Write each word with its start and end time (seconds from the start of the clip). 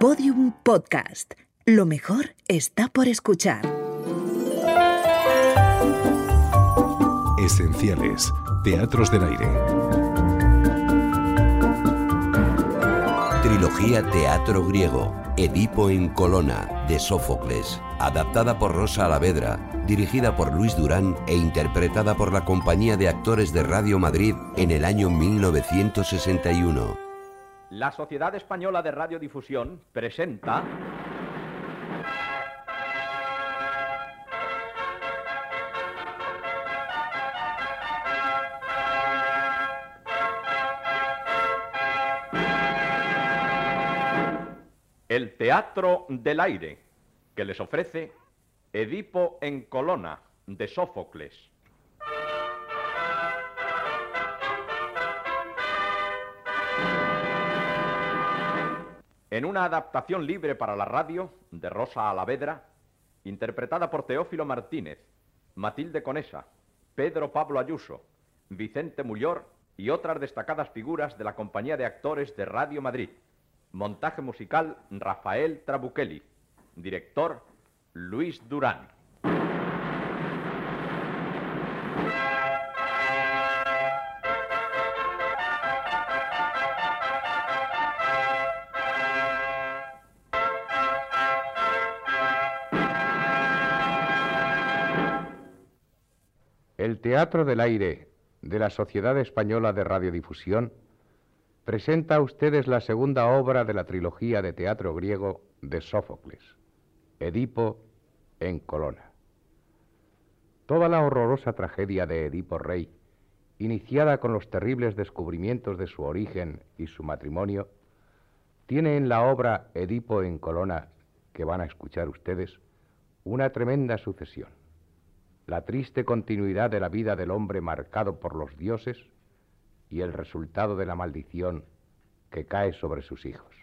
Podium 0.00 0.52
Podcast. 0.62 1.34
Lo 1.66 1.84
mejor 1.84 2.34
está 2.48 2.88
por 2.88 3.06
escuchar. 3.06 3.60
Esenciales. 7.38 8.32
Teatros 8.64 9.10
del 9.10 9.24
aire. 9.24 9.46
Trilogía 13.42 14.10
Teatro 14.10 14.64
Griego. 14.64 15.14
Edipo 15.36 15.90
en 15.90 16.08
Colona, 16.08 16.86
de 16.88 16.98
Sófocles. 16.98 17.78
Adaptada 17.98 18.58
por 18.58 18.74
Rosa 18.74 19.04
Alavedra, 19.04 19.84
dirigida 19.86 20.34
por 20.34 20.54
Luis 20.54 20.74
Durán 20.78 21.14
e 21.26 21.36
interpretada 21.36 22.16
por 22.16 22.32
la 22.32 22.46
Compañía 22.46 22.96
de 22.96 23.10
Actores 23.10 23.52
de 23.52 23.64
Radio 23.64 23.98
Madrid 23.98 24.34
en 24.56 24.70
el 24.70 24.86
año 24.86 25.10
1961. 25.10 27.09
La 27.70 27.92
Sociedad 27.92 28.34
Española 28.34 28.82
de 28.82 28.90
Radiodifusión 28.90 29.80
presenta 29.92 30.64
El 45.08 45.36
Teatro 45.36 46.06
del 46.08 46.40
Aire, 46.40 46.78
que 47.36 47.44
les 47.44 47.60
ofrece 47.60 48.12
Edipo 48.72 49.38
en 49.40 49.62
Colona, 49.66 50.20
de 50.48 50.66
Sófocles. 50.66 51.49
En 59.30 59.44
una 59.44 59.64
adaptación 59.64 60.26
libre 60.26 60.56
para 60.56 60.74
la 60.74 60.84
radio 60.84 61.32
de 61.52 61.70
Rosa 61.70 62.10
Alavedra, 62.10 62.64
interpretada 63.22 63.88
por 63.88 64.04
Teófilo 64.04 64.44
Martínez, 64.44 64.98
Matilde 65.54 66.02
Conesa, 66.02 66.46
Pedro 66.96 67.30
Pablo 67.30 67.60
Ayuso, 67.60 68.02
Vicente 68.48 69.04
Mullor 69.04 69.48
y 69.76 69.90
otras 69.90 70.20
destacadas 70.20 70.70
figuras 70.70 71.16
de 71.16 71.22
la 71.22 71.36
Compañía 71.36 71.76
de 71.76 71.84
Actores 71.84 72.36
de 72.36 72.44
Radio 72.44 72.82
Madrid. 72.82 73.10
Montaje 73.70 74.20
musical 74.20 74.76
Rafael 74.90 75.62
Trabuchelli. 75.64 76.22
Director 76.74 77.40
Luis 77.92 78.48
Durán. 78.48 78.88
El 97.00 97.12
Teatro 97.12 97.46
del 97.46 97.60
Aire 97.60 98.08
de 98.42 98.58
la 98.58 98.68
Sociedad 98.68 99.16
Española 99.18 99.72
de 99.72 99.84
Radiodifusión 99.84 100.70
presenta 101.64 102.16
a 102.16 102.20
ustedes 102.20 102.66
la 102.66 102.82
segunda 102.82 103.26
obra 103.38 103.64
de 103.64 103.72
la 103.72 103.84
trilogía 103.84 104.42
de 104.42 104.52
teatro 104.52 104.94
griego 104.94 105.40
de 105.62 105.80
Sófocles, 105.80 106.42
Edipo 107.18 107.78
en 108.38 108.58
Colona. 108.58 109.12
Toda 110.66 110.90
la 110.90 111.00
horrorosa 111.00 111.54
tragedia 111.54 112.04
de 112.04 112.26
Edipo 112.26 112.58
Rey, 112.58 112.90
iniciada 113.58 114.18
con 114.18 114.34
los 114.34 114.50
terribles 114.50 114.94
descubrimientos 114.94 115.78
de 115.78 115.86
su 115.86 116.02
origen 116.02 116.62
y 116.76 116.86
su 116.86 117.02
matrimonio, 117.02 117.70
tiene 118.66 118.98
en 118.98 119.08
la 119.08 119.22
obra 119.22 119.70
Edipo 119.72 120.22
en 120.22 120.38
Colona, 120.38 120.90
que 121.32 121.44
van 121.44 121.62
a 121.62 121.64
escuchar 121.64 122.10
ustedes, 122.10 122.60
una 123.24 123.52
tremenda 123.52 123.96
sucesión 123.96 124.59
la 125.50 125.62
triste 125.62 126.04
continuidad 126.04 126.70
de 126.70 126.78
la 126.78 126.88
vida 126.88 127.16
del 127.16 127.32
hombre 127.32 127.60
marcado 127.60 128.20
por 128.20 128.36
los 128.36 128.56
dioses 128.56 128.96
y 129.88 130.00
el 130.00 130.12
resultado 130.12 130.76
de 130.76 130.86
la 130.86 130.94
maldición 130.94 131.64
que 132.30 132.46
cae 132.46 132.72
sobre 132.72 133.02
sus 133.02 133.26
hijos. 133.26 133.59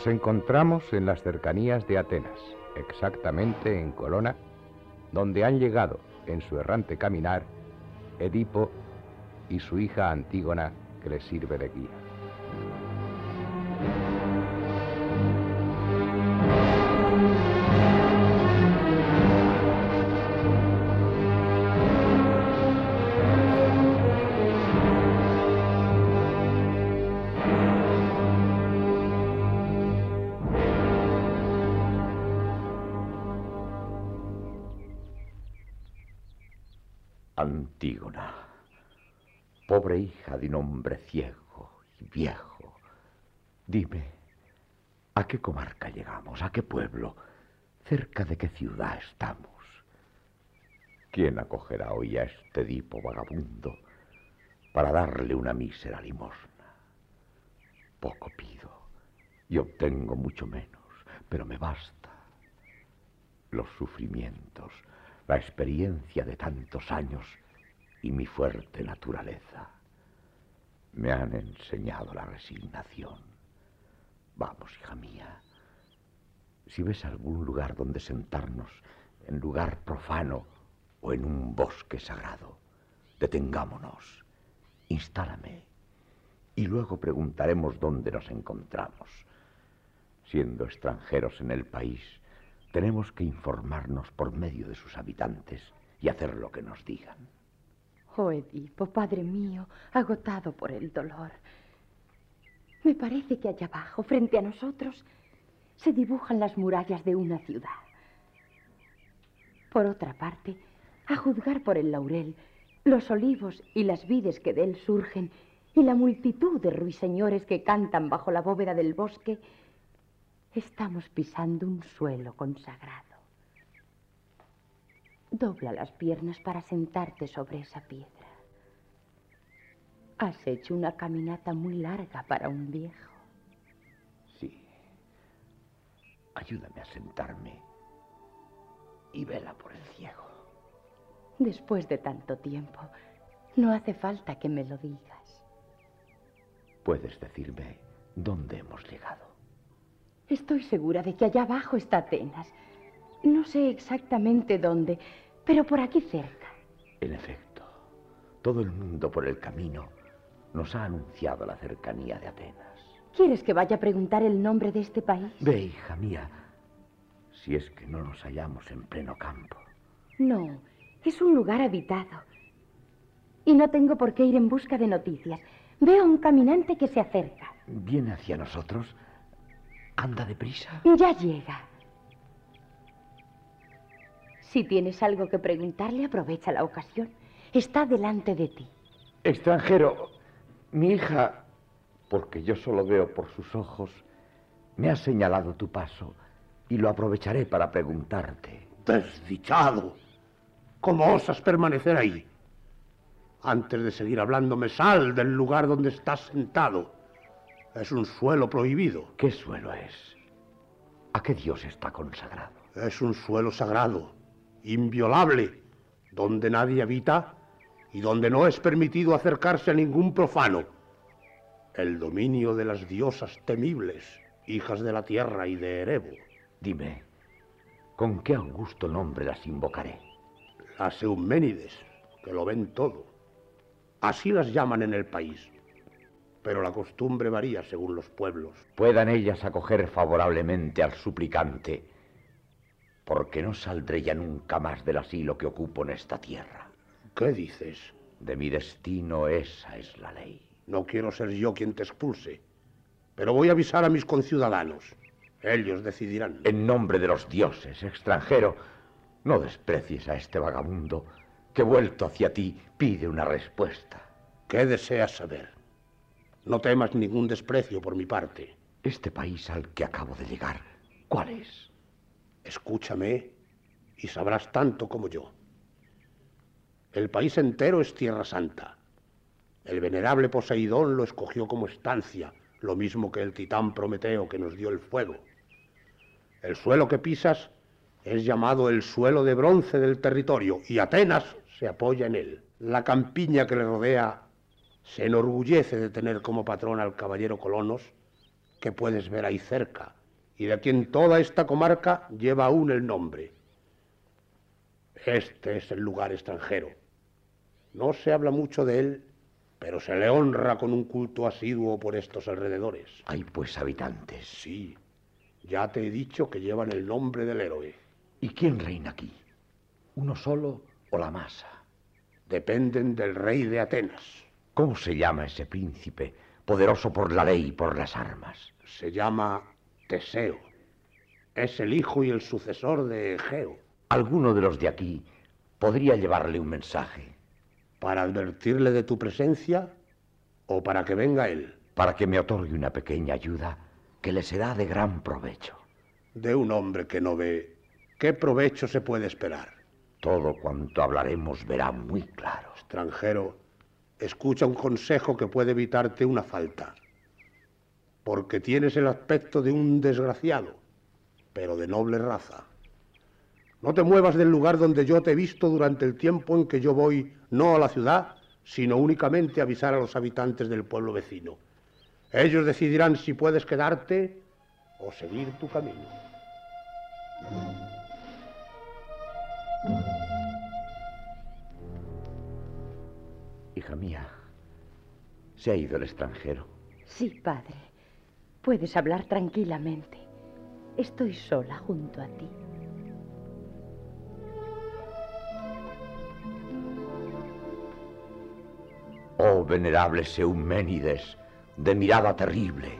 Nos 0.00 0.06
encontramos 0.06 0.82
en 0.94 1.04
las 1.04 1.22
cercanías 1.22 1.86
de 1.86 1.98
Atenas, 1.98 2.38
exactamente 2.74 3.78
en 3.78 3.92
Colona, 3.92 4.34
donde 5.12 5.44
han 5.44 5.58
llegado 5.58 6.00
en 6.26 6.40
su 6.40 6.58
errante 6.58 6.96
caminar 6.96 7.42
Edipo 8.18 8.70
y 9.50 9.60
su 9.60 9.78
hija 9.78 10.10
Antígona 10.10 10.72
que 11.02 11.10
les 11.10 11.22
sirve 11.24 11.58
de 11.58 11.68
guía. 11.68 11.99
Pobre 39.80 39.98
hija 39.98 40.36
de 40.36 40.46
un 40.48 40.56
hombre 40.56 40.98
ciego 40.98 41.80
y 41.98 42.04
viejo, 42.04 42.76
dime, 43.66 44.10
¿a 45.14 45.26
qué 45.26 45.40
comarca 45.40 45.88
llegamos? 45.88 46.42
¿A 46.42 46.52
qué 46.52 46.62
pueblo? 46.62 47.16
¿Cerca 47.86 48.26
de 48.26 48.36
qué 48.36 48.50
ciudad 48.50 48.98
estamos? 48.98 49.64
¿Quién 51.10 51.38
acogerá 51.38 51.94
hoy 51.94 52.18
a 52.18 52.24
este 52.24 52.60
Edipo 52.60 53.00
vagabundo 53.00 53.74
para 54.74 54.92
darle 54.92 55.34
una 55.34 55.54
mísera 55.54 55.98
limosna? 56.02 56.74
Poco 58.00 58.30
pido 58.36 58.82
y 59.48 59.56
obtengo 59.56 60.14
mucho 60.14 60.46
menos, 60.46 60.92
pero 61.26 61.46
me 61.46 61.56
basta. 61.56 62.10
Los 63.50 63.70
sufrimientos, 63.78 64.74
la 65.26 65.38
experiencia 65.38 66.22
de 66.22 66.36
tantos 66.36 66.92
años 66.92 67.24
y 68.02 68.12
mi 68.12 68.26
fuerte 68.26 68.82
naturaleza 68.82 69.68
me 70.92 71.12
han 71.12 71.34
enseñado 71.34 72.12
la 72.14 72.24
resignación. 72.24 73.20
Vamos, 74.36 74.72
hija 74.80 74.94
mía, 74.94 75.40
si 76.66 76.82
ves 76.82 77.04
algún 77.04 77.44
lugar 77.44 77.74
donde 77.74 78.00
sentarnos, 78.00 78.70
en 79.26 79.38
lugar 79.38 79.80
profano 79.80 80.46
o 81.00 81.12
en 81.12 81.24
un 81.24 81.54
bosque 81.54 81.98
sagrado, 81.98 82.58
detengámonos, 83.18 84.24
instálame 84.88 85.64
y 86.56 86.66
luego 86.66 86.98
preguntaremos 86.98 87.78
dónde 87.78 88.10
nos 88.10 88.30
encontramos. 88.30 89.08
Siendo 90.24 90.64
extranjeros 90.64 91.40
en 91.40 91.50
el 91.50 91.66
país, 91.66 92.02
tenemos 92.72 93.12
que 93.12 93.24
informarnos 93.24 94.10
por 94.12 94.32
medio 94.32 94.68
de 94.68 94.74
sus 94.74 94.96
habitantes 94.96 95.62
y 96.00 96.08
hacer 96.08 96.34
lo 96.34 96.50
que 96.50 96.62
nos 96.62 96.84
digan. 96.84 97.16
Oh, 98.22 98.30
Edipo, 98.30 98.84
padre 98.84 99.24
mío, 99.24 99.66
agotado 99.94 100.52
por 100.52 100.70
el 100.70 100.92
dolor. 100.92 101.30
Me 102.84 102.94
parece 102.94 103.38
que 103.38 103.48
allá 103.48 103.66
abajo, 103.66 104.02
frente 104.02 104.36
a 104.36 104.42
nosotros, 104.42 105.02
se 105.76 105.90
dibujan 105.94 106.38
las 106.38 106.58
murallas 106.58 107.02
de 107.02 107.16
una 107.16 107.38
ciudad. 107.38 107.80
Por 109.72 109.86
otra 109.86 110.12
parte, 110.12 110.54
a 111.06 111.16
juzgar 111.16 111.62
por 111.62 111.78
el 111.78 111.90
laurel, 111.90 112.36
los 112.84 113.10
olivos 113.10 113.62
y 113.72 113.84
las 113.84 114.06
vides 114.06 114.38
que 114.38 114.52
de 114.52 114.64
él 114.64 114.76
surgen, 114.76 115.30
y 115.74 115.82
la 115.82 115.94
multitud 115.94 116.60
de 116.60 116.72
ruiseñores 116.72 117.46
que 117.46 117.62
cantan 117.62 118.10
bajo 118.10 118.30
la 118.30 118.42
bóveda 118.42 118.74
del 118.74 118.92
bosque, 118.92 119.38
Estamos 120.52 121.08
pisando 121.08 121.66
un 121.66 121.82
suelo 121.96 122.34
consagrado. 122.34 123.09
Dobla 125.30 125.72
las 125.72 125.92
piernas 125.92 126.38
para 126.40 126.60
sentarte 126.62 127.28
sobre 127.28 127.60
esa 127.60 127.80
piedra. 127.80 128.28
Has 130.18 130.46
hecho 130.46 130.74
una 130.74 130.96
caminata 130.96 131.54
muy 131.54 131.78
larga 131.78 132.24
para 132.24 132.48
un 132.48 132.70
viejo. 132.70 133.12
Sí. 134.38 134.64
Ayúdame 136.34 136.80
a 136.80 136.84
sentarme 136.86 137.62
y 139.12 139.24
vela 139.24 139.54
por 139.54 139.72
el 139.72 139.82
ciego. 139.94 140.24
Después 141.38 141.88
de 141.88 141.98
tanto 141.98 142.36
tiempo, 142.36 142.80
no 143.56 143.72
hace 143.72 143.94
falta 143.94 144.38
que 144.38 144.48
me 144.48 144.64
lo 144.64 144.76
digas. 144.78 145.42
¿Puedes 146.84 147.18
decirme 147.20 147.78
dónde 148.14 148.58
hemos 148.58 148.84
llegado? 148.90 149.24
Estoy 150.28 150.62
segura 150.62 151.02
de 151.02 151.14
que 151.16 151.24
allá 151.24 151.42
abajo 151.42 151.76
está 151.76 151.98
Atenas. 151.98 152.48
No 153.22 153.44
sé 153.44 153.70
exactamente 153.70 154.58
dónde, 154.58 154.98
pero 155.44 155.64
por 155.64 155.80
aquí 155.80 156.00
cerca. 156.00 156.46
En 157.00 157.12
efecto, 157.12 157.62
todo 158.42 158.60
el 158.60 158.70
mundo 158.70 159.10
por 159.10 159.26
el 159.26 159.38
camino 159.38 159.88
nos 160.54 160.74
ha 160.74 160.84
anunciado 160.84 161.46
la 161.46 161.56
cercanía 161.56 162.18
de 162.18 162.28
Atenas. 162.28 162.78
¿Quieres 163.16 163.42
que 163.42 163.52
vaya 163.52 163.76
a 163.76 163.80
preguntar 163.80 164.22
el 164.22 164.42
nombre 164.42 164.72
de 164.72 164.80
este 164.80 165.02
país? 165.02 165.32
Ve, 165.40 165.62
hija 165.62 165.96
mía, 165.96 166.30
si 167.32 167.54
es 167.54 167.70
que 167.70 167.86
no 167.86 168.02
nos 168.02 168.20
hallamos 168.22 168.70
en 168.70 168.82
pleno 168.84 169.16
campo. 169.16 169.56
No, 170.18 170.60
es 171.04 171.20
un 171.20 171.34
lugar 171.34 171.60
habitado. 171.60 172.22
Y 173.44 173.54
no 173.54 173.68
tengo 173.70 173.96
por 173.96 174.14
qué 174.14 174.24
ir 174.24 174.36
en 174.36 174.48
busca 174.48 174.78
de 174.78 174.86
noticias. 174.86 175.40
Veo 175.80 176.02
a 176.02 176.06
un 176.06 176.18
caminante 176.18 176.76
que 176.76 176.88
se 176.88 177.00
acerca. 177.00 177.52
¿Viene 177.66 178.12
hacia 178.12 178.36
nosotros? 178.36 178.94
¿Anda 179.96 180.24
deprisa? 180.24 180.82
Ya 180.84 181.16
llega. 181.16 181.62
Si 184.52 184.64
tienes 184.64 185.00
algo 185.00 185.28
que 185.28 185.38
preguntarle, 185.38 186.06
aprovecha 186.06 186.50
la 186.50 186.64
ocasión. 186.64 187.08
Está 187.52 187.86
delante 187.86 188.34
de 188.34 188.48
ti. 188.48 188.68
Extranjero, 189.22 190.10
mi 190.72 190.94
hija, 190.94 191.44
porque 192.08 192.42
yo 192.42 192.56
solo 192.56 192.84
veo 192.84 193.14
por 193.14 193.30
sus 193.30 193.54
ojos, 193.54 193.90
me 194.76 194.90
ha 194.90 194.96
señalado 194.96 195.54
tu 195.54 195.68
paso 195.68 196.14
y 196.68 196.78
lo 196.78 196.88
aprovecharé 196.88 197.46
para 197.46 197.70
preguntarte. 197.70 198.66
Desdichado. 198.84 199.94
¿Cómo 200.80 201.14
osas 201.14 201.40
permanecer 201.40 201.96
ahí? 201.96 202.26
Antes 203.42 203.84
de 203.84 203.90
seguir 203.92 204.18
hablándome, 204.18 204.68
sal 204.68 205.14
del 205.14 205.32
lugar 205.32 205.68
donde 205.68 205.90
estás 205.90 206.22
sentado. 206.22 206.92
Es 207.74 207.92
un 207.92 208.04
suelo 208.04 208.50
prohibido. 208.50 209.14
¿Qué 209.16 209.30
suelo 209.30 209.72
es? 209.72 210.16
¿A 211.12 211.22
qué 211.22 211.34
Dios 211.34 211.64
está 211.64 211.92
consagrado? 211.92 212.50
Es 212.74 213.00
un 213.00 213.14
suelo 213.14 213.52
sagrado, 213.52 214.12
inviolable, 214.64 215.62
donde 216.12 216.50
nadie 216.50 216.82
habita 216.82 217.34
y 217.92 218.00
donde 218.00 218.30
no 218.30 218.46
es 218.46 218.60
permitido 218.60 219.14
acercarse 219.14 219.70
a 219.70 219.74
ningún 219.74 220.14
profano. 220.14 220.64
El 221.74 221.98
dominio 221.98 222.54
de 222.54 222.64
las 222.64 222.88
diosas 222.88 223.38
temibles, 223.44 224.04
hijas 224.46 224.80
de 224.80 224.92
la 224.92 225.04
tierra 225.04 225.46
y 225.46 225.56
de 225.56 225.80
Erebo. 225.80 226.10
Dime, 226.60 227.04
¿con 227.96 228.22
qué 228.22 228.34
augusto 228.34 228.88
nombre 228.88 229.24
las 229.24 229.46
invocaré? 229.46 229.98
Las 230.78 231.02
Euménides, 231.02 231.78
que 232.24 232.32
lo 232.32 232.44
ven 232.44 232.74
todo. 232.74 233.06
Así 234.00 234.32
las 234.32 234.52
llaman 234.52 234.82
en 234.82 234.94
el 234.94 235.06
país. 235.06 235.48
Pero 236.42 236.62
la 236.62 236.72
costumbre 236.72 237.28
varía 237.28 237.62
según 237.62 237.94
los 237.94 238.08
pueblos. 238.08 238.52
Puedan 238.74 239.08
ellas 239.08 239.44
acoger 239.44 239.88
favorablemente 239.88 240.82
al 240.82 240.92
suplicante, 240.92 241.84
porque 243.10 243.42
no 243.42 243.52
saldré 243.54 244.02
ya 244.02 244.14
nunca 244.14 244.60
más 244.60 244.84
del 244.84 244.98
asilo 244.98 245.36
que 245.36 245.46
ocupo 245.46 245.82
en 245.82 245.90
esta 245.90 246.20
tierra. 246.20 246.70
¿Qué 247.12 247.32
dices? 247.32 247.92
De 248.20 248.36
mi 248.36 248.50
destino 248.50 249.26
esa 249.26 249.76
es 249.76 249.98
la 249.98 250.12
ley. 250.12 250.40
No 250.68 250.86
quiero 250.86 251.10
ser 251.10 251.30
yo 251.30 251.52
quien 251.52 251.74
te 251.74 251.82
expulse, 251.82 252.40
pero 253.16 253.32
voy 253.32 253.48
a 253.48 253.52
avisar 253.52 253.84
a 253.84 253.88
mis 253.88 254.04
conciudadanos. 254.04 254.94
Ellos 255.42 255.82
decidirán. 255.82 256.40
En 256.44 256.64
nombre 256.64 257.00
de 257.00 257.08
los 257.08 257.28
dioses, 257.28 257.82
extranjero, 257.82 258.54
no 259.24 259.40
desprecies 259.40 260.08
a 260.08 260.14
este 260.14 260.38
vagabundo 260.38 261.04
que 261.52 261.64
vuelto 261.64 262.06
hacia 262.06 262.32
ti 262.32 262.56
pide 262.78 263.08
una 263.08 263.24
respuesta. 263.24 264.08
¿Qué 264.46 264.66
deseas 264.66 265.16
saber? 265.16 265.48
No 266.44 266.60
temas 266.60 266.94
ningún 266.94 267.26
desprecio 267.26 267.80
por 267.80 267.96
mi 267.96 268.06
parte. 268.06 268.54
Este 268.84 269.10
país 269.10 269.50
al 269.50 269.66
que 269.70 269.82
acabo 269.82 270.14
de 270.14 270.26
llegar, 270.26 270.60
¿cuál 271.08 271.30
es? 271.30 271.69
Escúchame 272.50 273.30
y 273.96 274.08
sabrás 274.08 274.50
tanto 274.50 274.88
como 274.88 275.06
yo. 275.06 275.30
El 276.92 277.08
país 277.08 277.38
entero 277.38 277.80
es 277.80 277.94
Tierra 277.94 278.24
Santa. 278.24 278.76
El 279.64 279.78
venerable 279.78 280.28
Poseidón 280.28 280.96
lo 280.96 281.04
escogió 281.04 281.46
como 281.46 281.68
estancia, 281.68 282.32
lo 282.60 282.74
mismo 282.74 283.12
que 283.12 283.22
el 283.22 283.34
titán 283.34 283.72
Prometeo 283.72 284.28
que 284.28 284.40
nos 284.40 284.56
dio 284.56 284.70
el 284.70 284.80
fuego. 284.80 285.14
El 286.42 286.56
suelo 286.56 286.88
que 286.88 286.98
pisas 286.98 287.50
es 288.02 288.24
llamado 288.24 288.68
el 288.68 288.82
suelo 288.82 289.22
de 289.22 289.34
bronce 289.34 289.78
del 289.78 290.00
territorio 290.00 290.60
y 290.66 290.80
Atenas 290.80 291.36
se 291.56 291.68
apoya 291.68 292.06
en 292.06 292.16
él. 292.16 292.42
La 292.58 292.82
campiña 292.82 293.46
que 293.46 293.54
le 293.54 293.62
rodea 293.62 294.22
se 294.82 295.06
enorgullece 295.06 295.76
de 295.76 295.90
tener 295.90 296.20
como 296.20 296.44
patrón 296.44 296.80
al 296.80 296.96
caballero 296.96 297.38
Colonos, 297.38 297.92
que 298.60 298.72
puedes 298.72 299.08
ver 299.08 299.24
ahí 299.24 299.38
cerca, 299.38 299.94
y 300.40 300.46
de 300.46 300.58
quien 300.58 300.86
toda 300.90 301.20
esta 301.20 301.46
comarca 301.46 302.08
lleva 302.16 302.46
aún 302.46 302.70
el 302.70 302.86
nombre. 302.86 303.30
Este 305.04 305.58
es 305.58 305.70
el 305.70 305.80
lugar 305.80 306.12
extranjero. 306.12 306.70
No 307.74 307.92
se 307.92 308.10
habla 308.10 308.30
mucho 308.30 308.64
de 308.64 308.78
él, 308.78 309.04
pero 309.58 309.80
se 309.80 309.94
le 309.94 310.08
honra 310.08 310.56
con 310.56 310.72
un 310.72 310.84
culto 310.84 311.26
asiduo 311.26 311.78
por 311.78 311.94
estos 311.94 312.26
alrededores. 312.26 312.88
Hay 313.04 313.22
pues 313.22 313.58
habitantes. 313.58 314.26
Sí, 314.26 314.74
ya 315.42 315.70
te 315.70 315.86
he 315.86 315.90
dicho 315.90 316.30
que 316.30 316.40
llevan 316.40 316.72
el 316.72 316.86
nombre 316.86 317.26
del 317.26 317.42
héroe. 317.42 317.74
¿Y 318.22 318.30
quién 318.30 318.58
reina 318.58 318.92
aquí? 318.92 319.12
¿Uno 319.96 320.16
solo 320.16 320.62
o 320.88 320.96
la 320.96 321.10
masa? 321.10 321.48
Dependen 322.26 322.94
del 322.94 323.14
rey 323.14 323.42
de 323.42 323.60
Atenas. 323.60 324.24
¿Cómo 324.54 324.74
se 324.74 324.96
llama 324.96 325.26
ese 325.26 325.44
príncipe, 325.44 326.14
poderoso 326.46 326.90
por 326.90 327.12
la 327.12 327.26
ley 327.26 327.48
y 327.48 327.52
por 327.52 327.76
las 327.76 327.94
armas? 327.94 328.54
Se 328.64 328.90
llama 328.90 329.49
Teseo. 329.90 330.38
Es 331.34 331.58
el 331.58 331.74
hijo 331.74 332.04
y 332.04 332.10
el 332.10 332.20
sucesor 332.20 332.86
de 332.86 333.16
Egeo. 333.16 333.58
Alguno 333.88 334.34
de 334.34 334.40
los 334.40 334.60
de 334.60 334.68
aquí 334.68 335.02
podría 335.58 335.96
llevarle 335.96 336.38
un 336.38 336.46
mensaje. 336.46 337.16
¿Para 337.80 338.02
advertirle 338.02 338.70
de 338.70 338.84
tu 338.84 339.00
presencia 339.00 339.68
o 340.46 340.62
para 340.62 340.84
que 340.84 340.94
venga 340.94 341.28
él? 341.28 341.56
Para 341.74 341.96
que 341.96 342.06
me 342.06 342.20
otorgue 342.20 342.54
una 342.54 342.72
pequeña 342.72 343.14
ayuda 343.14 343.58
que 344.00 344.12
le 344.12 344.22
será 344.22 344.54
de 344.54 344.66
gran 344.66 345.02
provecho. 345.02 345.58
De 346.14 346.36
un 346.36 346.52
hombre 346.52 346.86
que 346.86 347.00
no 347.00 347.16
ve, 347.16 347.56
¿qué 347.98 348.12
provecho 348.12 348.68
se 348.68 348.80
puede 348.80 349.08
esperar? 349.08 349.48
Todo 349.98 350.36
cuanto 350.40 350.84
hablaremos 350.84 351.44
verá 351.48 351.72
muy 351.72 352.02
claro. 352.02 352.52
Extranjero, 352.52 353.36
escucha 353.98 354.46
un 354.46 354.54
consejo 354.54 355.16
que 355.16 355.26
puede 355.26 355.50
evitarte 355.50 356.04
una 356.04 356.22
falta. 356.22 356.76
Porque 358.10 358.40
tienes 358.40 358.76
el 358.76 358.88
aspecto 358.88 359.40
de 359.40 359.52
un 359.52 359.80
desgraciado, 359.80 360.56
pero 361.32 361.56
de 361.56 361.68
noble 361.68 361.96
raza. 361.96 362.42
No 363.62 363.72
te 363.72 363.84
muevas 363.84 364.16
del 364.16 364.28
lugar 364.28 364.58
donde 364.58 364.84
yo 364.84 365.00
te 365.00 365.12
he 365.12 365.14
visto 365.14 365.48
durante 365.48 365.84
el 365.84 365.96
tiempo 365.96 366.34
en 366.34 366.48
que 366.48 366.60
yo 366.60 366.74
voy 366.74 367.14
no 367.30 367.54
a 367.54 367.60
la 367.60 367.68
ciudad, 367.68 368.16
sino 368.42 368.78
únicamente 368.78 369.40
a 369.40 369.44
avisar 369.44 369.74
a 369.74 369.78
los 369.78 369.94
habitantes 369.94 370.48
del 370.48 370.64
pueblo 370.64 370.92
vecino. 370.92 371.38
Ellos 372.10 372.44
decidirán 372.44 372.96
si 372.96 373.12
puedes 373.12 373.46
quedarte 373.46 374.20
o 374.80 374.90
seguir 374.90 375.30
tu 375.38 375.48
camino. 375.48 375.86
Hija 383.54 383.76
mía, 383.76 384.08
¿se 385.36 385.52
ha 385.52 385.54
ido 385.54 385.76
el 385.76 385.84
extranjero? 385.84 386.48
Sí, 386.86 387.08
padre. 387.10 387.69
Puedes 388.42 388.74
hablar 388.74 389.04
tranquilamente. 389.04 389.98
Estoy 390.78 391.12
sola 391.12 391.58
junto 391.58 392.00
a 392.00 392.06
ti. 392.06 392.28
Oh, 399.18 399.44
venerables 399.44 400.18
Euménides, 400.18 401.18
de 401.58 401.74
mirada 401.74 402.16
terrible, 402.16 402.78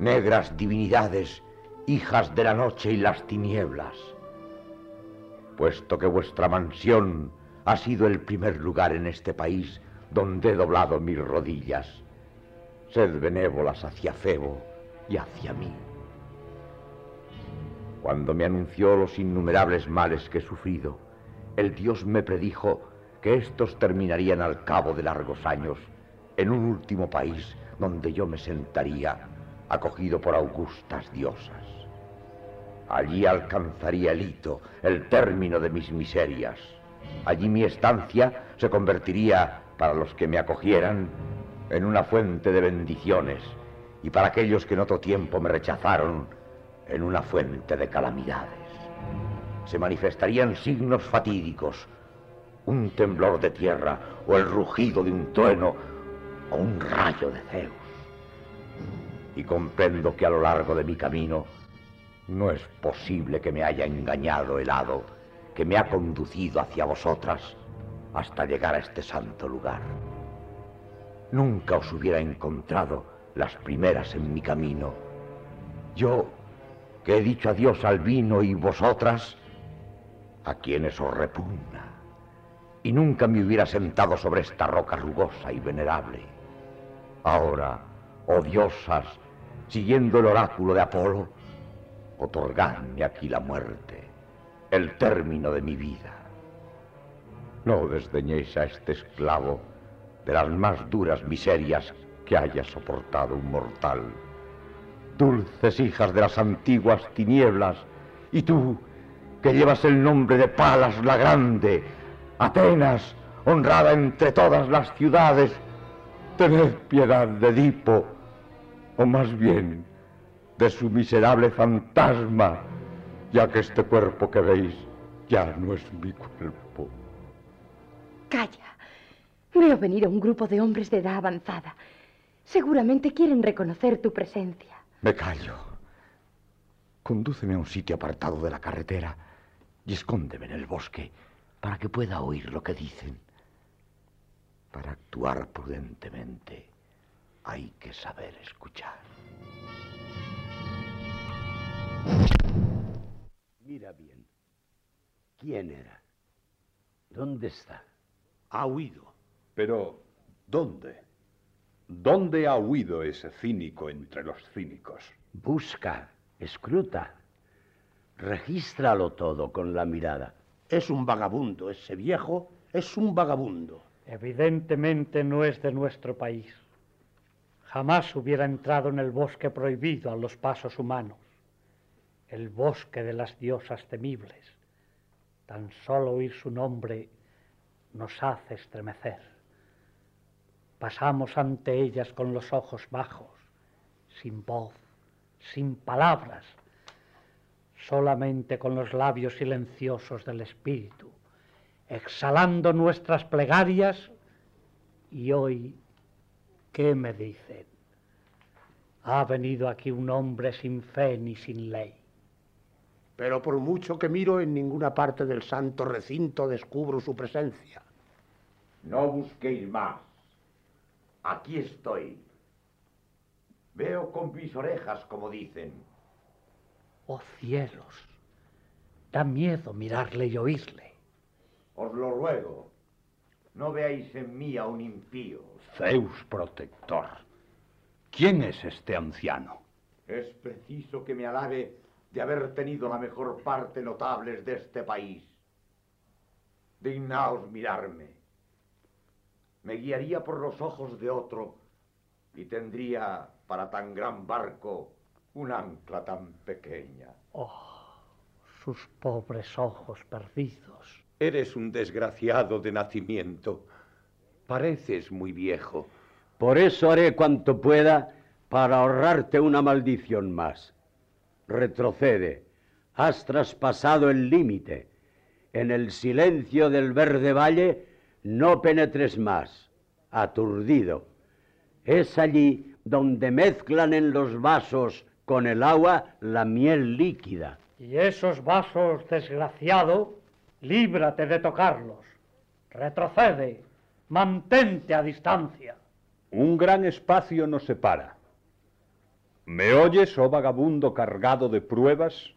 negras 0.00 0.56
divinidades, 0.56 1.44
hijas 1.86 2.34
de 2.34 2.42
la 2.42 2.54
noche 2.54 2.90
y 2.90 2.96
las 2.96 3.24
tinieblas. 3.28 3.96
Puesto 5.56 5.96
que 5.96 6.06
vuestra 6.06 6.48
mansión 6.48 7.30
ha 7.64 7.76
sido 7.76 8.08
el 8.08 8.20
primer 8.20 8.56
lugar 8.56 8.92
en 8.92 9.06
este 9.06 9.32
país 9.32 9.80
donde 10.10 10.50
he 10.50 10.54
doblado 10.56 10.98
mis 10.98 11.18
rodillas, 11.18 12.02
sed 12.90 13.20
benévolas 13.20 13.84
hacia 13.84 14.12
Febo 14.12 14.60
y 15.08 15.16
hacia 15.16 15.52
mí. 15.52 15.72
Cuando 18.02 18.34
me 18.34 18.44
anunció 18.44 18.96
los 18.96 19.18
innumerables 19.18 19.88
males 19.88 20.28
que 20.30 20.38
he 20.38 20.42
sufrido, 20.42 20.98
el 21.56 21.74
Dios 21.74 22.06
me 22.06 22.22
predijo 22.22 22.80
que 23.20 23.34
estos 23.34 23.78
terminarían 23.78 24.40
al 24.40 24.64
cabo 24.64 24.94
de 24.94 25.02
largos 25.02 25.44
años 25.44 25.78
en 26.36 26.50
un 26.50 26.64
último 26.64 27.10
país 27.10 27.56
donde 27.78 28.12
yo 28.12 28.26
me 28.26 28.38
sentaría 28.38 29.28
acogido 29.68 30.20
por 30.20 30.34
augustas 30.34 31.12
diosas. 31.12 31.64
Allí 32.88 33.26
alcanzaría 33.26 34.12
el 34.12 34.22
hito, 34.22 34.60
el 34.82 35.08
término 35.08 35.60
de 35.60 35.68
mis 35.68 35.90
miserias. 35.92 36.58
Allí 37.24 37.48
mi 37.48 37.64
estancia 37.64 38.44
se 38.56 38.70
convertiría, 38.70 39.62
para 39.76 39.94
los 39.94 40.14
que 40.14 40.26
me 40.26 40.38
acogieran, 40.38 41.08
en 41.70 41.84
una 41.84 42.04
fuente 42.04 42.52
de 42.52 42.60
bendiciones, 42.60 43.42
y 44.02 44.10
para 44.10 44.28
aquellos 44.28 44.64
que 44.64 44.74
en 44.74 44.80
otro 44.80 45.00
tiempo 45.00 45.40
me 45.40 45.48
rechazaron, 45.48 46.26
en 46.86 47.02
una 47.02 47.20
fuente 47.22 47.76
de 47.76 47.88
calamidades. 47.88 48.68
Se 49.66 49.78
manifestarían 49.78 50.56
signos 50.56 51.02
fatídicos, 51.02 51.86
un 52.64 52.90
temblor 52.90 53.38
de 53.40 53.50
tierra, 53.50 53.98
o 54.26 54.36
el 54.36 54.44
rugido 54.44 55.02
de 55.04 55.12
un 55.12 55.32
trueno, 55.32 55.74
o 56.50 56.56
un 56.56 56.80
rayo 56.80 57.30
de 57.30 57.40
Zeus. 57.50 57.72
Y 59.36 59.44
comprendo 59.44 60.16
que 60.16 60.26
a 60.26 60.30
lo 60.30 60.40
largo 60.40 60.74
de 60.74 60.84
mi 60.84 60.96
camino 60.96 61.44
no 62.28 62.50
es 62.50 62.62
posible 62.80 63.40
que 63.40 63.52
me 63.52 63.62
haya 63.62 63.84
engañado 63.84 64.58
el 64.58 64.70
hado 64.70 65.18
que 65.58 65.64
me 65.64 65.76
ha 65.76 65.88
conducido 65.88 66.60
hacia 66.60 66.84
vosotras 66.84 67.42
hasta 68.14 68.44
llegar 68.44 68.76
a 68.76 68.78
este 68.78 69.02
santo 69.02 69.48
lugar. 69.48 69.80
Nunca 71.30 71.76
os 71.76 71.92
hubiera 71.92 72.18
encontrado 72.18 73.04
las 73.34 73.54
primeras 73.56 74.14
en 74.14 74.32
mi 74.32 74.40
camino. 74.40 74.94
Yo, 75.94 76.26
que 77.04 77.18
he 77.18 77.20
dicho 77.20 77.50
adiós 77.50 77.84
al 77.84 77.98
vino 77.98 78.42
y 78.42 78.54
vosotras, 78.54 79.36
a 80.44 80.54
quienes 80.54 80.98
os 81.00 81.14
repugna. 81.14 81.92
Y 82.82 82.92
nunca 82.92 83.26
me 83.26 83.42
hubiera 83.42 83.66
sentado 83.66 84.16
sobre 84.16 84.40
esta 84.40 84.66
roca 84.66 84.96
rugosa 84.96 85.52
y 85.52 85.60
venerable. 85.60 86.22
Ahora, 87.24 87.80
oh 88.26 88.40
diosas, 88.40 89.06
siguiendo 89.68 90.20
el 90.20 90.26
oráculo 90.26 90.72
de 90.72 90.80
Apolo, 90.80 91.28
otorgadme 92.18 93.04
aquí 93.04 93.28
la 93.28 93.40
muerte, 93.40 94.04
el 94.70 94.96
término 94.96 95.50
de 95.50 95.60
mi 95.60 95.76
vida. 95.76 96.14
No 97.64 97.86
desdeñéis 97.86 98.56
a 98.56 98.64
este 98.64 98.92
esclavo 98.92 99.60
de 100.28 100.34
las 100.34 100.50
más 100.50 100.78
duras 100.90 101.24
miserias 101.24 101.94
que 102.26 102.36
haya 102.36 102.62
soportado 102.62 103.34
un 103.34 103.50
mortal. 103.50 104.02
Dulces 105.16 105.80
hijas 105.80 106.12
de 106.12 106.20
las 106.20 106.36
antiguas 106.36 107.02
tinieblas, 107.14 107.78
y 108.30 108.42
tú, 108.42 108.78
que 109.42 109.54
llevas 109.54 109.82
el 109.86 110.02
nombre 110.02 110.36
de 110.36 110.46
Palas 110.46 111.02
la 111.02 111.16
Grande, 111.16 111.82
Atenas, 112.38 113.14
honrada 113.46 113.92
entre 113.92 114.30
todas 114.32 114.68
las 114.68 114.94
ciudades, 114.96 115.50
tened 116.36 116.74
piedad 116.90 117.26
de 117.26 117.48
Edipo, 117.48 118.04
o 118.98 119.06
más 119.06 119.36
bien 119.38 119.82
de 120.58 120.68
su 120.68 120.90
miserable 120.90 121.48
fantasma, 121.50 122.60
ya 123.32 123.48
que 123.48 123.60
este 123.60 123.82
cuerpo 123.82 124.30
que 124.30 124.40
veis 124.42 124.74
ya 125.26 125.54
no 125.56 125.72
es 125.72 125.92
mi 125.94 126.12
cuerpo. 126.12 126.90
Calla. 128.28 128.77
Veo 129.58 129.76
venir 129.76 130.04
a 130.04 130.08
un 130.08 130.20
grupo 130.20 130.46
de 130.46 130.60
hombres 130.60 130.88
de 130.88 130.98
edad 130.98 131.16
avanzada. 131.16 131.74
Seguramente 132.44 133.12
quieren 133.12 133.42
reconocer 133.42 134.00
tu 134.00 134.12
presencia. 134.12 134.76
Me 135.02 135.14
callo. 135.14 135.56
Condúceme 137.02 137.54
a 137.54 137.58
un 137.58 137.66
sitio 137.66 137.96
apartado 137.96 138.40
de 138.40 138.50
la 138.50 138.60
carretera 138.60 139.16
y 139.84 139.94
escóndeme 139.94 140.46
en 140.46 140.52
el 140.52 140.66
bosque 140.66 141.10
para 141.60 141.76
que 141.76 141.88
pueda 141.88 142.20
oír 142.20 142.52
lo 142.52 142.62
que 142.62 142.72
dicen. 142.72 143.18
Para 144.70 144.92
actuar 144.92 145.48
prudentemente 145.48 146.66
hay 147.42 147.70
que 147.80 147.92
saber 147.92 148.34
escuchar. 148.40 149.00
Mira 153.64 153.92
bien. 153.92 154.24
¿Quién 155.36 155.72
era? 155.72 156.00
¿Dónde 157.10 157.48
está? 157.48 157.82
Ha 158.50 158.64
huido. 158.66 159.17
Pero, 159.58 160.04
¿dónde? 160.46 161.00
¿Dónde 161.88 162.46
ha 162.46 162.54
huido 162.54 163.02
ese 163.02 163.28
cínico 163.40 163.90
entre 163.90 164.22
los 164.22 164.40
cínicos? 164.50 165.02
Busca, 165.32 166.12
escruta. 166.38 167.16
Regístralo 168.18 169.14
todo 169.14 169.50
con 169.50 169.74
la 169.74 169.84
mirada. 169.84 170.32
Es 170.68 170.90
un 170.90 171.04
vagabundo, 171.04 171.70
ese 171.70 171.96
viejo 171.96 172.52
es 172.72 172.96
un 172.96 173.16
vagabundo. 173.16 173.82
Evidentemente 174.06 175.24
no 175.24 175.44
es 175.44 175.60
de 175.60 175.72
nuestro 175.72 176.16
país. 176.16 176.54
Jamás 177.64 178.14
hubiera 178.14 178.44
entrado 178.44 178.90
en 178.90 179.00
el 179.00 179.10
bosque 179.10 179.50
prohibido 179.50 180.12
a 180.12 180.16
los 180.16 180.36
pasos 180.36 180.78
humanos, 180.78 181.18
el 182.28 182.48
bosque 182.48 183.02
de 183.02 183.12
las 183.12 183.36
diosas 183.40 183.84
temibles. 183.88 184.54
Tan 185.46 185.72
solo 185.84 186.12
oír 186.12 186.32
su 186.32 186.48
nombre 186.48 187.08
nos 187.92 188.22
hace 188.22 188.54
estremecer. 188.54 189.37
Pasamos 190.78 191.36
ante 191.36 191.80
ellas 191.80 192.12
con 192.12 192.32
los 192.32 192.52
ojos 192.52 192.86
bajos, 192.90 193.30
sin 194.20 194.44
voz, 194.44 194.72
sin 195.52 195.74
palabras, 195.74 196.44
solamente 197.86 198.58
con 198.58 198.74
los 198.74 198.92
labios 198.92 199.36
silenciosos 199.36 200.24
del 200.24 200.40
espíritu, 200.40 201.10
exhalando 201.88 202.72
nuestras 202.72 203.24
plegarias 203.24 204.10
y 205.10 205.32
hoy, 205.32 205.74
¿qué 206.72 206.94
me 206.94 207.12
dicen? 207.12 207.66
Ha 209.02 209.24
venido 209.24 209.68
aquí 209.68 209.90
un 209.90 210.10
hombre 210.10 210.52
sin 210.52 210.82
fe 210.82 211.16
ni 211.18 211.34
sin 211.34 211.70
ley. 211.70 211.94
Pero 213.16 213.42
por 213.42 213.58
mucho 213.58 213.98
que 213.98 214.08
miro 214.08 214.40
en 214.40 214.54
ninguna 214.54 214.94
parte 214.94 215.26
del 215.26 215.42
santo 215.42 215.84
recinto 215.84 216.46
descubro 216.46 217.00
su 217.00 217.16
presencia. 217.16 217.82
No 218.84 219.08
busquéis 219.08 219.68
más. 219.68 220.07
Aquí 221.22 221.58
estoy. 221.58 222.18
Veo 223.74 224.10
con 224.10 224.34
mis 224.34 224.54
orejas, 224.56 225.04
como 225.06 225.30
dicen. 225.30 225.72
Oh 227.06 227.20
cielos, 227.38 227.94
da 229.12 229.24
miedo 229.24 229.72
mirarle 229.72 230.26
y 230.26 230.36
oírle. 230.36 230.94
Os 231.74 231.94
lo 231.94 232.10
ruego. 232.10 232.70
No 233.54 233.72
veáis 233.72 234.14
en 234.14 234.36
mí 234.36 234.56
a 234.56 234.66
un 234.66 234.80
impío. 234.80 235.40
Zeus 235.76 236.24
protector. 236.28 237.06
¿Quién 238.10 238.42
es 238.42 238.62
este 238.64 238.96
anciano? 238.96 239.62
Es 240.06 240.26
preciso 240.42 241.04
que 241.04 241.14
me 241.14 241.26
alabe 241.26 241.76
de 242.10 242.20
haber 242.20 242.54
tenido 242.54 242.88
la 242.88 242.98
mejor 242.98 243.42
parte 243.42 243.82
notables 243.82 244.44
de 244.44 244.54
este 244.54 244.82
país. 244.82 245.22
Dignaos 246.80 247.50
mirarme. 247.50 248.17
Me 249.68 249.74
guiaría 249.74 250.24
por 250.24 250.38
los 250.40 250.62
ojos 250.62 250.98
de 250.98 251.10
otro 251.10 251.54
y 252.34 252.46
tendría 252.46 253.28
para 253.46 253.68
tan 253.68 253.94
gran 253.94 254.26
barco 254.26 254.94
un 255.34 255.52
ancla 255.52 256.06
tan 256.06 256.32
pequeña. 256.46 257.08
Oh, 257.32 257.52
sus 258.64 258.78
pobres 258.98 259.58
ojos 259.58 260.02
perdidos. 260.08 261.04
Eres 261.20 261.54
un 261.54 261.70
desgraciado 261.70 262.60
de 262.60 262.72
nacimiento. 262.72 263.66
Pareces 264.46 265.12
muy 265.12 265.32
viejo. 265.32 265.86
Por 266.38 266.56
eso 266.56 266.90
haré 266.90 267.14
cuanto 267.14 267.60
pueda 267.60 268.14
para 268.48 268.78
ahorrarte 268.78 269.38
una 269.38 269.60
maldición 269.60 270.32
más. 270.32 270.72
Retrocede. 271.46 272.42
Has 272.94 273.26
traspasado 273.26 274.08
el 274.08 274.30
límite. 274.30 274.88
En 275.52 275.70
el 275.70 275.90
silencio 275.90 276.70
del 276.70 276.94
verde 276.94 277.34
valle 277.34 277.87
no 278.28 278.60
penetres 278.60 279.16
más. 279.16 279.70
Aturdido. 280.10 281.06
Es 281.86 282.18
allí 282.18 282.74
donde 282.84 283.30
mezclan 283.30 283.94
en 283.94 284.12
los 284.12 284.38
vasos 284.42 285.06
con 285.24 285.46
el 285.46 285.62
agua 285.62 286.04
la 286.20 286.44
miel 286.44 286.98
líquida. 286.98 287.58
Y 287.78 287.96
esos 287.96 288.44
vasos, 288.44 289.08
desgraciado, 289.08 290.18
líbrate 290.60 291.24
de 291.24 291.38
tocarlos. 291.38 292.04
Retrocede. 292.70 293.62
Mantente 294.10 294.94
a 294.94 295.02
distancia. 295.02 295.76
Un 296.30 296.58
gran 296.58 296.84
espacio 296.84 297.46
nos 297.46 297.64
separa. 297.64 298.14
¿Me 299.46 299.72
oyes, 299.72 300.18
oh 300.18 300.28
vagabundo 300.28 300.92
cargado 300.92 301.48
de 301.48 301.62
pruebas? 301.62 302.34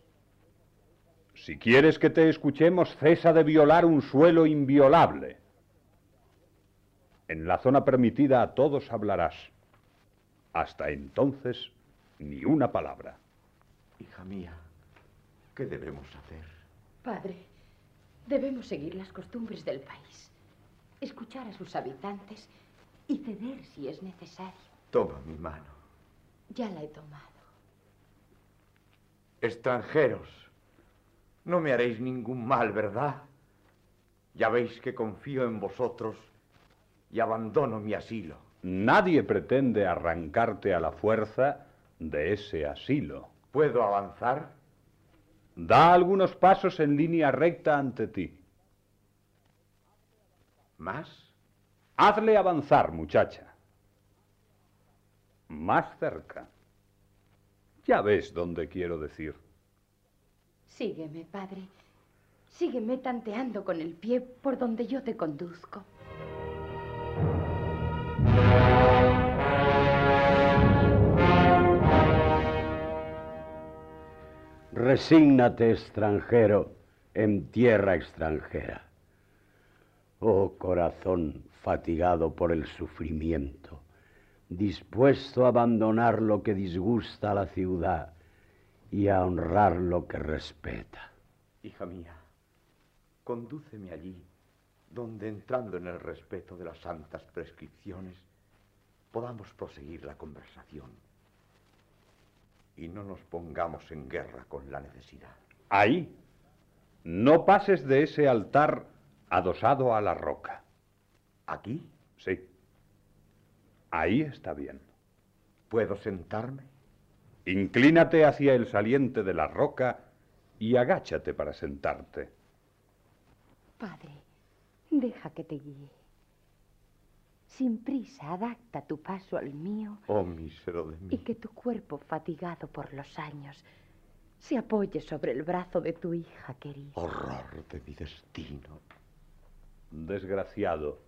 Si 1.33 1.57
quieres 1.57 1.99
que 1.99 2.09
te 2.09 2.29
escuchemos, 2.29 2.95
cesa 2.95 3.33
de 3.33 3.43
violar 3.43 3.83
un 3.83 4.01
suelo 4.01 4.45
inviolable. 4.45 5.40
En 7.31 7.47
la 7.47 7.59
zona 7.59 7.85
permitida 7.85 8.41
a 8.41 8.53
todos 8.55 8.91
hablarás. 8.91 9.35
Hasta 10.51 10.89
entonces, 10.89 11.71
ni 12.19 12.43
una 12.43 12.73
palabra. 12.73 13.15
Hija 13.99 14.25
mía, 14.25 14.53
¿qué 15.55 15.65
debemos 15.65 16.05
hacer? 16.13 16.43
Padre, 17.01 17.37
debemos 18.27 18.67
seguir 18.67 18.95
las 18.95 19.13
costumbres 19.13 19.63
del 19.63 19.79
país, 19.79 20.29
escuchar 20.99 21.47
a 21.47 21.53
sus 21.53 21.73
habitantes 21.73 22.49
y 23.07 23.19
ceder 23.19 23.63
si 23.63 23.87
es 23.87 24.03
necesario. 24.03 24.51
Toma 24.89 25.21
mi 25.25 25.37
mano. 25.37 25.71
Ya 26.49 26.69
la 26.69 26.83
he 26.83 26.89
tomado. 26.89 27.31
Extranjeros, 29.39 30.27
no 31.45 31.61
me 31.61 31.71
haréis 31.71 31.97
ningún 32.01 32.45
mal, 32.45 32.73
¿verdad? 32.73 33.21
Ya 34.33 34.49
veis 34.49 34.81
que 34.81 34.93
confío 34.93 35.45
en 35.45 35.61
vosotros 35.61 36.17
y 37.11 37.19
abandono 37.19 37.79
mi 37.79 37.93
asilo. 37.93 38.37
Nadie 38.63 39.23
pretende 39.23 39.87
arrancarte 39.87 40.73
a 40.73 40.79
la 40.79 40.91
fuerza 40.91 41.65
de 41.99 42.33
ese 42.33 42.65
asilo. 42.65 43.29
¿Puedo 43.51 43.83
avanzar? 43.83 44.53
Da 45.55 45.93
algunos 45.93 46.35
pasos 46.35 46.79
en 46.79 46.95
línea 46.95 47.31
recta 47.31 47.77
ante 47.77 48.07
ti. 48.07 48.39
¿Más? 50.77 51.07
Hazle 51.97 52.37
avanzar, 52.37 52.91
muchacha. 52.91 53.53
Más 55.49 55.97
cerca. 55.99 56.47
Ya 57.85 58.01
ves 58.01 58.33
dónde 58.33 58.69
quiero 58.69 58.97
decir. 58.97 59.35
Sígueme, 60.67 61.25
padre. 61.25 61.67
Sígueme 62.47 62.97
tanteando 62.97 63.63
con 63.63 63.81
el 63.81 63.93
pie 63.93 64.21
por 64.21 64.57
donde 64.57 64.87
yo 64.87 65.03
te 65.03 65.17
conduzco. 65.17 65.83
Resígnate, 74.81 75.69
extranjero, 75.69 76.71
en 77.13 77.51
tierra 77.51 77.93
extranjera. 77.93 78.89
Oh 80.19 80.57
corazón 80.57 81.43
fatigado 81.61 82.33
por 82.33 82.51
el 82.51 82.65
sufrimiento, 82.65 83.79
dispuesto 84.49 85.45
a 85.45 85.49
abandonar 85.49 86.19
lo 86.19 86.41
que 86.41 86.55
disgusta 86.55 87.29
a 87.29 87.35
la 87.35 87.45
ciudad 87.45 88.13
y 88.89 89.07
a 89.07 89.23
honrar 89.23 89.75
lo 89.75 90.07
que 90.07 90.17
respeta. 90.17 91.11
Hija 91.61 91.85
mía, 91.85 92.15
condúceme 93.23 93.91
allí, 93.91 94.25
donde 94.89 95.27
entrando 95.27 95.77
en 95.77 95.85
el 95.85 95.99
respeto 95.99 96.57
de 96.57 96.65
las 96.65 96.79
santas 96.79 97.21
prescripciones, 97.25 98.17
podamos 99.11 99.47
proseguir 99.53 100.03
la 100.05 100.17
conversación 100.17 100.89
y 102.75 102.87
no 102.87 103.03
nos 103.03 103.19
pongamos 103.21 103.89
en 103.91 104.09
guerra 104.09 104.45
con 104.47 104.71
la 104.71 104.79
necesidad. 104.79 105.35
Ahí. 105.69 106.15
No 107.03 107.45
pases 107.45 107.85
de 107.85 108.03
ese 108.03 108.27
altar 108.27 108.85
adosado 109.29 109.95
a 109.95 110.01
la 110.01 110.13
roca. 110.13 110.63
¿Aquí? 111.47 111.87
Sí. 112.17 112.39
Ahí 113.89 114.21
está 114.21 114.53
bien. 114.53 114.79
¿Puedo 115.69 115.97
sentarme? 115.97 116.63
Inclínate 117.45 118.25
hacia 118.25 118.53
el 118.53 118.67
saliente 118.67 119.23
de 119.23 119.33
la 119.33 119.47
roca 119.47 119.99
y 120.59 120.75
agáchate 120.75 121.33
para 121.33 121.53
sentarte. 121.53 122.29
Padre, 123.77 124.21
deja 124.91 125.31
que 125.31 125.43
te 125.43 125.55
guíe. 125.55 126.00
Sin 127.57 127.83
prisa, 127.83 128.33
adapta 128.33 128.81
tu 128.81 129.01
paso 129.01 129.37
al 129.37 129.53
mío. 129.53 129.97
Oh, 130.07 130.23
mísero 130.23 130.89
de 130.89 130.97
mí. 130.97 131.07
Y 131.11 131.17
que 131.17 131.35
tu 131.35 131.49
cuerpo, 131.49 131.97
fatigado 131.97 132.67
por 132.67 132.93
los 132.93 133.19
años, 133.19 133.61
se 134.39 134.57
apoye 134.57 135.01
sobre 135.01 135.33
el 135.33 135.43
brazo 135.43 135.81
de 135.81 135.93
tu 135.93 136.13
hija 136.13 136.53
querida. 136.55 136.93
Horror 136.95 137.67
de 137.69 137.81
mi 137.85 137.93
destino. 137.93 138.79
Desgraciado, 139.91 140.99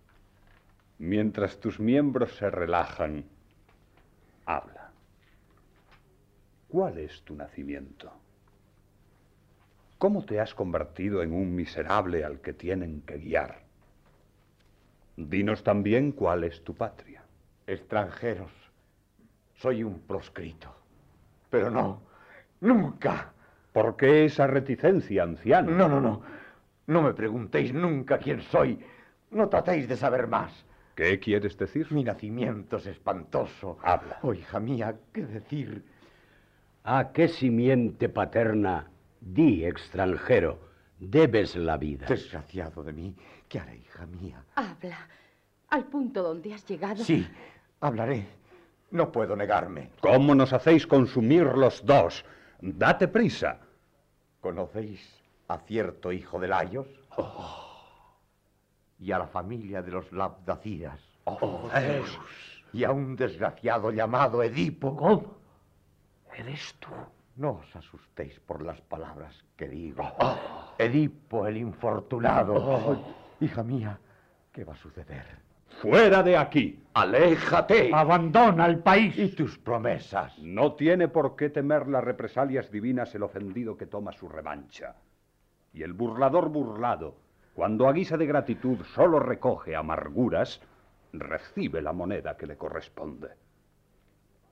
mientras 0.98 1.58
tus 1.58 1.80
miembros 1.80 2.36
se 2.36 2.50
relajan, 2.50 3.24
habla. 4.44 4.92
¿Cuál 6.68 6.98
es 6.98 7.22
tu 7.22 7.34
nacimiento? 7.34 8.12
¿Cómo 9.96 10.24
te 10.26 10.40
has 10.40 10.54
convertido 10.54 11.22
en 11.22 11.32
un 11.32 11.54
miserable 11.54 12.22
al 12.22 12.40
que 12.40 12.52
tienen 12.52 13.00
que 13.00 13.16
guiar? 13.16 13.63
Dinos 15.16 15.62
también 15.62 16.12
cuál 16.12 16.44
es 16.44 16.62
tu 16.64 16.74
patria. 16.74 17.22
Extranjeros, 17.66 18.50
soy 19.54 19.84
un 19.84 20.00
proscrito. 20.00 20.74
Pero 21.50 21.70
no, 21.70 22.02
nunca. 22.60 23.32
¿Por 23.72 23.96
qué 23.96 24.24
esa 24.24 24.46
reticencia, 24.46 25.22
anciano? 25.22 25.70
No, 25.70 25.88
no, 25.88 26.00
no. 26.00 26.22
No 26.86 27.02
me 27.02 27.14
preguntéis 27.14 27.72
nunca 27.72 28.18
quién 28.18 28.42
soy. 28.42 28.78
No 29.30 29.48
tratéis 29.48 29.88
de 29.88 29.96
saber 29.96 30.26
más. 30.26 30.52
¿Qué 30.94 31.18
quieres 31.18 31.56
decir? 31.58 31.90
Mi 31.90 32.04
nacimiento 32.04 32.76
es 32.76 32.86
espantoso. 32.86 33.78
Habla. 33.82 34.18
Oh, 34.22 34.32
hija 34.32 34.60
mía, 34.60 34.94
¿qué 35.12 35.26
decir? 35.26 35.84
¿A 36.84 37.12
qué 37.12 37.28
simiente 37.28 38.08
paterna, 38.08 38.90
di 39.20 39.64
extranjero, 39.64 40.60
debes 41.00 41.56
la 41.56 41.78
vida? 41.78 42.06
Desgraciado 42.06 42.84
de 42.84 42.92
mí, 42.92 43.16
¿qué 43.54 43.60
haré, 43.60 43.76
hija 43.76 44.04
mía? 44.06 44.44
Habla. 44.56 44.98
Al 45.68 45.84
punto 45.84 46.24
donde 46.24 46.52
has 46.52 46.66
llegado. 46.66 47.04
Sí, 47.04 47.24
hablaré. 47.80 48.26
No 48.90 49.12
puedo 49.12 49.36
negarme. 49.36 49.90
¿Cómo 50.00 50.34
nos 50.34 50.52
hacéis 50.52 50.88
consumir 50.88 51.44
los 51.44 51.86
dos? 51.86 52.24
Date 52.60 53.06
prisa. 53.06 53.60
¿Conocéis 54.40 55.22
a 55.46 55.58
cierto 55.58 56.10
hijo 56.10 56.40
de 56.40 56.48
Laios? 56.48 56.88
Y 58.98 59.12
a 59.12 59.18
la 59.18 59.28
familia 59.28 59.82
de 59.82 59.92
los 59.92 60.10
Labdacidas. 60.10 60.98
Oh, 61.22 61.70
Y 62.72 62.82
a 62.82 62.90
un 62.90 63.14
desgraciado 63.14 63.92
llamado 63.92 64.42
Edipo. 64.42 64.96
¿Cómo? 64.96 65.36
¿Eres 66.36 66.74
tú? 66.80 66.88
No 67.36 67.60
os 67.62 67.76
asustéis 67.76 68.40
por 68.40 68.62
las 68.62 68.80
palabras 68.80 69.44
que 69.56 69.68
digo. 69.68 70.04
Edipo 70.76 71.46
el 71.46 71.56
infortunado. 71.58 73.23
Hija 73.44 73.62
mía, 73.62 73.98
¿qué 74.52 74.64
va 74.64 74.72
a 74.72 74.76
suceder? 74.76 75.22
¡Fuera 75.82 76.22
de 76.22 76.34
aquí! 76.34 76.82
¡Aléjate! 76.94 77.90
Abandona 77.92 78.64
el 78.64 78.78
país. 78.78 79.18
¿Y 79.18 79.28
tus 79.34 79.58
promesas? 79.58 80.38
No 80.38 80.72
tiene 80.72 81.08
por 81.08 81.36
qué 81.36 81.50
temer 81.50 81.86
las 81.88 82.02
represalias 82.02 82.70
divinas 82.70 83.14
el 83.14 83.22
ofendido 83.22 83.76
que 83.76 83.84
toma 83.84 84.12
su 84.12 84.30
revancha. 84.30 84.94
Y 85.74 85.82
el 85.82 85.92
burlador 85.92 86.48
burlado, 86.48 87.16
cuando 87.52 87.86
a 87.86 87.92
guisa 87.92 88.16
de 88.16 88.24
gratitud 88.24 88.78
solo 88.94 89.20
recoge 89.20 89.76
amarguras, 89.76 90.62
recibe 91.12 91.82
la 91.82 91.92
moneda 91.92 92.38
que 92.38 92.46
le 92.46 92.56
corresponde. 92.56 93.28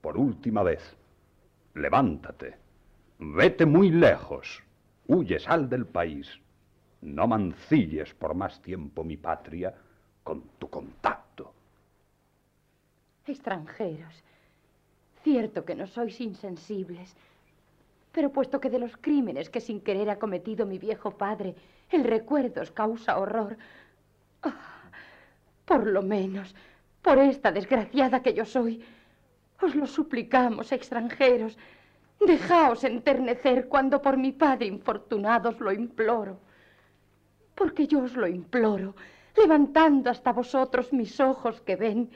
Por 0.01 0.17
última 0.17 0.61
vez, 0.61 0.95
levántate, 1.73 2.57
vete 3.17 3.65
muy 3.65 3.89
lejos, 3.89 4.61
huye, 5.07 5.39
sal 5.39 5.67
del 5.67 5.87
país. 5.87 6.42
No 7.03 7.27
mancilles 7.27 8.13
por 8.13 8.33
más 8.33 8.61
tiempo 8.61 9.03
mi 9.03 9.17
patria 9.17 9.73
con 10.23 10.41
tu 10.57 10.69
contacto. 10.69 11.51
Extranjeros, 13.27 14.23
cierto 15.21 15.65
que 15.65 15.75
no 15.75 15.85
sois 15.85 16.19
insensibles, 16.21 17.13
pero 18.13 18.31
puesto 18.31 18.61
que 18.61 18.69
de 18.69 18.79
los 18.79 18.95
crímenes 18.95 19.49
que 19.49 19.59
sin 19.59 19.81
querer 19.81 20.09
ha 20.09 20.19
cometido 20.19 20.65
mi 20.65 20.79
viejo 20.79 21.11
padre, 21.11 21.55
el 21.91 22.05
recuerdo 22.05 22.61
os 22.61 22.71
causa 22.71 23.19
horror, 23.19 23.57
ah, 24.43 24.87
por 25.65 25.85
lo 25.87 26.03
menos, 26.03 26.55
por 27.01 27.17
esta 27.17 27.51
desgraciada 27.51 28.23
que 28.23 28.33
yo 28.33 28.45
soy, 28.45 28.81
os 29.61 29.75
lo 29.75 29.87
suplicamos, 29.87 30.71
extranjeros, 30.71 31.57
dejaos 32.25 32.85
enternecer 32.85 33.67
cuando 33.67 34.01
por 34.01 34.15
mi 34.15 34.31
padre 34.31 34.67
infortunado 34.67 35.49
os 35.49 35.59
lo 35.59 35.73
imploro, 35.73 36.37
porque 37.55 37.87
yo 37.87 37.99
os 37.99 38.15
lo 38.15 38.27
imploro, 38.27 38.95
levantando 39.35 40.09
hasta 40.09 40.31
vosotros 40.31 40.93
mis 40.93 41.19
ojos 41.19 41.61
que 41.61 41.75
ven 41.75 42.09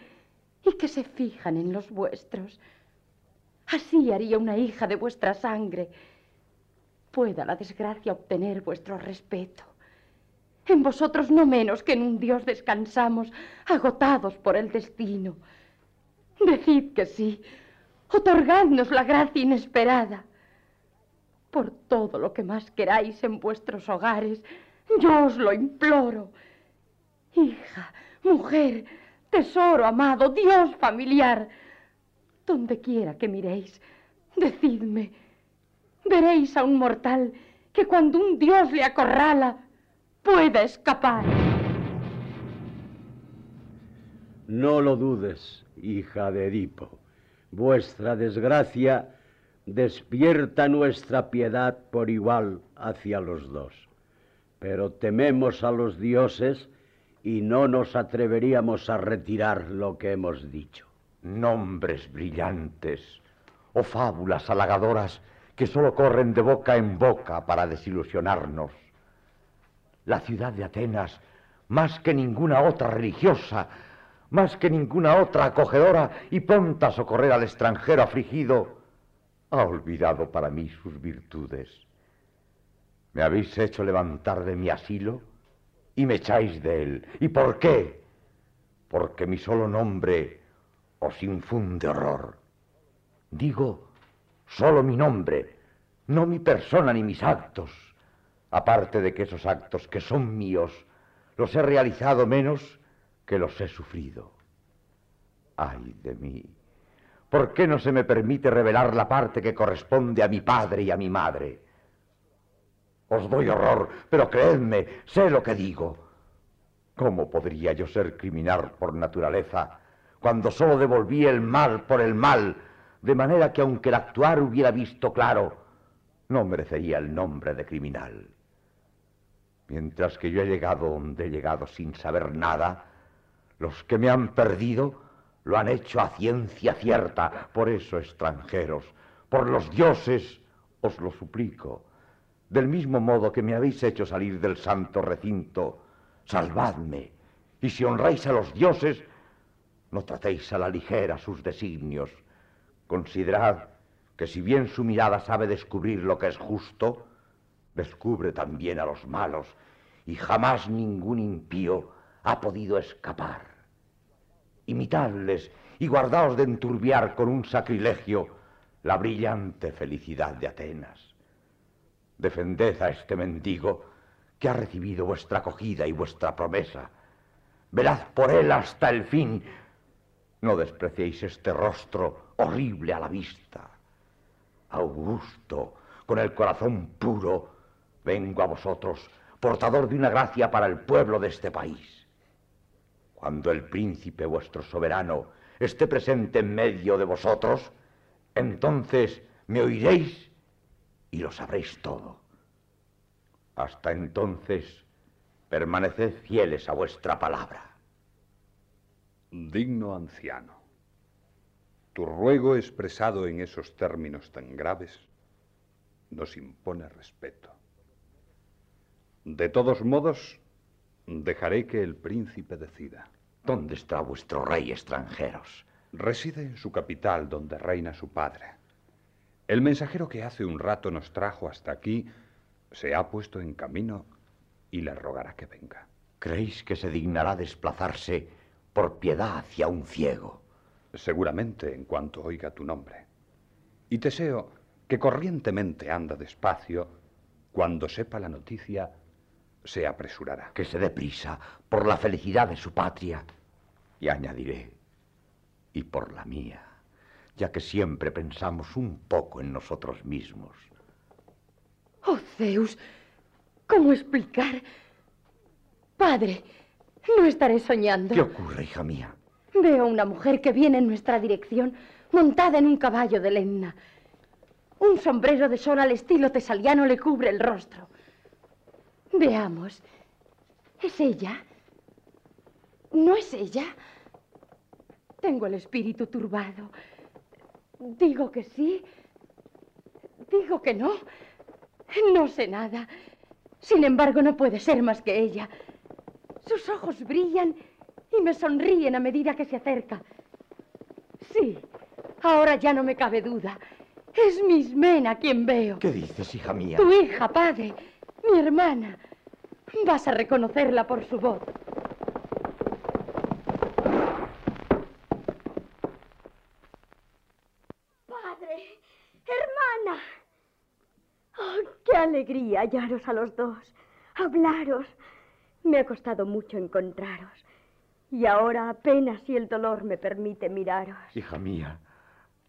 y 0.64 0.74
que 0.74 0.88
se 0.88 1.04
fijan 1.04 1.58
en 1.58 1.72
los 1.74 1.90
vuestros. 1.90 2.60
Así 3.68 4.12
haría 4.12 4.38
una 4.38 4.58
hija 4.58 4.88
de 4.88 4.96
vuestra 4.96 5.34
sangre. 5.34 5.90
Pueda 7.12 7.46
la 7.46 7.56
desgracia 7.56 8.14
obtener 8.14 8.62
vuestro 8.62 8.98
respeto. 8.98 9.64
En 10.66 10.84
vosotros 10.84 11.32
no 11.32 11.46
menos 11.46 11.84
que 11.84 11.94
en 11.94 12.02
un 12.02 12.20
Dios 12.20 12.46
descansamos, 12.46 13.32
agotados 13.66 14.36
por 14.36 14.58
el 14.58 14.72
destino. 14.72 15.36
Decid 16.46 16.94
que 16.94 17.06
sí, 17.06 17.42
otorgadnos 18.10 18.92
la 18.92 19.04
gracia 19.04 19.42
inesperada. 19.42 20.24
Por 21.52 21.72
todo 21.72 22.20
lo 22.20 22.34
que 22.34 22.44
más 22.44 22.70
queráis 22.72 23.24
en 23.24 23.40
vuestros 23.40 23.88
hogares, 23.88 24.42
yo 25.00 25.26
os 25.26 25.38
lo 25.38 25.54
imploro. 25.54 26.32
Hija, 27.34 27.94
mujer, 28.24 28.86
tesoro 29.30 29.86
amado, 29.86 30.30
Dios 30.30 30.76
familiar, 30.78 31.48
donde 32.46 32.80
quiera 32.80 33.18
que 33.18 33.28
miréis, 33.28 33.82
decidme, 34.36 35.12
veréis 36.06 36.56
a 36.58 36.64
un 36.64 36.78
mortal 36.78 37.34
que 37.74 37.86
cuando 37.86 38.18
un 38.18 38.40
Dios 38.40 38.72
le 38.72 38.84
acorrala, 38.84 39.58
pueda 40.24 40.64
escapar. 40.64 41.24
No 44.48 44.82
lo 44.82 44.96
dudes, 44.96 45.66
hija 45.76 46.32
de 46.32 46.48
Edipo. 46.48 47.00
Vuestra 47.52 48.16
desgracia 48.16 49.10
despierta 49.66 50.68
nuestra 50.70 51.30
piedad 51.30 51.78
por 51.92 52.10
igual 52.10 52.62
hacia 52.76 53.20
los 53.20 53.52
dos. 53.52 53.87
Pero 54.60 54.92
tememos 54.92 55.64
a 55.64 55.72
los 55.72 56.00
dioses 56.00 56.70
y 57.24 57.42
no 57.42 57.68
nos 57.68 57.96
atreveríamos 57.96 58.90
a 58.90 58.98
retirar 58.98 59.66
lo 59.66 59.98
que 59.98 60.12
hemos 60.12 60.52
dicho. 60.52 60.88
Nombres 61.22 62.12
brillantes 62.12 63.22
o 63.74 63.84
fábulas 63.84 64.50
halagadoras 64.50 65.22
que 65.56 65.68
solo 65.68 65.94
corren 65.94 66.34
de 66.34 66.42
boca 66.42 66.78
en 66.78 66.98
boca 66.98 67.46
para 67.46 67.68
desilusionarnos. 67.68 68.72
La 70.06 70.20
ciudad 70.22 70.54
de 70.54 70.64
Atenas, 70.64 71.20
más 71.68 72.00
que 72.00 72.14
ninguna 72.14 72.62
otra 72.62 72.90
religiosa, 72.90 73.68
más 74.30 74.56
que 74.58 74.70
ninguna 74.70 75.18
otra 75.18 75.46
acogedora 75.46 76.12
y 76.32 76.40
pronta 76.42 76.88
a 76.88 76.92
socorrer 76.92 77.32
al 77.32 77.44
extranjero 77.44 78.04
afligido, 78.04 78.78
ha 79.50 79.64
olvidado 79.64 80.32
para 80.32 80.50
mí 80.50 80.70
sus 80.70 81.02
virtudes. 81.02 81.87
Me 83.18 83.24
habéis 83.24 83.58
hecho 83.58 83.84
levantar 83.84 84.46
de 84.46 84.56
mi 84.56 84.70
asilo 84.70 85.24
y 85.96 86.06
me 86.06 86.18
echáis 86.18 86.62
de 86.62 86.84
él. 86.84 87.08
¿Y 87.20 87.30
por 87.30 87.58
qué? 87.58 88.04
Porque 88.88 89.26
mi 89.26 89.40
solo 89.40 89.68
nombre 89.68 90.40
os 91.00 91.24
infunde 91.24 91.88
horror. 91.88 92.38
Digo, 93.32 93.90
solo 94.46 94.84
mi 94.84 94.96
nombre, 94.96 95.58
no 96.06 96.28
mi 96.28 96.38
persona 96.38 96.94
ni 96.94 97.02
mis 97.02 97.24
actos. 97.24 97.72
Aparte 98.52 99.02
de 99.02 99.16
que 99.16 99.24
esos 99.24 99.48
actos 99.48 99.88
que 99.88 100.00
son 100.00 100.38
míos 100.38 100.86
los 101.38 101.56
he 101.56 101.64
realizado 101.64 102.28
menos 102.28 102.80
que 103.26 103.40
los 103.40 103.60
he 103.60 103.68
sufrido. 103.68 104.32
Ay 105.56 105.96
de 106.04 106.14
mí. 106.14 106.46
¿Por 107.32 107.52
qué 107.56 107.66
no 107.66 107.80
se 107.80 107.92
me 107.92 108.04
permite 108.04 108.52
revelar 108.52 108.96
la 108.96 109.08
parte 109.08 109.42
que 109.42 109.56
corresponde 109.56 110.22
a 110.22 110.28
mi 110.28 110.42
padre 110.42 110.84
y 110.84 110.92
a 110.92 110.98
mi 110.98 111.10
madre? 111.10 111.66
Os 113.10 113.30
doy 113.30 113.48
horror, 113.48 113.90
pero 114.10 114.30
creedme, 114.30 115.02
sé 115.06 115.30
lo 115.30 115.42
que 115.42 115.56
digo. 115.56 115.98
¿Cómo 116.96 117.30
podría 117.30 117.74
yo 117.74 117.88
ser 117.88 118.18
criminal 118.18 118.72
por 118.78 118.94
naturaleza 118.94 119.80
cuando 120.20 120.50
solo 120.52 120.78
devolví 120.78 121.26
el 121.26 121.40
mal 121.40 121.84
por 121.84 122.02
el 122.02 122.16
mal, 122.16 122.56
de 123.02 123.16
manera 123.16 123.54
que 123.54 123.62
aunque 123.62 123.90
el 123.90 123.96
actuar 123.96 124.42
hubiera 124.42 124.72
visto 124.72 125.14
claro, 125.14 125.56
no 126.30 126.44
merecería 126.44 126.98
el 126.98 127.14
nombre 127.14 127.54
de 127.54 127.66
criminal? 127.66 128.28
Mientras 129.70 130.18
que 130.18 130.32
yo 130.32 130.42
he 130.42 130.48
llegado 130.48 130.90
donde 130.90 131.26
he 131.26 131.30
llegado 131.30 131.68
sin 131.68 131.94
saber 131.94 132.34
nada, 132.34 132.86
los 133.60 133.84
que 133.84 133.98
me 133.98 134.10
han 134.10 134.30
perdido 134.30 135.02
lo 135.44 135.58
han 135.58 135.70
hecho 135.70 136.02
a 136.02 136.10
ciencia 136.10 136.74
cierta. 136.74 137.48
Por 137.54 137.70
eso, 137.70 137.98
extranjeros, 137.98 138.84
por 139.30 139.50
los 139.50 139.70
dioses, 139.72 140.40
os 140.82 141.00
lo 141.00 141.12
suplico. 141.12 141.87
Del 142.50 142.68
mismo 142.68 143.00
modo 143.00 143.32
que 143.32 143.42
me 143.42 143.56
habéis 143.56 143.84
hecho 143.84 144.06
salir 144.06 144.40
del 144.40 144.58
santo 144.58 145.02
recinto, 145.02 145.82
salvadme. 146.26 147.12
Y 147.62 147.70
si 147.70 147.84
honráis 147.84 148.26
a 148.28 148.32
los 148.32 148.54
dioses, 148.54 149.04
no 149.92 150.04
tratéis 150.04 150.52
a 150.54 150.58
la 150.58 150.70
ligera 150.70 151.18
sus 151.18 151.44
designios. 151.44 152.10
Considerad 152.88 153.70
que 154.16 154.28
si 154.28 154.42
bien 154.42 154.68
su 154.68 154.84
mirada 154.84 155.20
sabe 155.20 155.48
descubrir 155.48 156.04
lo 156.04 156.18
que 156.18 156.28
es 156.28 156.38
justo, 156.38 157.06
descubre 157.76 158.32
también 158.32 158.80
a 158.80 158.86
los 158.86 159.06
malos, 159.06 159.48
y 160.06 160.16
jamás 160.16 160.70
ningún 160.70 161.20
impío 161.20 161.92
ha 162.24 162.40
podido 162.42 162.78
escapar. 162.78 163.42
Imitadles 164.66 165.52
y 165.80 165.88
guardaos 165.88 166.36
de 166.36 166.44
enturbiar 166.44 167.16
con 167.16 167.30
un 167.30 167.46
sacrilegio 167.46 168.28
la 168.84 168.98
brillante 168.98 169.72
felicidad 169.72 170.34
de 170.36 170.48
Atenas. 170.48 171.07
Defended 172.18 172.82
a 172.82 172.90
este 172.90 173.16
mendigo 173.16 173.86
que 174.40 174.50
ha 174.50 174.54
recibido 174.54 175.06
vuestra 175.06 175.40
acogida 175.40 175.86
y 175.88 175.92
vuestra 175.92 176.36
promesa. 176.36 176.90
Velad 177.72 178.08
por 178.14 178.32
él 178.32 178.52
hasta 178.52 178.90
el 178.90 179.04
fin. 179.04 179.44
No 180.42 180.56
despreciéis 180.56 181.24
este 181.24 181.52
rostro 181.54 182.34
horrible 182.38 182.94
a 182.94 183.00
la 183.00 183.08
vista. 183.08 183.70
Augusto, 184.70 185.74
con 186.06 186.20
el 186.20 186.34
corazón 186.34 186.88
puro, 187.00 187.50
vengo 188.04 188.42
a 188.42 188.48
vosotros, 188.48 189.10
portador 189.40 189.88
de 189.88 189.96
una 189.96 190.10
gracia 190.10 190.50
para 190.50 190.66
el 190.66 190.80
pueblo 190.80 191.20
de 191.20 191.28
este 191.28 191.52
país. 191.52 192.08
Cuando 193.14 193.52
el 193.52 193.64
príncipe 193.64 194.26
vuestro 194.26 194.62
soberano 194.62 195.28
esté 195.60 195.88
presente 195.88 196.40
en 196.40 196.54
medio 196.54 196.98
de 196.98 197.06
vosotros, 197.06 197.72
entonces 198.36 199.22
me 199.48 199.62
oiréis 199.62 200.27
y 201.12 201.18
lo 201.20 201.32
sabréis 201.32 201.82
todo. 201.82 202.20
Hasta 203.56 203.92
entonces, 203.92 204.86
permaneced 205.50 206.14
fieles 206.24 206.70
a 206.70 206.74
vuestra 206.74 207.18
palabra. 207.18 207.76
Digno 209.32 209.96
anciano, 209.96 210.62
tu 211.94 212.06
ruego 212.06 212.56
expresado 212.56 213.28
en 213.28 213.42
esos 213.42 213.76
términos 213.76 214.32
tan 214.32 214.56
graves 214.56 215.08
nos 216.12 216.38
impone 216.38 216.88
respeto. 216.90 217.52
De 219.26 219.50
todos 219.50 219.84
modos, 219.84 220.40
dejaré 221.06 221.68
que 221.68 221.82
el 221.82 221.96
príncipe 221.96 222.56
decida. 222.56 223.10
¿Dónde 223.44 223.76
está 223.76 224.02
vuestro 224.02 224.46
rey 224.46 224.72
extranjeros? 224.72 225.66
Reside 225.92 226.44
en 226.44 226.58
su 226.58 226.72
capital, 226.72 227.28
donde 227.30 227.58
reina 227.58 227.94
su 227.94 228.10
padre. 228.10 228.46
El 229.48 229.62
mensajero 229.62 230.10
que 230.10 230.24
hace 230.24 230.44
un 230.44 230.60
rato 230.60 230.92
nos 230.92 231.14
trajo 231.14 231.48
hasta 231.48 231.72
aquí 231.72 232.06
se 232.72 232.94
ha 232.94 233.10
puesto 233.10 233.40
en 233.40 233.54
camino 233.54 234.06
y 234.72 234.82
le 234.82 234.94
rogará 234.94 235.36
que 235.36 235.46
venga. 235.46 235.88
¿Creéis 236.20 236.64
que 236.64 236.76
se 236.76 236.90
dignará 236.90 237.36
desplazarse 237.36 238.28
por 238.74 239.00
piedad 239.00 239.38
hacia 239.38 239.70
un 239.70 239.86
ciego? 239.86 240.42
Seguramente 240.94 241.74
en 241.74 241.86
cuanto 241.86 242.24
oiga 242.24 242.52
tu 242.52 242.66
nombre. 242.66 243.06
Y 243.90 244.00
Teseo, 244.00 244.52
que 244.88 245.00
corrientemente 245.00 245.92
anda 245.92 246.18
despacio, 246.18 246.90
cuando 247.54 247.88
sepa 247.88 248.20
la 248.20 248.28
noticia, 248.28 248.92
se 249.64 249.88
apresurará. 249.88 250.52
Que 250.54 250.66
se 250.66 250.78
dé 250.78 250.90
prisa 250.90 251.40
por 251.70 251.88
la 251.88 251.96
felicidad 251.96 252.50
de 252.50 252.58
su 252.58 252.74
patria. 252.74 253.24
Y 254.00 254.10
añadiré, 254.10 254.72
y 255.72 255.84
por 255.84 256.12
la 256.14 256.26
mía, 256.26 256.62
ya 257.38 257.52
que 257.52 257.60
siempre 257.60 258.12
pensamos 258.12 258.76
un 258.76 259.00
poco 259.08 259.40
en 259.40 259.54
nosotros 259.54 260.04
mismos. 260.04 260.58
Oh, 262.06 262.18
Zeus, 262.38 262.78
¿cómo 263.68 263.94
explicar? 263.94 264.62
Padre, 265.96 266.44
no 267.16 267.26
estaré 267.26 267.60
soñando. 267.60 268.14
¿Qué 268.14 268.22
ocurre, 268.22 268.64
hija 268.64 268.84
mía? 268.84 269.16
Veo 269.54 269.86
una 269.86 270.06
mujer 270.06 270.42
que 270.42 270.52
viene 270.52 270.80
en 270.80 270.88
nuestra 270.88 271.20
dirección, 271.20 271.74
montada 272.12 272.58
en 272.58 272.66
un 272.66 272.78
caballo 272.78 273.22
de 273.22 273.32
lena. 273.32 273.76
Un 274.80 275.00
sombrero 275.00 275.48
de 275.50 275.58
sol 275.58 275.80
al 275.80 275.92
estilo 275.92 276.32
tesaliano 276.32 276.86
le 276.86 277.00
cubre 277.00 277.30
el 277.30 277.40
rostro. 277.40 277.88
Veamos. 279.14 279.82
¿Es 280.82 281.00
ella? 281.00 281.44
¿No 282.92 283.16
es 283.16 283.34
ella? 283.34 283.66
Tengo 285.20 285.48
el 285.48 285.56
espíritu 285.56 286.08
turbado. 286.08 286.72
Digo 287.80 288.32
que 288.32 288.44
sí. 288.44 288.84
Digo 290.32 290.62
que 290.62 290.74
no. 290.74 290.92
No 292.14 292.28
sé 292.28 292.48
nada. 292.48 292.88
Sin 293.60 293.84
embargo, 293.84 294.22
no 294.22 294.36
puede 294.36 294.60
ser 294.60 294.82
más 294.84 295.02
que 295.02 295.20
ella. 295.20 295.50
Sus 296.46 296.68
ojos 296.70 297.04
brillan 297.04 297.56
y 298.18 298.22
me 298.22 298.34
sonríen 298.34 298.96
a 298.96 299.00
medida 299.00 299.36
que 299.36 299.46
se 299.46 299.56
acerca. 299.58 300.02
Sí, 301.32 301.58
ahora 302.22 302.56
ya 302.56 302.74
no 302.74 302.84
me 302.84 302.96
cabe 302.96 303.22
duda. 303.22 303.60
Es 304.14 304.42
Miss 304.44 304.74
Mena 304.76 305.16
quien 305.16 305.46
veo. 305.46 305.80
¿Qué 305.80 305.92
dices, 305.92 306.34
hija 306.36 306.54
mía? 306.54 306.78
Tu 306.78 306.92
hija, 306.92 307.28
padre. 307.28 307.74
Mi 308.32 308.40
hermana. 308.40 308.98
Vas 309.86 310.08
a 310.08 310.12
reconocerla 310.12 310.88
por 310.88 311.04
su 311.06 311.20
voz. 311.20 311.40
Padre, 318.08 318.80
hermana. 319.28 320.02
Oh, 321.38 321.70
qué 321.86 321.98
alegría 322.18 322.62
hallaros 322.62 323.08
a 323.08 323.14
los 323.14 323.36
dos, 323.36 323.58
hablaros. 324.16 324.86
Me 325.64 325.80
ha 325.80 325.86
costado 325.86 326.26
mucho 326.26 326.58
encontraros. 326.58 327.46
Y 328.10 328.26
ahora 328.26 328.70
apenas 328.70 329.22
si 329.24 329.36
el 329.36 329.48
dolor 329.48 329.84
me 329.84 329.98
permite 329.98 330.50
miraros. 330.50 330.98
Hija 331.14 331.38
mía, 331.38 331.80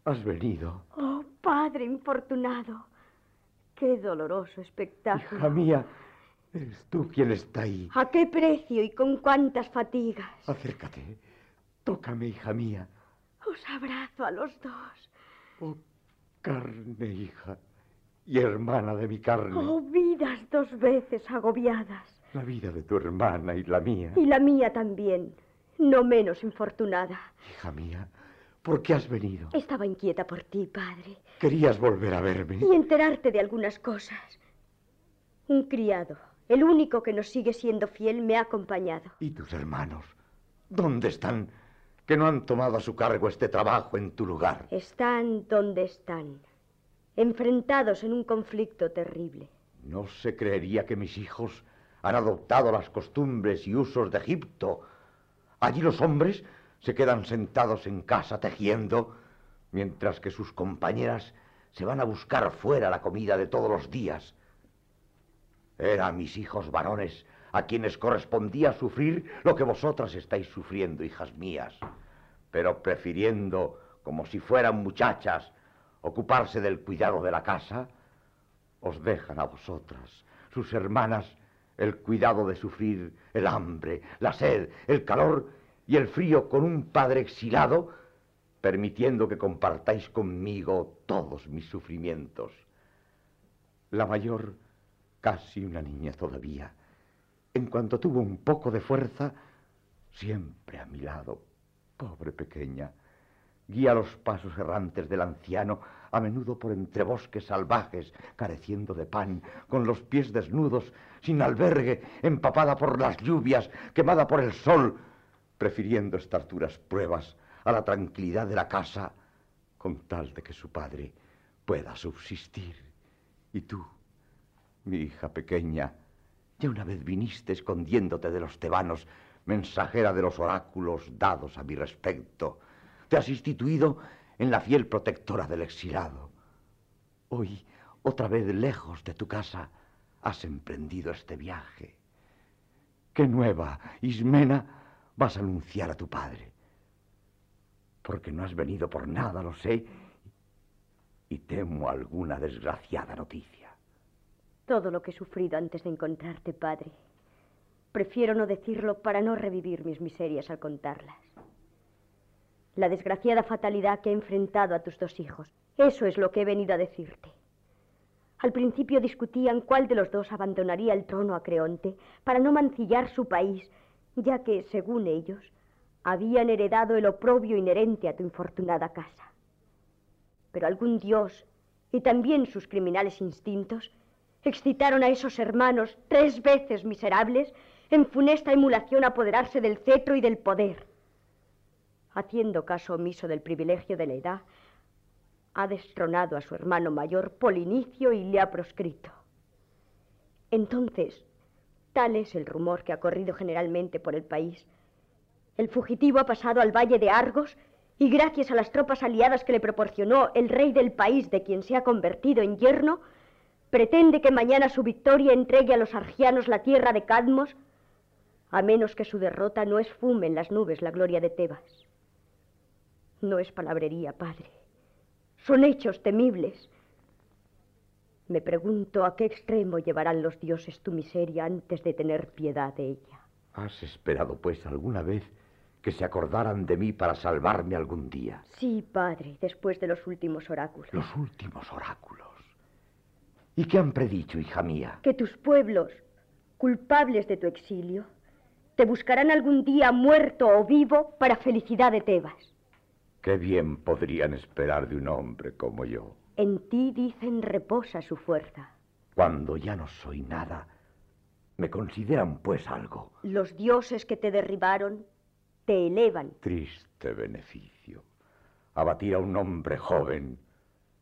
has 0.05 0.25
venido. 0.25 0.85
Oh, 0.97 1.25
padre 1.41 1.85
infortunado. 1.85 2.87
Qué 3.75 3.99
doloroso 3.99 4.61
espectáculo. 4.63 5.39
Hija 5.39 5.51
mía, 5.51 5.87
eres 6.55 6.87
tú 6.89 7.09
quien 7.09 7.33
está 7.33 7.63
ahí. 7.63 7.89
¿A 7.95 8.09
qué 8.09 8.27
precio 8.27 8.83
y 8.83 8.91
con 8.91 9.19
cuántas 9.19 9.69
fatigas? 9.69 10.31
Acércate. 10.49 11.19
Tócame, 11.85 12.29
hija 12.29 12.53
mía. 12.55 12.89
Os 13.47 13.63
abrazo 13.69 14.25
a 14.25 14.31
los 14.31 14.61
dos. 14.61 15.11
Oh, 15.61 15.77
carne, 16.41 17.07
hija, 17.07 17.59
y 18.29 18.39
hermana 18.39 18.95
de 18.95 19.09
mi 19.09 19.19
carne. 19.19 19.57
Oh, 19.57 19.81
vidas 19.81 20.39
dos 20.51 20.79
veces 20.79 21.23
agobiadas. 21.31 22.21
La 22.35 22.43
vida 22.43 22.71
de 22.71 22.83
tu 22.83 22.97
hermana 22.97 23.55
y 23.55 23.65
la 23.65 23.81
mía. 23.81 24.13
Y 24.17 24.27
la 24.27 24.39
mía 24.39 24.71
también, 24.71 25.35
no 25.79 26.05
menos 26.05 26.45
infortunada. 26.45 27.19
Hija 27.51 27.73
mía, 27.73 28.07
¿por 28.63 28.83
qué 28.83 28.93
has 28.93 29.09
venido? 29.09 29.49
Estaba 29.55 29.87
inquieta 29.87 30.27
por 30.27 30.45
ti, 30.45 30.67
padre. 30.67 31.17
Querías 31.41 31.81
volver 31.81 32.13
a 32.13 32.21
verme. 32.21 32.59
Y 32.61 32.75
enterarte 32.75 33.33
de 33.33 33.41
algunas 33.41 33.79
cosas. 33.79 34.39
Un 35.47 35.63
criado, 35.63 36.19
el 36.51 36.63
único 36.65 37.03
que 37.03 37.15
nos 37.15 37.31
sigue 37.31 37.55
siendo 37.55 37.89
fiel, 37.89 38.21
me 38.21 38.37
ha 38.37 38.43
acompañado. 38.43 39.11
¿Y 39.21 39.31
tus 39.31 39.55
hermanos? 39.55 40.05
¿Dónde 40.69 41.09
están? 41.09 41.49
Que 42.05 42.19
no 42.19 42.27
han 42.27 42.45
tomado 42.45 42.77
a 42.77 42.81
su 42.81 42.95
cargo 42.95 43.27
este 43.29 43.49
trabajo 43.49 43.97
en 43.97 44.11
tu 44.11 44.27
lugar. 44.27 44.67
Están 44.71 45.49
donde 45.49 45.85
están, 45.85 46.41
enfrentados 47.19 48.05
en 48.05 48.13
un 48.13 48.23
conflicto 48.23 48.93
terrible. 48.93 49.49
No 49.83 50.07
se 50.07 50.37
creería 50.37 50.87
que 50.87 50.95
mis 50.95 51.19
hijos 51.19 51.65
han 52.01 52.15
adoptado 52.15 52.71
las 52.71 52.91
costumbres 52.91 53.67
y 53.67 53.75
usos 53.75 54.13
de 54.13 54.19
Egipto. 54.19 54.83
Allí 55.59 55.81
los 55.81 56.01
hombres 56.01 56.45
se 56.79 56.95
quedan 56.95 57.25
sentados 57.25 57.89
en 57.89 58.03
casa 58.03 58.39
tejiendo, 58.39 59.17
mientras 59.73 60.21
que 60.21 60.31
sus 60.31 60.53
compañeras 60.53 61.35
se 61.73 61.85
van 61.85 62.01
a 62.01 62.05
buscar 62.05 62.53
fuera 62.53 62.89
la 62.89 63.03
comida 63.03 63.37
de 63.37 63.49
todos 63.49 63.69
los 63.69 63.91
días. 63.91 64.37
Era 65.77 66.07
a 66.07 66.13
mis 66.13 66.37
hijos 66.37 66.71
varones 66.71 67.27
a 67.51 67.67
quienes 67.67 67.99
correspondía 67.99 68.75
sufrir 68.75 69.29
lo 69.43 69.57
que 69.57 69.65
vosotras 69.65 70.15
estáis 70.15 70.47
sufriendo, 70.47 71.03
hijas 71.03 71.35
mías, 71.35 71.77
pero 72.53 72.81
prefiriendo, 72.81 73.81
como 74.05 74.25
si 74.25 74.39
fueran 74.39 74.85
muchachas, 74.85 75.53
ocuparse 76.03 76.61
del 76.61 76.81
cuidado 76.81 77.23
de 77.23 77.31
la 77.31 77.43
casa, 77.43 77.89
os 78.81 79.03
dejan 79.03 79.39
a 79.39 79.45
vosotras, 79.45 80.25
sus 80.53 80.73
hermanas, 80.73 81.27
el 81.77 81.97
cuidado 81.97 82.47
de 82.47 82.57
sufrir 82.57 83.15
el 83.33 83.47
hambre, 83.47 84.03
la 84.21 84.33
sed, 84.33 84.71
el 84.87 85.05
calor 85.05 85.49
y 85.87 85.97
el 85.97 86.09
frío 86.09 86.49
con 86.49 86.65
un 86.65 86.87
padre 86.87 87.21
exilado, 87.21 87.91
permitiendo 88.61 89.29
que 89.29 89.39
compartáis 89.39 90.09
conmigo 90.11 90.99
todos 91.07 91.47
mis 91.49 91.67
sufrimientos. 91.67 92.53
La 93.91 94.07
mayor 94.07 94.55
casi 95.21 95.65
una 95.65 95.83
niña 95.83 96.13
todavía. 96.13 96.73
En 97.55 97.67
cuanto 97.67 97.99
tuvo 97.99 98.21
un 98.21 98.39
poco 98.39 98.71
de 98.71 98.81
fuerza, 98.81 99.33
siempre 100.13 100.79
a 100.79 100.87
mi 100.87 101.01
lado, 101.01 101.41
pobre 101.97 102.33
pequeña, 102.33 102.93
guía 103.69 103.95
los 103.95 104.17
pasos 104.17 104.57
errantes 104.59 105.09
del 105.09 105.21
anciano, 105.21 105.81
a 106.11 106.21
menudo 106.21 106.59
por 106.59 106.73
entre 106.73 107.05
bosques 107.05 107.45
salvajes, 107.45 108.13
careciendo 108.35 108.95
de 108.95 109.05
pan, 109.05 109.43
con 109.69 109.87
los 109.87 110.01
pies 110.01 110.33
desnudos, 110.33 110.93
sin 111.21 111.43
albergue, 111.43 112.03
empapada 112.23 112.77
por 112.77 112.99
las 112.99 113.19
lluvias, 113.19 113.71
quemada 113.93 114.27
por 114.27 114.41
el 114.41 114.53
sol, 114.53 114.99
prefiriendo 115.59 116.17
estas 116.17 116.49
duras 116.49 116.79
pruebas 116.79 117.37
a 117.65 117.73
la 117.73 117.85
tranquilidad 117.85 118.47
de 118.47 118.55
la 118.55 118.69
casa, 118.69 119.13
con 119.77 120.01
tal 120.09 120.33
de 120.33 120.43
que 120.43 120.55
su 120.55 120.71
padre 120.71 121.13
pueda 121.65 121.95
subsistir. 121.95 122.75
Y 123.53 123.61
tú, 123.63 123.85
mi 124.85 124.97
hija 124.99 125.29
pequeña, 125.29 125.93
ya 126.59 126.71
una 126.71 126.85
vez 126.85 127.05
viniste 127.05 127.53
escondiéndote 127.53 128.31
de 128.31 128.41
los 128.41 128.59
tebanos, 128.59 129.07
mensajera 129.45 130.13
de 130.13 130.23
los 130.23 130.39
oráculos 130.39 131.11
dados 131.19 131.59
a 131.59 131.63
mi 131.63 131.75
respecto. 131.75 132.61
Te 133.09 133.17
has 133.17 133.29
instituido 133.29 133.99
en 134.39 134.51
la 134.51 134.61
fiel 134.61 134.87
protectora 134.87 135.47
del 135.47 135.63
exilado. 135.63 136.31
Hoy, 137.31 137.65
otra 138.03 138.29
vez 138.29 138.47
lejos 138.55 139.03
de 139.05 139.15
tu 139.15 139.27
casa, 139.27 139.69
has 140.23 140.45
emprendido 140.45 141.13
este 141.13 141.37
viaje. 141.37 141.95
¿Qué 143.13 143.27
nueva, 143.27 143.81
Ismena, 144.01 144.65
vas 145.17 145.37
a 145.37 145.41
anunciar 145.41 145.91
a 145.91 145.95
tu 145.95 146.07
padre? 146.09 146.53
Porque 148.03 148.31
no 148.31 148.45
has 148.45 148.55
venido 148.55 148.89
por 148.89 149.09
nada, 149.09 149.43
lo 149.43 149.55
sé, 149.55 149.85
y 151.29 151.39
temo 151.39 151.89
alguna 151.89 152.39
desgraciada 152.39 153.15
noticia. 153.15 153.71
Todo 154.67 154.91
lo 154.91 155.03
que 155.03 155.11
he 155.11 155.15
sufrido 155.15 155.59
antes 155.59 155.83
de 155.83 155.91
encontrarte, 155.91 156.53
padre. 156.53 156.91
Prefiero 157.93 158.35
no 158.35 158.47
decirlo 158.47 158.99
para 158.99 159.21
no 159.21 159.35
revivir 159.35 159.85
mis 159.85 160.01
miserias 160.01 160.49
al 160.51 160.59
contarlas. 160.59 161.17
La 162.79 162.89
desgraciada 162.89 163.43
fatalidad 163.43 163.99
que 163.99 164.11
he 164.11 164.13
enfrentado 164.13 164.73
a 164.73 164.79
tus 164.79 164.97
dos 165.01 165.19
hijos. 165.19 165.53
Eso 165.79 166.07
es 166.07 166.17
lo 166.17 166.31
que 166.31 166.43
he 166.43 166.45
venido 166.45 166.75
a 166.75 166.79
decirte. 166.79 167.33
Al 168.39 168.53
principio 168.53 169.01
discutían 169.01 169.63
cuál 169.63 169.89
de 169.89 169.97
los 169.97 170.13
dos 170.13 170.31
abandonaría 170.31 170.95
el 170.95 171.05
trono 171.05 171.35
a 171.35 171.43
Creonte 171.43 171.97
para 172.23 172.39
no 172.39 172.53
mancillar 172.53 173.09
su 173.09 173.25
país, 173.25 173.69
ya 174.15 174.45
que, 174.45 174.63
según 174.63 175.09
ellos, 175.09 175.51
habían 176.05 176.51
heredado 176.51 176.95
el 176.95 177.07
oprobio 177.07 177.57
inherente 177.57 178.09
a 178.09 178.15
tu 178.15 178.23
infortunada 178.23 178.91
casa. 178.91 179.33
Pero 180.53 180.69
algún 180.69 181.01
dios, 181.01 181.47
y 181.91 182.01
también 182.01 182.47
sus 182.47 182.69
criminales 182.69 183.21
instintos, 183.21 183.91
excitaron 184.45 185.03
a 185.03 185.09
esos 185.09 185.41
hermanos 185.41 185.99
tres 186.07 186.41
veces 186.43 186.85
miserables 186.85 187.53
en 187.91 188.07
funesta 188.07 188.53
emulación 188.53 189.03
apoderarse 189.03 189.61
del 189.61 189.79
cetro 189.79 190.15
y 190.15 190.21
del 190.21 190.39
poder. 190.39 190.87
Haciendo 192.19 192.65
caso 192.65 192.95
omiso 192.95 193.29
del 193.29 193.43
privilegio 193.43 193.97
de 193.97 194.07
la 194.09 194.15
edad, 194.15 194.41
ha 195.55 195.69
destronado 195.69 196.37
a 196.37 196.41
su 196.41 196.53
hermano 196.57 196.91
mayor 196.91 197.31
Polinicio 197.31 198.13
y 198.13 198.25
le 198.25 198.41
ha 198.41 198.51
proscrito. 198.51 199.13
Entonces, 200.51 201.25
tal 201.93 202.17
es 202.17 202.35
el 202.35 202.45
rumor 202.45 202.83
que 202.83 202.93
ha 202.93 202.99
corrido 202.99 203.35
generalmente 203.35 204.01
por 204.01 204.17
el 204.17 204.25
país. 204.25 204.67
El 205.57 205.69
fugitivo 205.69 206.19
ha 206.19 206.27
pasado 206.27 206.61
al 206.61 206.73
valle 206.73 206.99
de 206.99 207.09
Argos 207.09 207.57
y 207.99 208.11
gracias 208.11 208.51
a 208.51 208.57
las 208.57 208.73
tropas 208.73 209.05
aliadas 209.05 209.45
que 209.45 209.53
le 209.53 209.61
proporcionó 209.61 210.33
el 210.35 210.49
rey 210.49 210.73
del 210.73 210.91
país 210.91 211.31
de 211.31 211.45
quien 211.45 211.63
se 211.63 211.77
ha 211.77 211.85
convertido 211.85 212.43
en 212.43 212.57
yerno, 212.59 212.99
pretende 213.71 214.21
que 214.21 214.33
mañana 214.33 214.69
su 214.71 214.83
victoria 214.83 215.33
entregue 215.33 215.73
a 215.73 215.77
los 215.77 215.95
argianos 215.95 216.49
la 216.49 216.65
tierra 216.65 216.93
de 216.93 217.05
Cadmos, 217.05 217.55
a 218.51 218.61
menos 218.61 218.97
que 218.97 219.05
su 219.05 219.21
derrota 219.21 219.65
no 219.65 219.79
esfume 219.79 220.27
en 220.27 220.35
las 220.35 220.51
nubes 220.51 220.83
la 220.83 220.91
gloria 220.91 221.21
de 221.21 221.31
Tebas. 221.31 221.88
No 223.21 223.39
es 223.39 223.51
palabrería, 223.53 224.13
padre. 224.13 224.51
Son 225.39 225.65
hechos 225.65 226.03
temibles. 226.03 226.69
Me 228.29 228.41
pregunto 228.41 229.05
a 229.05 229.17
qué 229.17 229.25
extremo 229.25 229.79
llevarán 229.79 230.23
los 230.23 230.39
dioses 230.39 230.81
tu 230.81 230.93
miseria 230.93 231.47
antes 231.47 231.83
de 231.83 231.95
tener 231.95 232.29
piedad 232.29 232.75
de 232.75 232.91
ella. 232.91 233.21
¿Has 233.55 233.83
esperado, 233.83 234.37
pues, 234.37 234.65
alguna 234.67 235.03
vez 235.03 235.25
que 235.81 235.93
se 235.93 236.05
acordaran 236.05 236.67
de 236.67 236.77
mí 236.77 236.93
para 236.93 237.15
salvarme 237.15 237.75
algún 237.75 238.11
día? 238.11 238.45
Sí, 238.59 238.85
padre, 238.93 239.39
después 239.41 239.81
de 239.81 239.87
los 239.87 240.07
últimos 240.07 240.49
oráculos. 240.51 240.93
Los 240.93 241.17
últimos 241.17 241.73
oráculos. 241.73 242.29
¿Y 243.57 243.65
qué 243.65 243.79
han 243.79 243.93
predicho, 243.93 244.39
hija 244.39 244.63
mía? 244.63 244.99
Que 245.03 245.15
tus 245.15 245.37
pueblos, 245.39 245.91
culpables 246.59 247.27
de 247.27 247.37
tu 247.39 247.47
exilio, 247.47 248.05
te 248.77 248.85
buscarán 248.85 249.31
algún 249.31 249.65
día 249.65 249.91
muerto 249.91 250.47
o 250.47 250.65
vivo 250.65 251.17
para 251.19 251.37
felicidad 251.37 251.91
de 251.91 252.01
Tebas. 252.01 252.55
Qué 253.21 253.37
bien 253.37 253.79
podrían 253.79 254.35
esperar 254.35 254.89
de 254.89 254.97
un 254.97 255.09
hombre 255.09 255.57
como 255.57 255.85
yo. 255.85 256.15
En 256.37 256.69
ti, 256.69 256.93
dicen, 256.93 257.43
reposa 257.43 258.01
su 258.01 258.17
fuerza. 258.17 258.71
Cuando 259.15 259.57
ya 259.57 259.75
no 259.75 259.89
soy 259.89 260.23
nada, 260.23 260.69
me 261.57 261.69
consideran 261.69 262.39
pues 262.39 262.67
algo. 262.69 263.13
Los 263.25 263.57
dioses 263.57 264.07
que 264.07 264.17
te 264.17 264.31
derribaron 264.31 265.05
te 265.65 265.89
elevan. 265.89 266.33
Triste 266.41 267.13
beneficio. 267.13 268.05
Abatir 268.75 269.17
a 269.17 269.19
un 269.19 269.37
hombre 269.37 269.77
joven 269.77 270.39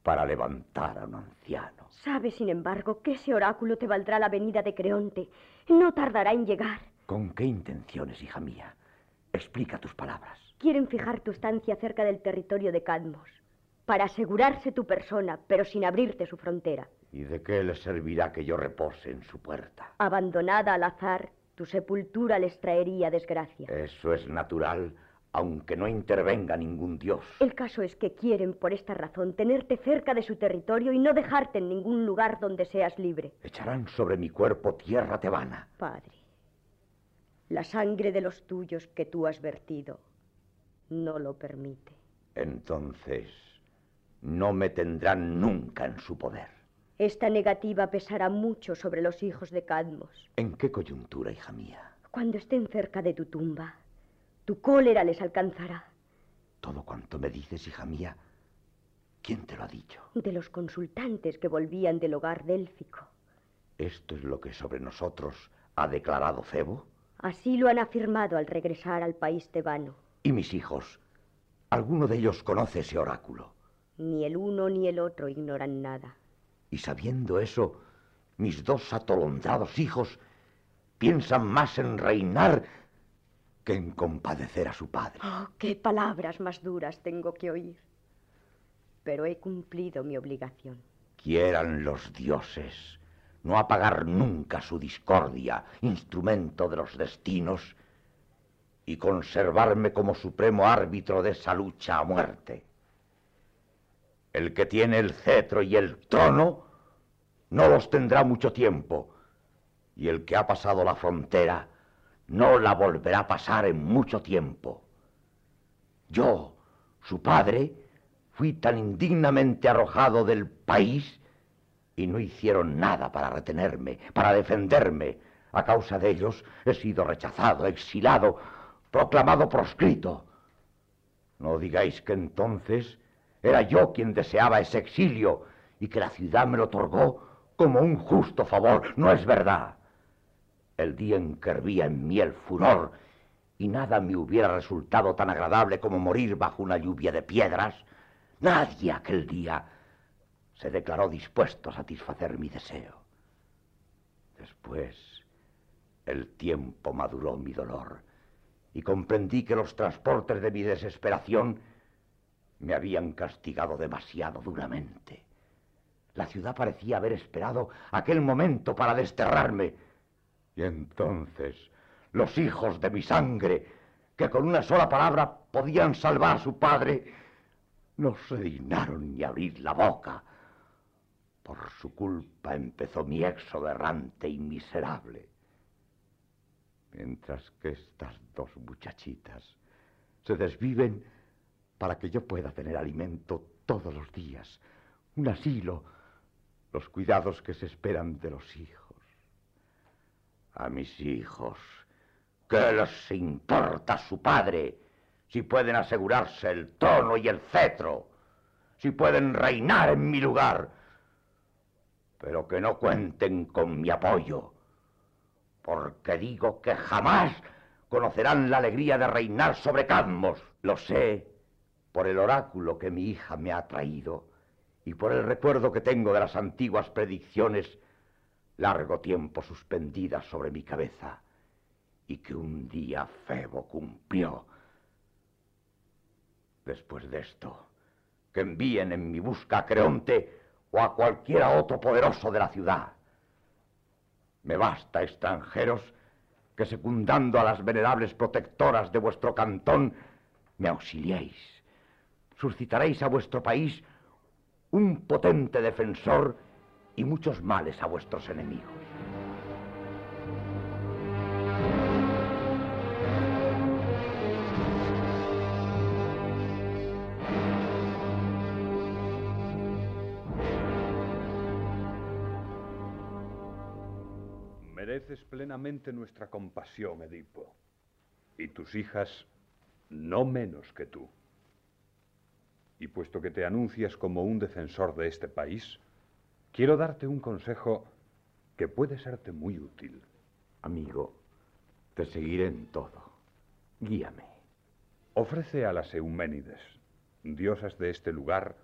para 0.02 0.24
levantar 0.24 0.98
a 0.98 1.04
un 1.04 1.16
anciano. 1.16 1.88
Sabes, 1.90 2.34
sin 2.36 2.48
embargo, 2.48 3.02
que 3.02 3.12
ese 3.12 3.34
oráculo 3.34 3.76
te 3.76 3.86
valdrá 3.86 4.18
la 4.18 4.28
venida 4.30 4.62
de 4.62 4.74
Creonte. 4.74 5.28
No 5.68 5.92
tardará 5.92 6.32
en 6.32 6.46
llegar. 6.46 6.80
¿Con 7.04 7.34
qué 7.34 7.44
intenciones, 7.44 8.22
hija 8.22 8.40
mía? 8.40 8.74
Explica 9.32 9.78
tus 9.78 9.94
palabras. 9.94 10.45
Quieren 10.58 10.88
fijar 10.88 11.20
tu 11.20 11.30
estancia 11.30 11.76
cerca 11.76 12.04
del 12.04 12.20
territorio 12.20 12.72
de 12.72 12.82
Cadmos, 12.82 13.28
para 13.84 14.04
asegurarse 14.04 14.72
tu 14.72 14.86
persona, 14.86 15.38
pero 15.46 15.64
sin 15.64 15.84
abrirte 15.84 16.26
su 16.26 16.36
frontera. 16.36 16.88
¿Y 17.12 17.24
de 17.24 17.42
qué 17.42 17.62
les 17.62 17.80
servirá 17.80 18.32
que 18.32 18.44
yo 18.44 18.56
repose 18.56 19.10
en 19.10 19.22
su 19.22 19.38
puerta? 19.38 19.92
Abandonada 19.98 20.74
al 20.74 20.84
azar, 20.84 21.30
tu 21.54 21.66
sepultura 21.66 22.38
les 22.38 22.58
traería 22.58 23.10
desgracia. 23.10 23.66
Eso 23.68 24.12
es 24.12 24.26
natural 24.28 24.94
aunque 25.36 25.76
no 25.76 25.86
intervenga 25.86 26.56
ningún 26.56 26.98
dios. 26.98 27.22
El 27.40 27.54
caso 27.54 27.82
es 27.82 27.94
que 27.94 28.14
quieren, 28.14 28.54
por 28.54 28.72
esta 28.72 28.94
razón, 28.94 29.34
tenerte 29.34 29.76
cerca 29.76 30.14
de 30.14 30.22
su 30.22 30.36
territorio 30.36 30.92
y 30.92 30.98
no 30.98 31.12
dejarte 31.12 31.58
en 31.58 31.68
ningún 31.68 32.06
lugar 32.06 32.40
donde 32.40 32.64
seas 32.64 32.98
libre. 32.98 33.32
Echarán 33.42 33.86
sobre 33.88 34.16
mi 34.16 34.30
cuerpo 34.30 34.76
tierra 34.76 35.20
tebana. 35.20 35.68
Padre, 35.76 36.10
la 37.50 37.64
sangre 37.64 38.12
de 38.12 38.22
los 38.22 38.46
tuyos 38.46 38.86
que 38.86 39.04
tú 39.04 39.26
has 39.26 39.42
vertido 39.42 40.00
no 40.90 41.18
lo 41.18 41.34
permite. 41.34 41.92
Entonces, 42.34 43.28
no 44.22 44.52
me 44.52 44.70
tendrán 44.70 45.40
nunca 45.40 45.86
en 45.86 45.98
su 45.98 46.16
poder. 46.18 46.48
Esta 46.98 47.28
negativa 47.28 47.90
pesará 47.90 48.28
mucho 48.28 48.74
sobre 48.74 49.02
los 49.02 49.22
hijos 49.22 49.50
de 49.50 49.64
Cadmos. 49.64 50.30
¿En 50.36 50.56
qué 50.56 50.70
coyuntura, 50.70 51.30
hija 51.30 51.52
mía? 51.52 51.92
Cuando 52.10 52.38
estén 52.38 52.66
cerca 52.68 53.02
de 53.02 53.12
tu 53.12 53.26
tumba, 53.26 53.74
tu 54.46 54.60
cólera 54.60 55.04
les 55.04 55.20
alcanzará. 55.20 55.84
Todo 56.60 56.82
cuanto 56.82 57.18
me 57.18 57.28
dices, 57.28 57.66
hija 57.68 57.84
mía, 57.84 58.16
¿quién 59.22 59.44
te 59.44 59.56
lo 59.56 59.64
ha 59.64 59.68
dicho? 59.68 60.00
De 60.14 60.32
los 60.32 60.48
consultantes 60.48 61.38
que 61.38 61.48
volvían 61.48 61.98
del 61.98 62.14
hogar 62.14 62.44
délfico. 62.44 63.06
¿Esto 63.76 64.16
es 64.16 64.24
lo 64.24 64.40
que 64.40 64.54
sobre 64.54 64.80
nosotros 64.80 65.50
ha 65.74 65.86
declarado 65.88 66.42
Febo? 66.42 66.86
Así 67.18 67.58
lo 67.58 67.68
han 67.68 67.78
afirmado 67.78 68.38
al 68.38 68.46
regresar 68.46 69.02
al 69.02 69.14
país 69.14 69.48
tebano. 69.50 69.94
¿Y 70.26 70.32
mis 70.32 70.54
hijos? 70.54 70.98
¿Alguno 71.70 72.08
de 72.08 72.16
ellos 72.16 72.42
conoce 72.42 72.80
ese 72.80 72.98
oráculo? 72.98 73.52
Ni 73.98 74.24
el 74.24 74.36
uno 74.36 74.68
ni 74.68 74.88
el 74.88 74.98
otro 74.98 75.28
ignoran 75.28 75.82
nada. 75.82 76.16
Y 76.68 76.78
sabiendo 76.78 77.38
eso, 77.38 77.80
mis 78.36 78.64
dos 78.64 78.92
atolondrados 78.92 79.78
hijos 79.78 80.18
piensan 80.98 81.46
más 81.46 81.78
en 81.78 81.96
reinar 81.96 82.64
que 83.62 83.74
en 83.74 83.92
compadecer 83.92 84.66
a 84.66 84.72
su 84.72 84.90
padre. 84.90 85.20
Oh, 85.22 85.46
qué 85.58 85.76
palabras 85.76 86.40
más 86.40 86.60
duras 86.60 86.98
tengo 87.04 87.32
que 87.32 87.52
oír. 87.52 87.76
Pero 89.04 89.26
he 89.26 89.36
cumplido 89.36 90.02
mi 90.02 90.16
obligación. 90.16 90.82
Quieran 91.22 91.84
los 91.84 92.12
dioses 92.12 92.98
no 93.44 93.58
apagar 93.58 94.06
nunca 94.06 94.60
su 94.60 94.76
discordia, 94.76 95.64
instrumento 95.82 96.68
de 96.68 96.78
los 96.78 96.98
destinos, 96.98 97.76
y 98.86 98.96
conservarme 98.96 99.92
como 99.92 100.14
supremo 100.14 100.66
árbitro 100.66 101.22
de 101.22 101.30
esa 101.30 101.52
lucha 101.52 101.98
a 101.98 102.04
muerte. 102.04 102.64
El 104.32 104.54
que 104.54 104.64
tiene 104.64 105.00
el 105.00 105.12
cetro 105.12 105.60
y 105.60 105.74
el 105.76 105.98
trono 106.06 106.64
no 107.50 107.68
los 107.68 107.90
tendrá 107.90 108.22
mucho 108.22 108.52
tiempo, 108.52 109.14
y 109.96 110.08
el 110.08 110.24
que 110.24 110.36
ha 110.36 110.46
pasado 110.46 110.84
la 110.84 110.94
frontera 110.94 111.68
no 112.28 112.58
la 112.58 112.74
volverá 112.74 113.20
a 113.20 113.26
pasar 113.26 113.66
en 113.66 113.84
mucho 113.84 114.22
tiempo. 114.22 114.84
Yo, 116.08 116.56
su 117.02 117.20
padre, 117.20 117.74
fui 118.32 118.52
tan 118.52 118.78
indignamente 118.78 119.68
arrojado 119.68 120.24
del 120.24 120.48
país 120.48 121.20
y 121.96 122.06
no 122.06 122.20
hicieron 122.20 122.78
nada 122.78 123.10
para 123.10 123.30
retenerme, 123.30 123.98
para 124.12 124.32
defenderme. 124.32 125.18
A 125.52 125.64
causa 125.64 125.98
de 125.98 126.10
ellos 126.10 126.44
he 126.64 126.74
sido 126.74 127.04
rechazado, 127.04 127.66
exilado, 127.66 128.38
proclamado 128.96 129.46
proscrito. 129.48 130.24
No 131.38 131.58
digáis 131.58 132.00
que 132.00 132.14
entonces 132.14 132.98
era 133.42 133.60
yo 133.60 133.92
quien 133.92 134.14
deseaba 134.14 134.60
ese 134.60 134.78
exilio 134.78 135.44
y 135.78 135.88
que 135.88 136.00
la 136.00 136.08
ciudad 136.08 136.46
me 136.46 136.56
lo 136.56 136.64
otorgó 136.64 137.52
como 137.56 137.80
un 137.80 137.98
justo 137.98 138.46
favor. 138.46 138.94
No 138.96 139.12
es 139.12 139.26
verdad. 139.26 139.76
El 140.78 140.96
día 140.96 141.16
en 141.16 141.36
que 141.36 141.50
hervía 141.50 141.84
en 141.84 142.08
mí 142.08 142.20
el 142.20 142.32
furor 142.32 142.92
y 143.58 143.68
nada 143.68 144.00
me 144.00 144.16
hubiera 144.16 144.48
resultado 144.48 145.14
tan 145.14 145.28
agradable 145.28 145.78
como 145.78 145.98
morir 145.98 146.36
bajo 146.36 146.62
una 146.62 146.78
lluvia 146.78 147.12
de 147.12 147.22
piedras, 147.22 147.74
nadie 148.40 148.92
aquel 148.92 149.26
día 149.26 149.62
se 150.54 150.70
declaró 150.70 151.08
dispuesto 151.10 151.68
a 151.68 151.74
satisfacer 151.74 152.38
mi 152.38 152.48
deseo. 152.48 152.94
Después, 154.38 154.96
el 156.06 156.28
tiempo 156.36 156.94
maduró 156.94 157.36
mi 157.36 157.52
dolor 157.52 158.06
y 158.76 158.82
comprendí 158.82 159.42
que 159.42 159.56
los 159.56 159.74
transportes 159.74 160.42
de 160.42 160.50
mi 160.50 160.60
desesperación 160.60 161.58
me 162.58 162.74
habían 162.74 163.12
castigado 163.12 163.78
demasiado 163.78 164.42
duramente. 164.42 165.24
La 166.12 166.26
ciudad 166.26 166.54
parecía 166.54 166.98
haber 166.98 167.12
esperado 167.12 167.70
aquel 167.90 168.20
momento 168.20 168.76
para 168.76 168.94
desterrarme. 168.94 169.72
Y 170.56 170.62
entonces 170.62 171.56
los 172.12 172.36
hijos 172.36 172.78
de 172.78 172.90
mi 172.90 173.00
sangre, 173.00 173.66
que 174.14 174.28
con 174.28 174.46
una 174.46 174.62
sola 174.62 174.90
palabra 174.90 175.34
podían 175.50 175.94
salvar 175.94 176.36
a 176.36 176.40
su 176.40 176.58
padre, 176.58 177.14
no 177.96 178.14
se 178.28 178.36
dignaron 178.36 179.16
ni 179.16 179.24
abrir 179.24 179.58
la 179.60 179.72
boca. 179.72 180.22
Por 181.42 181.70
su 181.80 181.94
culpa 181.94 182.54
empezó 182.54 183.06
mi 183.06 183.24
éxodo 183.24 183.70
errante 183.70 184.28
y 184.28 184.36
miserable. 184.36 185.30
Mientras 186.92 187.50
que 187.60 187.70
estas 187.70 188.14
dos 188.34 188.54
muchachitas 188.56 189.44
se 190.24 190.36
desviven 190.36 191.04
para 191.78 191.98
que 191.98 192.10
yo 192.10 192.26
pueda 192.26 192.50
tener 192.52 192.76
alimento 192.76 193.44
todos 193.66 193.92
los 193.92 194.10
días, 194.12 194.60
un 195.16 195.28
asilo, 195.28 195.84
los 196.72 196.88
cuidados 196.88 197.42
que 197.42 197.54
se 197.54 197.66
esperan 197.66 198.18
de 198.18 198.30
los 198.30 198.56
hijos. 198.56 198.96
A 200.54 200.68
mis 200.68 200.98
hijos, 201.00 201.58
¿qué 202.48 202.72
les 202.72 203.10
importa 203.10 203.98
su 203.98 204.20
padre 204.20 204.78
si 205.28 205.42
pueden 205.42 205.76
asegurarse 205.76 206.50
el 206.50 206.76
trono 206.76 207.16
y 207.16 207.28
el 207.28 207.40
cetro? 207.40 208.08
Si 208.78 208.90
pueden 208.90 209.34
reinar 209.34 209.90
en 209.90 210.10
mi 210.10 210.20
lugar, 210.20 210.70
pero 212.18 212.46
que 212.46 212.60
no 212.60 212.78
cuenten 212.78 213.46
con 213.46 213.80
mi 213.80 213.90
apoyo, 213.90 214.52
porque 215.66 216.16
digo 216.16 216.62
que 216.62 216.76
jamás 216.76 217.32
conocerán 217.88 218.48
la 218.48 218.58
alegría 218.58 218.96
de 218.98 219.08
reinar 219.08 219.56
sobre 219.56 219.84
Cadmos. 219.84 220.40
Lo 220.62 220.76
sé 220.76 221.26
por 221.90 222.06
el 222.06 222.18
oráculo 222.18 222.78
que 222.78 222.92
mi 222.92 223.10
hija 223.10 223.36
me 223.36 223.52
ha 223.52 223.66
traído 223.66 224.28
y 224.84 224.94
por 224.94 225.10
el 225.10 225.24
recuerdo 225.24 225.72
que 225.72 225.80
tengo 225.80 226.12
de 226.12 226.20
las 226.20 226.36
antiguas 226.36 226.88
predicciones 226.90 227.80
largo 228.58 229.00
tiempo 229.00 229.42
suspendidas 229.42 230.24
sobre 230.26 230.52
mi 230.52 230.62
cabeza 230.62 231.20
y 232.06 232.18
que 232.18 232.36
un 232.36 232.68
día 232.68 233.04
Febo 233.26 233.66
cumplió. 233.66 234.46
Después 236.64 237.10
de 237.10 237.18
esto, 237.18 237.66
que 238.32 238.42
envíen 238.42 238.92
en 238.92 239.10
mi 239.10 239.18
busca 239.18 239.58
a 239.58 239.66
Creonte 239.66 240.42
o 240.70 240.80
a 240.80 240.94
cualquiera 240.94 241.58
otro 241.58 241.80
poderoso 241.80 242.30
de 242.30 242.38
la 242.38 242.48
ciudad. 242.50 242.95
Me 244.46 244.56
basta, 244.56 245.02
extranjeros, 245.02 245.82
que 246.56 246.64
secundando 246.64 247.38
a 247.38 247.44
las 247.44 247.64
venerables 247.64 248.14
protectoras 248.14 248.92
de 248.92 248.98
vuestro 248.98 249.34
cantón, 249.34 249.92
me 250.58 250.68
auxiliéis. 250.68 251.36
Suscitaréis 252.38 253.02
a 253.02 253.08
vuestro 253.08 253.42
país 253.42 253.82
un 254.70 255.02
potente 255.02 255.60
defensor 255.60 256.36
y 256.94 257.04
muchos 257.04 257.42
males 257.42 257.82
a 257.82 257.86
vuestros 257.86 258.28
enemigos. 258.28 258.95
Mereces 275.06 275.24
plenamente 275.26 275.92
nuestra 275.92 276.26
compasión, 276.26 277.00
Edipo, 277.00 277.54
y 278.38 278.48
tus 278.48 278.74
hijas 278.74 279.24
no 279.88 280.24
menos 280.24 280.72
que 280.72 280.84
tú. 280.86 281.08
Y 282.80 282.88
puesto 282.88 283.20
que 283.20 283.30
te 283.30 283.44
anuncias 283.44 283.96
como 283.96 284.24
un 284.24 284.40
defensor 284.40 284.96
de 284.96 285.06
este 285.06 285.28
país, 285.28 285.78
quiero 286.50 286.76
darte 286.76 287.06
un 287.06 287.20
consejo 287.20 287.84
que 288.56 288.66
puede 288.66 288.98
serte 288.98 289.30
muy 289.30 289.60
útil. 289.60 290.02
Amigo, 290.62 291.14
te 291.94 292.04
seguiré 292.06 292.48
en 292.48 292.66
todo. 292.66 293.12
Guíame. 293.78 294.24
Ofrece 295.14 295.66
a 295.66 295.72
las 295.72 295.94
Euménides, 295.94 296.60
diosas 297.22 297.78
de 297.78 297.90
este 297.90 298.12
lugar, 298.12 298.56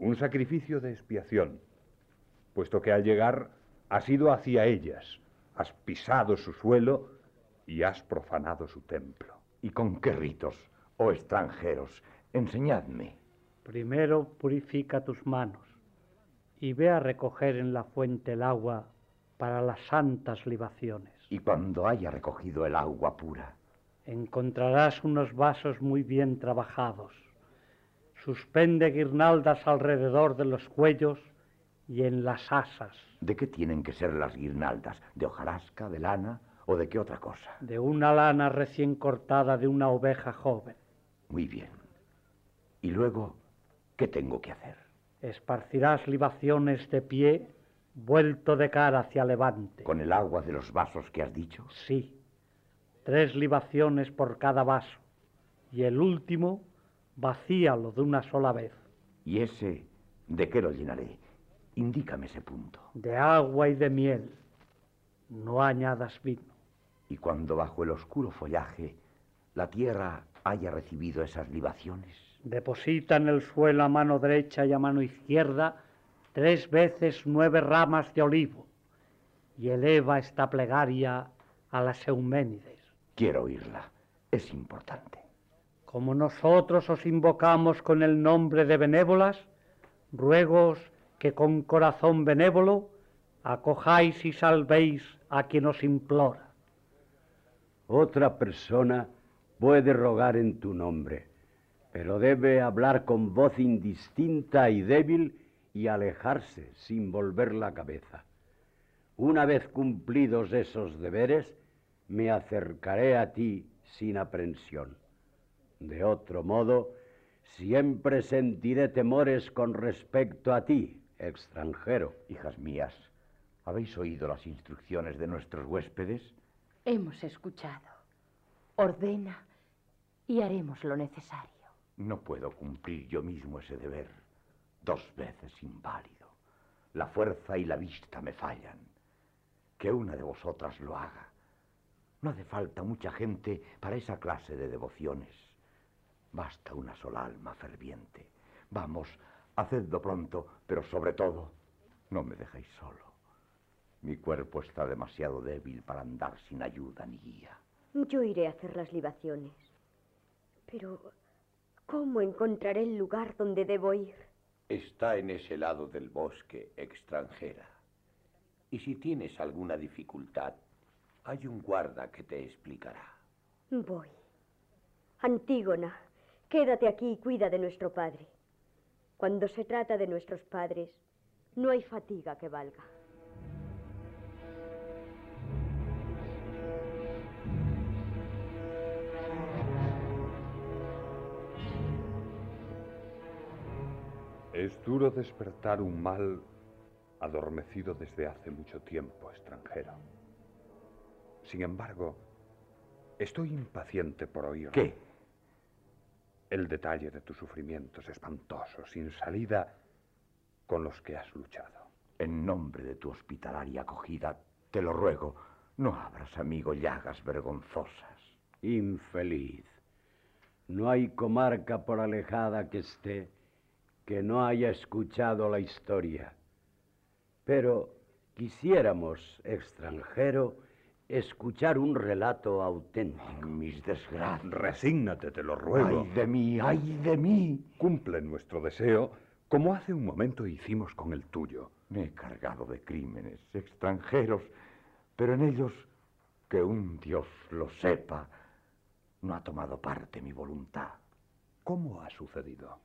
un 0.00 0.16
sacrificio 0.16 0.80
de 0.80 0.90
expiación, 0.90 1.60
puesto 2.52 2.82
que 2.82 2.90
al 2.90 3.04
llegar 3.04 3.50
has 3.88 4.08
ido 4.08 4.32
hacia 4.32 4.66
ellas, 4.66 5.20
has 5.58 5.72
pisado 5.84 6.36
su 6.36 6.52
suelo 6.52 7.08
y 7.66 7.82
has 7.82 8.00
profanado 8.02 8.68
su 8.68 8.80
templo. 8.82 9.34
¿Y 9.60 9.70
con 9.70 10.00
qué 10.00 10.12
ritos, 10.12 10.56
oh 10.98 11.10
extranjeros? 11.10 11.90
Enseñadme. 12.32 13.16
Primero 13.64 14.28
purifica 14.38 15.04
tus 15.04 15.26
manos 15.26 15.60
y 16.60 16.74
ve 16.74 16.90
a 16.90 17.00
recoger 17.00 17.56
en 17.56 17.72
la 17.72 17.82
fuente 17.82 18.34
el 18.34 18.42
agua 18.44 18.86
para 19.36 19.60
las 19.60 19.80
santas 19.86 20.46
libaciones. 20.46 21.12
Y 21.28 21.40
cuando 21.40 21.88
haya 21.88 22.10
recogido 22.10 22.64
el 22.64 22.76
agua 22.76 23.16
pura, 23.16 23.56
encontrarás 24.06 25.02
unos 25.02 25.34
vasos 25.34 25.82
muy 25.82 26.04
bien 26.04 26.38
trabajados. 26.38 27.12
Suspende 28.24 28.90
guirnaldas 28.92 29.66
alrededor 29.66 30.36
de 30.36 30.44
los 30.44 30.68
cuellos 30.68 31.18
y 31.88 32.04
en 32.04 32.22
las 32.22 32.52
asas. 32.52 32.94
¿De 33.20 33.34
qué 33.34 33.46
tienen 33.46 33.82
que 33.82 33.92
ser 33.92 34.12
las 34.12 34.36
guirnaldas? 34.36 35.00
¿De 35.14 35.26
hojarasca, 35.26 35.88
de 35.88 35.98
lana 35.98 36.40
o 36.66 36.76
de 36.76 36.88
qué 36.88 36.98
otra 36.98 37.18
cosa? 37.18 37.56
De 37.60 37.78
una 37.78 38.12
lana 38.12 38.50
recién 38.50 38.94
cortada 38.94 39.56
de 39.56 39.66
una 39.66 39.88
oveja 39.88 40.32
joven. 40.32 40.76
Muy 41.30 41.48
bien. 41.48 41.70
¿Y 42.82 42.90
luego 42.90 43.36
qué 43.96 44.06
tengo 44.06 44.40
que 44.40 44.52
hacer? 44.52 44.76
Esparcirás 45.22 46.06
libaciones 46.06 46.88
de 46.90 47.02
pie 47.02 47.54
vuelto 47.94 48.56
de 48.56 48.70
cara 48.70 49.00
hacia 49.00 49.24
levante. 49.24 49.82
¿Con 49.82 50.00
el 50.00 50.12
agua 50.12 50.42
de 50.42 50.52
los 50.52 50.72
vasos 50.72 51.10
que 51.10 51.22
has 51.22 51.32
dicho? 51.32 51.66
Sí. 51.86 52.14
Tres 53.02 53.34
libaciones 53.34 54.10
por 54.10 54.38
cada 54.38 54.62
vaso. 54.62 54.98
Y 55.72 55.82
el 55.82 55.98
último, 55.98 56.62
vacíalo 57.16 57.92
de 57.92 58.02
una 58.02 58.22
sola 58.22 58.52
vez. 58.52 58.72
¿Y 59.24 59.40
ese 59.40 59.86
de 60.28 60.48
qué 60.48 60.62
lo 60.62 60.70
llenaré? 60.70 61.18
Indícame 61.78 62.26
ese 62.26 62.40
punto. 62.40 62.80
De 62.94 63.16
agua 63.16 63.68
y 63.68 63.76
de 63.76 63.88
miel. 63.88 64.30
No 65.28 65.62
añadas 65.62 66.20
vino. 66.24 66.42
Y 67.08 67.16
cuando 67.18 67.54
bajo 67.54 67.84
el 67.84 67.90
oscuro 67.90 68.32
follaje 68.32 68.96
la 69.54 69.70
tierra 69.70 70.24
haya 70.42 70.72
recibido 70.72 71.22
esas 71.22 71.48
libaciones. 71.50 72.16
Deposita 72.42 73.16
en 73.16 73.28
el 73.28 73.42
suelo 73.42 73.84
a 73.84 73.88
mano 73.88 74.18
derecha 74.18 74.66
y 74.66 74.72
a 74.72 74.78
mano 74.80 75.02
izquierda 75.02 75.76
tres 76.32 76.68
veces 76.68 77.22
nueve 77.26 77.60
ramas 77.60 78.12
de 78.12 78.22
olivo 78.22 78.66
y 79.56 79.68
eleva 79.68 80.18
esta 80.18 80.50
plegaria 80.50 81.28
a 81.70 81.80
las 81.80 82.06
Euménides. 82.08 82.80
Quiero 83.14 83.44
oírla. 83.44 83.88
Es 84.32 84.52
importante. 84.52 85.20
Como 85.84 86.12
nosotros 86.14 86.90
os 86.90 87.06
invocamos 87.06 87.82
con 87.82 88.02
el 88.02 88.20
nombre 88.20 88.64
de 88.64 88.76
benévolas, 88.76 89.46
ruegos 90.12 90.78
que 91.18 91.32
con 91.32 91.62
corazón 91.62 92.24
benévolo 92.24 92.90
acojáis 93.42 94.24
y 94.24 94.32
salvéis 94.32 95.02
a 95.28 95.44
quien 95.44 95.66
os 95.66 95.82
implora. 95.82 96.50
Otra 97.86 98.38
persona 98.38 99.08
puede 99.58 99.92
rogar 99.92 100.36
en 100.36 100.60
tu 100.60 100.74
nombre, 100.74 101.26
pero 101.92 102.18
debe 102.18 102.60
hablar 102.60 103.04
con 103.04 103.34
voz 103.34 103.58
indistinta 103.58 104.70
y 104.70 104.82
débil 104.82 105.38
y 105.74 105.88
alejarse 105.88 106.70
sin 106.74 107.10
volver 107.10 107.54
la 107.54 107.72
cabeza. 107.74 108.24
Una 109.16 109.46
vez 109.46 109.66
cumplidos 109.68 110.52
esos 110.52 111.00
deberes, 111.00 111.46
me 112.08 112.30
acercaré 112.30 113.16
a 113.16 113.32
ti 113.32 113.66
sin 113.82 114.16
aprensión. 114.16 114.96
De 115.80 116.04
otro 116.04 116.42
modo, 116.42 116.90
siempre 117.56 118.22
sentiré 118.22 118.88
temores 118.88 119.50
con 119.50 119.74
respecto 119.74 120.52
a 120.52 120.64
ti, 120.64 121.00
extranjero. 121.18 122.14
Hijas 122.28 122.58
mías, 122.58 122.94
¿habéis 123.64 123.96
oído 123.98 124.28
las 124.28 124.46
instrucciones 124.46 125.18
de 125.18 125.26
nuestros 125.26 125.66
huéspedes? 125.66 126.22
Hemos 126.84 127.22
escuchado. 127.22 127.86
Ordena 128.76 129.44
y 130.26 130.42
haremos 130.42 130.82
lo 130.84 130.96
necesario. 130.96 131.50
No 131.96 132.20
puedo 132.20 132.52
cumplir 132.52 133.08
yo 133.08 133.22
mismo 133.22 133.58
ese 133.58 133.76
deber. 133.76 134.08
Dos 134.82 135.02
veces 135.16 135.52
inválido. 135.62 136.28
La 136.94 137.06
fuerza 137.06 137.58
y 137.58 137.64
la 137.64 137.76
vista 137.76 138.20
me 138.20 138.32
fallan. 138.32 138.78
Que 139.76 139.90
una 139.90 140.14
de 140.14 140.22
vosotras 140.22 140.78
lo 140.80 140.96
haga. 140.96 141.28
No 142.22 142.30
hace 142.30 142.44
falta 142.44 142.82
mucha 142.82 143.12
gente 143.12 143.62
para 143.80 143.96
esa 143.96 144.18
clase 144.18 144.56
de 144.56 144.68
devociones. 144.68 145.34
Basta 146.32 146.74
una 146.74 146.94
sola 146.96 147.24
alma 147.24 147.54
ferviente. 147.54 148.26
Vamos, 148.70 149.08
hacedlo 149.58 150.00
pronto, 150.00 150.46
pero 150.66 150.84
sobre 150.84 151.12
todo, 151.14 151.50
no 152.10 152.22
me 152.22 152.36
dejéis 152.36 152.68
solo. 152.78 153.08
Mi 154.02 154.16
cuerpo 154.16 154.62
está 154.62 154.86
demasiado 154.86 155.42
débil 155.42 155.82
para 155.82 156.02
andar 156.02 156.38
sin 156.48 156.62
ayuda 156.62 157.04
ni 157.04 157.18
guía. 157.18 157.58
Yo 157.92 158.22
iré 158.22 158.46
a 158.46 158.50
hacer 158.50 158.76
las 158.76 158.92
libaciones. 158.92 159.52
Pero, 160.70 161.00
¿cómo 161.86 162.20
encontraré 162.20 162.84
el 162.84 162.96
lugar 162.96 163.36
donde 163.36 163.64
debo 163.64 163.92
ir? 163.94 164.14
Está 164.68 165.16
en 165.16 165.30
ese 165.30 165.56
lado 165.56 165.88
del 165.88 166.08
bosque, 166.08 166.70
extranjera. 166.76 167.66
Y 168.70 168.78
si 168.78 168.94
tienes 168.94 169.40
alguna 169.40 169.76
dificultad, 169.76 170.54
hay 171.24 171.46
un 171.48 171.62
guarda 171.62 172.12
que 172.12 172.22
te 172.22 172.44
explicará. 172.44 173.02
Voy. 173.70 174.08
Antígona, 175.20 175.98
quédate 176.48 176.86
aquí 176.86 177.10
y 177.12 177.16
cuida 177.16 177.50
de 177.50 177.58
nuestro 177.58 177.92
padre. 177.92 178.28
Cuando 179.18 179.48
se 179.48 179.64
trata 179.64 179.98
de 179.98 180.06
nuestros 180.06 180.40
padres, 180.42 180.88
no 181.56 181.70
hay 181.70 181.82
fatiga 181.82 182.38
que 182.38 182.48
valga. 182.48 182.84
Es 194.52 194.80
duro 194.84 195.10
despertar 195.10 195.82
un 195.82 196.00
mal 196.00 196.40
adormecido 197.18 197.94
desde 197.94 198.28
hace 198.28 198.52
mucho 198.52 198.80
tiempo, 198.82 199.32
extranjero. 199.32 199.94
Sin 201.42 201.62
embargo, 201.62 202.14
estoy 203.18 203.48
impaciente 203.48 204.28
por 204.28 204.44
oír. 204.44 204.70
¿Qué? 204.70 205.07
El 206.50 206.68
detalle 206.68 207.10
de 207.10 207.20
tus 207.20 207.36
sufrimientos 207.36 208.08
espantosos, 208.08 208.90
sin 208.90 209.10
salida, 209.12 209.74
con 210.66 210.84
los 210.84 211.00
que 211.02 211.16
has 211.16 211.34
luchado. 211.34 211.88
En 212.18 212.44
nombre 212.44 212.82
de 212.84 212.96
tu 212.96 213.10
hospitalaria 213.10 213.82
acogida, 213.82 214.36
te 214.70 214.82
lo 214.82 214.92
ruego, 214.92 215.34
no 215.76 215.94
abras, 215.94 216.36
amigo, 216.38 216.74
llagas 216.74 217.22
vergonzosas. 217.24 218.18
Infeliz. 218.62 219.64
No 220.66 220.90
hay 220.90 221.08
comarca 221.10 221.84
por 221.84 222.00
alejada 222.00 222.68
que 222.68 222.78
esté 222.80 223.30
que 224.08 224.22
no 224.22 224.46
haya 224.46 224.70
escuchado 224.70 225.50
la 225.50 225.60
historia. 225.60 226.32
Pero 227.44 227.90
quisiéramos, 228.34 229.40
extranjero, 229.44 230.56
escuchar 231.08 231.78
un 231.78 231.94
relato 231.94 232.62
auténtico. 232.62 233.48
mis 233.48 233.82
desgracias. 233.84 234.52
Resígnate, 234.52 235.30
te 235.30 235.42
lo 235.42 235.56
ruego. 235.56 236.02
¡Ay 236.02 236.10
de 236.12 236.26
mí, 236.26 236.60
ay 236.60 237.00
de 237.02 237.16
mí! 237.16 237.64
Cumple 237.78 238.20
nuestro 238.20 238.60
deseo, 238.60 239.10
como 239.48 239.74
hace 239.74 239.94
un 239.94 240.04
momento 240.04 240.46
hicimos 240.46 240.94
con 240.94 241.12
el 241.12 241.24
tuyo. 241.24 241.70
Me 241.88 242.04
he 242.04 242.12
cargado 242.12 242.66
de 242.66 242.84
crímenes 242.84 243.40
extranjeros, 243.54 244.42
pero 245.16 245.32
en 245.32 245.42
ellos, 245.42 245.72
que 246.48 246.62
un 246.62 246.98
Dios 247.00 247.26
lo 247.50 247.70
sepa, 247.80 248.28
no 249.22 249.34
ha 249.34 249.42
tomado 249.42 249.80
parte 249.80 250.20
mi 250.20 250.32
voluntad. 250.32 250.90
¿Cómo 251.64 252.02
ha 252.02 252.10
sucedido? 252.10 252.78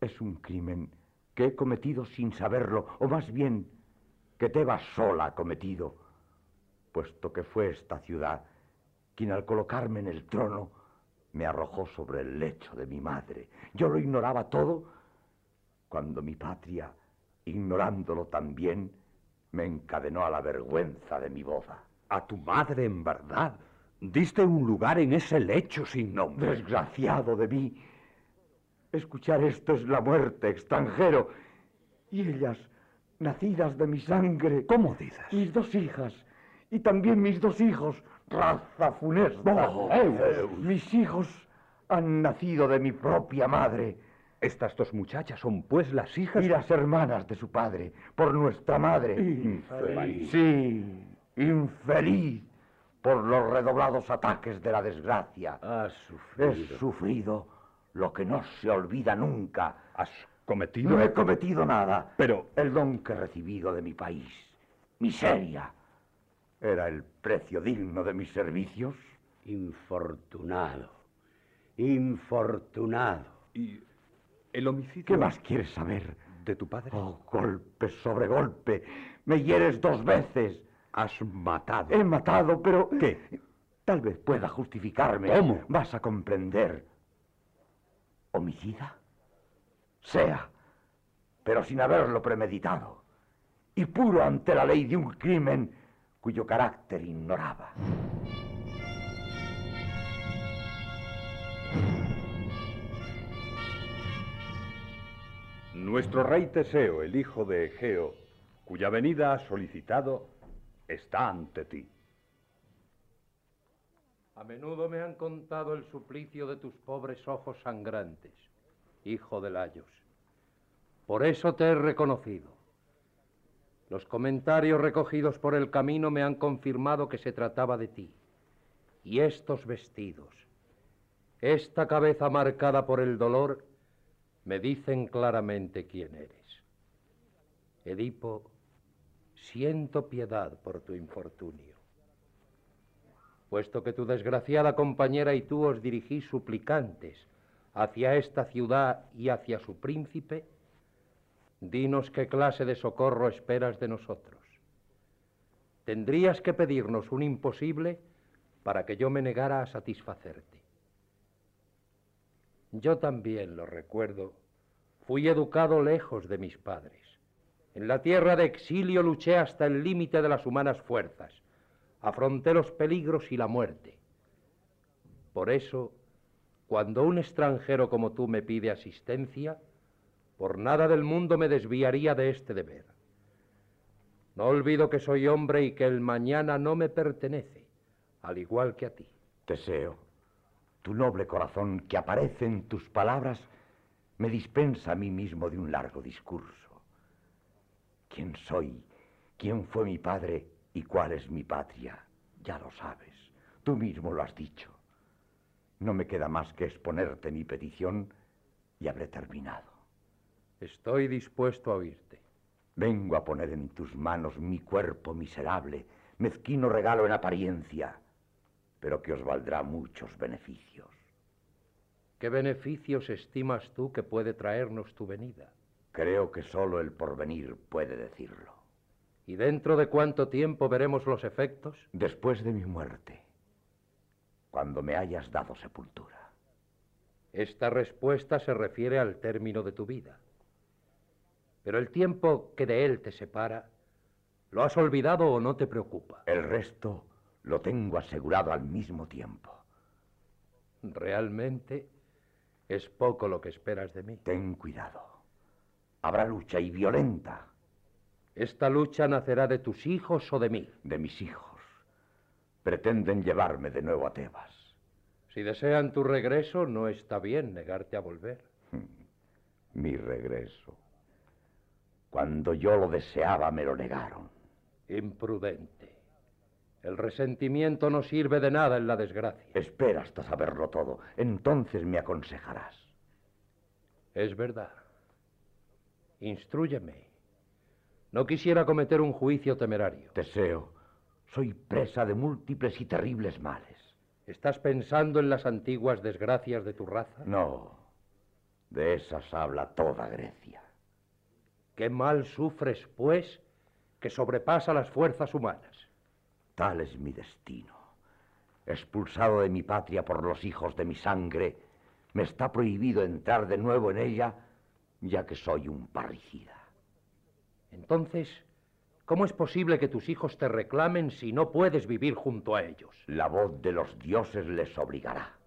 Es 0.00 0.20
un 0.20 0.34
crimen 0.36 0.90
que 1.34 1.46
he 1.46 1.54
cometido 1.54 2.04
sin 2.04 2.32
saberlo, 2.32 2.86
o 2.98 3.06
más 3.06 3.32
bien 3.32 3.68
que 4.38 4.48
Tebas 4.48 4.82
sola 4.96 5.26
ha 5.26 5.34
cometido, 5.34 6.01
puesto 6.92 7.32
que 7.32 7.42
fue 7.42 7.70
esta 7.70 7.98
ciudad 8.00 8.42
quien 9.14 9.32
al 9.32 9.44
colocarme 9.44 10.00
en 10.00 10.08
el 10.08 10.24
trono 10.24 10.70
me 11.32 11.46
arrojó 11.46 11.86
sobre 11.86 12.20
el 12.20 12.38
lecho 12.38 12.74
de 12.74 12.86
mi 12.86 13.00
madre. 13.00 13.48
Yo 13.74 13.88
lo 13.88 13.98
ignoraba 13.98 14.48
todo 14.48 14.84
cuando 15.88 16.22
mi 16.22 16.36
patria, 16.36 16.90
ignorándolo 17.44 18.26
también, 18.26 18.90
me 19.52 19.64
encadenó 19.66 20.24
a 20.24 20.30
la 20.30 20.40
vergüenza 20.40 21.20
de 21.20 21.30
mi 21.30 21.42
boda. 21.42 21.82
A 22.08 22.26
tu 22.26 22.36
madre, 22.38 22.84
en 22.84 23.04
verdad, 23.04 23.54
diste 24.00 24.42
un 24.42 24.66
lugar 24.66 24.98
en 24.98 25.12
ese 25.12 25.38
lecho 25.40 25.84
sin 25.86 26.14
nombre. 26.14 26.50
Desgraciado 26.50 27.36
de 27.36 27.48
mí. 27.48 27.84
Escuchar 28.90 29.42
esto 29.44 29.74
es 29.74 29.82
la 29.88 30.00
muerte, 30.00 30.48
extranjero. 30.48 31.28
Y 32.10 32.28
ellas, 32.28 32.58
nacidas 33.18 33.76
de 33.78 33.86
mi 33.86 34.00
sangre. 34.00 34.66
¿Cómo 34.66 34.94
dices? 34.94 35.24
Mis 35.32 35.52
dos 35.52 35.74
hijas. 35.74 36.14
Y 36.72 36.80
también 36.80 37.20
mis 37.20 37.38
dos 37.38 37.60
hijos. 37.60 38.02
Raza 38.28 38.92
funesta. 38.92 39.68
Oh, 39.68 39.90
mis 40.56 40.92
hijos 40.94 41.28
han 41.88 42.22
nacido 42.22 42.66
de 42.66 42.78
mi 42.80 42.92
propia 42.92 43.46
madre. 43.46 43.98
Estas 44.40 44.74
dos 44.74 44.94
muchachas 44.94 45.38
son 45.38 45.64
pues 45.64 45.92
las 45.92 46.16
hijas. 46.16 46.42
Y 46.42 46.48
las 46.48 46.70
hermanas 46.70 47.28
de 47.28 47.34
su 47.34 47.50
padre, 47.50 47.92
por 48.14 48.32
nuestra 48.32 48.78
madre. 48.78 49.20
Infeliz. 49.20 50.30
Sí, 50.30 51.04
infeliz. 51.36 52.42
Por 53.02 53.22
los 53.22 53.50
redoblados 53.50 54.08
ataques 54.08 54.62
de 54.62 54.72
la 54.72 54.80
desgracia. 54.80 55.58
Has 55.60 55.92
sufrido. 55.92 56.52
He 56.52 56.78
sufrido 56.78 57.46
lo 57.92 58.14
que 58.14 58.24
no 58.24 58.42
se 58.44 58.70
olvida 58.70 59.14
nunca. 59.14 59.76
¿Has 59.94 60.08
cometido? 60.46 60.88
No 60.88 61.02
he 61.02 61.12
cometido 61.12 61.66
nada. 61.66 62.14
Pero... 62.16 62.46
El 62.56 62.72
don 62.72 63.00
que 63.00 63.12
he 63.12 63.16
recibido 63.16 63.74
de 63.74 63.82
mi 63.82 63.92
país. 63.92 64.32
Miseria. 65.00 65.70
¿Era 66.62 66.86
el 66.86 67.02
precio 67.02 67.60
digno 67.60 68.04
de 68.04 68.14
mis 68.14 68.30
servicios? 68.32 68.94
Infortunado. 69.46 70.90
Infortunado. 71.76 73.26
¿Y 73.52 73.80
el 74.52 74.68
homicidio? 74.68 75.04
¿Qué 75.04 75.16
más 75.16 75.40
quieres 75.40 75.70
saber? 75.70 76.16
¿De 76.44 76.54
tu 76.54 76.68
padre? 76.68 76.92
Oh, 76.94 77.20
golpe 77.30 77.88
sobre 77.88 78.28
golpe. 78.28 78.84
Me 79.24 79.42
hieres 79.42 79.80
dos 79.80 80.04
veces. 80.04 80.62
Has 80.92 81.20
matado. 81.22 81.88
He 81.90 82.04
matado, 82.04 82.62
pero... 82.62 82.88
¿Qué? 82.90 83.40
Tal 83.84 84.00
vez 84.00 84.16
pueda 84.18 84.48
justificarme. 84.48 85.36
¿Cómo? 85.36 85.64
Vas 85.68 85.92
a 85.94 86.00
comprender. 86.00 86.86
¿Homicida? 88.30 88.96
Sea, 90.00 90.48
pero 91.42 91.64
sin 91.64 91.80
haberlo 91.80 92.22
premeditado. 92.22 93.02
y 93.74 93.86
puro 93.86 94.22
ante 94.22 94.54
la 94.54 94.64
ley 94.64 94.84
de 94.84 94.96
un 94.96 95.10
crimen 95.14 95.74
cuyo 96.22 96.46
carácter 96.46 97.02
ignoraba. 97.02 97.72
Nuestro 105.74 106.22
rey 106.22 106.46
Teseo, 106.46 107.02
el 107.02 107.16
hijo 107.16 107.44
de 107.44 107.64
Egeo, 107.64 108.14
cuya 108.64 108.88
venida 108.88 109.32
has 109.32 109.42
solicitado, 109.48 110.28
está 110.86 111.28
ante 111.28 111.64
ti. 111.64 111.90
A 114.36 114.44
menudo 114.44 114.88
me 114.88 115.02
han 115.02 115.16
contado 115.16 115.74
el 115.74 115.84
suplicio 115.90 116.46
de 116.46 116.54
tus 116.54 116.72
pobres 116.86 117.26
ojos 117.26 117.58
sangrantes, 117.64 118.32
hijo 119.04 119.40
de 119.40 119.50
Layos. 119.50 119.90
Por 121.04 121.26
eso 121.26 121.56
te 121.56 121.64
he 121.64 121.74
reconocido. 121.74 122.61
Los 123.92 124.06
comentarios 124.06 124.80
recogidos 124.80 125.38
por 125.38 125.54
el 125.54 125.68
camino 125.70 126.10
me 126.10 126.22
han 126.22 126.36
confirmado 126.36 127.10
que 127.10 127.18
se 127.18 127.30
trataba 127.30 127.76
de 127.76 127.88
ti. 127.88 128.10
Y 129.04 129.20
estos 129.20 129.66
vestidos, 129.66 130.30
esta 131.42 131.86
cabeza 131.86 132.30
marcada 132.30 132.86
por 132.86 133.00
el 133.00 133.18
dolor, 133.18 133.66
me 134.46 134.60
dicen 134.60 135.08
claramente 135.08 135.84
quién 135.86 136.14
eres. 136.14 136.62
Edipo, 137.84 138.50
siento 139.34 140.08
piedad 140.08 140.58
por 140.62 140.80
tu 140.80 140.94
infortunio. 140.94 141.74
Puesto 143.50 143.84
que 143.84 143.92
tu 143.92 144.06
desgraciada 144.06 144.74
compañera 144.74 145.34
y 145.34 145.42
tú 145.42 145.66
os 145.66 145.82
dirigís 145.82 146.24
suplicantes 146.30 147.18
hacia 147.74 148.16
esta 148.16 148.46
ciudad 148.46 149.04
y 149.14 149.28
hacia 149.28 149.58
su 149.58 149.78
príncipe, 149.78 150.46
dinos 151.62 152.10
qué 152.10 152.26
clase 152.26 152.64
de 152.64 152.74
socorro 152.74 153.28
esperas 153.28 153.78
de 153.78 153.86
nosotros. 153.86 154.40
Tendrías 155.84 156.40
que 156.40 156.52
pedirnos 156.52 157.12
un 157.12 157.22
imposible 157.22 158.00
para 158.64 158.84
que 158.84 158.96
yo 158.96 159.10
me 159.10 159.22
negara 159.22 159.62
a 159.62 159.66
satisfacerte. 159.66 160.60
Yo 162.72 162.98
también 162.98 163.56
lo 163.56 163.64
recuerdo. 163.64 164.32
Fui 165.06 165.28
educado 165.28 165.82
lejos 165.82 166.28
de 166.28 166.38
mis 166.38 166.58
padres. 166.58 167.00
En 167.74 167.86
la 167.86 168.02
tierra 168.02 168.34
de 168.34 168.44
exilio 168.44 169.02
luché 169.02 169.36
hasta 169.36 169.66
el 169.66 169.84
límite 169.84 170.20
de 170.20 170.28
las 170.28 170.44
humanas 170.46 170.80
fuerzas. 170.82 171.32
Afronté 172.00 172.54
los 172.54 172.72
peligros 172.72 173.30
y 173.30 173.36
la 173.36 173.46
muerte. 173.46 173.98
Por 175.32 175.50
eso, 175.50 175.92
cuando 176.66 177.04
un 177.04 177.18
extranjero 177.18 177.88
como 177.88 178.12
tú 178.12 178.26
me 178.26 178.42
pide 178.42 178.70
asistencia, 178.70 179.58
por 180.42 180.58
nada 180.58 180.88
del 180.88 181.04
mundo 181.04 181.38
me 181.38 181.48
desviaría 181.48 182.16
de 182.16 182.30
este 182.30 182.52
deber. 182.52 182.84
No 184.34 184.46
olvido 184.46 184.90
que 184.90 184.98
soy 184.98 185.28
hombre 185.28 185.62
y 185.62 185.70
que 185.76 185.84
el 185.84 186.00
mañana 186.00 186.58
no 186.58 186.74
me 186.74 186.88
pertenece, 186.88 187.68
al 188.22 188.38
igual 188.38 188.74
que 188.74 188.86
a 188.86 188.90
ti. 188.90 189.06
Teseo, 189.44 189.96
tu 190.82 190.94
noble 190.94 191.28
corazón 191.28 191.86
que 191.86 191.96
aparece 191.96 192.44
en 192.44 192.64
tus 192.64 192.82
palabras 192.90 193.38
me 194.18 194.28
dispensa 194.30 194.90
a 194.90 194.94
mí 194.96 195.12
mismo 195.12 195.48
de 195.48 195.60
un 195.60 195.70
largo 195.70 196.02
discurso. 196.02 196.82
¿Quién 198.08 198.34
soy? 198.48 198.82
¿Quién 199.36 199.68
fue 199.68 199.84
mi 199.84 199.98
padre? 199.98 200.48
¿Y 200.74 200.82
cuál 200.82 201.12
es 201.12 201.30
mi 201.30 201.44
patria? 201.44 202.04
Ya 202.42 202.58
lo 202.58 202.72
sabes. 202.72 203.14
Tú 203.62 203.76
mismo 203.76 204.12
lo 204.12 204.24
has 204.24 204.34
dicho. 204.34 204.72
No 205.78 205.94
me 205.94 206.08
queda 206.08 206.26
más 206.26 206.52
que 206.54 206.64
exponerte 206.64 207.30
mi 207.30 207.44
petición 207.44 208.12
y 208.80 208.88
habré 208.88 209.06
terminado. 209.06 209.71
Estoy 210.62 211.08
dispuesto 211.08 211.72
a 211.72 211.74
oírte. 211.74 212.20
Vengo 212.76 213.16
a 213.16 213.24
poner 213.24 213.50
en 213.50 213.70
tus 213.70 213.96
manos 213.96 214.38
mi 214.38 214.60
cuerpo 214.60 215.12
miserable, 215.12 215.84
mezquino 216.18 216.68
regalo 216.68 217.04
en 217.04 217.10
apariencia, 217.10 217.98
pero 218.78 219.02
que 219.02 219.12
os 219.12 219.24
valdrá 219.24 219.64
muchos 219.64 220.16
beneficios. 220.18 220.88
¿Qué 222.20 222.28
beneficios 222.28 223.10
estimas 223.10 223.72
tú 223.74 223.92
que 223.92 224.04
puede 224.04 224.34
traernos 224.34 224.94
tu 224.94 225.04
venida? 225.04 225.52
Creo 225.90 226.30
que 226.30 226.44
solo 226.44 226.78
el 226.78 226.92
porvenir 226.92 227.56
puede 227.68 227.96
decirlo. 227.96 228.54
¿Y 229.26 229.34
dentro 229.34 229.76
de 229.76 229.88
cuánto 229.88 230.28
tiempo 230.28 230.68
veremos 230.68 231.06
los 231.06 231.24
efectos? 231.24 231.76
Después 231.92 232.44
de 232.44 232.52
mi 232.52 232.66
muerte, 232.66 233.20
cuando 234.52 234.80
me 234.80 234.94
hayas 234.94 235.28
dado 235.32 235.56
sepultura. 235.56 236.30
Esta 237.32 237.68
respuesta 237.68 238.38
se 238.38 238.54
refiere 238.54 239.00
al 239.00 239.16
término 239.16 239.64
de 239.64 239.72
tu 239.72 239.86
vida. 239.86 240.20
Pero 241.62 241.78
el 241.78 241.90
tiempo 241.90 242.52
que 242.56 242.66
de 242.66 242.84
él 242.84 243.00
te 243.00 243.12
separa, 243.12 243.70
¿lo 244.50 244.62
has 244.62 244.76
olvidado 244.76 245.26
o 245.28 245.40
no 245.40 245.56
te 245.56 245.66
preocupa? 245.66 246.22
El 246.26 246.42
resto 246.42 247.06
lo 247.44 247.60
tengo 247.60 247.98
asegurado 247.98 248.52
al 248.52 248.62
mismo 248.62 249.06
tiempo. 249.06 249.50
Realmente 250.82 251.88
es 252.68 252.88
poco 252.88 253.28
lo 253.28 253.40
que 253.40 253.50
esperas 253.50 253.92
de 253.94 254.02
mí. 254.02 254.16
Ten 254.24 254.54
cuidado. 254.54 255.00
Habrá 256.02 256.24
lucha 256.24 256.58
y 256.58 256.70
violenta. 256.70 257.46
¿Esta 258.34 258.68
lucha 258.68 259.06
nacerá 259.06 259.46
de 259.46 259.58
tus 259.58 259.86
hijos 259.86 260.32
o 260.32 260.38
de 260.38 260.50
mí? 260.50 260.68
De 260.82 260.98
mis 260.98 261.20
hijos. 261.22 261.60
Pretenden 262.62 263.22
llevarme 263.22 263.70
de 263.70 263.82
nuevo 263.82 264.06
a 264.06 264.12
Tebas. 264.12 264.74
Si 265.34 265.42
desean 265.42 265.92
tu 265.92 266.02
regreso, 266.02 266.66
no 266.66 266.88
está 266.88 267.18
bien 267.18 267.54
negarte 267.54 267.96
a 267.96 268.00
volver. 268.00 268.42
Mi 269.74 269.96
regreso. 269.96 270.76
Cuando 272.12 272.52
yo 272.52 272.76
lo 272.76 272.88
deseaba, 272.88 273.50
me 273.50 273.64
lo 273.64 273.74
negaron. 273.74 274.28
Imprudente. 274.86 275.96
El 276.82 276.98
resentimiento 276.98 277.88
no 277.88 278.02
sirve 278.02 278.38
de 278.38 278.50
nada 278.50 278.76
en 278.76 278.86
la 278.86 278.96
desgracia. 278.96 279.42
Espera 279.54 280.02
hasta 280.02 280.22
saberlo 280.22 280.68
todo. 280.68 280.98
Entonces 281.16 281.86
me 281.86 281.98
aconsejarás. 281.98 282.76
Es 284.12 284.36
verdad. 284.36 284.72
Instrúyeme. 286.20 287.08
No 288.10 288.26
quisiera 288.26 288.66
cometer 288.66 289.00
un 289.00 289.14
juicio 289.14 289.56
temerario. 289.56 290.10
Teseo, 290.12 290.74
soy 291.32 291.54
presa 291.54 292.04
de 292.04 292.12
múltiples 292.12 292.78
y 292.78 292.84
terribles 292.84 293.40
males. 293.40 293.78
¿Estás 294.26 294.58
pensando 294.58 295.18
en 295.18 295.30
las 295.30 295.46
antiguas 295.46 296.02
desgracias 296.02 296.62
de 296.66 296.74
tu 296.74 296.84
raza? 296.84 297.24
No. 297.24 297.74
De 298.68 298.96
esas 298.96 299.32
habla 299.32 299.70
toda 299.70 300.08
Grecia. 300.08 300.61
¿Qué 301.74 301.88
mal 301.88 302.24
sufres, 302.26 302.86
pues, 302.96 303.40
que 303.98 304.10
sobrepasa 304.10 304.74
las 304.74 304.90
fuerzas 304.90 305.32
humanas? 305.34 305.88
Tal 306.54 306.80
es 306.80 306.98
mi 306.98 307.12
destino. 307.12 307.74
Expulsado 308.66 309.40
de 309.40 309.48
mi 309.48 309.62
patria 309.62 310.04
por 310.04 310.22
los 310.22 310.44
hijos 310.44 310.76
de 310.76 310.84
mi 310.84 310.94
sangre, 310.94 311.56
me 312.12 312.24
está 312.24 312.52
prohibido 312.52 313.02
entrar 313.02 313.46
de 313.46 313.56
nuevo 313.56 313.90
en 313.90 313.98
ella, 313.98 314.34
ya 315.00 315.24
que 315.24 315.34
soy 315.34 315.66
un 315.66 315.86
parricida. 315.88 316.54
Entonces, 317.70 318.28
¿cómo 319.06 319.24
es 319.24 319.32
posible 319.32 319.78
que 319.78 319.88
tus 319.88 320.08
hijos 320.08 320.36
te 320.36 320.48
reclamen 320.48 321.10
si 321.10 321.32
no 321.32 321.50
puedes 321.50 321.86
vivir 321.86 322.14
junto 322.14 322.54
a 322.54 322.62
ellos? 322.62 322.94
La 323.06 323.28
voz 323.28 323.60
de 323.62 323.72
los 323.72 323.98
dioses 323.98 324.46
les 324.46 324.76
obligará. 324.76 325.41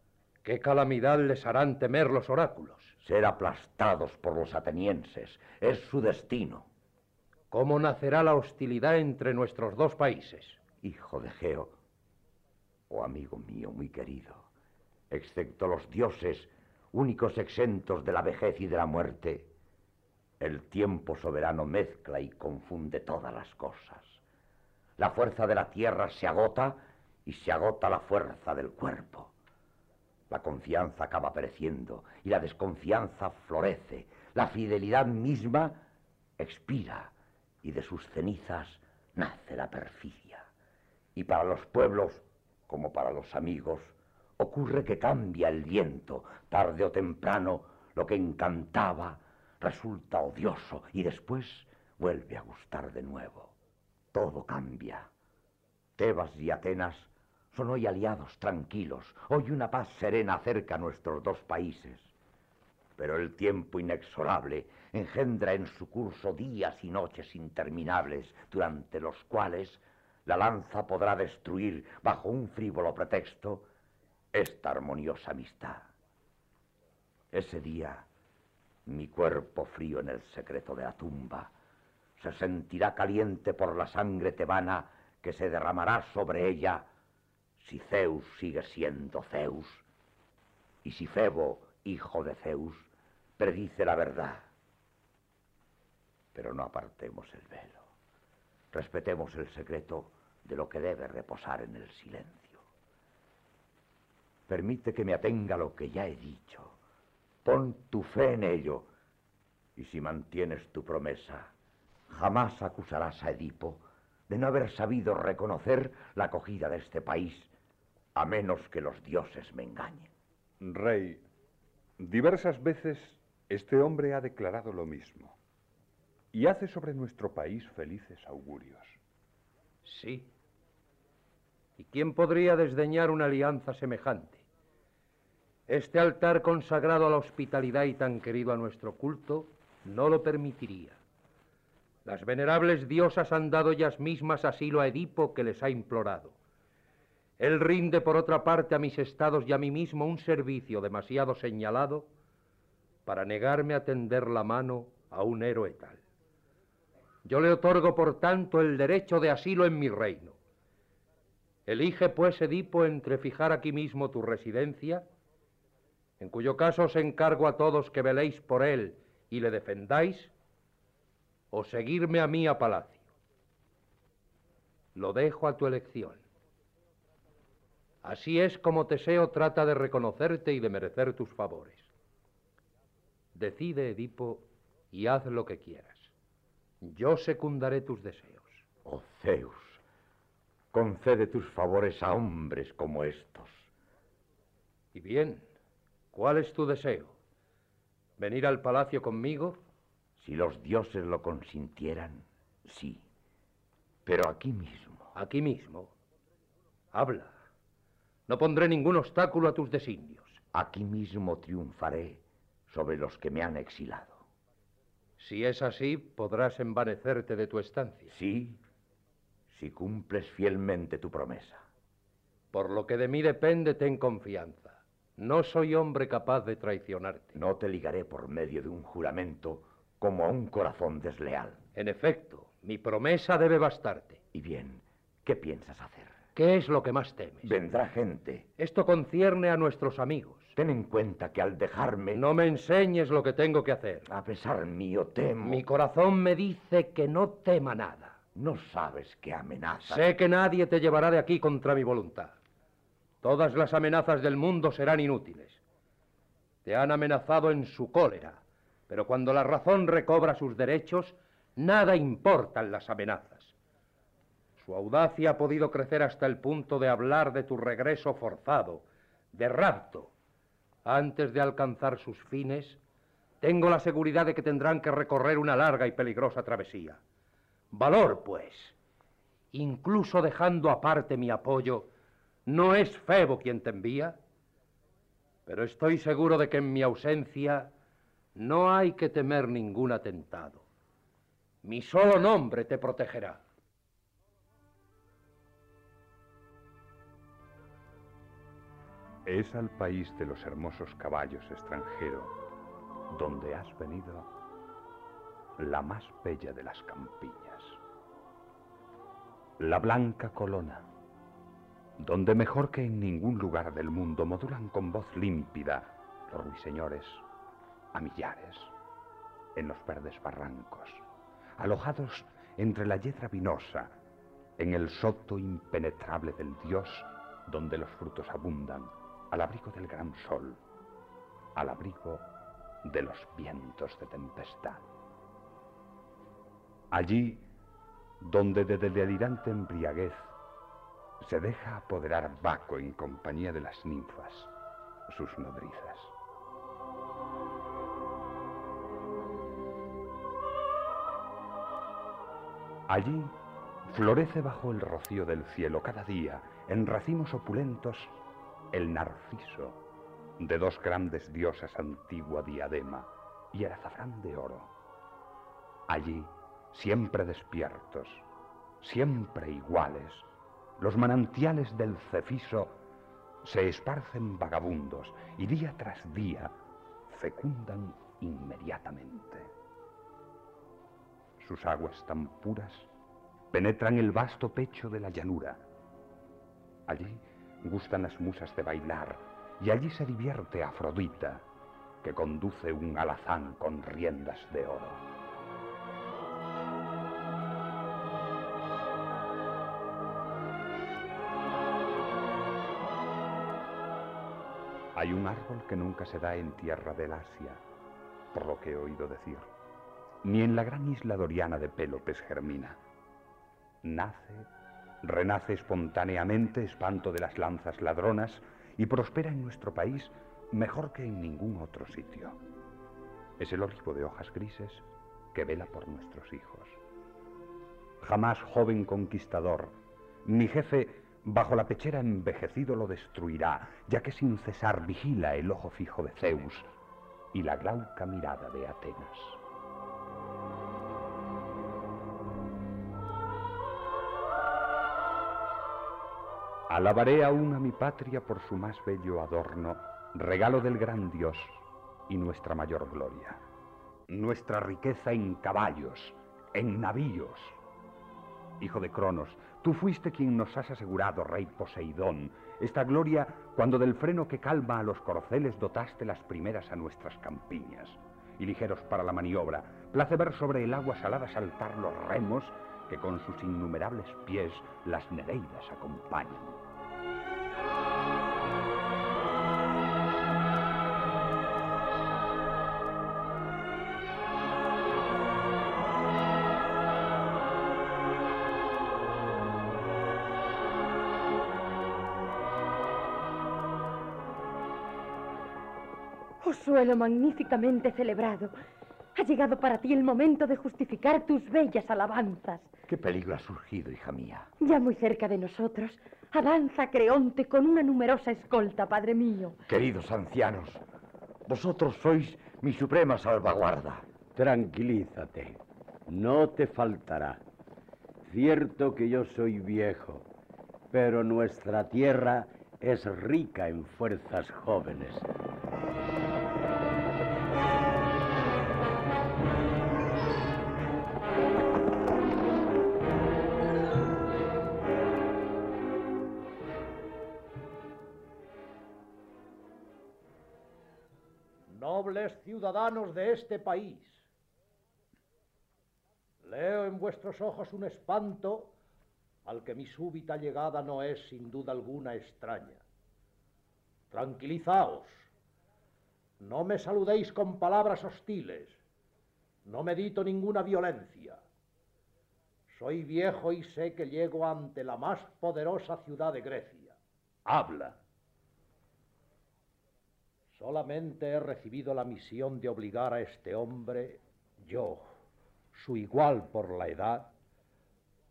¿Qué 0.46 0.60
calamidad 0.60 1.18
les 1.18 1.44
harán 1.48 1.80
temer 1.80 2.12
los 2.12 2.30
oráculos? 2.30 2.78
Ser 3.08 3.26
aplastados 3.26 4.12
por 4.18 4.36
los 4.36 4.54
atenienses 4.54 5.40
es 5.60 5.80
su 5.90 6.02
destino. 6.02 6.68
¿Cómo 7.50 7.80
nacerá 7.80 8.22
la 8.22 8.36
hostilidad 8.36 9.00
entre 9.00 9.34
nuestros 9.34 9.76
dos 9.76 9.96
países? 9.96 10.46
Hijo 10.84 11.20
de 11.20 11.32
Geo, 11.32 11.72
oh 12.90 13.04
amigo 13.04 13.40
mío 13.40 13.72
muy 13.72 13.90
querido, 13.90 14.36
excepto 15.10 15.66
los 15.66 15.90
dioses, 15.90 16.48
únicos 16.92 17.40
exentos 17.40 18.06
de 18.06 18.12
la 18.12 18.22
vejez 18.22 18.62
y 18.62 18.68
de 18.68 18.78
la 18.78 18.86
muerte, 18.86 19.48
el 20.40 20.62
tiempo 20.70 21.16
soberano 21.16 21.66
mezcla 21.66 22.20
y 22.20 22.30
confunde 22.30 23.00
todas 23.00 23.34
las 23.34 23.56
cosas. 23.56 24.04
La 24.98 25.10
fuerza 25.10 25.48
de 25.48 25.56
la 25.56 25.72
tierra 25.72 26.08
se 26.12 26.28
agota 26.28 26.76
y 27.26 27.34
se 27.34 27.52
agota 27.52 27.90
la 27.90 28.02
fuerza 28.02 28.54
del 28.54 28.70
cuerpo. 28.70 29.32
La 30.30 30.42
confianza 30.42 31.04
acaba 31.04 31.34
pereciendo 31.34 32.04
y 32.24 32.30
la 32.30 32.40
desconfianza 32.40 33.30
florece. 33.30 34.08
La 34.34 34.48
fidelidad 34.48 35.06
misma 35.06 35.72
expira 36.38 37.12
y 37.62 37.72
de 37.72 37.82
sus 37.82 38.08
cenizas 38.10 38.68
nace 39.16 39.56
la 39.56 39.70
perfidia. 39.70 40.44
Y 41.14 41.24
para 41.24 41.44
los 41.44 41.66
pueblos, 41.68 42.12
como 42.68 42.92
para 42.92 43.12
los 43.12 43.34
amigos, 43.36 43.80
ocurre 44.38 44.84
que 44.84 45.00
cambia 45.00 45.50
el 45.50 45.64
viento. 45.64 46.24
Tarde 46.50 46.84
o 46.84 46.92
temprano, 46.92 47.62
lo 47.96 48.06
que 48.06 48.16
encantaba 48.16 49.18
resulta 49.60 50.20
odioso 50.20 50.84
y 50.92 51.04
después 51.04 51.46
vuelve 51.98 52.38
a 52.38 52.42
gustar 52.42 52.92
de 52.92 53.02
nuevo. 53.02 53.50
Todo 54.12 54.46
cambia. 54.46 55.08
Tebas 55.96 56.36
y 56.38 56.52
Atenas 56.52 56.96
son 57.56 57.70
hoy 57.70 57.88
aliados 57.88 58.38
tranquilos. 58.38 59.06
Hoy 59.30 59.52
una 59.52 59.72
paz 59.72 59.88
serena 60.00 60.36
acerca 60.36 60.76
a 60.76 60.78
nuestros 60.78 61.24
dos 61.24 61.40
países. 61.40 62.00
Pero 62.96 63.18
el 63.18 63.36
tiempo 63.36 63.80
inexorable 63.80 64.68
engendra 64.94 65.54
en 65.54 65.68
su 65.68 65.90
curso 65.90 66.34
días 66.34 66.82
y 66.84 66.90
noches 66.90 67.36
interminables, 67.36 68.34
durante 68.52 69.00
los 69.00 69.16
cuales 69.26 69.80
la 70.26 70.38
lanza 70.38 70.88
podrá 70.88 71.16
destruir, 71.16 71.86
bajo 72.02 72.30
un 72.30 72.50
frívolo 72.50 72.94
pretexto, 72.94 73.64
esta 74.32 74.72
armoniosa 74.72 75.32
amistad. 75.32 75.78
Ese 77.32 77.60
día, 77.62 78.06
mi 78.86 79.08
cuerpo 79.08 79.66
frío 79.66 80.00
en 80.00 80.10
el 80.10 80.22
secreto 80.34 80.76
de 80.76 80.84
la 80.84 80.94
tumba 80.94 81.52
se 82.22 82.32
sentirá 82.34 82.96
caliente 82.96 83.54
por 83.54 83.76
la 83.76 83.88
sangre 83.88 84.32
tebana 84.32 84.86
que 85.22 85.34
se 85.34 85.50
derramará 85.50 86.02
sobre 86.14 86.48
ella 86.48 86.86
si 87.70 87.80
Zeus 87.90 88.24
sigue 88.40 88.64
siendo 88.74 89.24
Zeus 89.24 89.68
y 90.84 90.92
si 90.92 91.08
Febo, 91.08 91.60
hijo 91.84 92.24
de 92.24 92.36
Zeus, 92.36 92.76
predice 93.38 93.84
la 93.86 93.96
verdad. 93.96 94.40
Pero 96.34 96.54
no 96.54 96.64
apartemos 96.64 97.28
el 97.34 97.42
velo. 97.48 97.82
Respetemos 98.72 99.34
el 99.36 99.48
secreto 99.54 100.12
de 100.44 100.56
lo 100.56 100.70
que 100.70 100.80
debe 100.80 101.08
reposar 101.08 101.62
en 101.62 101.76
el 101.76 101.90
silencio. 101.92 102.60
Permite 104.48 104.94
que 104.94 105.06
me 105.06 105.14
atenga 105.14 105.58
lo 105.58 105.76
que 105.76 105.90
ya 105.90 106.06
he 106.06 106.16
dicho. 106.16 106.72
Pon 107.44 107.90
tu 107.90 108.04
fe 108.04 108.34
en 108.34 108.44
ello. 108.44 108.84
Y 109.76 109.86
si 109.86 110.00
mantienes 110.00 110.72
tu 110.72 110.86
promesa, 110.86 111.48
jamás 112.10 112.62
acusarás 112.62 113.22
a 113.24 113.32
Edipo 113.32 113.80
de 114.30 114.38
no 114.38 114.48
haber 114.48 114.72
sabido 114.72 115.14
reconocer 115.16 115.92
la 116.16 116.26
acogida 116.26 116.70
de 116.70 116.78
este 116.78 117.02
país, 117.02 117.34
a 118.16 118.26
menos 118.26 118.62
que 118.70 118.82
los 118.82 119.02
dioses 119.04 119.54
me 119.54 119.64
engañen. 119.64 120.10
Rey, 120.62 121.20
diversas 121.98 122.62
veces 122.64 122.98
este 123.50 123.78
hombre 123.78 124.14
ha 124.14 124.22
declarado 124.22 124.72
lo 124.72 124.86
mismo 124.86 125.38
y 126.32 126.48
hace 126.48 126.68
sobre 126.68 126.94
nuestro 126.94 127.34
país 127.34 127.68
felices 127.76 128.20
augurios. 128.26 128.82
Sí. 129.84 130.26
¿Y 131.78 131.84
quién 131.86 132.14
podría 132.14 132.56
desdeñar 132.56 133.12
una 133.12 133.26
alianza 133.26 133.74
semejante? 133.74 134.38
Este 135.68 136.00
altar 136.00 136.42
consagrado 136.42 137.08
a 137.08 137.10
la 137.10 137.18
hospitalidad 137.18 137.84
y 137.84 137.96
tan 137.96 138.22
querido 138.22 138.54
a 138.54 138.58
nuestro 138.58 138.94
culto 138.94 139.46
no 139.84 140.10
lo 140.10 140.24
permitiría. 140.24 140.94
Las 142.06 142.24
venerables 142.24 142.88
diosas 142.88 143.32
han 143.32 143.50
dado 143.50 143.72
ellas 143.72 144.00
mismas 144.00 144.46
asilo 144.46 144.80
a 144.80 144.88
Edipo 144.88 145.34
que 145.34 145.44
les 145.44 145.62
ha 145.64 145.70
implorado. 145.70 146.32
Él 147.38 147.60
rinde 147.60 148.02
por 148.02 148.16
otra 148.16 148.44
parte 148.44 148.76
a 148.76 148.80
mis 148.80 148.98
estados 148.98 149.44
y 149.48 149.54
a 149.54 149.58
mí 149.58 149.72
mismo 149.72 150.06
un 150.06 150.20
servicio 150.20 150.80
demasiado 150.82 151.36
señalado 151.36 152.06
para 153.04 153.26
negarme 153.26 153.74
a 153.74 153.84
tender 153.84 154.28
la 154.28 154.44
mano 154.44 154.88
a 155.12 155.24
un 155.24 155.44
héroe 155.44 155.72
tal. 155.72 156.00
Yo 157.24 157.42
le 157.42 157.52
otorgo, 157.52 157.96
por 157.96 158.20
tanto, 158.20 158.62
el 158.62 158.78
derecho 158.78 159.20
de 159.20 159.32
asilo 159.32 159.66
en 159.66 159.80
mi 159.80 159.90
reino. 159.90 160.34
Elige, 161.66 162.10
pues, 162.10 162.40
Edipo, 162.42 162.86
entre 162.86 163.18
fijar 163.18 163.52
aquí 163.52 163.72
mismo 163.72 164.12
tu 164.12 164.22
residencia, 164.22 165.04
en 166.20 166.30
cuyo 166.30 166.56
caso 166.56 166.84
os 166.84 166.96
encargo 166.96 167.48
a 167.48 167.58
todos 167.58 167.90
que 167.90 168.04
veléis 168.04 168.40
por 168.42 168.64
él 168.64 168.96
y 169.30 169.40
le 169.40 169.50
defendáis, 169.52 170.30
o 171.50 171.64
seguirme 171.64 172.20
a 172.20 172.28
mí 172.28 172.48
a 172.48 172.58
palacio. 172.58 173.02
Lo 174.94 175.12
dejo 175.12 175.48
a 175.48 175.58
tu 175.58 175.66
elección. 175.66 176.25
Así 178.06 178.40
es 178.40 178.60
como 178.60 178.86
Teseo 178.86 179.30
trata 179.32 179.66
de 179.66 179.74
reconocerte 179.74 180.54
y 180.54 180.60
de 180.60 180.70
merecer 180.70 181.16
tus 181.16 181.28
favores. 181.30 181.74
Decide, 183.34 183.90
Edipo, 183.90 184.42
y 184.92 185.08
haz 185.08 185.26
lo 185.26 185.44
que 185.44 185.58
quieras. 185.58 185.98
Yo 186.82 187.18
secundaré 187.18 187.82
tus 187.82 188.04
deseos. 188.04 188.44
Oh 188.84 189.02
Zeus, 189.24 189.56
concede 190.70 191.26
tus 191.26 191.50
favores 191.54 192.04
a 192.04 192.14
hombres 192.14 192.72
como 192.74 193.04
estos. 193.04 193.50
Y 194.94 195.00
bien, 195.00 195.42
¿cuál 196.12 196.38
es 196.38 196.54
tu 196.54 196.68
deseo? 196.68 197.08
¿Venir 198.20 198.46
al 198.46 198.62
palacio 198.62 199.02
conmigo? 199.02 199.58
Si 200.20 200.36
los 200.36 200.62
dioses 200.62 201.04
lo 201.04 201.24
consintieran, 201.24 202.24
sí. 202.68 203.02
Pero 204.04 204.30
aquí 204.30 204.54
mismo. 204.54 205.12
Aquí 205.16 205.42
mismo. 205.42 205.90
Habla. 206.92 207.35
No 208.28 208.38
pondré 208.38 208.68
ningún 208.68 208.96
obstáculo 208.96 209.48
a 209.48 209.54
tus 209.54 209.70
designios. 209.70 210.24
Aquí 210.54 210.84
mismo 210.84 211.38
triunfaré 211.38 212.18
sobre 212.74 212.98
los 212.98 213.18
que 213.18 213.30
me 213.30 213.44
han 213.44 213.58
exilado. 213.58 214.16
Si 215.18 215.46
es 215.46 215.62
así, 215.62 215.98
podrás 215.98 216.60
envanecerte 216.60 217.36
de 217.36 217.48
tu 217.48 217.60
estancia. 217.60 218.12
Sí, 218.18 218.58
si 219.60 219.72
cumples 219.72 220.30
fielmente 220.32 220.98
tu 220.98 221.10
promesa. 221.10 221.58
Por 222.52 222.70
lo 222.70 222.86
que 222.86 222.98
de 222.98 223.08
mí 223.08 223.22
depende, 223.22 223.74
ten 223.74 223.98
confianza. 223.98 224.82
No 225.18 225.44
soy 225.44 225.76
hombre 225.76 226.08
capaz 226.08 226.42
de 226.42 226.56
traicionarte. 226.56 227.38
No 227.38 227.56
te 227.56 227.70
ligaré 227.70 228.06
por 228.06 228.28
medio 228.28 228.62
de 228.62 228.70
un 228.70 228.84
juramento 228.84 229.64
como 230.00 230.26
a 230.26 230.30
un 230.30 230.48
corazón 230.48 231.00
desleal. 231.00 231.54
En 231.76 231.88
efecto, 231.88 232.52
mi 232.64 232.78
promesa 232.78 233.38
debe 233.38 233.58
bastarte. 233.58 234.22
Y 234.34 234.42
bien, 234.42 234.82
¿qué 235.24 235.36
piensas 235.36 235.80
hacer? 235.80 236.15
¿Qué 236.36 236.58
es 236.58 236.68
lo 236.68 236.84
que 236.84 236.92
más 236.92 237.16
temes? 237.16 237.48
Vendrá 237.48 237.88
gente. 237.88 238.46
Esto 238.58 238.86
concierne 238.86 239.50
a 239.50 239.56
nuestros 239.56 240.00
amigos. 240.00 240.36
Ten 240.54 240.70
en 240.70 240.84
cuenta 240.84 241.32
que 241.32 241.42
al 241.42 241.58
dejarme... 241.58 242.16
No 242.16 242.34
me 242.34 242.46
enseñes 242.46 243.10
lo 243.10 243.24
que 243.24 243.32
tengo 243.32 243.64
que 243.64 243.72
hacer. 243.72 244.04
A 244.10 244.22
pesar 244.22 244.66
mío 244.66 245.08
temo... 245.08 245.46
Mi 245.46 245.64
corazón 245.64 246.22
me 246.22 246.36
dice 246.36 246.90
que 246.90 247.08
no 247.08 247.30
tema 247.30 247.74
nada. 247.74 248.18
No 248.36 248.58
sabes 248.74 249.16
qué 249.22 249.34
amenaza. 249.34 249.96
Sé 249.96 250.18
que 250.18 250.28
nadie 250.28 250.68
te 250.68 250.82
llevará 250.82 251.10
de 251.10 251.20
aquí 251.20 251.40
contra 251.40 251.74
mi 251.74 251.84
voluntad. 251.84 252.32
Todas 253.22 253.56
las 253.56 253.74
amenazas 253.74 254.22
del 254.22 254.36
mundo 254.36 254.74
serán 254.74 255.00
inútiles. 255.00 255.58
Te 256.66 256.76
han 256.76 256.92
amenazado 256.92 257.50
en 257.50 257.66
su 257.66 257.92
cólera, 257.92 258.34
pero 258.88 259.08
cuando 259.08 259.32
la 259.32 259.44
razón 259.44 259.88
recobra 259.88 260.36
sus 260.36 260.58
derechos, 260.58 261.16
nada 261.56 261.96
importan 261.96 262.72
las 262.72 262.90
amenazas. 262.90 263.35
Su 264.66 264.74
audacia 264.74 265.32
ha 265.32 265.38
podido 265.38 265.70
crecer 265.70 266.02
hasta 266.02 266.26
el 266.26 266.38
punto 266.38 266.80
de 266.80 266.90
hablar 266.90 267.34
de 267.34 267.44
tu 267.44 267.56
regreso 267.56 268.16
forzado, 268.16 268.82
de 269.32 269.48
rapto. 269.48 270.10
Antes 270.84 271.34
de 271.34 271.42
alcanzar 271.42 272.00
sus 272.00 272.18
fines, 272.26 272.80
tengo 273.40 273.70
la 273.70 273.80
seguridad 273.80 274.26
de 274.26 274.34
que 274.34 274.42
tendrán 274.42 274.82
que 274.82 274.90
recorrer 274.90 275.38
una 275.38 275.56
larga 275.56 275.86
y 275.86 275.92
peligrosa 275.92 276.42
travesía. 276.42 276.98
Valor, 277.70 278.24
pues. 278.24 278.56
Incluso 279.52 280.22
dejando 280.24 280.72
aparte 280.72 281.16
mi 281.16 281.30
apoyo, 281.30 281.86
no 282.46 282.74
es 282.74 282.98
Febo 282.98 283.38
quien 283.38 283.62
te 283.62 283.70
envía, 283.70 284.16
pero 285.46 285.64
estoy 285.64 286.00
seguro 286.00 286.40
de 286.40 286.50
que 286.50 286.58
en 286.58 286.74
mi 286.74 286.82
ausencia 286.82 287.72
no 288.34 288.74
hay 288.74 288.94
que 288.94 289.10
temer 289.10 289.48
ningún 289.48 289.92
atentado. 289.92 290.64
Mi 291.62 291.84
solo 291.84 292.20
nombre 292.20 292.66
te 292.66 292.80
protegerá. 292.80 293.45
Es 299.26 299.56
al 299.56 299.72
país 299.72 300.16
de 300.20 300.26
los 300.28 300.46
hermosos 300.46 300.94
caballos 300.96 301.44
extranjero, 301.50 302.24
donde 303.18 303.56
has 303.56 303.78
venido 303.80 304.24
la 305.58 305.82
más 305.82 306.04
bella 306.24 306.54
de 306.54 306.62
las 306.62 306.80
campiñas. 306.84 307.64
La 309.58 309.80
blanca 309.80 310.30
colona, 310.30 310.82
donde 311.98 312.36
mejor 312.36 312.70
que 312.70 312.86
en 312.86 313.00
ningún 313.00 313.40
lugar 313.40 313.74
del 313.74 313.90
mundo 313.90 314.28
modulan 314.28 314.70
con 314.70 314.92
voz 314.92 315.08
límpida 315.16 315.84
los 316.32 316.44
ruiseñores 316.44 317.06
a 317.94 318.02
millares, 318.02 318.56
en 319.56 319.70
los 319.70 319.78
verdes 319.88 320.22
barrancos, 320.22 320.90
alojados 321.58 322.26
entre 322.58 322.86
la 322.86 322.98
yedra 322.98 323.28
vinosa, 323.28 323.90
en 324.60 324.76
el 324.76 324.88
soto 324.90 325.40
impenetrable 325.40 326.34
del 326.34 326.56
dios, 326.68 326.88
donde 327.48 327.78
los 327.80 327.90
frutos 327.92 328.28
abundan, 328.30 328.84
al 329.36 329.42
abrigo 329.42 329.70
del 329.72 329.86
gran 329.86 330.14
sol, 330.30 330.56
al 331.56 331.68
abrigo 331.68 332.18
de 332.86 333.02
los 333.02 333.18
vientos 333.36 334.00
de 334.00 334.06
tempestad. 334.06 334.78
Allí, 336.90 337.38
donde 338.22 338.64
de 338.64 338.78
delirante 338.78 339.52
embriaguez 339.52 340.14
se 341.28 341.42
deja 341.42 341.76
apoderar 341.76 342.32
Baco 342.42 342.78
en 342.78 342.94
compañía 342.94 343.52
de 343.52 343.60
las 343.60 343.86
ninfas, 343.86 344.32
sus 345.18 345.38
nodrizas. 345.38 346.00
Allí 352.88 353.22
florece 353.96 354.40
bajo 354.40 354.72
el 354.72 354.80
rocío 354.80 355.26
del 355.26 355.44
cielo 355.44 355.84
cada 355.84 356.06
día, 356.06 356.42
en 356.70 356.88
racimos 356.88 357.34
opulentos, 357.34 357.98
el 358.72 358.94
narciso, 358.94 359.74
de 360.40 360.58
dos 360.58 360.80
grandes 360.82 361.32
diosas 361.32 361.72
antigua 361.80 362.42
diadema 362.42 363.06
y 363.54 363.64
el 363.64 363.72
azafrán 363.72 364.22
de 364.22 364.36
oro. 364.36 364.62
Allí, 365.88 366.24
siempre 366.74 367.26
despiertos, 367.26 368.08
siempre 368.82 369.52
iguales, 369.52 370.12
los 370.80 370.98
manantiales 370.98 371.76
del 371.78 371.96
Cefiso 372.12 372.68
se 373.46 373.70
esparcen 373.70 374.38
vagabundos 374.38 375.14
y 375.38 375.46
día 375.46 375.74
tras 375.78 376.02
día 376.14 376.52
fecundan 377.22 377.94
inmediatamente. 378.20 379.38
Sus 381.48 381.66
aguas 381.66 382.04
tan 382.08 382.28
puras 382.42 382.74
penetran 383.52 383.98
el 383.98 384.12
vasto 384.12 384.50
pecho 384.50 384.90
de 384.90 385.00
la 385.00 385.10
llanura. 385.10 385.58
Allí 386.88 387.18
gustan 387.70 388.04
las 388.04 388.20
musas 388.20 388.56
de 388.56 388.64
bailar 388.64 389.16
y 389.62 389.72
allí 389.72 389.90
se 389.90 390.06
divierte 390.06 390.64
Afrodita, 390.64 391.40
que 392.04 392.14
conduce 392.14 392.72
un 392.72 392.98
alazán 392.98 393.56
con 393.58 393.82
riendas 393.84 394.40
de 394.52 394.66
oro. 394.66 395.16
Hay 404.96 405.12
un 405.12 405.28
árbol 405.28 405.62
que 405.68 405.76
nunca 405.76 406.06
se 406.06 406.20
da 406.20 406.36
en 406.36 406.52
tierra 406.54 406.94
del 406.94 407.14
Asia, 407.14 407.52
por 408.34 408.46
lo 408.46 408.60
que 408.60 408.72
he 408.72 408.78
oído 408.78 409.08
decir, 409.08 409.38
ni 410.24 410.42
en 410.42 410.56
la 410.56 410.64
gran 410.64 410.92
isla 410.92 411.18
doriana 411.18 411.60
de 411.60 411.70
Pélopes 411.70 412.20
germina. 412.22 412.76
Nace, 413.84 414.34
renace 415.08 415.54
espontáneamente, 415.54 416.64
espanto 416.64 417.12
de 417.12 417.20
las 417.20 417.38
lanzas 417.38 417.82
ladronas, 417.82 418.42
y 418.78 418.86
prospera 418.86 419.30
en 419.30 419.42
nuestro 419.42 419.74
país 419.74 420.12
mejor 420.52 420.92
que 420.92 421.04
en 421.04 421.22
ningún 421.22 421.58
otro 421.62 421.86
sitio. 421.88 422.32
Es 423.40 423.52
el 423.54 423.64
olivo 423.64 423.94
de 423.94 424.04
hojas 424.04 424.32
grises 424.34 424.72
que 425.34 425.46
vela 425.46 425.66
por 425.66 425.88
nuestros 425.88 426.32
hijos. 426.34 426.68
Jamás 428.04 428.42
joven 428.42 428.86
conquistador, 428.86 429.70
mi 430.26 430.48
jefe 430.48 430.88
bajo 431.26 431.56
la 431.56 431.68
pechera 431.68 432.00
envejecido 432.00 432.76
lo 432.76 432.88
destruirá, 432.88 433.70
ya 433.88 434.02
que 434.02 434.12
sin 434.12 434.38
cesar 434.38 434.86
vigila 434.86 435.36
el 435.36 435.52
ojo 435.52 435.70
fijo 435.70 436.04
de 436.04 436.12
Zeus 436.12 436.54
y 437.34 437.42
la 437.42 437.58
glauca 437.58 438.06
mirada 438.06 438.50
de 438.52 438.68
Atenas. 438.68 439.35
Alabaré 446.70 447.24
aún 447.24 447.54
a 447.54 447.60
mi 447.60 447.72
patria 447.72 448.22
por 448.22 448.42
su 448.42 448.58
más 448.58 448.76
bello 448.88 449.22
adorno, 449.22 449.76
regalo 450.16 450.62
del 450.62 450.80
gran 450.80 451.12
Dios 451.12 451.38
y 452.10 452.18
nuestra 452.18 452.56
mayor 452.56 452.90
gloria. 452.90 453.38
Nuestra 454.08 454.60
riqueza 454.60 455.12
en 455.12 455.36
caballos, 455.36 456.14
en 456.56 456.82
navíos. 456.82 457.40
Hijo 458.62 458.80
de 458.80 458.90
Cronos, 458.90 459.30
tú 459.62 459.74
fuiste 459.74 460.12
quien 460.12 460.36
nos 460.36 460.58
has 460.58 460.72
asegurado, 460.72 461.24
rey 461.24 461.46
Poseidón, 461.46 462.32
esta 462.60 462.84
gloria 462.84 463.28
cuando 463.56 463.78
del 463.78 463.94
freno 463.94 464.28
que 464.28 464.40
calma 464.40 464.80
a 464.80 464.84
los 464.84 465.00
corceles 465.02 465.60
dotaste 465.60 466.04
las 466.04 466.20
primeras 466.24 466.72
a 466.72 466.76
nuestras 466.76 467.16
campiñas. 467.20 467.88
Y 468.40 468.46
ligeros 468.48 468.80
para 468.90 469.04
la 469.04 469.14
maniobra, 469.14 469.64
place 469.92 470.16
ver 470.16 470.34
sobre 470.34 470.64
el 470.64 470.74
agua 470.74 470.96
salada 470.98 471.28
saltar 471.28 471.78
los 471.78 471.96
remos 472.08 472.44
que 472.90 472.98
con 472.98 473.20
sus 473.26 473.42
innumerables 473.44 474.08
pies 474.26 474.52
las 474.86 475.10
nereidas 475.12 475.72
acompañan. 475.72 476.55
Suelo 496.76 496.98
magníficamente 496.98 497.94
celebrado, 497.94 498.50
ha 499.18 499.24
llegado 499.24 499.58
para 499.58 499.78
ti 499.78 499.94
el 499.94 500.04
momento 500.04 500.46
de 500.46 500.58
justificar 500.58 501.26
tus 501.26 501.50
bellas 501.50 501.90
alabanzas. 501.90 502.60
¿Qué 502.86 502.98
peligro 502.98 503.34
ha 503.34 503.40
surgido, 503.40 503.90
hija 503.94 504.12
mía? 504.12 504.42
Ya 504.60 504.78
muy 504.78 504.94
cerca 504.96 505.30
de 505.30 505.38
nosotros, 505.38 505.98
avanza 506.34 506.92
Creonte 506.92 507.46
con 507.46 507.66
una 507.66 507.82
numerosa 507.82 508.32
escolta, 508.32 508.90
padre 508.90 509.16
mío. 509.16 509.54
Queridos 509.70 510.12
ancianos, 510.12 510.70
vosotros 511.48 511.96
sois 512.04 512.38
mi 512.62 512.74
suprema 512.74 513.18
salvaguarda. 513.18 514.02
Tranquilízate, 514.36 515.58
no 516.10 516.50
te 516.50 516.68
faltará. 516.68 517.40
Cierto 518.34 518.94
que 518.96 519.08
yo 519.08 519.24
soy 519.24 519.60
viejo, 519.62 520.24
pero 520.92 521.24
nuestra 521.24 521.88
tierra 521.88 522.48
es 522.82 523.06
rica 523.06 523.70
en 523.70 523.86
fuerzas 523.86 524.52
jóvenes. 524.52 525.16
Ciudadanos 542.44 543.14
de 543.14 543.34
este 543.34 543.60
país, 543.60 544.00
leo 546.50 546.86
en 546.86 547.00
vuestros 547.00 547.40
ojos 547.42 547.72
un 547.74 547.86
espanto 547.86 548.72
al 549.46 549.64
que 549.64 549.76
mi 549.76 549.86
súbita 549.86 550.38
llegada 550.38 550.82
no 550.82 551.04
es 551.04 551.20
sin 551.30 551.52
duda 551.52 551.72
alguna 551.72 552.16
extraña. 552.16 552.80
Tranquilizaos, 554.10 555.08
no 556.40 556.64
me 556.64 556.80
saludéis 556.80 557.32
con 557.32 557.60
palabras 557.60 558.04
hostiles, 558.04 558.70
no 559.66 559.84
medito 559.84 560.24
ninguna 560.24 560.64
violencia. 560.64 561.40
Soy 562.78 563.04
viejo 563.04 563.52
y 563.52 563.64
sé 563.64 563.94
que 563.94 564.10
llego 564.10 564.46
ante 564.46 564.84
la 564.84 564.98
más 564.98 565.20
poderosa 565.40 565.98
ciudad 566.04 566.34
de 566.34 566.42
Grecia. 566.42 566.96
Habla. 567.46 567.96
Solamente 570.66 571.30
he 571.30 571.40
recibido 571.40 571.94
la 571.94 572.04
misión 572.04 572.60
de 572.60 572.70
obligar 572.70 573.14
a 573.14 573.22
este 573.22 573.54
hombre, 573.54 574.20
yo, 574.66 575.00
su 575.72 575.96
igual 575.96 576.48
por 576.48 576.72
la 576.72 576.88
edad, 576.88 577.28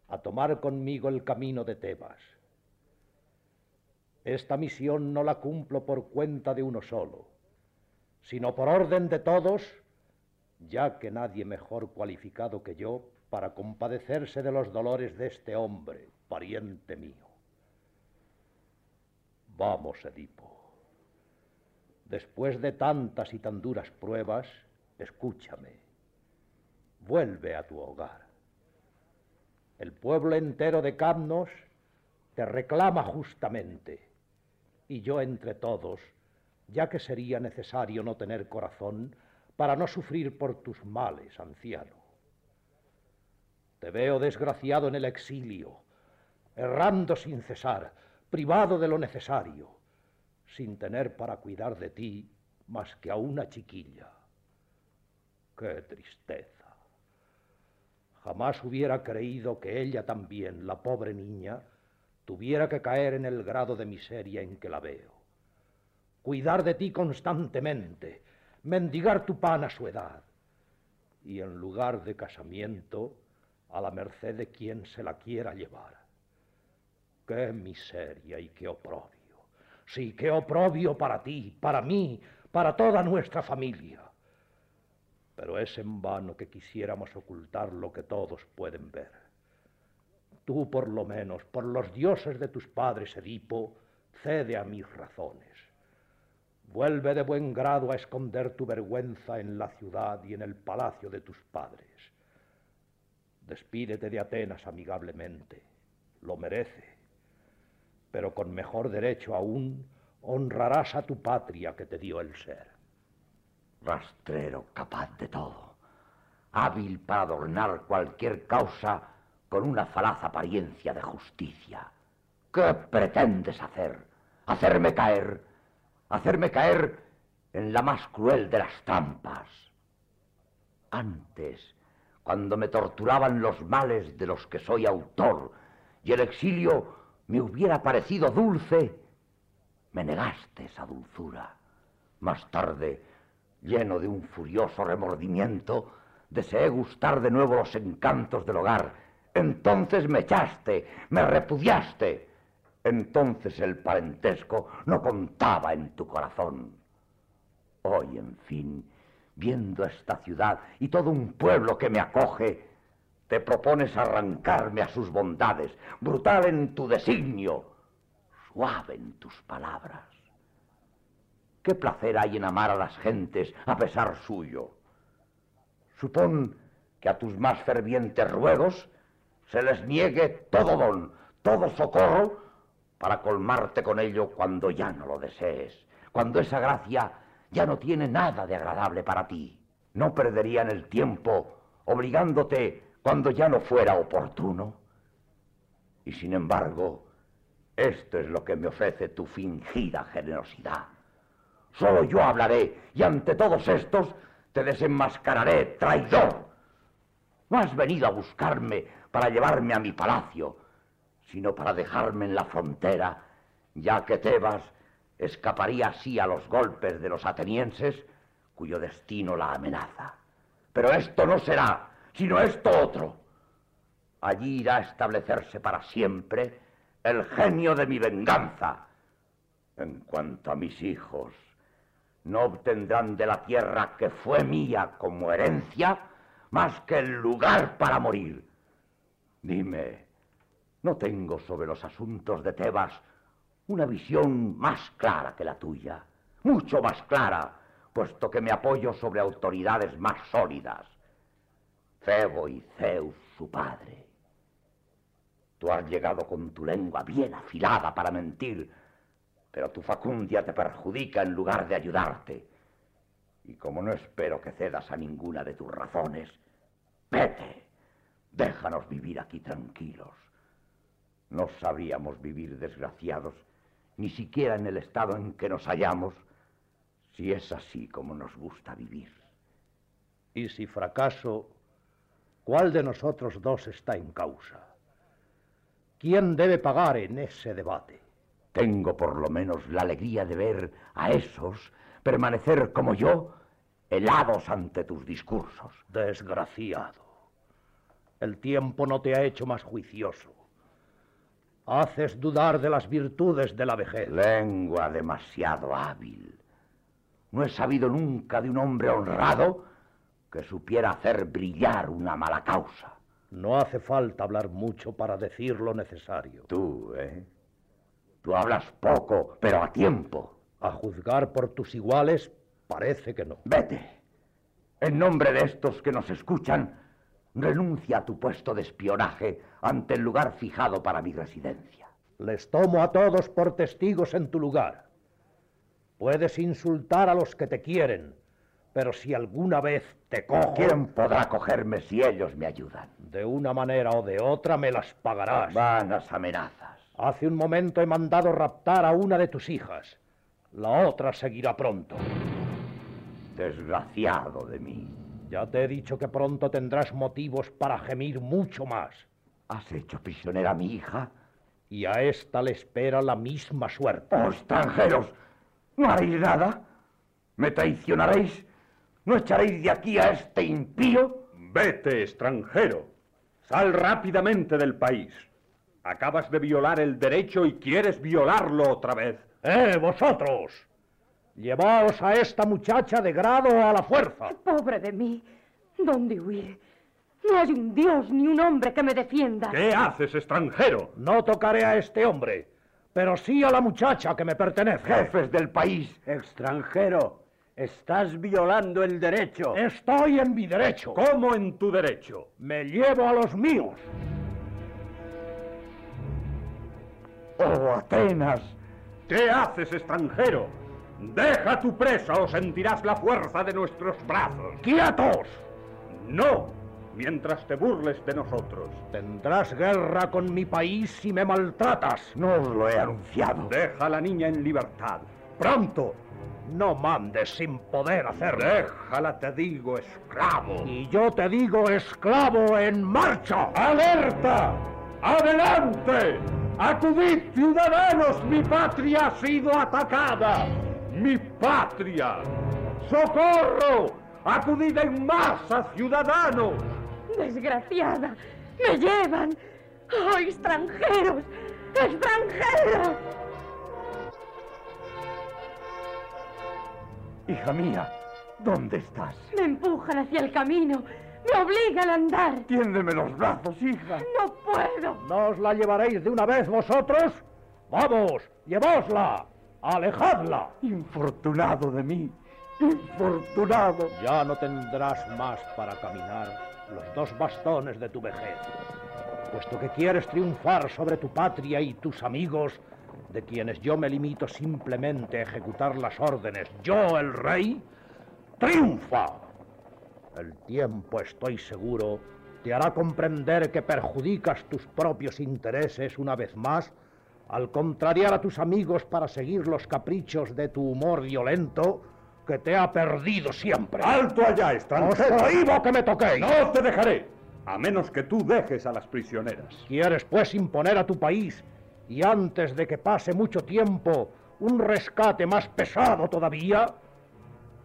a 0.08 0.18
tomar 0.18 0.58
conmigo 0.58 1.08
el 1.08 1.22
camino 1.22 1.62
de 1.62 1.76
Tebas. 1.76 2.18
Esta 4.24 4.56
misión 4.56 5.14
no 5.14 5.22
la 5.22 5.36
cumplo 5.36 5.86
por 5.86 6.08
cuenta 6.08 6.54
de 6.54 6.64
uno 6.64 6.82
solo, 6.82 7.28
sino 8.24 8.52
por 8.56 8.68
orden 8.68 9.08
de 9.08 9.20
todos, 9.20 9.62
ya 10.58 10.98
que 10.98 11.12
nadie 11.12 11.44
mejor 11.44 11.92
cualificado 11.92 12.64
que 12.64 12.74
yo 12.74 13.12
para 13.30 13.54
compadecerse 13.54 14.42
de 14.42 14.50
los 14.50 14.72
dolores 14.72 15.16
de 15.16 15.28
este 15.28 15.54
hombre, 15.54 16.08
pariente 16.28 16.96
mío. 16.96 17.28
Vamos, 19.56 20.04
Edipo. 20.04 20.53
Después 22.04 22.60
de 22.60 22.72
tantas 22.72 23.32
y 23.32 23.38
tan 23.38 23.60
duras 23.60 23.90
pruebas, 23.90 24.46
escúchame. 24.98 25.78
Vuelve 27.00 27.54
a 27.56 27.66
tu 27.66 27.78
hogar. 27.78 28.26
El 29.78 29.92
pueblo 29.92 30.36
entero 30.36 30.82
de 30.82 30.96
Camnos 30.96 31.50
te 32.34 32.44
reclama 32.44 33.02
justamente, 33.02 34.08
y 34.88 35.00
yo 35.00 35.20
entre 35.20 35.54
todos, 35.54 36.00
ya 36.68 36.88
que 36.88 36.98
sería 36.98 37.40
necesario 37.40 38.02
no 38.02 38.16
tener 38.16 38.48
corazón 38.48 39.16
para 39.56 39.76
no 39.76 39.86
sufrir 39.86 40.36
por 40.36 40.62
tus 40.62 40.84
males, 40.84 41.38
anciano. 41.38 42.04
Te 43.78 43.90
veo 43.90 44.18
desgraciado 44.18 44.88
en 44.88 44.94
el 44.94 45.04
exilio, 45.04 45.78
errando 46.56 47.16
sin 47.16 47.42
cesar, 47.42 47.92
privado 48.30 48.78
de 48.78 48.88
lo 48.88 48.98
necesario, 48.98 49.73
sin 50.46 50.76
tener 50.78 51.16
para 51.16 51.36
cuidar 51.36 51.78
de 51.78 51.90
ti 51.90 52.30
más 52.68 52.94
que 52.96 53.10
a 53.10 53.16
una 53.16 53.48
chiquilla. 53.48 54.10
¡Qué 55.56 55.82
tristeza! 55.82 56.76
Jamás 58.22 58.62
hubiera 58.64 59.02
creído 59.02 59.60
que 59.60 59.82
ella 59.82 60.06
también, 60.06 60.66
la 60.66 60.82
pobre 60.82 61.12
niña, 61.12 61.62
tuviera 62.24 62.68
que 62.68 62.80
caer 62.80 63.14
en 63.14 63.24
el 63.24 63.44
grado 63.44 63.76
de 63.76 63.84
miseria 63.84 64.40
en 64.40 64.56
que 64.56 64.68
la 64.68 64.80
veo. 64.80 65.12
Cuidar 66.22 66.64
de 66.64 66.74
ti 66.74 66.90
constantemente, 66.90 68.22
mendigar 68.62 69.26
tu 69.26 69.38
pan 69.38 69.64
a 69.64 69.70
su 69.70 69.86
edad, 69.86 70.22
y 71.22 71.40
en 71.40 71.56
lugar 71.56 72.02
de 72.02 72.16
casamiento, 72.16 73.14
a 73.70 73.80
la 73.80 73.90
merced 73.90 74.34
de 74.36 74.48
quien 74.48 74.86
se 74.86 75.02
la 75.02 75.18
quiera 75.18 75.52
llevar. 75.52 75.98
¡Qué 77.26 77.52
miseria 77.52 78.38
y 78.38 78.48
qué 78.50 78.68
oprobio! 78.68 79.13
Sí, 79.86 80.14
qué 80.14 80.30
oprobio 80.30 80.96
para 80.96 81.22
ti, 81.22 81.56
para 81.60 81.82
mí, 81.82 82.20
para 82.50 82.74
toda 82.74 83.02
nuestra 83.02 83.42
familia. 83.42 84.00
Pero 85.36 85.58
es 85.58 85.76
en 85.78 86.00
vano 86.00 86.36
que 86.36 86.48
quisiéramos 86.48 87.14
ocultar 87.16 87.72
lo 87.72 87.92
que 87.92 88.04
todos 88.04 88.46
pueden 88.54 88.90
ver. 88.90 89.10
Tú, 90.44 90.70
por 90.70 90.88
lo 90.88 91.04
menos, 91.04 91.44
por 91.44 91.64
los 91.64 91.92
dioses 91.92 92.38
de 92.38 92.48
tus 92.48 92.68
padres, 92.68 93.16
Edipo, 93.16 93.76
cede 94.22 94.56
a 94.56 94.64
mis 94.64 94.88
razones. 94.96 95.48
Vuelve 96.72 97.14
de 97.14 97.22
buen 97.22 97.52
grado 97.52 97.92
a 97.92 97.96
esconder 97.96 98.56
tu 98.56 98.66
vergüenza 98.66 99.38
en 99.38 99.58
la 99.58 99.68
ciudad 99.68 100.22
y 100.24 100.34
en 100.34 100.42
el 100.42 100.54
palacio 100.54 101.10
de 101.10 101.20
tus 101.20 101.36
padres. 101.50 101.88
Despídete 103.46 104.10
de 104.10 104.18
Atenas 104.18 104.66
amigablemente, 104.66 105.62
lo 106.22 106.36
merece, 106.36 106.93
pero 108.14 108.32
con 108.32 108.54
mejor 108.54 108.90
derecho 108.90 109.34
aún 109.34 109.88
honrarás 110.22 110.94
a 110.94 111.02
tu 111.02 111.20
patria 111.20 111.74
que 111.74 111.84
te 111.84 111.98
dio 111.98 112.20
el 112.20 112.32
ser. 112.36 112.68
Rastrero 113.82 114.66
capaz 114.72 115.18
de 115.18 115.26
todo, 115.26 115.74
hábil 116.52 117.00
para 117.00 117.22
adornar 117.22 117.82
cualquier 117.88 118.46
causa 118.46 119.02
con 119.48 119.64
una 119.64 119.86
falaz 119.86 120.22
apariencia 120.22 120.94
de 120.94 121.02
justicia. 121.02 121.88
¿Qué 122.52 122.72
pretendes 122.88 123.60
hacer? 123.60 123.98
¿Hacerme 124.46 124.94
caer? 124.94 125.42
¿Hacerme 126.08 126.52
caer 126.52 126.96
en 127.52 127.72
la 127.72 127.82
más 127.82 128.06
cruel 128.12 128.48
de 128.48 128.58
las 128.60 128.80
trampas? 128.84 129.48
Antes, 130.92 131.60
cuando 132.22 132.56
me 132.56 132.68
torturaban 132.68 133.40
los 133.40 133.60
males 133.62 134.16
de 134.16 134.26
los 134.28 134.46
que 134.46 134.60
soy 134.60 134.86
autor 134.86 135.50
y 136.04 136.12
el 136.12 136.20
exilio 136.20 137.02
me 137.28 137.40
hubiera 137.40 137.82
parecido 137.82 138.30
dulce, 138.30 138.94
me 139.92 140.04
negaste 140.04 140.64
esa 140.64 140.84
dulzura. 140.84 141.54
Más 142.20 142.50
tarde, 142.50 143.02
lleno 143.62 143.98
de 143.98 144.08
un 144.08 144.22
furioso 144.22 144.84
remordimiento, 144.84 145.92
deseé 146.30 146.68
gustar 146.68 147.20
de 147.20 147.30
nuevo 147.30 147.54
los 147.54 147.74
encantos 147.74 148.44
del 148.44 148.56
hogar. 148.56 148.92
Entonces 149.32 150.08
me 150.08 150.20
echaste, 150.20 150.86
me 151.10 151.24
repudiaste. 151.24 152.28
Entonces 152.82 153.58
el 153.60 153.78
parentesco 153.78 154.68
no 154.86 155.00
contaba 155.00 155.72
en 155.72 155.90
tu 155.90 156.06
corazón. 156.06 156.72
Hoy, 157.82 158.18
en 158.18 158.36
fin, 158.44 158.84
viendo 159.36 159.84
esta 159.84 160.16
ciudad 160.18 160.60
y 160.78 160.88
todo 160.88 161.10
un 161.10 161.32
pueblo 161.32 161.78
que 161.78 161.90
me 161.90 162.00
acoge, 162.00 162.73
te 163.28 163.40
propones 163.40 163.96
arrancarme 163.96 164.82
a 164.82 164.88
sus 164.88 165.10
bondades, 165.10 165.72
brutal 166.00 166.46
en 166.46 166.74
tu 166.74 166.86
designio, 166.86 167.64
suave 168.52 168.94
en 168.94 169.14
tus 169.14 169.34
palabras. 169.42 170.02
¿Qué 171.62 171.74
placer 171.74 172.18
hay 172.18 172.36
en 172.36 172.44
amar 172.44 172.70
a 172.70 172.76
las 172.76 172.96
gentes 172.98 173.52
a 173.64 173.76
pesar 173.76 174.16
suyo? 174.26 174.70
Supón 175.98 176.56
que 177.00 177.08
a 177.08 177.18
tus 177.18 177.38
más 177.38 177.58
fervientes 177.62 178.30
ruegos 178.30 178.88
se 179.50 179.62
les 179.62 179.86
niegue 179.86 180.28
todo 180.50 180.76
don, 180.76 181.12
todo 181.42 181.70
socorro, 181.70 182.44
para 182.98 183.20
colmarte 183.20 183.82
con 183.82 183.98
ello 183.98 184.30
cuando 184.30 184.70
ya 184.70 184.92
no 184.92 185.06
lo 185.06 185.18
desees, 185.18 185.74
cuando 186.12 186.40
esa 186.40 186.60
gracia 186.60 187.12
ya 187.50 187.66
no 187.66 187.78
tiene 187.78 188.08
nada 188.08 188.46
de 188.46 188.56
agradable 188.56 189.02
para 189.02 189.26
ti. 189.26 189.58
No 189.94 190.14
perderían 190.14 190.70
el 190.70 190.88
tiempo 190.88 191.58
obligándote 191.84 192.83
cuando 193.04 193.30
ya 193.30 193.50
no 193.50 193.60
fuera 193.60 193.96
oportuno. 193.96 194.72
Y 196.06 196.12
sin 196.12 196.32
embargo, 196.32 197.04
esto 197.76 198.18
es 198.18 198.30
lo 198.30 198.42
que 198.42 198.56
me 198.56 198.68
ofrece 198.68 199.10
tu 199.10 199.26
fingida 199.26 200.04
generosidad. 200.04 200.86
Solo 201.74 202.04
yo 202.04 202.22
hablaré 202.22 202.78
y 202.94 203.02
ante 203.02 203.34
todos 203.34 203.68
estos 203.68 204.08
te 204.54 204.64
desenmascararé, 204.64 205.76
traidor. 205.78 206.46
No 207.50 207.58
has 207.58 207.76
venido 207.76 208.06
a 208.06 208.10
buscarme 208.10 208.86
para 209.10 209.28
llevarme 209.28 209.74
a 209.74 209.80
mi 209.80 209.92
palacio, 209.92 210.56
sino 211.30 211.54
para 211.54 211.74
dejarme 211.74 212.24
en 212.24 212.34
la 212.34 212.46
frontera, 212.46 213.22
ya 213.74 214.02
que 214.06 214.16
Tebas 214.16 214.62
escaparía 215.18 215.88
así 215.88 216.18
a 216.18 216.26
los 216.26 216.48
golpes 216.48 217.02
de 217.02 217.10
los 217.10 217.26
atenienses, 217.26 218.02
cuyo 218.54 218.78
destino 218.78 219.36
la 219.36 219.52
amenaza. 219.52 220.14
Pero 220.72 220.90
esto 220.90 221.26
no 221.26 221.38
será, 221.40 221.90
sino 222.14 222.38
esto 222.38 222.70
otro. 222.70 223.16
Allí 224.20 224.60
irá 224.60 224.76
a 224.76 224.80
establecerse 224.80 225.60
para 225.60 225.82
siempre 225.82 226.60
el 227.02 227.24
genio 227.26 227.74
de 227.74 227.86
mi 227.86 227.98
venganza. 227.98 228.86
En 229.76 230.00
cuanto 230.00 230.50
a 230.50 230.56
mis 230.56 230.80
hijos, 230.82 231.34
no 232.24 232.42
obtendrán 232.42 233.16
de 233.16 233.26
la 233.26 233.44
tierra 233.44 233.96
que 233.98 234.08
fue 234.08 234.42
mía 234.44 234.92
como 234.96 235.30
herencia 235.30 235.98
más 236.50 236.80
que 236.82 237.00
el 237.00 237.10
lugar 237.12 237.76
para 237.76 237.98
morir. 237.98 238.48
Dime, 239.42 240.06
¿no 240.82 240.96
tengo 240.96 241.38
sobre 241.40 241.66
los 241.66 241.84
asuntos 241.84 242.42
de 242.42 242.52
Tebas 242.52 242.92
una 243.66 243.84
visión 243.84 244.56
más 244.56 244.92
clara 244.96 245.34
que 245.36 245.44
la 245.44 245.58
tuya? 245.58 246.02
Mucho 246.44 246.80
más 246.80 247.02
clara, 247.02 247.52
puesto 247.92 248.30
que 248.30 248.40
me 248.40 248.52
apoyo 248.52 248.94
sobre 248.94 249.20
autoridades 249.20 249.98
más 249.98 250.26
sólidas. 250.28 250.93
Febo 252.04 252.48
y 252.48 252.60
Zeus, 252.78 253.14
su 253.38 253.50
padre. 253.50 254.06
Tú 255.58 255.70
has 255.72 255.88
llegado 255.88 256.26
con 256.26 256.50
tu 256.52 256.64
lengua 256.64 257.02
bien 257.02 257.34
afilada 257.34 257.94
para 257.94 258.10
mentir, 258.10 258.70
pero 259.50 259.70
tu 259.70 259.80
facundia 259.80 260.44
te 260.44 260.52
perjudica 260.52 261.22
en 261.22 261.32
lugar 261.32 261.66
de 261.66 261.74
ayudarte. 261.74 262.46
Y 263.44 263.54
como 263.54 263.82
no 263.82 263.92
espero 263.92 264.40
que 264.40 264.52
cedas 264.52 264.90
a 264.90 264.96
ninguna 264.96 265.42
de 265.42 265.54
tus 265.54 265.70
razones, 265.70 266.30
vete. 267.10 267.64
Déjanos 268.30 268.88
vivir 268.88 269.20
aquí 269.20 269.40
tranquilos. 269.40 270.14
No 271.30 271.48
sabríamos 271.60 272.20
vivir 272.20 272.58
desgraciados, 272.58 273.34
ni 273.96 274.10
siquiera 274.10 274.56
en 274.56 274.66
el 274.66 274.76
estado 274.76 275.16
en 275.16 275.34
que 275.34 275.48
nos 275.48 275.64
hallamos, 275.66 276.14
si 277.12 277.32
es 277.32 277.50
así 277.52 277.88
como 277.88 278.14
nos 278.14 278.34
gusta 278.36 278.74
vivir. 278.74 279.10
Y 280.34 280.48
si 280.48 280.66
fracaso, 280.66 281.53
¿cuál 282.44 282.72
de 282.72 282.82
nosotros 282.82 283.40
dos 283.40 283.66
está 283.66 283.96
en 283.96 284.12
causa? 284.12 284.60
¿Quién 285.98 286.36
debe 286.36 286.58
pagar 286.58 286.98
en 286.98 287.18
ese 287.18 287.54
debate? 287.54 288.00
Tengo 288.52 288.96
por 288.96 289.16
lo 289.16 289.28
menos 289.28 289.66
la 289.68 289.82
alegría 289.82 290.24
de 290.24 290.36
ver 290.36 290.72
a 290.94 291.10
esos 291.10 291.72
permanecer 292.04 292.72
como 292.72 292.94
yo, 292.94 293.34
helados 293.90 294.48
ante 294.48 294.84
tus 294.84 295.04
discursos. 295.04 295.72
Desgraciado. 295.88 297.02
El 298.20 298.38
tiempo 298.38 298.86
no 298.86 299.00
te 299.00 299.16
ha 299.16 299.22
hecho 299.22 299.46
más 299.46 299.62
juicioso. 299.64 300.30
Haces 301.66 302.20
dudar 302.20 302.60
de 302.60 302.68
las 302.68 302.88
virtudes 302.88 303.56
de 303.56 303.66
la 303.66 303.74
vejez. 303.74 304.08
Lengua 304.10 304.90
demasiado 304.90 305.74
hábil. 305.74 306.38
No 307.32 307.42
he 307.42 307.48
sabido 307.48 307.88
nunca 307.88 308.40
de 308.40 308.50
un 308.50 308.58
hombre 308.58 308.90
honrado 308.90 309.64
que 310.34 310.42
supiera 310.42 310.90
hacer 310.90 311.26
brillar 311.26 311.88
una 311.88 312.16
mala 312.16 312.42
causa. 312.42 312.92
No 313.30 313.56
hace 313.56 313.78
falta 313.78 314.24
hablar 314.24 314.48
mucho 314.48 314.90
para 314.90 315.16
decir 315.16 315.60
lo 315.60 315.72
necesario. 315.74 316.42
Tú, 316.48 316.92
¿eh? 316.98 317.24
Tú 318.20 318.34
hablas 318.34 318.64
poco, 318.80 319.38
pero 319.40 319.62
a 319.62 319.72
tiempo. 319.72 320.34
A 320.58 320.72
juzgar 320.72 321.30
por 321.30 321.50
tus 321.50 321.76
iguales, 321.76 322.32
parece 322.66 323.14
que 323.14 323.24
no. 323.24 323.38
Vete. 323.44 323.80
En 324.80 324.98
nombre 324.98 325.32
de 325.32 325.44
estos 325.44 325.80
que 325.82 325.92
nos 325.92 326.10
escuchan, 326.10 326.80
renuncia 327.36 327.98
a 327.98 328.04
tu 328.04 328.18
puesto 328.18 328.54
de 328.54 328.62
espionaje 328.62 329.40
ante 329.62 329.94
el 329.94 330.00
lugar 330.00 330.32
fijado 330.32 330.82
para 330.82 331.00
mi 331.00 331.12
residencia. 331.12 331.86
Les 332.18 332.50
tomo 332.50 332.82
a 332.82 332.90
todos 332.90 333.28
por 333.28 333.54
testigos 333.54 334.14
en 334.14 334.32
tu 334.32 334.40
lugar. 334.40 334.88
Puedes 335.96 336.40
insultar 336.40 337.08
a 337.08 337.14
los 337.14 337.36
que 337.36 337.46
te 337.46 337.62
quieren, 337.62 338.16
pero 338.74 338.92
si 338.92 339.14
alguna 339.14 339.60
vez 339.60 339.84
te 340.08 340.26
cojo... 340.26 340.52
¿Quién 340.54 340.88
podrá 340.88 341.28
cogerme 341.28 341.80
si 341.80 342.02
ellos 342.02 342.36
me 342.36 342.46
ayudan? 342.46 342.88
De 342.98 343.24
una 343.24 343.54
manera 343.54 343.90
o 343.90 344.02
de 344.02 344.20
otra 344.20 344.58
me 344.58 344.72
las 344.72 344.92
pagarás. 344.94 345.54
Vanas 345.54 346.12
amenazas. 346.12 346.80
Hace 346.98 347.28
un 347.28 347.36
momento 347.36 347.80
he 347.80 347.86
mandado 347.86 348.32
raptar 348.32 348.84
a 348.84 348.90
una 348.90 349.16
de 349.16 349.28
tus 349.28 349.48
hijas. 349.48 349.96
La 350.52 350.88
otra 350.88 351.12
seguirá 351.12 351.56
pronto. 351.56 351.94
Desgraciado 353.36 354.44
de 354.46 354.58
mí. 354.58 354.88
Ya 355.30 355.46
te 355.46 355.62
he 355.62 355.68
dicho 355.68 355.96
que 355.96 356.08
pronto 356.08 356.50
tendrás 356.50 356.92
motivos 356.92 357.52
para 357.52 357.78
gemir 357.78 358.20
mucho 358.20 358.66
más. 358.66 358.92
¿Has 359.48 359.70
hecho 359.70 360.00
prisionera 360.00 360.50
a 360.50 360.54
mi 360.54 360.74
hija? 360.74 361.10
Y 361.68 361.86
a 361.86 362.02
esta 362.02 362.42
le 362.42 362.50
espera 362.50 363.00
la 363.00 363.14
misma 363.14 363.68
suerte. 363.68 364.16
¡Oh, 364.16 364.30
extranjeros! 364.30 365.06
¿No 365.76 365.90
haréis 365.90 366.20
nada? 366.20 366.60
¿Me 367.36 367.52
traicionaréis? 367.52 368.44
¿No 369.04 369.16
echaréis 369.16 369.62
de 369.62 369.70
aquí 369.70 369.98
a 369.98 370.10
este 370.10 370.42
impío? 370.42 371.28
Vete, 371.52 372.02
extranjero. 372.02 372.86
Sal 373.42 373.72
rápidamente 373.72 374.56
del 374.56 374.76
país. 374.76 375.12
Acabas 375.82 376.30
de 376.30 376.38
violar 376.38 376.80
el 376.80 376.98
derecho 376.98 377.44
y 377.44 377.54
quieres 377.54 378.00
violarlo 378.00 378.70
otra 378.70 378.94
vez. 378.94 379.16
¡Eh, 379.42 379.76
vosotros! 379.78 380.66
Llevaos 381.36 382.00
a 382.00 382.14
esta 382.14 382.46
muchacha 382.46 383.00
de 383.02 383.12
grado 383.12 383.50
a 383.62 383.72
la 383.72 383.82
fuerza. 383.82 384.30
Pobre 384.42 384.78
de 384.78 384.92
mí. 384.92 385.22
¿Dónde 385.76 386.18
huir? 386.18 386.58
No 387.28 387.38
hay 387.38 387.50
un 387.50 387.74
dios 387.74 388.08
ni 388.10 388.26
un 388.26 388.40
hombre 388.40 388.72
que 388.72 388.82
me 388.82 388.94
defienda. 388.94 389.50
¿Qué 389.50 389.74
haces, 389.74 390.14
extranjero? 390.14 390.92
No 390.96 391.24
tocaré 391.24 391.64
a 391.64 391.76
este 391.76 392.06
hombre, 392.06 392.48
pero 392.92 393.16
sí 393.16 393.42
a 393.42 393.50
la 393.50 393.60
muchacha 393.60 394.14
que 394.14 394.24
me 394.24 394.36
pertenece. 394.36 394.86
Jefes 394.86 395.30
del 395.30 395.50
país. 395.50 396.00
Extranjero, 396.06 397.23
estás 397.56 398.20
violando 398.20 398.82
el 398.82 398.98
derecho. 398.98 399.54
Estoy 399.56 400.18
en 400.18 400.34
mi 400.34 400.46
derecho. 400.46 400.94
¿Cómo 400.94 401.34
en 401.34 401.56
tu 401.58 401.70
derecho? 401.70 402.28
Me 402.38 402.64
llevo 402.64 403.08
a 403.08 403.12
los 403.12 403.34
míos. 403.36 403.74
Oh, 407.38 407.74
Atenas. 407.76 408.40
¿Qué 409.08 409.30
haces, 409.30 409.72
extranjero? 409.72 410.48
Deja 411.00 411.60
tu 411.60 411.76
presa 411.76 412.14
o 412.14 412.28
sentirás 412.28 412.84
la 412.84 412.96
fuerza 412.96 413.44
de 413.44 413.52
nuestros 413.52 413.96
brazos. 414.06 414.54
¡Quietos! 414.62 415.28
No, 416.08 416.48
mientras 416.94 417.46
te 417.46 417.56
burles 417.56 418.04
de 418.06 418.14
nosotros. 418.14 418.70
Tendrás 418.92 419.54
guerra 419.56 420.10
con 420.10 420.32
mi 420.32 420.44
país 420.44 420.90
si 420.90 421.12
me 421.12 421.24
maltratas. 421.24 422.12
No 422.14 422.34
os 422.34 422.48
lo 422.48 422.68
he 422.68 422.78
anunciado. 422.78 423.48
Deja 423.48 423.86
a 423.86 423.88
la 423.88 424.00
niña 424.00 424.28
en 424.28 424.42
libertad. 424.42 425.00
Pronto. 425.38 425.94
No 426.50 426.74
mandes 426.74 427.30
sin 427.30 427.58
poder 427.58 428.06
hacerlo. 428.06 428.44
Déjala, 428.44 429.18
te 429.18 429.32
digo, 429.32 429.78
esclavo. 429.78 430.64
Y 430.66 430.88
yo 430.88 431.10
te 431.10 431.28
digo, 431.28 431.68
esclavo, 431.68 432.58
en 432.58 432.82
marcha. 432.82 433.50
¡Alerta! 433.54 434.54
¡Adelante! 435.02 436.18
¡Acudid, 436.58 437.18
ciudadanos! 437.34 438.22
¡Mi 438.24 438.42
patria 438.42 439.06
ha 439.06 439.10
sido 439.16 439.56
atacada! 439.58 440.46
¡Mi 440.92 441.18
patria! 441.18 442.18
¡Socorro! 442.88 443.92
¡Acudid 444.24 444.76
en 444.78 445.04
masa, 445.04 445.66
ciudadanos! 445.74 446.54
Desgraciada, 447.18 448.14
me 448.58 448.78
llevan. 448.78 449.36
¡Oh, 449.92 450.18
extranjeros! 450.18 451.22
¡Extranjeros! 451.74 452.96
Hija 457.26 457.52
mía, 457.52 457.90
¿dónde 458.40 458.78
estás? 458.78 459.16
Me 459.36 459.44
empujan 459.44 459.98
hacia 459.98 460.20
el 460.20 460.32
camino. 460.32 460.82
Me 461.32 461.40
obligan 461.40 461.88
a 461.88 461.94
andar. 461.94 462.34
Tiéndeme 462.46 462.92
los 462.92 463.16
brazos, 463.16 463.56
hija. 463.62 463.98
No 464.18 464.34
puedo. 464.44 464.94
¿No 465.08 465.28
os 465.28 465.38
la 465.38 465.54
llevaréis 465.54 466.04
de 466.04 466.10
una 466.10 466.26
vez 466.26 466.46
vosotros? 466.48 467.14
¡Vamos! 467.70 468.22
¡Llevosla! 468.46 469.24
¡Alejadla! 469.62 470.50
Infortunado 470.62 471.70
de 471.70 471.82
mí. 471.82 472.12
Infortunado. 472.60 473.88
Ya 474.02 474.22
no 474.22 474.36
tendrás 474.36 475.08
más 475.16 475.40
para 475.56 475.74
caminar 475.80 476.28
los 476.74 476.94
dos 476.94 477.18
bastones 477.18 477.80
de 477.80 477.88
tu 477.88 478.02
vejez. 478.02 478.36
Puesto 479.32 479.58
que 479.58 479.70
quieres 479.70 480.06
triunfar 480.08 480.70
sobre 480.70 480.98
tu 480.98 481.08
patria 481.08 481.60
y 481.60 481.72
tus 481.74 482.02
amigos, 482.02 482.60
de 483.14 483.22
quienes 483.22 483.60
yo 483.60 483.76
me 483.76 483.88
limito 483.88 484.26
simplemente 484.26 485.18
a 485.18 485.22
ejecutar 485.22 485.76
las 485.76 485.98
órdenes, 486.00 486.50
yo 486.64 486.98
el 486.98 487.12
rey, 487.12 487.62
triunfa. 488.38 489.06
El 490.18 490.34
tiempo, 490.46 491.00
estoy 491.00 491.38
seguro, 491.38 492.00
te 492.42 492.52
hará 492.52 492.74
comprender 492.74 493.52
que 493.52 493.62
perjudicas 493.62 494.44
tus 494.50 494.66
propios 494.66 495.20
intereses 495.20 495.96
una 495.96 496.16
vez 496.16 496.34
más 496.36 496.72
al 497.28 497.52
contrariar 497.52 498.12
a 498.12 498.20
tus 498.20 498.40
amigos 498.40 498.84
para 498.84 499.06
seguir 499.06 499.46
los 499.46 499.68
caprichos 499.68 500.34
de 500.34 500.48
tu 500.48 500.62
humor 500.70 501.02
violento 501.02 501.82
que 502.26 502.38
te 502.38 502.56
ha 502.56 502.72
perdido 502.72 503.32
siempre. 503.32 503.80
¡Alto 503.84 504.26
allá, 504.26 504.48
¡Os 504.48 504.54
extranjero! 504.54 505.16
prohíbo 505.16 505.62
que 505.62 505.72
me 505.72 505.82
toquéis! 505.84 506.20
¡No 506.20 506.50
te 506.50 506.62
dejaré! 506.62 507.06
A 507.46 507.58
menos 507.58 507.92
que 507.92 508.02
tú 508.02 508.26
dejes 508.26 508.66
a 508.66 508.72
las 508.72 508.88
prisioneras. 508.88 509.54
¿Quieres 509.68 510.04
pues 510.04 510.34
imponer 510.34 510.76
a 510.78 510.86
tu 510.86 510.98
país 510.98 511.44
y 511.88 512.04
antes 512.04 512.56
de 512.56 512.66
que 512.66 512.78
pase 512.78 513.12
mucho 513.12 513.40
tiempo 513.40 514.10
un 514.40 514.58
rescate 514.58 515.26
más 515.26 515.48
pesado 515.48 516.08
todavía? 516.08 516.66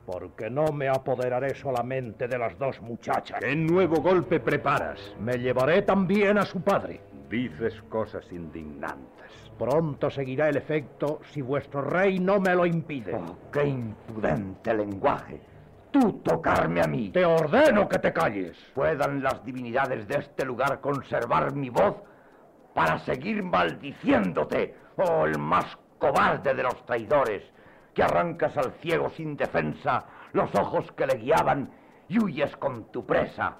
Porque 0.05 0.49
no 0.49 0.71
me 0.71 0.87
apoderaré 0.87 1.53
solamente 1.55 2.27
de 2.27 2.37
las 2.37 2.57
dos 2.57 2.81
muchachas. 2.81 3.39
¿Qué 3.39 3.55
nuevo 3.55 4.01
golpe 4.01 4.39
preparas? 4.39 4.99
Me 5.19 5.37
llevaré 5.37 5.83
también 5.83 6.37
a 6.37 6.45
su 6.45 6.61
padre. 6.61 7.01
Dices 7.29 7.79
cosas 7.89 8.25
indignantes. 8.31 9.09
Pronto 9.57 10.09
seguirá 10.09 10.49
el 10.49 10.57
efecto 10.57 11.19
si 11.31 11.41
vuestro 11.41 11.81
rey 11.81 12.19
no 12.19 12.39
me 12.39 12.55
lo 12.55 12.65
impide. 12.65 13.13
Oh, 13.13 13.37
qué 13.51 13.67
impudente 13.67 14.73
lenguaje. 14.73 15.39
Tú 15.91 16.13
tocarme 16.23 16.81
a 16.81 16.87
mí. 16.87 17.09
Te 17.09 17.25
ordeno 17.25 17.87
que 17.87 17.99
te 17.99 18.13
calles. 18.13 18.57
¿Puedan 18.73 19.21
las 19.21 19.43
divinidades 19.43 20.07
de 20.07 20.19
este 20.19 20.45
lugar 20.45 20.79
conservar 20.81 21.53
mi 21.53 21.69
voz 21.69 21.97
para 22.79 22.97
seguir 22.99 23.43
maldiciéndote, 23.43 24.73
oh 24.95 25.25
el 25.25 25.37
más 25.37 25.65
cobarde 25.97 26.53
de 26.53 26.63
los 26.63 26.85
traidores, 26.85 27.43
que 27.93 28.03
arrancas 28.03 28.55
al 28.55 28.71
ciego 28.81 29.09
sin 29.09 29.35
defensa 29.35 30.05
los 30.31 30.55
ojos 30.55 30.89
que 30.93 31.05
le 31.05 31.15
guiaban 31.15 31.69
y 32.07 32.23
huyes 32.23 32.55
con 32.55 32.89
tu 32.89 33.05
presa? 33.05 33.57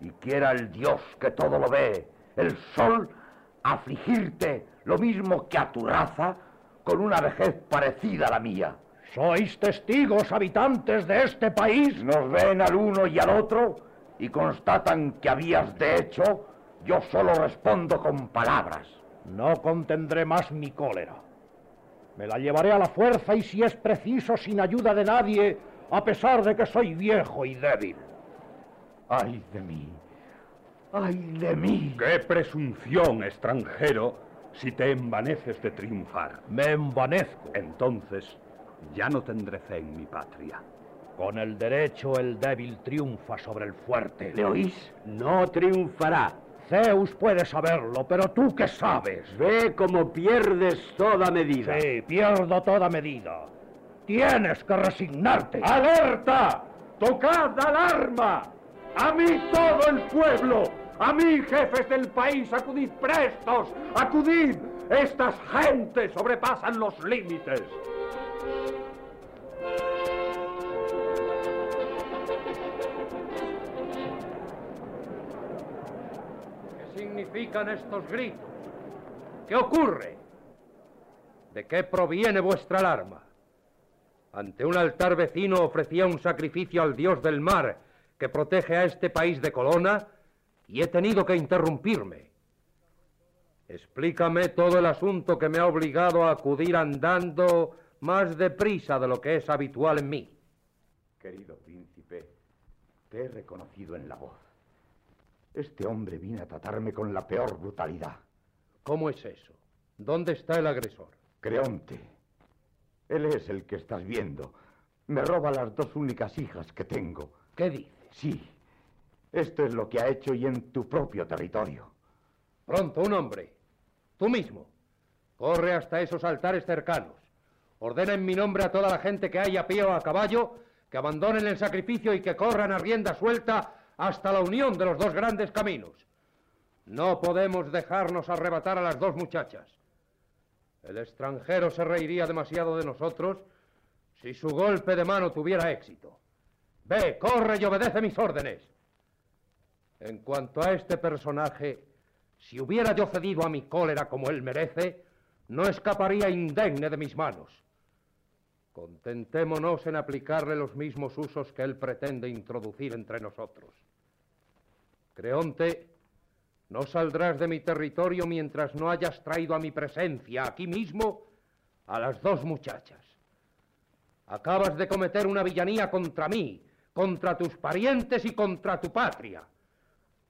Y 0.00 0.10
quiera 0.10 0.50
el 0.50 0.72
Dios 0.72 1.00
que 1.20 1.30
todo 1.30 1.56
lo 1.56 1.70
ve, 1.70 2.08
el 2.34 2.56
sol, 2.74 3.08
afligirte 3.62 4.66
lo 4.86 4.98
mismo 4.98 5.48
que 5.48 5.58
a 5.58 5.70
tu 5.70 5.86
raza 5.86 6.34
con 6.82 7.00
una 7.00 7.20
vejez 7.20 7.54
parecida 7.70 8.26
a 8.26 8.32
la 8.32 8.40
mía. 8.40 8.74
¿Sois 9.14 9.56
testigos, 9.60 10.32
habitantes 10.32 11.06
de 11.06 11.22
este 11.22 11.52
país? 11.52 12.02
Nos 12.02 12.28
ven 12.28 12.60
al 12.60 12.74
uno 12.74 13.06
y 13.06 13.20
al 13.20 13.30
otro 13.30 13.76
y 14.18 14.28
constatan 14.30 15.12
que 15.20 15.28
habías 15.28 15.78
de 15.78 15.94
hecho, 15.94 16.51
yo 16.84 17.00
solo 17.10 17.34
respondo 17.34 18.00
con 18.00 18.28
palabras. 18.28 18.88
No 19.24 19.54
contendré 19.62 20.24
más 20.24 20.50
mi 20.50 20.70
cólera. 20.70 21.14
Me 22.16 22.26
la 22.26 22.38
llevaré 22.38 22.72
a 22.72 22.78
la 22.78 22.86
fuerza 22.86 23.34
y 23.34 23.42
si 23.42 23.62
es 23.62 23.74
preciso 23.74 24.36
sin 24.36 24.60
ayuda 24.60 24.94
de 24.94 25.04
nadie, 25.04 25.58
a 25.90 26.04
pesar 26.04 26.42
de 26.42 26.54
que 26.56 26.66
soy 26.66 26.94
viejo 26.94 27.44
y 27.44 27.54
débil. 27.54 27.96
¡Ay 29.08 29.42
de 29.52 29.60
mí! 29.60 29.88
¡Ay 30.92 31.16
de 31.38 31.56
mí! 31.56 31.96
¡Qué 31.98 32.18
presunción, 32.18 33.22
extranjero, 33.22 34.16
si 34.52 34.72
te 34.72 34.90
envaneces 34.90 35.60
de 35.62 35.70
triunfar! 35.70 36.40
Me 36.48 36.64
envanezco. 36.64 37.50
Entonces, 37.54 38.36
ya 38.94 39.08
no 39.08 39.22
tendré 39.22 39.58
fe 39.60 39.78
en 39.78 39.96
mi 39.96 40.06
patria. 40.06 40.60
Con 41.16 41.38
el 41.38 41.58
derecho 41.58 42.18
el 42.18 42.38
débil 42.38 42.78
triunfa 42.78 43.38
sobre 43.38 43.66
el 43.66 43.74
fuerte. 43.74 44.32
¿Le 44.34 44.44
oís? 44.44 44.92
No 45.06 45.46
triunfará. 45.48 46.32
Zeus 46.72 47.10
puede 47.16 47.44
saberlo, 47.44 48.06
pero 48.08 48.30
tú 48.30 48.56
qué 48.56 48.66
sabes. 48.66 49.36
Ve 49.36 49.74
cómo 49.74 50.10
pierdes 50.10 50.78
toda 50.96 51.30
medida. 51.30 51.78
Sí, 51.78 52.00
pierdo 52.00 52.62
toda 52.62 52.88
medida. 52.88 53.44
Tienes 54.06 54.64
que 54.64 54.76
resignarte. 54.78 55.60
¡Alerta! 55.62 56.64
¡Tocad 56.98 57.60
alarma! 57.60 58.44
¡A 58.96 59.12
mí 59.12 59.50
todo 59.52 59.86
el 59.86 60.00
pueblo! 60.04 60.62
¡A 60.98 61.12
mí, 61.12 61.42
jefes 61.42 61.86
del 61.90 62.08
país, 62.08 62.50
acudid 62.50 62.88
prestos! 63.02 63.68
¡Acudid! 63.94 64.56
Estas 64.88 65.34
gentes 65.52 66.10
sobrepasan 66.14 66.78
los 66.78 66.98
límites. 67.04 67.62
Significan 77.22 77.68
estos 77.68 78.08
gritos? 78.08 78.40
¿Qué 79.46 79.54
ocurre? 79.54 80.16
¿De 81.54 81.66
qué 81.66 81.84
proviene 81.84 82.40
vuestra 82.40 82.80
alarma? 82.80 83.22
Ante 84.32 84.64
un 84.64 84.76
altar 84.76 85.14
vecino 85.14 85.62
ofrecía 85.62 86.06
un 86.06 86.18
sacrificio 86.18 86.82
al 86.82 86.96
dios 86.96 87.22
del 87.22 87.40
mar 87.40 87.78
que 88.18 88.28
protege 88.28 88.76
a 88.76 88.84
este 88.84 89.10
país 89.10 89.40
de 89.40 89.52
Colona 89.52 90.06
y 90.66 90.82
he 90.82 90.86
tenido 90.86 91.24
que 91.24 91.36
interrumpirme. 91.36 92.30
Explícame 93.68 94.48
todo 94.48 94.78
el 94.78 94.86
asunto 94.86 95.38
que 95.38 95.48
me 95.48 95.58
ha 95.58 95.66
obligado 95.66 96.24
a 96.24 96.32
acudir 96.32 96.76
andando 96.76 97.76
más 98.00 98.36
deprisa 98.36 98.98
de 98.98 99.08
lo 99.08 99.20
que 99.20 99.36
es 99.36 99.48
habitual 99.48 99.98
en 99.98 100.08
mí. 100.08 100.38
Querido 101.18 101.56
príncipe, 101.58 102.26
te 103.08 103.24
he 103.24 103.28
reconocido 103.28 103.94
en 103.96 104.08
la 104.08 104.16
voz. 104.16 104.51
Este 105.54 105.86
hombre 105.86 106.18
viene 106.18 106.40
a 106.40 106.46
tratarme 106.46 106.92
con 106.92 107.12
la 107.12 107.26
peor 107.26 107.58
brutalidad. 107.58 108.16
¿Cómo 108.82 109.10
es 109.10 109.24
eso? 109.24 109.52
¿Dónde 109.98 110.32
está 110.32 110.58
el 110.58 110.66
agresor? 110.66 111.08
Creonte. 111.40 112.00
Él 113.08 113.26
es 113.26 113.48
el 113.48 113.64
que 113.64 113.76
estás 113.76 114.04
viendo. 114.04 114.54
Me 115.08 115.22
roba 115.22 115.50
las 115.50 115.74
dos 115.76 115.94
únicas 115.94 116.36
hijas 116.38 116.72
que 116.72 116.84
tengo. 116.84 117.32
¿Qué 117.54 117.68
dices? 117.68 117.92
Sí. 118.12 118.48
Esto 119.30 119.64
es 119.64 119.74
lo 119.74 119.88
que 119.88 120.00
ha 120.00 120.08
hecho 120.08 120.34
y 120.34 120.46
en 120.46 120.72
tu 120.72 120.88
propio 120.88 121.26
territorio. 121.26 121.90
Pronto, 122.64 123.02
un 123.02 123.12
hombre. 123.12 123.52
Tú 124.16 124.28
mismo. 124.28 124.66
Corre 125.36 125.74
hasta 125.74 126.00
esos 126.00 126.24
altares 126.24 126.64
cercanos. 126.64 127.14
Ordena 127.80 128.14
en 128.14 128.24
mi 128.24 128.34
nombre 128.34 128.64
a 128.64 128.70
toda 128.70 128.88
la 128.88 128.98
gente 128.98 129.30
que 129.30 129.38
haya 129.38 129.62
a 129.62 129.66
pie 129.66 129.82
o 129.82 129.92
a 129.92 130.00
caballo 130.00 130.54
que 130.88 130.98
abandonen 130.98 131.46
el 131.46 131.56
sacrificio 131.56 132.12
y 132.12 132.20
que 132.20 132.36
corran 132.36 132.70
a 132.70 132.78
rienda 132.78 133.14
suelta 133.14 133.81
hasta 133.96 134.32
la 134.32 134.40
unión 134.40 134.76
de 134.76 134.84
los 134.84 134.98
dos 134.98 135.12
grandes 135.12 135.50
caminos. 135.50 135.92
No 136.86 137.20
podemos 137.20 137.70
dejarnos 137.70 138.28
arrebatar 138.28 138.78
a 138.78 138.82
las 138.82 138.98
dos 138.98 139.14
muchachas. 139.14 139.68
El 140.82 140.98
extranjero 140.98 141.70
se 141.70 141.84
reiría 141.84 142.26
demasiado 142.26 142.76
de 142.76 142.84
nosotros 142.84 143.38
si 144.20 144.34
su 144.34 144.48
golpe 144.48 144.96
de 144.96 145.04
mano 145.04 145.30
tuviera 145.30 145.70
éxito. 145.70 146.18
Ve, 146.84 147.18
corre 147.18 147.58
y 147.60 147.64
obedece 147.64 148.00
mis 148.00 148.18
órdenes. 148.18 148.62
En 150.00 150.18
cuanto 150.18 150.62
a 150.62 150.72
este 150.72 150.98
personaje, 150.98 151.84
si 152.38 152.60
hubiera 152.60 152.94
yo 152.94 153.06
cedido 153.06 153.44
a 153.44 153.48
mi 153.48 153.62
cólera 153.62 154.08
como 154.08 154.28
él 154.30 154.42
merece, 154.42 155.04
no 155.48 155.62
escaparía 155.62 156.28
indemne 156.28 156.90
de 156.90 156.96
mis 156.96 157.16
manos. 157.16 157.62
Contentémonos 158.72 159.86
en 159.86 159.96
aplicarle 159.96 160.56
los 160.56 160.74
mismos 160.74 161.16
usos 161.18 161.52
que 161.52 161.62
él 161.62 161.76
pretende 161.76 162.28
introducir 162.28 162.94
entre 162.94 163.20
nosotros. 163.20 163.70
Creonte, 165.14 165.88
no 166.70 166.82
saldrás 166.82 167.38
de 167.38 167.48
mi 167.48 167.60
territorio 167.60 168.26
mientras 168.26 168.74
no 168.74 168.90
hayas 168.90 169.22
traído 169.22 169.54
a 169.54 169.58
mi 169.58 169.70
presencia 169.70 170.44
aquí 170.44 170.66
mismo 170.66 171.26
a 171.86 172.00
las 172.00 172.22
dos 172.22 172.44
muchachas. 172.44 173.04
Acabas 174.28 174.78
de 174.78 174.88
cometer 174.88 175.26
una 175.26 175.42
villanía 175.42 175.90
contra 175.90 176.28
mí, 176.28 176.64
contra 176.94 177.36
tus 177.36 177.58
parientes 177.58 178.24
y 178.24 178.34
contra 178.34 178.80
tu 178.80 178.90
patria. 178.90 179.44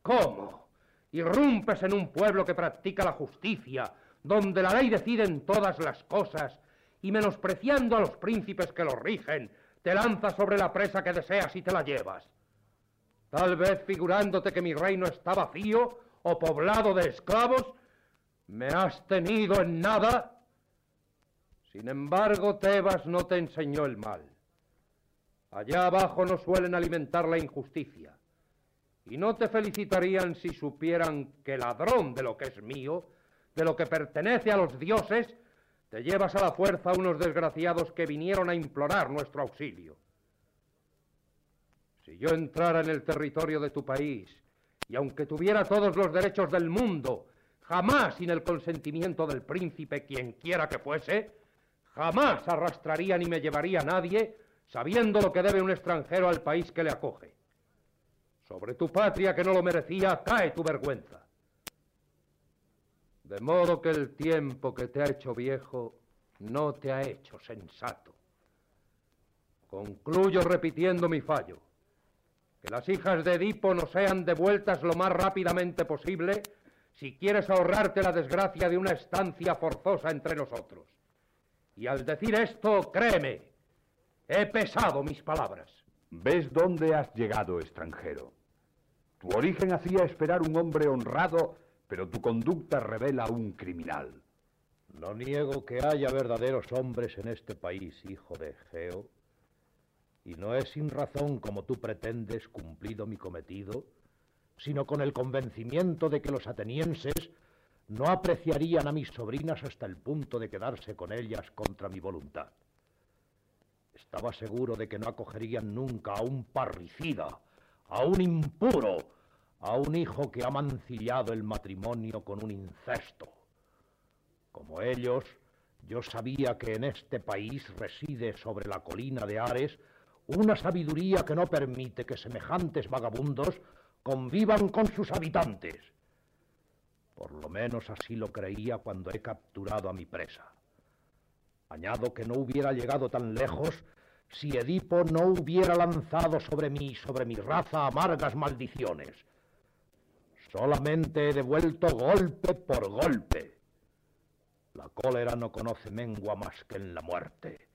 ¿Cómo? 0.03 0.67
Irrumpes 1.13 1.83
en 1.85 1.95
un 1.95 2.09
pueblo 2.09 2.45
que 2.45 2.55
practica 2.55 3.05
la 3.05 3.13
justicia, 3.13 3.93
donde 4.21 4.63
la 4.63 4.75
ley 4.75 4.91
decide 4.91 5.23
en 5.23 5.43
todas 5.43 5.79
las 5.79 6.03
cosas, 6.05 6.59
y 7.03 7.13
menospreciando 7.13 7.97
a 7.97 8.01
los 8.01 8.17
príncipes 8.17 8.73
que 8.73 8.85
lo 8.85 8.97
rigen, 8.97 9.51
te 9.83 9.95
lanzas 9.95 10.35
sobre 10.35 10.57
la 10.57 10.73
presa 10.73 11.03
que 11.03 11.13
deseas 11.13 11.55
y 11.57 11.63
te 11.63 11.73
la 11.73 11.83
llevas. 11.83 12.29
Tal 13.29 13.57
vez 13.57 13.83
figurándote 13.85 14.53
que 14.53 14.63
mi 14.63 14.73
reino 14.73 15.07
está 15.07 15.35
vacío 15.35 15.99
o 16.23 16.39
poblado 16.39 16.95
de 16.95 17.09
esclavos, 17.09 17.73
me 18.47 18.69
has 18.69 19.07
tenido 19.07 19.61
en 19.61 19.81
nada. 19.81 20.39
Sin 21.73 21.89
embargo, 21.89 22.57
Tebas 22.57 23.07
no 23.07 23.27
te 23.27 23.39
enseñó 23.39 23.87
el 23.87 23.97
mal. 23.97 24.23
Allá 25.51 25.87
abajo 25.87 26.25
no 26.25 26.39
suelen 26.39 26.75
alimentar 26.75 27.27
la 27.29 27.39
injusticia. 27.39 28.17
Y 29.07 29.17
no 29.17 29.37
te 29.37 29.49
felicitarían 29.49 30.35
si 30.35 30.51
supieran 30.51 31.33
que 31.43 31.59
ladrón 31.59 32.15
de 32.15 32.23
lo 32.23 32.37
que 32.37 32.45
es 32.45 32.63
mío, 32.63 33.09
de 33.55 33.65
lo 33.65 33.75
que 33.75 33.87
pertenece 33.87 34.53
a 34.53 34.57
los 34.57 34.79
dioses, 34.79 35.35
te 35.93 36.03
llevas 36.03 36.35
a 36.37 36.41
la 36.41 36.53
fuerza 36.53 36.91
unos 36.93 37.19
desgraciados 37.19 37.93
que 37.93 38.07
vinieron 38.07 38.49
a 38.49 38.55
implorar 38.55 39.11
nuestro 39.11 39.43
auxilio. 39.43 39.95
Si 42.03 42.17
yo 42.17 42.31
entrara 42.31 42.81
en 42.81 42.89
el 42.89 43.03
territorio 43.03 43.61
de 43.61 43.69
tu 43.69 43.85
país, 43.85 44.35
y 44.89 44.97
aunque 44.97 45.27
tuviera 45.27 45.65
todos 45.65 45.95
los 45.95 46.11
derechos 46.11 46.51
del 46.51 46.71
mundo, 46.71 47.27
jamás 47.61 48.15
sin 48.15 48.31
el 48.31 48.43
consentimiento 48.43 49.27
del 49.27 49.43
príncipe, 49.43 50.07
quien 50.07 50.33
quiera 50.33 50.67
que 50.67 50.79
fuese, 50.79 51.31
jamás 51.95 52.49
arrastraría 52.49 53.19
ni 53.19 53.27
me 53.27 53.43
llevaría 53.43 53.81
a 53.81 53.85
nadie, 53.85 54.39
sabiendo 54.69 55.21
lo 55.21 55.31
que 55.31 55.43
debe 55.43 55.61
un 55.61 55.73
extranjero 55.73 56.27
al 56.27 56.41
país 56.41 56.73
que 56.73 56.85
le 56.85 56.91
acoge. 56.91 57.35
Sobre 58.49 58.77
tu 58.77 58.91
patria 58.91 59.35
que 59.35 59.45
no 59.45 59.53
lo 59.53 59.63
merecía 59.63 60.23
cae 60.25 60.53
tu 60.53 60.63
vergüenza. 60.63 61.22
De 63.33 63.41
modo 63.41 63.81
que 63.81 63.89
el 63.89 64.15
tiempo 64.15 64.75
que 64.75 64.89
te 64.89 65.01
ha 65.01 65.07
hecho 65.07 65.35
viejo 65.35 65.95
no 66.41 66.75
te 66.75 66.93
ha 66.93 67.01
hecho 67.01 67.39
sensato. 67.41 68.13
Concluyo 69.71 70.43
repitiendo 70.43 71.09
mi 71.09 71.23
fallo. 71.23 71.57
Que 72.61 72.69
las 72.69 72.87
hijas 72.91 73.25
de 73.25 73.33
Edipo 73.33 73.73
no 73.73 73.87
sean 73.87 74.27
devueltas 74.27 74.83
lo 74.83 74.93
más 74.93 75.11
rápidamente 75.13 75.87
posible 75.87 76.43
si 76.93 77.17
quieres 77.17 77.49
ahorrarte 77.49 78.03
la 78.03 78.13
desgracia 78.13 78.69
de 78.69 78.77
una 78.77 78.93
estancia 78.93 79.55
forzosa 79.55 80.11
entre 80.11 80.37
nosotros. 80.37 80.87
Y 81.75 81.87
al 81.87 82.05
decir 82.05 82.35
esto, 82.35 82.93
créeme, 82.93 83.41
he 84.29 84.45
pesado 84.45 85.03
mis 85.03 85.23
palabras. 85.23 85.71
¿Ves 86.11 86.53
dónde 86.53 86.95
has 86.95 87.11
llegado, 87.15 87.61
extranjero? 87.61 88.31
Tu 89.19 89.31
origen 89.31 89.73
hacía 89.73 90.05
esperar 90.05 90.43
un 90.43 90.55
hombre 90.55 90.87
honrado, 90.87 91.62
pero 91.93 92.09
tu 92.09 92.23
conducta 92.23 92.81
revela 92.81 93.27
un 93.27 93.53
criminal. 93.53 94.23
No 94.99 95.13
niego 95.13 95.67
que 95.67 95.79
haya 95.85 96.09
verdaderos 96.11 96.65
hombres 96.73 97.19
en 97.19 97.29
este 97.29 97.55
país, 97.55 97.95
hijo 98.09 98.33
de 98.39 98.57
Egeo, 98.57 99.07
y 100.25 100.33
no 100.37 100.55
es 100.55 100.71
sin 100.71 100.89
razón 100.89 101.39
como 101.39 101.65
tú 101.65 101.75
pretendes 101.75 102.49
cumplido 102.49 103.07
mi 103.07 103.19
cometido, 103.19 103.85
sino 104.57 104.87
con 104.87 105.03
el 105.03 105.13
convencimiento 105.13 106.09
de 106.09 106.23
que 106.23 106.33
los 106.33 106.47
atenienses 106.47 107.29
no 107.89 108.07
apreciarían 108.07 108.89
a 108.89 108.93
mis 108.93 109.09
sobrinas 109.09 109.63
hasta 109.63 109.85
el 109.85 109.99
punto 109.99 110.39
de 110.39 110.49
quedarse 110.49 110.97
con 110.97 111.13
ellas 111.13 111.51
contra 111.51 111.91
mi 111.91 112.01
voluntad. 112.01 112.49
Estaba 113.93 114.33
seguro 114.33 114.77
de 114.77 114.89
que 114.89 114.99
no 114.99 115.11
acogerían 115.11 115.75
nunca 115.75 116.15
a 116.15 116.23
un 116.23 116.45
parricida, 116.45 117.39
a 117.89 118.07
un 118.07 118.19
impuro, 118.23 118.97
a 119.63 119.77
un 119.77 119.95
hijo 119.95 120.31
que 120.31 120.45
ha 120.45 120.51
mancillado 120.51 121.33
el 121.33 121.45
matrimonio 121.45 122.23
con 122.25 122.43
un 122.43 122.51
incesto. 122.51 123.29
Como 124.51 124.83
ellos, 124.83 125.25
yo 125.87 126.03
sabía 126.03 126.59
que 126.59 126.73
en 126.73 126.85
este 126.85 127.21
país 127.21 127.65
reside 127.77 128.37
sobre 128.37 128.69
la 128.69 128.81
colina 128.81 129.25
de 129.25 129.39
Ares 129.39 129.79
una 130.27 130.57
sabiduría 130.57 131.25
que 131.25 131.37
no 131.37 131.47
permite 131.47 132.05
que 132.05 132.17
semejantes 132.17 132.89
vagabundos 132.89 133.61
convivan 134.03 134.69
con 134.69 134.87
sus 134.89 135.13
habitantes. 135.13 135.81
Por 137.15 137.31
lo 137.33 137.49
menos 137.49 137.89
así 137.89 138.17
lo 138.17 138.33
creía 138.33 138.79
cuando 138.79 139.11
he 139.13 139.21
capturado 139.21 139.89
a 139.89 139.93
mi 139.93 140.07
presa. 140.07 140.45
Añado 141.69 142.13
que 142.13 142.25
no 142.25 142.35
hubiera 142.35 142.73
llegado 142.73 143.09
tan 143.09 143.33
lejos 143.33 143.85
si 144.29 144.57
Edipo 144.57 145.05
no 145.05 145.29
hubiera 145.29 145.77
lanzado 145.77 146.41
sobre 146.41 146.69
mí 146.69 146.89
y 146.89 146.95
sobre 146.97 147.25
mi 147.25 147.37
raza 147.37 147.87
amargas 147.87 148.35
maldiciones. 148.35 149.15
Solamente 150.53 151.31
he 151.31 151.33
devuelto 151.33 151.89
golpe 151.97 152.53
por 152.53 152.87
golpe. 152.91 153.59
La 154.75 154.87
cólera 154.91 155.35
no 155.35 155.51
conoce 155.51 155.91
mengua 155.91 156.35
más 156.35 156.65
que 156.65 156.77
en 156.77 156.95
la 156.95 157.01
muerte. 157.01 157.69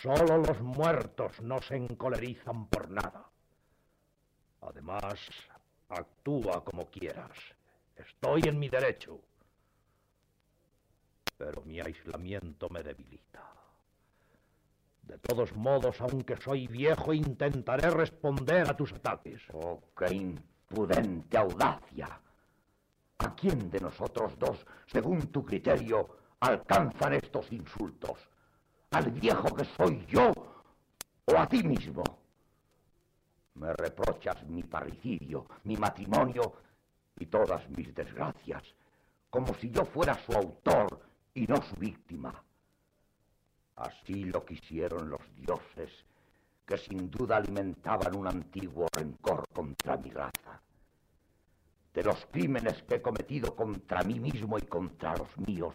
Solo 0.00 0.38
los 0.38 0.60
muertos 0.60 1.40
no 1.40 1.60
se 1.60 1.74
encolerizan 1.74 2.68
por 2.68 2.88
nada. 2.88 3.28
Además, 4.60 5.18
actúa 5.88 6.64
como 6.64 6.88
quieras. 6.88 7.36
Estoy 7.96 8.42
en 8.46 8.60
mi 8.60 8.68
derecho. 8.68 9.20
Pero 11.36 11.62
mi 11.62 11.80
aislamiento 11.80 12.68
me 12.68 12.84
debilita. 12.84 13.42
De 15.02 15.18
todos 15.18 15.52
modos, 15.56 16.00
aunque 16.00 16.36
soy 16.36 16.68
viejo, 16.68 17.12
intentaré 17.12 17.90
responder 17.90 18.70
a 18.70 18.76
tus 18.76 18.92
ataques. 18.92 19.42
Oh, 19.52 19.82
impudente 20.68 21.38
audacia. 21.38 22.20
¿A 23.18 23.34
quién 23.34 23.70
de 23.70 23.80
nosotros 23.80 24.38
dos, 24.38 24.64
según 24.86 25.26
tu 25.28 25.44
criterio, 25.44 26.08
alcanzan 26.40 27.14
estos 27.14 27.50
insultos? 27.52 28.18
¿Al 28.90 29.10
viejo 29.10 29.54
que 29.54 29.64
soy 29.64 30.04
yo 30.06 30.32
o 31.24 31.36
a 31.36 31.46
ti 31.46 31.62
mismo? 31.62 32.02
Me 33.54 33.72
reprochas 33.72 34.46
mi 34.46 34.62
parricidio, 34.62 35.46
mi 35.64 35.76
matrimonio 35.76 36.52
y 37.18 37.26
todas 37.26 37.68
mis 37.70 37.92
desgracias, 37.94 38.62
como 39.30 39.52
si 39.54 39.70
yo 39.70 39.84
fuera 39.84 40.14
su 40.24 40.32
autor 40.32 41.00
y 41.34 41.46
no 41.46 41.56
su 41.62 41.74
víctima. 41.76 42.42
Así 43.74 44.24
lo 44.24 44.44
quisieron 44.44 45.10
los 45.10 45.20
dioses, 45.34 45.90
que 46.68 46.76
sin 46.76 47.10
duda 47.10 47.38
alimentaban 47.38 48.14
un 48.14 48.28
antiguo 48.28 48.86
rencor 48.92 49.48
contra 49.54 49.96
mi 49.96 50.10
raza. 50.10 50.60
De 51.94 52.04
los 52.04 52.26
crímenes 52.26 52.82
que 52.82 52.96
he 52.96 53.02
cometido 53.02 53.56
contra 53.56 54.02
mí 54.02 54.20
mismo 54.20 54.58
y 54.58 54.62
contra 54.62 55.16
los 55.16 55.30
míos, 55.38 55.74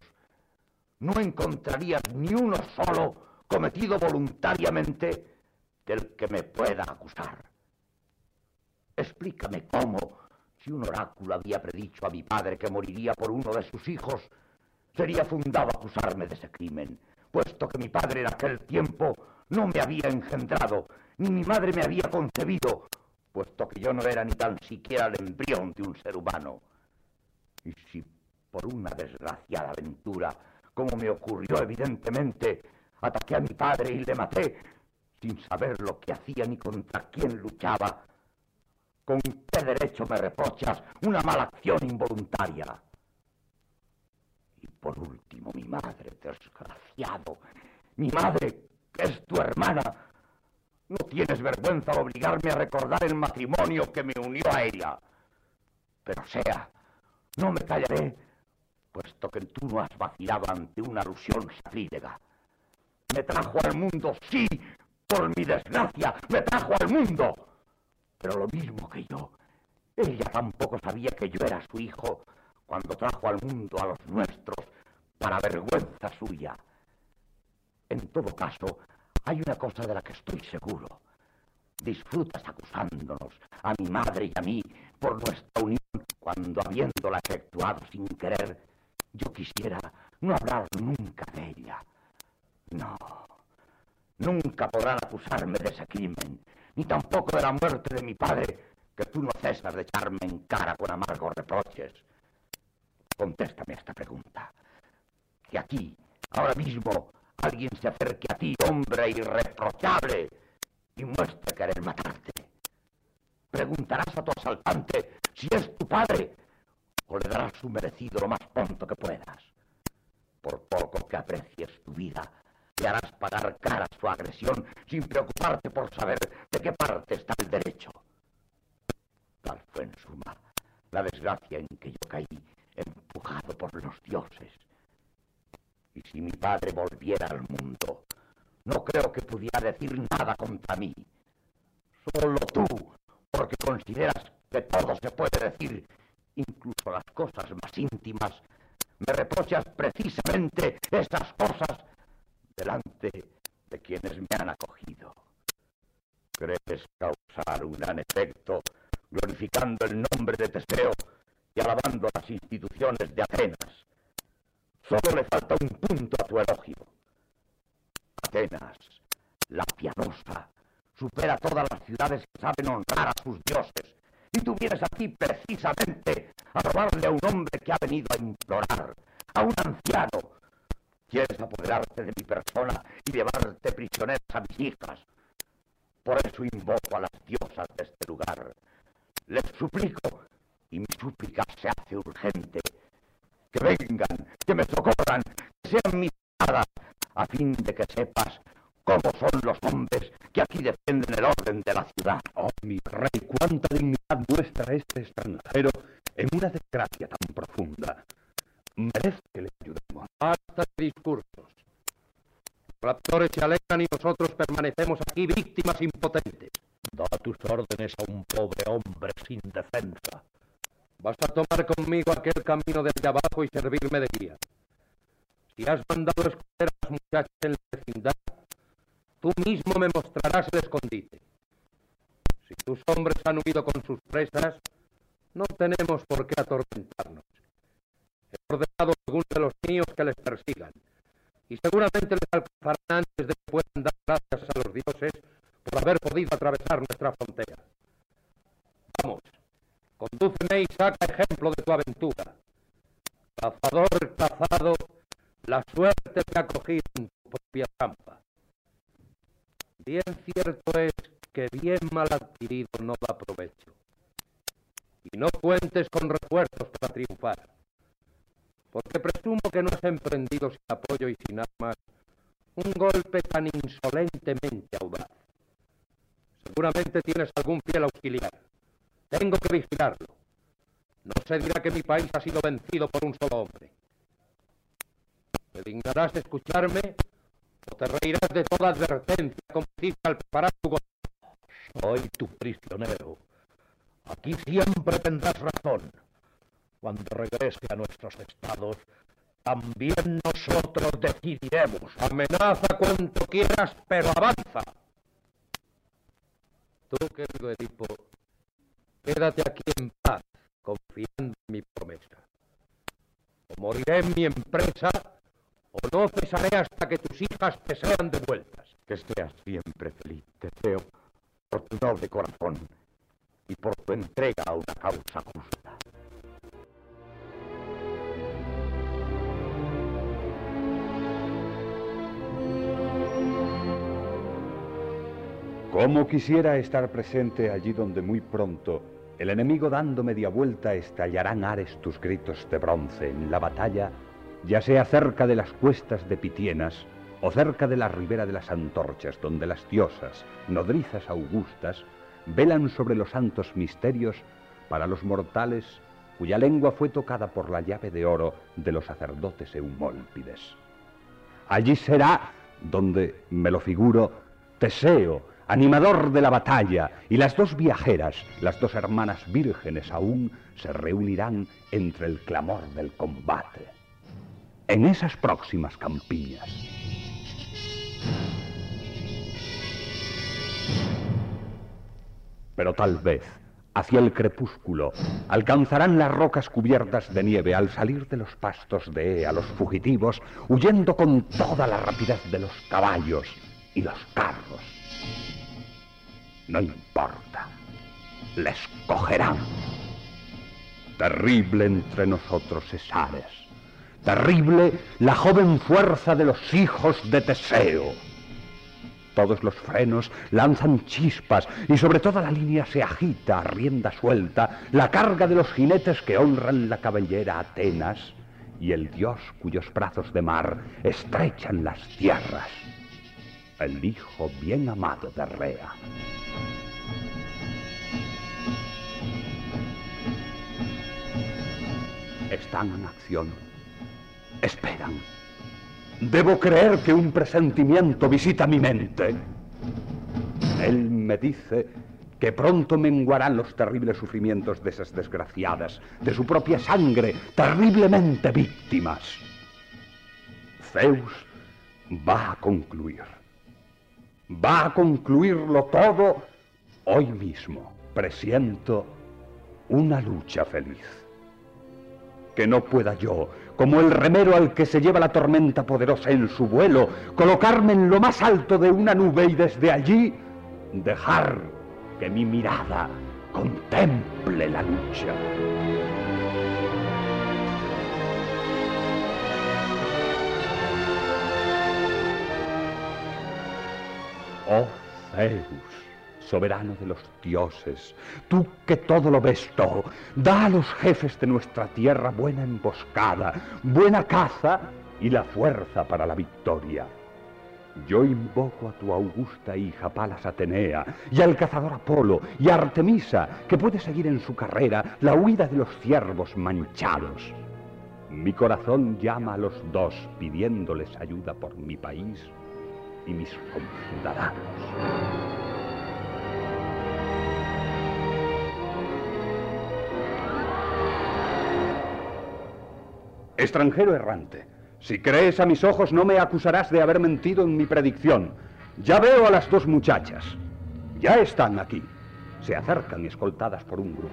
no 0.99 1.19
encontrarías 1.19 2.03
ni 2.13 2.35
uno 2.35 2.57
solo 2.75 3.15
cometido 3.47 3.97
voluntariamente 3.97 5.37
del 5.83 6.15
que 6.15 6.27
me 6.27 6.43
pueda 6.43 6.83
acusar. 6.83 7.43
Explícame 8.95 9.67
cómo, 9.67 9.97
si 10.63 10.71
un 10.71 10.87
oráculo 10.87 11.33
había 11.33 11.59
predicho 11.59 12.05
a 12.05 12.11
mi 12.11 12.21
padre 12.21 12.59
que 12.59 12.69
moriría 12.69 13.15
por 13.15 13.31
uno 13.31 13.51
de 13.51 13.63
sus 13.63 13.87
hijos, 13.87 14.21
sería 14.95 15.25
fundado 15.25 15.69
acusarme 15.69 16.27
de 16.27 16.35
ese 16.35 16.51
crimen 16.51 16.99
puesto 17.33 17.67
que 17.67 17.79
mi 17.79 17.89
padre 17.89 18.21
en 18.21 18.27
aquel 18.27 18.59
tiempo 18.59 19.15
no 19.49 19.67
me 19.67 19.81
había 19.81 20.07
engendrado, 20.07 20.87
ni 21.17 21.31
mi 21.31 21.43
madre 21.43 21.73
me 21.73 21.81
había 21.81 22.03
concebido, 22.03 22.87
puesto 23.31 23.67
que 23.67 23.81
yo 23.81 23.91
no 23.91 24.03
era 24.03 24.23
ni 24.23 24.33
tan 24.33 24.57
siquiera 24.61 25.07
el 25.07 25.19
embrión 25.19 25.73
de 25.73 25.81
un 25.81 25.97
ser 25.97 26.15
humano. 26.15 26.61
Y 27.65 27.73
si 27.91 28.05
por 28.51 28.67
una 28.67 28.91
desgraciada 28.91 29.71
aventura, 29.71 30.29
como 30.73 30.95
me 30.95 31.09
ocurrió 31.09 31.57
evidentemente, 31.61 32.61
Ataqué 33.03 33.35
a 33.35 33.41
mi 33.41 33.49
padre 33.49 33.91
y 33.91 34.05
le 34.05 34.15
maté 34.15 34.55
sin 35.19 35.37
saber 35.43 35.81
lo 35.81 35.99
que 35.99 36.13
hacía 36.13 36.45
ni 36.45 36.57
contra 36.57 37.09
quién 37.09 37.37
luchaba. 37.37 38.05
¿Con 39.03 39.19
qué 39.19 39.61
derecho 39.61 40.05
me 40.09 40.15
reprochas 40.15 40.81
una 41.05 41.21
mala 41.21 41.43
acción 41.43 41.79
involuntaria? 41.81 42.81
Y 44.63 44.67
por 44.67 44.97
último, 44.97 45.51
mi 45.53 45.65
madre, 45.65 46.17
desgraciado, 46.21 47.37
mi 47.97 48.09
madre, 48.09 48.69
que 48.93 49.03
es 49.03 49.25
tu 49.25 49.35
hermana, 49.35 49.81
no 50.87 50.97
tienes 50.97 51.41
vergüenza 51.41 51.91
de 51.91 51.99
obligarme 51.99 52.49
a 52.49 52.55
recordar 52.55 53.03
el 53.03 53.13
matrimonio 53.13 53.91
que 53.91 54.03
me 54.03 54.13
unió 54.17 54.43
a 54.49 54.63
ella. 54.63 54.97
Pero 56.05 56.25
sea, 56.25 56.69
no 57.37 57.51
me 57.51 57.59
callaré, 57.61 58.15
puesto 58.89 59.29
que 59.29 59.41
tú 59.41 59.67
no 59.67 59.81
has 59.81 59.97
vacilado 59.97 60.49
ante 60.49 60.81
una 60.81 61.01
alusión 61.01 61.45
sacrílega. 61.61 62.17
Me 63.13 63.23
trajo 63.23 63.57
al 63.65 63.75
mundo, 63.75 64.15
sí, 64.29 64.47
por 65.05 65.27
mi 65.37 65.43
desgracia, 65.43 66.15
me 66.29 66.41
trajo 66.41 66.73
al 66.79 66.89
mundo. 66.89 67.35
Pero 68.17 68.39
lo 68.39 68.47
mismo 68.47 68.89
que 68.89 69.03
yo, 69.03 69.29
ella 69.97 70.25
tampoco 70.31 70.79
sabía 70.79 71.09
que 71.09 71.29
yo 71.29 71.45
era 71.45 71.61
su 71.69 71.79
hijo 71.79 72.23
cuando 72.65 72.95
trajo 72.95 73.27
al 73.27 73.39
mundo 73.41 73.77
a 73.81 73.87
los 73.87 73.97
nuestros 74.07 74.65
para 75.17 75.39
vergüenza 75.39 76.09
suya. 76.19 76.55
En 77.89 78.07
todo 78.07 78.35
caso, 78.35 78.79
hay 79.25 79.41
una 79.45 79.55
cosa 79.55 79.85
de 79.85 79.93
la 79.93 80.01
que 80.01 80.13
estoy 80.13 80.39
seguro. 80.51 80.99
Disfrutas 81.83 82.43
acusándonos 82.45 83.33
a 83.61 83.73
mi 83.77 83.89
madre 83.89 84.25
y 84.25 84.31
a 84.35 84.41
mí 84.41 84.63
por 84.99 85.15
nuestra 85.15 85.63
unión 85.63 85.77
cuando 86.19 86.61
habiéndola 86.65 87.19
efectuado 87.23 87.81
sin 87.91 88.07
querer, 88.07 88.57
yo 89.11 89.31
quisiera 89.33 89.77
no 90.21 90.33
hablar 90.33 90.67
nunca 90.79 91.25
de 91.33 91.49
ella. 91.49 91.83
No, 92.71 92.97
nunca 94.19 94.69
podrán 94.69 94.97
acusarme 94.97 95.59
de 95.59 95.69
ese 95.69 95.85
crimen, 95.85 96.39
ni 96.75 96.85
tampoco 96.85 97.35
de 97.35 97.43
la 97.43 97.51
muerte 97.51 97.95
de 97.95 98.01
mi 98.01 98.15
padre, 98.15 98.57
que 98.95 99.05
tú 99.05 99.21
no 99.21 99.29
cesas 99.41 99.75
de 99.75 99.81
echarme 99.81 100.19
en 100.21 100.39
cara 100.39 100.75
con 100.75 100.89
amargos 100.89 101.33
reproches. 101.35 101.93
Contéstame 103.17 103.75
esta 103.75 103.93
pregunta. 103.93 104.51
Que 105.49 105.59
aquí, 105.59 105.95
ahora 106.31 106.53
mismo, 106.55 107.11
alguien 107.41 107.69
se 107.79 107.87
acerque 107.87 108.27
a 108.29 108.37
ti, 108.37 108.55
hombre 108.67 109.09
irreprochable, 109.09 110.29
y 110.95 111.05
muestre 111.05 111.55
querer 111.55 111.81
matarte. 111.81 112.31
Preguntarás 113.49 114.17
a 114.17 114.23
tu 114.23 114.31
asaltante 114.35 115.19
si 115.33 115.47
es 115.51 115.75
tu 115.77 115.87
padre, 115.87 116.35
o 117.07 117.17
le 117.17 117.29
darás 117.29 117.53
su 117.59 117.69
merecido 117.69 118.19
lo 118.19 118.27
más 118.27 118.39
pronto 118.53 118.87
que 118.87 118.95
puedas. 118.95 119.43
Por 120.41 120.61
poco 120.63 121.07
que 121.07 121.17
aprecies 121.17 121.83
tu 121.83 121.91
vida, 121.93 122.21
le 122.81 122.87
harás 122.87 123.11
pagar 123.13 123.57
cara 123.59 123.85
su 123.99 124.07
agresión 124.07 124.65
sin 124.87 125.03
preocuparte 125.03 125.69
por 125.69 125.93
saber 125.93 126.19
de 126.51 126.59
qué 126.59 126.73
parte 126.73 127.15
está 127.15 127.33
el 127.37 127.49
derecho. 127.49 127.91
Tal 129.41 129.59
fue 129.71 129.83
en 129.83 129.95
suma 129.97 130.35
la 130.91 131.03
desgracia 131.03 131.59
en 131.59 131.67
que 131.79 131.91
yo 131.91 132.07
caí, 132.07 132.25
por 133.41 133.73
los 133.83 134.01
dioses. 134.03 134.51
Y 135.95 136.01
si 136.01 136.21
mi 136.21 136.31
padre 136.31 136.71
volviera 136.71 137.27
al 137.27 137.41
mundo, 137.41 138.05
no 138.65 138.83
creo 138.83 139.11
que 139.11 139.21
pudiera 139.21 139.59
decir 139.59 139.99
nada 140.11 140.35
contra 140.35 140.75
mí. 140.75 140.93
Solo 142.13 142.39
tú, 142.51 142.65
porque 143.31 143.55
consideras 143.63 144.31
que 144.49 144.61
todo 144.61 144.95
se 145.01 145.11
puede 145.11 145.49
decir, 145.49 145.87
incluso 146.35 146.91
las 146.91 147.03
cosas 147.13 147.51
más 147.51 147.77
íntimas, 147.77 148.31
me 148.99 149.13
reprochas 149.13 149.65
precisamente 149.75 150.79
esas 150.91 151.33
cosas 151.33 151.79
delante 152.55 153.11
de 153.69 153.79
quienes 153.79 154.17
me 154.17 154.27
han 154.39 154.49
acogido. 154.49 155.15
Crees 156.31 156.87
causar 156.97 157.65
un 157.65 157.73
gran 157.73 157.99
efecto 157.99 158.61
glorificando 159.11 159.85
el 159.85 160.03
nombre 160.11 160.35
de 160.37 160.49
Teseo 160.49 160.91
y 161.55 161.61
alabando 161.61 162.09
las 162.13 162.29
instituciones 162.29 163.15
de 163.15 163.21
Atenas. 163.21 163.85
Solo 164.87 165.15
le 165.15 165.23
falta 165.25 165.55
un 165.59 165.69
punto 165.69 166.17
a 166.19 166.27
tu 166.27 166.39
elogio. 166.39 166.75
Atenas, 168.21 168.77
la 169.49 169.63
piadosa, 169.63 170.49
supera 170.97 171.37
todas 171.37 171.67
las 171.69 171.83
ciudades 171.85 172.23
que 172.31 172.41
saben 172.41 172.67
honrar 172.67 173.07
a 173.09 173.23
sus 173.23 173.39
dioses. 173.43 173.95
Y 174.31 174.39
tú 174.39 174.55
vienes 174.59 174.81
aquí 174.81 175.07
precisamente 175.09 176.33
a 176.53 176.61
robarle 176.61 177.07
a 177.07 177.11
un 177.11 177.19
hombre 177.27 177.59
que 177.59 177.71
ha 177.71 177.77
venido 177.79 178.07
a 178.09 178.21
implorar, 178.21 178.95
a 179.35 179.41
un 179.41 179.53
anciano. 179.63 180.33
Quieres 181.07 181.39
apoderarte 181.39 182.03
de 182.03 182.13
mi 182.17 182.23
persona 182.23 182.83
y 183.05 183.11
llevarte 183.11 183.71
prisioneras 183.71 184.21
a 184.33 184.41
mis 184.41 184.59
hijas. 184.59 184.99
Por 186.03 186.17
eso 186.25 186.43
invoco 186.43 186.97
a 186.97 187.01
las 187.01 187.11
diosas 187.27 187.67
de 187.77 187.83
este 187.83 188.07
lugar. 188.07 188.53
Les 189.27 189.43
suplico, 189.57 190.25
y 190.73 190.79
mi 190.79 190.87
súplica 190.99 191.43
se 191.61 191.69
hace 191.69 191.95
urgente, 191.95 192.59
que 193.51 193.59
vengan, 193.63 194.27
que 194.43 194.55
me 194.55 194.63
socorran, 194.63 195.21
que 195.61 195.69
sean 195.69 195.99
mis 195.99 196.09
hadas, 196.39 196.65
a 197.13 197.27
fin 197.27 197.53
de 197.53 197.75
que 197.75 197.83
sepas 197.95 198.41
cómo 198.83 199.11
son 199.19 199.39
los 199.43 199.57
hombres 199.61 200.11
que 200.31 200.41
aquí 200.41 200.63
defienden 200.63 201.13
el 201.15 201.25
orden 201.25 201.61
de 201.61 201.73
la 201.75 201.85
ciudad. 201.95 202.19
Oh, 202.33 202.49
mi 202.63 202.79
rey, 202.85 203.21
cuánta 203.27 203.67
dignidad 203.71 204.25
muestra 204.27 204.73
este 204.73 205.01
extranjero 205.01 205.69
en 206.15 206.27
una 206.33 206.49
desgracia 206.49 207.07
tan 207.07 207.35
profunda. 207.35 208.03
Merece 208.75 209.21
que 209.31 209.41
le 209.43 209.49
ayudemos. 209.61 210.07
Basta 210.19 210.63
de 210.75 210.85
discursos. 210.85 211.23
Los 211.37 212.81
raptores 212.81 213.29
se 213.31 213.45
alejan 213.45 213.81
y 213.81 213.85
nosotros 213.91 214.31
permanecemos 214.31 214.99
aquí 215.07 215.27
víctimas 215.27 215.79
impotentes. 215.83 216.49
Da 216.91 217.05
tus 217.21 217.37
órdenes 217.47 217.93
a 217.99 218.11
un 218.11 218.25
pobre 218.25 218.63
hombre 218.65 219.11
sin 219.27 219.39
defensa. 219.43 220.23
Vas 221.03 221.17
a 221.19 221.27
tomar 221.27 221.65
conmigo 221.65 222.13
aquel 222.13 222.41
camino 222.45 222.81
de 222.81 222.89
allá 222.95 223.09
abajo 223.09 223.43
y 223.43 223.49
servirme 223.51 223.99
de 223.99 224.07
guía. 224.17 224.37
Si 225.53 225.69
has 225.69 225.81
mandado 225.89 226.21
esconder 226.23 226.69
a 226.69 226.77
las 226.81 226.91
muchachas 226.91 227.37
en 227.41 227.51
la 227.51 227.57
vecindad, 227.73 228.13
tú 229.19 229.33
mismo 229.45 229.73
me 229.81 229.89
mostrarás 229.93 230.47
el 230.53 230.59
escondite. 230.59 231.19
Si 232.47 232.55
tus 232.55 232.79
hombres 232.87 233.17
han 233.25 233.37
huido 233.45 233.65
con 233.65 233.83
sus 233.83 233.99
presas, 234.09 234.55
no 235.33 235.43
tenemos 235.57 236.05
por 236.07 236.25
qué 236.25 236.39
atormentarnos. 236.39 237.25
He 238.31 238.53
ordenado 238.53 238.93
a 238.93 238.95
algunos 239.05 239.25
de 239.29 239.39
los 239.41 239.51
míos 239.67 239.85
que 239.97 240.03
les 240.05 240.15
persigan, 240.15 240.71
y 241.49 241.57
seguramente 241.57 242.15
les 242.15 242.29
alcanzarán 242.31 242.77
antes 242.87 243.27
de 243.27 243.33
que 243.33 243.51
puedan 243.51 243.83
dar 243.83 243.93
gracias 244.07 244.49
a 244.55 244.59
los 244.59 244.73
dioses 244.73 245.11
por 245.63 245.81
haber 245.81 245.99
podido 245.99 246.29
atravesar 246.31 246.79
nuestra 246.79 247.11
frontera. 247.11 247.57
Vamos, 249.03 249.19
condúceme 250.03 250.61
y 250.61 250.65
saca 250.77 251.05
ejemplo 251.05 251.51
de 251.51 251.63
tu 251.63 251.71
aventura. 251.71 252.35
Cazador 253.35 254.15
cazado, 254.15 254.73
la 255.45 255.63
suerte 255.73 256.21
te 256.23 256.39
ha 256.39 256.45
cogido 256.45 256.81
en 256.95 257.07
tu 257.07 257.29
propia 257.29 257.65
trampa. 257.77 258.19
Bien 259.85 260.03
cierto 260.25 260.79
es 260.79 260.93
que 261.31 261.47
bien 261.51 261.79
mal 261.91 262.07
adquirido 262.11 262.67
no 262.81 262.95
da 262.99 263.17
provecho. 263.17 263.71
Y 265.11 265.17
no 265.17 265.27
cuentes 265.41 265.87
con 265.89 266.09
refuerzos 266.09 266.67
para 266.79 266.93
triunfar, 266.93 267.49
porque 268.71 268.99
presumo 268.99 269.41
que 269.51 269.61
no 269.61 269.69
has 269.69 269.83
emprendido 269.83 270.49
sin 270.49 270.61
apoyo 270.69 271.09
y 271.09 271.15
sin 271.25 271.39
armas 271.39 271.75
un 272.55 272.71
golpe 272.73 273.21
tan 273.21 273.47
insolentemente 273.47 274.77
audaz. 274.79 275.07
Seguramente 276.45 277.01
tienes 277.01 277.31
algún 277.35 277.59
fiel 277.65 277.83
auxiliar. 277.83 278.31
Tengo 279.19 279.37
que 279.37 279.53
vigilarlo. 279.53 280.07
No 281.03 281.13
se 281.27 281.37
dirá 281.37 281.61
que 281.61 281.69
mi 281.69 281.83
país 281.83 282.09
ha 282.13 282.19
sido 282.19 282.39
vencido 282.41 282.89
por 282.89 283.05
un 283.05 283.13
solo 283.13 283.43
hombre. 283.43 283.71
¿Te 285.51 285.61
dignarás 285.61 286.13
de 286.13 286.21
escucharme 286.21 286.95
o 287.71 287.75
te 287.75 287.85
reirás 287.85 288.29
de 288.33 288.43
toda 288.43 288.69
advertencia 288.69 289.37
hiciste 289.77 289.99
al 290.05 290.17
preparar 290.17 290.51
tu 290.59 290.69
gobierno? 290.69 291.37
Soy 291.79 292.09
tu 292.17 292.27
prisionero. 292.37 293.19
Aquí 294.05 294.33
siempre 294.33 294.97
tendrás 294.97 295.39
razón. 295.39 295.91
Cuando 296.81 297.03
regrese 297.11 297.67
a 297.69 297.75
nuestros 297.75 298.15
estados, 298.15 298.77
también 299.43 300.19
nosotros 300.25 300.91
decidiremos. 300.99 301.91
Amenaza 301.99 302.77
cuanto 302.79 303.27
quieras, 303.27 303.75
pero 303.87 304.09
avanza. 304.09 304.63
Tú, 306.89 307.07
querido 307.09 307.51
Edipo, 307.51 307.85
quédate 309.03 309.41
aquí 309.45 309.63
en 309.77 309.91
paz, 310.01 310.21
confiando 310.61 311.33
en 311.47 311.53
mi 311.53 311.61
promesa. 311.61 312.17
O 313.49 313.61
moriré 313.61 313.99
en 313.99 314.13
mi 314.15 314.25
empresa, 314.25 314.89
o 315.71 315.79
no 315.91 316.07
cesaré 316.07 316.55
hasta 316.55 316.87
que 316.87 316.97
tus 316.97 317.21
hijas 317.21 317.59
te 317.65 317.75
sean 317.75 318.09
devueltas. 318.09 318.65
Que 318.87 318.97
seas 318.97 319.33
siempre 319.43 319.91
feliz, 319.91 320.23
Teseo, 320.39 320.79
por 321.49 321.61
tu 321.61 321.77
noble 321.85 322.07
corazón 322.09 322.57
y 323.47 323.55
por 323.55 323.75
tu 323.75 323.93
entrega 323.93 324.43
a 324.45 324.53
una 324.53 324.73
causa 324.79 325.21
justa. 325.21 325.77
Cómo 335.71 336.07
quisiera 336.07 336.57
estar 336.57 336.91
presente 336.91 337.49
allí 337.49 337.73
donde 337.73 338.01
muy 338.01 338.21
pronto 338.21 338.92
el 339.19 339.29
enemigo 339.29 339.69
dando 339.69 340.03
media 340.03 340.29
vuelta 340.29 340.73
estallarán 340.73 341.43
ares 341.43 341.79
tus 341.81 341.99
gritos 341.99 342.47
de 342.49 342.57
bronce 342.57 343.09
en 343.09 343.29
la 343.29 343.39
batalla, 343.39 343.91
ya 344.45 344.61
sea 344.61 344.85
cerca 344.85 345.27
de 345.27 345.35
las 345.35 345.53
cuestas 345.53 346.07
de 346.09 346.17
Pitienas 346.17 346.85
o 347.21 347.31
cerca 347.31 347.67
de 347.67 347.77
la 347.77 347.87
ribera 347.87 348.25
de 348.25 348.33
las 348.33 348.49
antorchas, 348.51 349.19
donde 349.21 349.45
las 349.45 349.69
diosas, 349.69 350.25
nodrizas 350.47 351.09
augustas, 351.09 351.83
velan 352.25 352.69
sobre 352.69 352.95
los 352.95 353.11
santos 353.11 353.55
misterios 353.55 354.17
para 354.67 354.87
los 354.87 355.03
mortales 355.03 355.81
cuya 356.17 356.37
lengua 356.37 356.71
fue 356.71 356.89
tocada 356.89 357.27
por 357.27 357.49
la 357.49 357.61
llave 357.61 357.91
de 357.91 358.05
oro 358.05 358.33
de 358.55 358.71
los 358.71 358.85
sacerdotes 358.85 359.55
eumólpides. 359.55 360.55
Allí 361.47 361.75
será 361.75 362.31
donde, 362.61 363.15
me 363.29 363.51
lo 363.51 363.59
figuro, 363.59 364.11
Teseo, 364.57 365.21
animador 365.47 366.11
de 366.11 366.21
la 366.21 366.29
batalla, 366.29 366.91
y 367.09 367.17
las 367.17 367.35
dos 367.35 367.55
viajeras, 367.55 368.15
las 368.41 368.59
dos 368.59 368.75
hermanas 368.75 369.19
vírgenes 369.31 369.91
aún, 369.91 370.31
se 370.55 370.71
reunirán 370.71 371.47
entre 371.71 372.07
el 372.07 372.19
clamor 372.19 372.61
del 372.75 372.91
combate. 372.93 373.67
En 374.67 374.85
esas 374.85 375.17
próximas 375.17 375.77
campiñas. 375.77 376.49
Pero 382.55 382.73
tal 382.73 382.97
vez, 382.97 383.23
hacia 383.73 383.99
el 383.99 384.13
crepúsculo, 384.13 384.93
alcanzarán 385.27 385.97
las 385.97 386.11
rocas 386.11 386.49
cubiertas 386.49 387.13
de 387.13 387.23
nieve 387.23 387.55
al 387.55 387.69
salir 387.69 388.07
de 388.07 388.17
los 388.17 388.35
pastos 388.35 388.93
de 388.93 389.21
Ea 389.21 389.33
los 389.33 389.45
fugitivos, 389.45 390.21
huyendo 390.47 390.95
con 390.95 391.23
toda 391.23 391.67
la 391.67 391.77
rapidez 391.77 392.19
de 392.31 392.39
los 392.39 392.51
caballos 392.69 393.27
y 393.73 393.81
los 393.81 393.97
carros. 394.13 394.82
No 396.47 396.61
importa, 396.61 397.47
les 398.35 398.57
cogerán. 398.85 399.37
Terrible 400.97 401.65
entre 401.65 402.05
nosotros 402.07 402.63
es 402.73 402.83
Ares. 402.91 403.25
Terrible 404.03 404.73
la 404.99 405.15
joven 405.15 405.59
fuerza 405.59 406.15
de 406.15 406.25
los 406.25 406.53
hijos 406.53 406.97
de 407.09 407.21
Teseo. 407.21 407.93
Todos 409.15 409.43
los 409.43 409.55
frenos 409.55 410.11
lanzan 410.31 410.85
chispas 410.85 411.47
y 411.67 411.77
sobre 411.77 411.99
toda 411.99 412.21
la 412.21 412.31
línea 412.31 412.65
se 412.65 412.81
agita 412.81 413.39
a 413.39 413.43
rienda 413.43 413.91
suelta 413.91 414.61
la 414.71 414.89
carga 414.89 415.27
de 415.27 415.35
los 415.35 415.51
jinetes 415.53 416.01
que 416.01 416.17
honran 416.17 416.67
la 416.67 416.77
cabellera 416.77 417.39
Atenas 417.39 418.13
y 418.59 418.71
el 418.71 418.89
dios 418.89 419.19
cuyos 419.39 419.71
brazos 419.73 420.11
de 420.13 420.21
mar 420.21 420.57
estrechan 420.83 421.63
las 421.63 421.79
tierras, 421.97 422.49
el 423.63 423.83
hijo 423.83 424.29
bien 424.41 424.67
amado 424.69 425.11
de 425.15 425.25
Rea. 425.25 425.73
Están 432.29 432.73
en 432.73 432.85
acción. 432.85 433.31
Esperan. 434.41 434.93
Debo 436.01 436.39
creer 436.39 436.79
que 436.79 436.93
un 436.93 437.11
presentimiento 437.11 438.09
visita 438.09 438.47
mi 438.47 438.59
mente. 438.59 439.15
Él 440.61 440.89
me 440.89 441.17
dice 441.17 441.67
que 442.19 442.31
pronto 442.31 442.77
menguarán 442.77 443.37
los 443.37 443.55
terribles 443.55 443.97
sufrimientos 443.97 444.63
de 444.63 444.69
esas 444.69 444.93
desgraciadas, 444.93 445.81
de 446.01 446.13
su 446.13 446.25
propia 446.25 446.59
sangre, 446.59 447.15
terriblemente 447.35 448.31
víctimas. 448.31 449.01
Zeus 450.71 451.11
va 452.07 452.31
a 452.31 452.35
concluir. 452.35 453.22
Va 454.29 454.65
a 454.65 454.73
concluirlo 454.73 455.65
todo 455.65 456.17
hoy 456.85 457.05
mismo. 457.07 457.73
Presiento 457.93 458.85
una 459.69 460.01
lucha 460.01 460.45
feliz. 460.45 460.85
Que 462.35 462.47
no 462.47 462.63
pueda 462.63 462.95
yo, 462.95 463.29
como 463.55 463.79
el 463.79 463.91
remero 463.91 464.35
al 464.35 464.53
que 464.53 464.65
se 464.65 464.81
lleva 464.81 464.99
la 464.99 465.11
tormenta 465.11 465.65
poderosa 465.65 466.09
en 466.09 466.27
su 466.29 466.47
vuelo, 466.47 466.89
colocarme 467.15 467.73
en 467.73 467.89
lo 467.89 467.99
más 467.99 468.21
alto 468.21 468.57
de 468.57 468.71
una 468.71 468.95
nube 468.95 469.25
y 469.25 469.35
desde 469.35 469.71
allí 469.71 470.13
dejar 470.73 471.39
que 471.99 472.09
mi 472.09 472.25
mirada 472.25 472.89
contemple 473.31 474.49
la 474.49 474.63
lucha. 474.63 475.13
Oh 484.55 484.67
Zeus, 485.15 485.45
soberano 486.19 486.75
de 486.79 486.85
los 486.85 486.99
dioses, 487.23 487.95
tú 488.27 488.45
que 488.67 488.77
todo 488.77 489.09
lo 489.09 489.19
ves 489.19 489.49
todo, 489.55 489.83
da 490.15 490.45
a 490.45 490.49
los 490.49 490.65
jefes 490.75 491.19
de 491.19 491.25
nuestra 491.25 491.65
tierra 491.67 492.11
buena 492.11 492.43
emboscada, 492.43 493.33
buena 493.63 494.03
caza 494.03 494.59
y 495.01 495.09
la 495.09 495.23
fuerza 495.23 495.87
para 495.87 496.05
la 496.05 496.13
victoria. 496.13 496.85
Yo 497.87 498.05
invoco 498.05 498.69
a 498.69 498.73
tu 498.73 498.93
augusta 498.93 499.57
hija 499.57 499.89
Palas 499.89 500.23
Atenea 500.23 500.85
y 501.09 501.19
al 501.21 501.35
cazador 501.35 501.73
Apolo 501.73 502.21
y 502.37 502.49
a 502.49 502.55
Artemisa, 502.55 503.27
que 503.47 503.57
puede 503.57 503.79
seguir 503.79 504.05
en 504.05 504.19
su 504.19 504.35
carrera 504.35 504.97
la 505.01 505.15
huida 505.15 505.47
de 505.47 505.57
los 505.57 505.69
ciervos 505.79 506.37
manchados. 506.37 507.33
Mi 508.11 508.33
corazón 508.33 508.99
llama 508.99 509.33
a 509.33 509.37
los 509.37 509.53
dos 509.71 509.95
pidiéndoles 510.19 510.95
ayuda 510.97 511.33
por 511.33 511.57
mi 511.57 511.75
país 511.75 512.29
y 513.05 513.13
mis 513.13 513.29
conciudadanos. 513.53 514.39
Extranjero 523.37 523.95
errante, 523.95 524.47
si 524.79 524.99
crees 524.99 525.39
a 525.39 525.45
mis 525.45 525.63
ojos 525.63 525.91
no 525.91 526.05
me 526.05 526.19
acusarás 526.19 526.69
de 526.69 526.81
haber 526.81 526.99
mentido 526.99 527.43
en 527.43 527.57
mi 527.57 527.65
predicción. 527.65 528.33
Ya 528.81 528.99
veo 528.99 529.25
a 529.27 529.31
las 529.31 529.49
dos 529.49 529.67
muchachas. 529.67 530.23
Ya 530.99 531.15
están 531.15 531.59
aquí. 531.59 531.83
Se 532.41 532.55
acercan 532.55 533.05
escoltadas 533.05 533.63
por 533.63 533.79
un 533.79 533.95
grupo. 533.95 534.09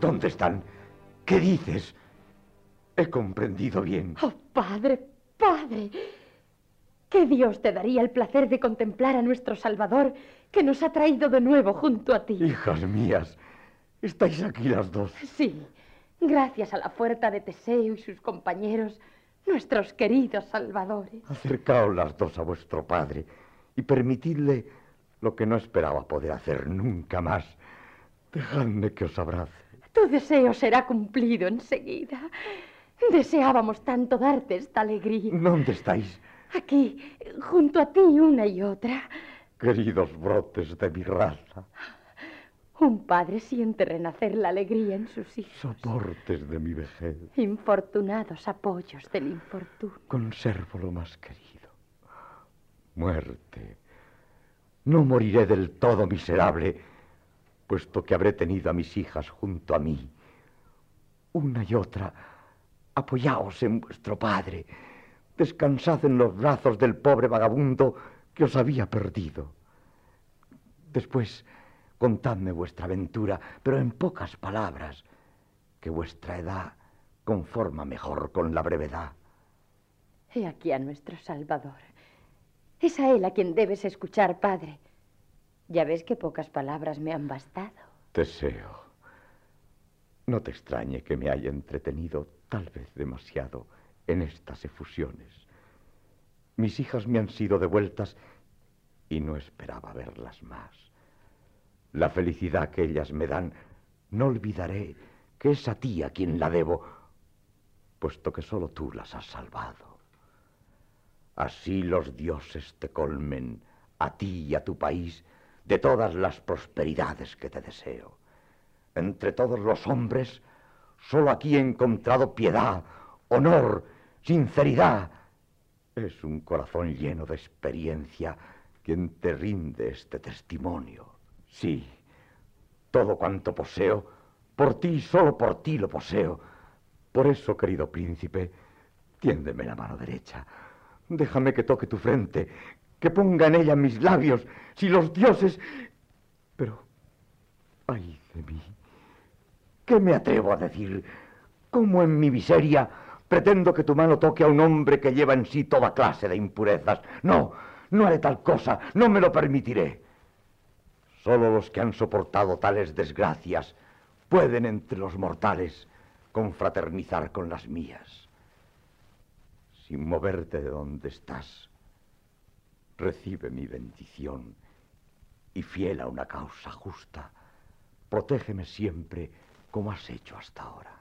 ¿Dónde 0.00 0.28
están? 0.28 0.62
¿Qué 1.30 1.38
dices? 1.38 1.94
He 2.96 3.08
comprendido 3.08 3.82
bien. 3.82 4.16
Oh, 4.20 4.32
padre, 4.52 5.00
padre. 5.38 5.88
Que 7.08 7.24
Dios 7.24 7.62
te 7.62 7.70
daría 7.70 8.02
el 8.02 8.10
placer 8.10 8.48
de 8.48 8.58
contemplar 8.58 9.14
a 9.14 9.22
nuestro 9.22 9.54
Salvador 9.54 10.12
que 10.50 10.64
nos 10.64 10.82
ha 10.82 10.90
traído 10.90 11.28
de 11.28 11.40
nuevo 11.40 11.72
junto 11.74 12.12
a 12.12 12.26
ti. 12.26 12.36
Hijas 12.42 12.82
mías, 12.82 13.38
estáis 14.02 14.42
aquí 14.42 14.64
las 14.64 14.90
dos. 14.90 15.12
Sí, 15.36 15.64
gracias 16.20 16.74
a 16.74 16.78
la 16.78 16.90
fuerza 16.90 17.30
de 17.30 17.42
Teseo 17.42 17.94
y 17.94 17.98
sus 17.98 18.20
compañeros, 18.20 18.98
nuestros 19.46 19.92
queridos 19.92 20.46
salvadores. 20.46 21.22
Acercaos 21.30 21.94
las 21.94 22.18
dos 22.18 22.36
a 22.40 22.42
vuestro 22.42 22.84
padre 22.84 23.24
y 23.76 23.82
permitidle 23.82 24.66
lo 25.20 25.36
que 25.36 25.46
no 25.46 25.56
esperaba 25.56 26.08
poder 26.08 26.32
hacer 26.32 26.68
nunca 26.68 27.20
más. 27.20 27.44
Dejadme 28.32 28.92
que 28.94 29.04
os 29.04 29.16
abrace. 29.16 29.59
Tu 29.92 30.06
deseo 30.08 30.54
será 30.54 30.86
cumplido 30.86 31.48
enseguida. 31.48 32.20
Deseábamos 33.10 33.82
tanto 33.84 34.18
darte 34.18 34.56
esta 34.56 34.82
alegría. 34.82 35.32
¿Dónde 35.32 35.72
estáis? 35.72 36.20
Aquí, 36.54 37.16
junto 37.40 37.80
a 37.80 37.86
ti 37.86 38.00
una 38.00 38.46
y 38.46 38.62
otra. 38.62 39.08
Queridos 39.58 40.18
brotes 40.18 40.76
de 40.78 40.90
mi 40.90 41.02
raza. 41.02 41.64
Un 42.80 43.04
padre 43.04 43.40
siente 43.40 43.84
renacer 43.84 44.34
la 44.34 44.48
alegría 44.48 44.96
en 44.96 45.06
sus 45.08 45.36
hijos. 45.36 45.52
Soportes 45.60 46.48
de 46.48 46.58
mi 46.58 46.72
vejez. 46.72 47.16
Infortunados 47.36 48.48
apoyos 48.48 49.10
del 49.12 49.26
infortunio. 49.26 50.00
Conservo 50.08 50.78
lo 50.78 50.90
más 50.90 51.16
querido. 51.18 51.68
Muerte. 52.94 53.76
No 54.84 55.04
moriré 55.04 55.44
del 55.46 55.72
todo 55.72 56.06
miserable, 56.06 56.80
puesto 57.70 58.02
que 58.02 58.16
habré 58.16 58.32
tenido 58.32 58.68
a 58.68 58.72
mis 58.72 58.96
hijas 58.96 59.30
junto 59.30 59.76
a 59.76 59.78
mí. 59.78 60.10
Una 61.34 61.62
y 61.62 61.72
otra, 61.76 62.12
apoyaos 62.96 63.62
en 63.62 63.80
vuestro 63.80 64.18
padre. 64.18 64.66
Descansad 65.38 66.04
en 66.04 66.18
los 66.18 66.36
brazos 66.36 66.76
del 66.80 66.96
pobre 66.96 67.28
vagabundo 67.28 67.94
que 68.34 68.42
os 68.42 68.56
había 68.56 68.90
perdido. 68.90 69.52
Después, 70.92 71.44
contadme 71.96 72.50
vuestra 72.50 72.86
aventura, 72.86 73.38
pero 73.62 73.78
en 73.78 73.92
pocas 73.92 74.34
palabras, 74.34 75.04
que 75.78 75.90
vuestra 75.90 76.38
edad 76.38 76.72
conforma 77.22 77.84
mejor 77.84 78.32
con 78.32 78.52
la 78.52 78.62
brevedad. 78.62 79.12
He 80.34 80.44
aquí 80.44 80.72
a 80.72 80.80
nuestro 80.80 81.16
Salvador. 81.18 81.78
Es 82.80 82.98
a 82.98 83.12
él 83.12 83.24
a 83.24 83.30
quien 83.30 83.54
debes 83.54 83.84
escuchar, 83.84 84.40
padre. 84.40 84.80
Ya 85.70 85.84
ves 85.84 86.02
que 86.02 86.16
pocas 86.16 86.50
palabras 86.50 86.98
me 86.98 87.12
han 87.12 87.28
bastado. 87.28 87.70
Teseo, 88.10 88.82
no 90.26 90.42
te 90.42 90.50
extrañe 90.50 91.02
que 91.02 91.16
me 91.16 91.30
haya 91.30 91.48
entretenido, 91.48 92.26
tal 92.48 92.68
vez 92.70 92.92
demasiado, 92.96 93.68
en 94.08 94.22
estas 94.22 94.64
efusiones. 94.64 95.32
Mis 96.56 96.80
hijas 96.80 97.06
me 97.06 97.20
han 97.20 97.28
sido 97.28 97.60
devueltas 97.60 98.16
y 99.08 99.20
no 99.20 99.36
esperaba 99.36 99.92
verlas 99.92 100.42
más. 100.42 100.72
La 101.92 102.10
felicidad 102.10 102.70
que 102.70 102.82
ellas 102.82 103.12
me 103.12 103.28
dan, 103.28 103.52
no 104.10 104.26
olvidaré 104.26 104.96
que 105.38 105.52
es 105.52 105.68
a 105.68 105.76
ti 105.76 106.02
a 106.02 106.10
quien 106.10 106.40
la 106.40 106.50
debo, 106.50 106.84
puesto 108.00 108.32
que 108.32 108.42
solo 108.42 108.70
tú 108.70 108.90
las 108.90 109.14
has 109.14 109.26
salvado. 109.26 109.98
Así 111.36 111.84
los 111.84 112.16
dioses 112.16 112.74
te 112.80 112.88
colmen, 112.88 113.62
a 114.00 114.16
ti 114.16 114.46
y 114.48 114.54
a 114.56 114.64
tu 114.64 114.76
país, 114.76 115.24
de 115.70 115.78
todas 115.78 116.16
las 116.16 116.40
prosperidades 116.40 117.36
que 117.36 117.48
te 117.48 117.60
deseo. 117.60 118.18
Entre 118.96 119.30
todos 119.30 119.60
los 119.60 119.86
hombres, 119.86 120.42
solo 120.98 121.30
aquí 121.30 121.54
he 121.54 121.60
encontrado 121.60 122.34
piedad, 122.34 122.82
honor, 123.28 123.84
sinceridad. 124.20 125.12
Es 125.94 126.24
un 126.24 126.40
corazón 126.40 126.92
lleno 126.96 127.24
de 127.24 127.36
experiencia 127.36 128.36
quien 128.82 129.10
te 129.20 129.32
rinde 129.32 129.90
este 129.90 130.18
testimonio. 130.18 131.06
Sí, 131.46 131.88
todo 132.90 133.16
cuanto 133.16 133.54
poseo, 133.54 134.04
por 134.56 134.80
ti, 134.80 135.00
solo 135.00 135.38
por 135.38 135.62
ti 135.62 135.78
lo 135.78 135.88
poseo. 135.88 136.40
Por 137.12 137.28
eso, 137.28 137.56
querido 137.56 137.88
príncipe, 137.88 138.50
tiéndeme 139.20 139.62
la 139.62 139.76
mano 139.76 139.96
derecha. 139.96 140.44
Déjame 141.08 141.54
que 141.54 141.62
toque 141.62 141.86
tu 141.86 141.96
frente, 141.96 142.48
que 143.00 143.10
ponga 143.10 143.46
en 143.46 143.56
ella 143.56 143.74
mis 143.74 144.00
labios, 144.00 144.46
si 144.76 144.88
los 144.88 145.12
dioses... 145.12 145.58
Pero, 146.56 146.82
ay 147.86 148.20
de 148.34 148.42
mí, 148.42 148.62
¿qué 149.84 149.98
me 149.98 150.14
atrevo 150.14 150.52
a 150.52 150.56
decir? 150.56 151.02
¿Cómo 151.70 152.02
en 152.02 152.18
mi 152.20 152.30
miseria 152.30 152.88
pretendo 153.26 153.72
que 153.72 153.84
tu 153.84 153.94
mano 153.94 154.18
toque 154.18 154.44
a 154.44 154.48
un 154.48 154.60
hombre 154.60 155.00
que 155.00 155.14
lleva 155.14 155.32
en 155.34 155.46
sí 155.46 155.64
toda 155.64 155.94
clase 155.94 156.28
de 156.28 156.36
impurezas? 156.36 157.00
No, 157.22 157.52
no 157.90 158.06
haré 158.06 158.18
tal 158.18 158.42
cosa, 158.42 158.78
no 158.94 159.08
me 159.08 159.20
lo 159.20 159.32
permitiré. 159.32 160.02
Solo 161.22 161.52
los 161.54 161.70
que 161.70 161.80
han 161.80 161.92
soportado 161.92 162.58
tales 162.58 162.94
desgracias 162.94 163.74
pueden 164.28 164.66
entre 164.66 164.98
los 164.98 165.16
mortales 165.16 165.88
confraternizar 166.32 167.32
con 167.32 167.48
las 167.48 167.66
mías. 167.66 168.28
Sin 169.86 170.08
moverte 170.08 170.60
de 170.60 170.70
donde 170.70 171.08
estás, 171.08 171.69
recibe 173.00 173.50
mi 173.50 173.66
bendición 173.66 174.54
y 175.52 175.62
fiel 175.62 176.00
a 176.00 176.06
una 176.06 176.26
causa 176.26 176.70
justa, 176.70 177.32
protégeme 178.08 178.64
siempre 178.64 179.30
como 179.70 179.90
has 179.90 180.08
hecho 180.10 180.36
hasta 180.36 180.62
ahora. 180.62 181.00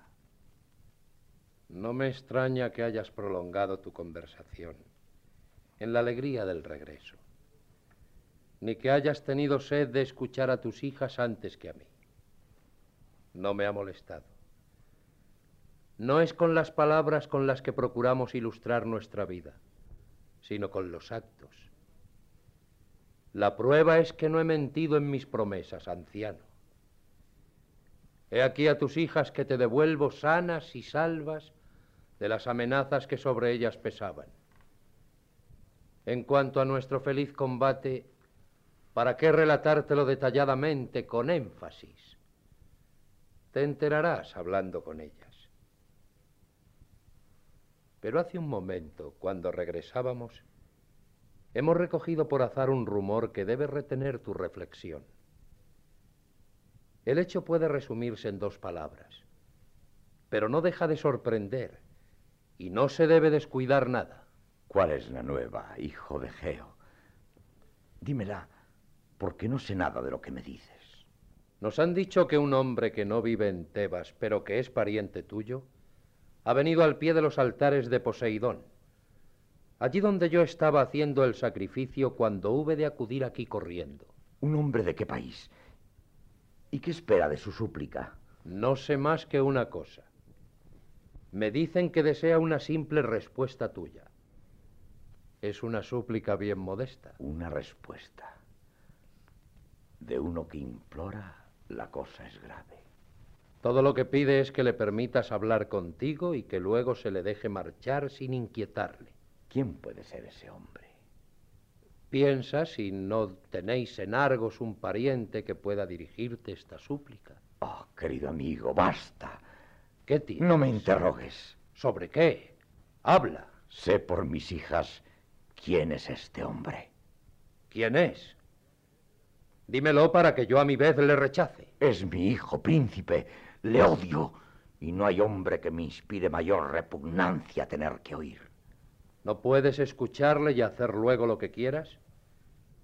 No 1.69 1.93
me 1.93 2.07
extraña 2.07 2.71
que 2.71 2.83
hayas 2.83 3.11
prolongado 3.11 3.79
tu 3.79 3.93
conversación 3.93 4.75
en 5.77 5.93
la 5.93 5.99
alegría 5.99 6.45
del 6.45 6.63
regreso, 6.63 7.15
ni 8.59 8.75
que 8.75 8.89
hayas 8.89 9.23
tenido 9.23 9.59
sed 9.59 9.89
de 9.89 10.01
escuchar 10.01 10.49
a 10.49 10.61
tus 10.61 10.83
hijas 10.83 11.19
antes 11.19 11.57
que 11.57 11.69
a 11.69 11.73
mí. 11.73 11.85
No 13.33 13.53
me 13.53 13.65
ha 13.65 13.71
molestado. 13.71 14.25
No 15.97 16.21
es 16.21 16.33
con 16.33 16.55
las 16.55 16.71
palabras 16.71 17.27
con 17.27 17.45
las 17.45 17.61
que 17.61 17.73
procuramos 17.73 18.33
ilustrar 18.33 18.85
nuestra 18.85 19.25
vida, 19.25 19.53
sino 20.41 20.71
con 20.71 20.91
los 20.91 21.11
actos. 21.11 21.68
La 23.33 23.55
prueba 23.55 23.99
es 23.99 24.13
que 24.13 24.29
no 24.29 24.39
he 24.39 24.43
mentido 24.43 24.97
en 24.97 25.09
mis 25.09 25.25
promesas, 25.25 25.87
anciano. 25.87 26.39
He 28.31 28.41
aquí 28.41 28.67
a 28.67 28.77
tus 28.77 28.97
hijas 28.97 29.31
que 29.31 29.45
te 29.45 29.57
devuelvo 29.57 30.11
sanas 30.11 30.75
y 30.75 30.83
salvas 30.83 31.51
de 32.19 32.29
las 32.29 32.47
amenazas 32.47 33.07
que 33.07 33.17
sobre 33.17 33.51
ellas 33.51 33.77
pesaban. 33.77 34.27
En 36.05 36.23
cuanto 36.23 36.61
a 36.61 36.65
nuestro 36.65 36.99
feliz 36.99 37.33
combate, 37.33 38.05
¿para 38.93 39.15
qué 39.15 39.31
relatártelo 39.31 40.05
detalladamente 40.05 41.05
con 41.05 41.29
énfasis? 41.29 42.17
Te 43.51 43.63
enterarás 43.63 44.35
hablando 44.35 44.83
con 44.83 45.01
ellas. 45.01 45.49
Pero 47.99 48.19
hace 48.19 48.37
un 48.37 48.47
momento, 48.47 49.15
cuando 49.19 49.51
regresábamos, 49.51 50.43
hemos 51.53 51.77
recogido 51.77 52.27
por 52.27 52.41
azar 52.41 52.69
un 52.69 52.85
rumor 52.85 53.31
que 53.31 53.45
debe 53.45 53.67
retener 53.67 54.19
tu 54.19 54.33
reflexión. 54.33 55.03
El 57.05 57.17
hecho 57.17 57.43
puede 57.43 57.67
resumirse 57.67 58.29
en 58.29 58.39
dos 58.39 58.59
palabras, 58.59 59.23
pero 60.29 60.49
no 60.49 60.61
deja 60.61 60.87
de 60.87 60.97
sorprender 60.97 61.79
y 62.57 62.69
no 62.69 62.89
se 62.89 63.07
debe 63.07 63.29
descuidar 63.31 63.89
nada. 63.89 64.27
¿Cuál 64.67 64.91
es 64.91 65.09
la 65.09 65.23
nueva, 65.23 65.73
hijo 65.77 66.19
de 66.19 66.29
Geo? 66.29 66.75
Dímela, 68.01 68.47
porque 69.17 69.49
no 69.49 69.57
sé 69.57 69.75
nada 69.75 70.01
de 70.01 70.11
lo 70.11 70.21
que 70.21 70.31
me 70.31 70.43
dices. 70.43 71.05
Nos 71.61 71.79
han 71.79 71.93
dicho 71.93 72.27
que 72.27 72.37
un 72.37 72.53
hombre 72.53 72.91
que 72.91 73.05
no 73.05 73.21
vive 73.21 73.49
en 73.49 73.65
Tebas, 73.65 74.13
pero 74.19 74.43
que 74.43 74.59
es 74.59 74.69
pariente 74.69 75.23
tuyo, 75.23 75.63
ha 76.43 76.53
venido 76.53 76.83
al 76.83 76.97
pie 76.97 77.13
de 77.13 77.21
los 77.21 77.39
altares 77.39 77.89
de 77.89 77.99
Poseidón, 77.99 78.63
allí 79.79 80.01
donde 80.01 80.29
yo 80.29 80.41
estaba 80.41 80.81
haciendo 80.81 81.23
el 81.23 81.35
sacrificio 81.35 82.15
cuando 82.15 82.51
hube 82.51 82.75
de 82.75 82.85
acudir 82.85 83.23
aquí 83.23 83.45
corriendo. 83.45 84.05
¿Un 84.41 84.55
hombre 84.55 84.83
de 84.83 84.93
qué 84.93 85.05
país? 85.05 85.49
¿Y 86.69 86.79
qué 86.79 86.91
espera 86.91 87.29
de 87.29 87.37
su 87.37 87.51
súplica? 87.51 88.15
No 88.43 88.75
sé 88.75 88.97
más 88.97 89.25
que 89.25 89.41
una 89.41 89.69
cosa. 89.69 90.03
Me 91.31 91.51
dicen 91.51 91.91
que 91.91 92.03
desea 92.03 92.39
una 92.39 92.59
simple 92.59 93.01
respuesta 93.01 93.73
tuya. 93.73 94.05
Es 95.41 95.63
una 95.63 95.81
súplica 95.81 96.35
bien 96.35 96.59
modesta. 96.59 97.13
Una 97.19 97.49
respuesta. 97.49 98.35
De 99.99 100.19
uno 100.19 100.47
que 100.47 100.57
implora, 100.57 101.45
la 101.69 101.89
cosa 101.91 102.27
es 102.27 102.41
grave. 102.41 102.83
Todo 103.61 103.81
lo 103.81 103.93
que 103.93 104.05
pide 104.05 104.39
es 104.39 104.51
que 104.51 104.63
le 104.63 104.73
permitas 104.73 105.31
hablar 105.31 105.67
contigo 105.67 106.33
y 106.33 106.43
que 106.43 106.59
luego 106.59 106.95
se 106.95 107.11
le 107.11 107.23
deje 107.23 107.49
marchar 107.49 108.09
sin 108.09 108.33
inquietarle. 108.33 109.18
¿Quién 109.49 109.73
puede 109.73 110.03
ser 110.03 110.25
ese 110.25 110.49
hombre? 110.49 110.87
Piensa 112.09 112.65
si 112.65 112.91
no 112.91 113.29
tenéis 113.49 113.97
en 113.99 114.13
Argos 114.13 114.61
un 114.61 114.75
pariente 114.75 115.43
que 115.43 115.55
pueda 115.55 115.85
dirigirte 115.85 116.51
esta 116.51 116.77
súplica. 116.77 117.35
Oh, 117.59 117.87
querido 117.97 118.29
amigo, 118.29 118.73
basta. 118.73 119.39
¿Qué 120.05 120.19
tienes? 120.19 120.47
No 120.47 120.57
me 120.57 120.69
interrogues. 120.69 121.57
¿Sobre 121.73 122.09
qué? 122.09 122.57
Habla. 123.03 123.47
Sé 123.69 123.99
por 123.99 124.25
mis 124.25 124.51
hijas 124.51 125.03
quién 125.55 125.91
es 125.91 126.09
este 126.09 126.43
hombre. 126.43 126.89
¿Quién 127.69 127.95
es? 127.95 128.35
Dímelo 129.67 130.11
para 130.11 130.33
que 130.33 130.47
yo 130.47 130.59
a 130.59 130.65
mi 130.65 130.75
vez 130.75 130.97
le 130.97 131.15
rechace. 131.15 131.73
Es 131.79 132.03
mi 132.05 132.27
hijo, 132.27 132.61
príncipe. 132.61 133.27
Le 133.63 133.83
odio. 133.83 134.33
Y 134.79 134.91
no 134.91 135.05
hay 135.05 135.19
hombre 135.19 135.59
que 135.59 135.69
me 135.69 135.83
inspire 135.83 136.29
mayor 136.29 136.71
repugnancia 136.71 137.67
tener 137.67 137.99
que 137.99 138.15
oír. 138.15 138.48
¿No 139.23 139.41
puedes 139.41 139.79
escucharle 139.79 140.53
y 140.53 140.61
hacer 140.61 140.93
luego 140.93 141.27
lo 141.27 141.37
que 141.37 141.51
quieras? 141.51 141.97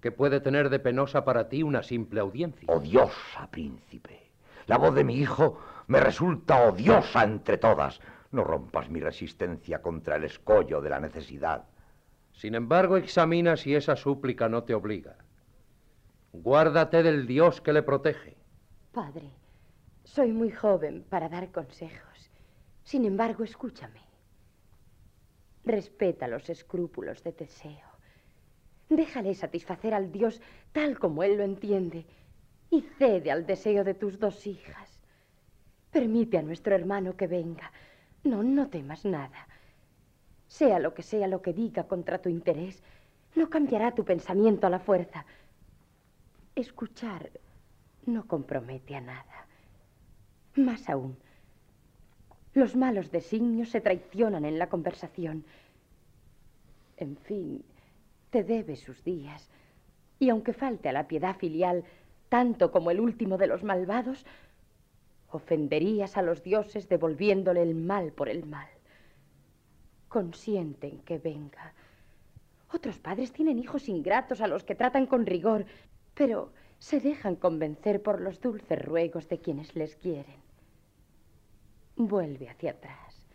¿Qué 0.00 0.12
puede 0.12 0.40
tener 0.40 0.68
de 0.68 0.78
penosa 0.78 1.24
para 1.24 1.48
ti 1.48 1.62
una 1.62 1.82
simple 1.82 2.20
audiencia? 2.20 2.72
Odiosa, 2.72 3.50
príncipe. 3.50 4.30
La 4.66 4.78
voz 4.78 4.94
de 4.94 5.04
mi 5.04 5.16
hijo 5.16 5.58
me 5.86 6.00
resulta 6.00 6.68
odiosa 6.68 7.24
entre 7.24 7.56
todas. 7.56 8.00
No 8.32 8.44
rompas 8.44 8.90
mi 8.90 9.00
resistencia 9.00 9.80
contra 9.80 10.16
el 10.16 10.24
escollo 10.24 10.80
de 10.80 10.90
la 10.90 11.00
necesidad. 11.00 11.64
Sin 12.32 12.54
embargo, 12.54 12.96
examina 12.96 13.56
si 13.56 13.74
esa 13.74 13.96
súplica 13.96 14.48
no 14.48 14.64
te 14.64 14.74
obliga. 14.74 15.16
Guárdate 16.32 17.02
del 17.02 17.26
Dios 17.26 17.62
que 17.62 17.72
le 17.72 17.82
protege. 17.82 18.36
Padre, 18.92 19.30
soy 20.04 20.32
muy 20.32 20.50
joven 20.50 21.04
para 21.08 21.28
dar 21.28 21.50
consejos. 21.50 22.30
Sin 22.82 23.04
embargo, 23.06 23.42
escúchame. 23.42 24.05
Respeta 25.66 26.28
los 26.28 26.48
escrúpulos 26.48 27.24
de 27.24 27.32
Teseo. 27.32 27.88
Déjale 28.88 29.34
satisfacer 29.34 29.94
al 29.94 30.12
Dios 30.12 30.40
tal 30.70 30.96
como 30.96 31.24
él 31.24 31.36
lo 31.36 31.42
entiende 31.42 32.06
y 32.70 32.82
cede 32.98 33.32
al 33.32 33.46
deseo 33.46 33.82
de 33.82 33.94
tus 33.94 34.20
dos 34.20 34.46
hijas. 34.46 35.00
Permite 35.90 36.38
a 36.38 36.42
nuestro 36.42 36.76
hermano 36.76 37.16
que 37.16 37.26
venga. 37.26 37.72
No, 38.22 38.44
no 38.44 38.68
temas 38.68 39.04
nada. 39.04 39.48
Sea 40.46 40.78
lo 40.78 40.94
que 40.94 41.02
sea 41.02 41.26
lo 41.26 41.42
que 41.42 41.52
diga 41.52 41.88
contra 41.88 42.22
tu 42.22 42.28
interés, 42.28 42.80
no 43.34 43.50
cambiará 43.50 43.92
tu 43.92 44.04
pensamiento 44.04 44.68
a 44.68 44.70
la 44.70 44.78
fuerza. 44.78 45.26
Escuchar 46.54 47.32
no 48.06 48.28
compromete 48.28 48.94
a 48.94 49.00
nada. 49.00 49.46
Más 50.54 50.88
aún, 50.88 51.16
los 52.56 52.74
malos 52.74 53.10
designios 53.10 53.68
se 53.68 53.82
traicionan 53.82 54.46
en 54.46 54.58
la 54.58 54.70
conversación. 54.70 55.44
En 56.96 57.18
fin, 57.18 57.62
te 58.30 58.44
debe 58.44 58.76
sus 58.76 59.04
días. 59.04 59.50
Y 60.18 60.30
aunque 60.30 60.54
falte 60.54 60.88
a 60.88 60.92
la 60.92 61.06
piedad 61.06 61.36
filial 61.36 61.84
tanto 62.30 62.72
como 62.72 62.90
el 62.90 62.98
último 62.98 63.36
de 63.36 63.46
los 63.46 63.62
malvados, 63.62 64.24
ofenderías 65.30 66.16
a 66.16 66.22
los 66.22 66.42
dioses 66.42 66.88
devolviéndole 66.88 67.60
el 67.60 67.74
mal 67.74 68.12
por 68.12 68.30
el 68.30 68.46
mal. 68.46 68.68
consienten 70.08 71.00
que 71.00 71.18
venga. 71.18 71.74
Otros 72.72 72.98
padres 72.98 73.32
tienen 73.32 73.58
hijos 73.58 73.86
ingratos 73.86 74.40
a 74.40 74.46
los 74.46 74.64
que 74.64 74.74
tratan 74.74 75.06
con 75.06 75.26
rigor, 75.26 75.66
pero 76.14 76.52
se 76.78 77.00
dejan 77.00 77.36
convencer 77.36 78.00
por 78.02 78.22
los 78.22 78.40
dulces 78.40 78.82
ruegos 78.82 79.28
de 79.28 79.40
quienes 79.40 79.76
les 79.76 79.94
quieren. 79.96 80.45
Vuelve 81.96 82.48
hacia 82.50 82.72
atrás. 82.72 83.26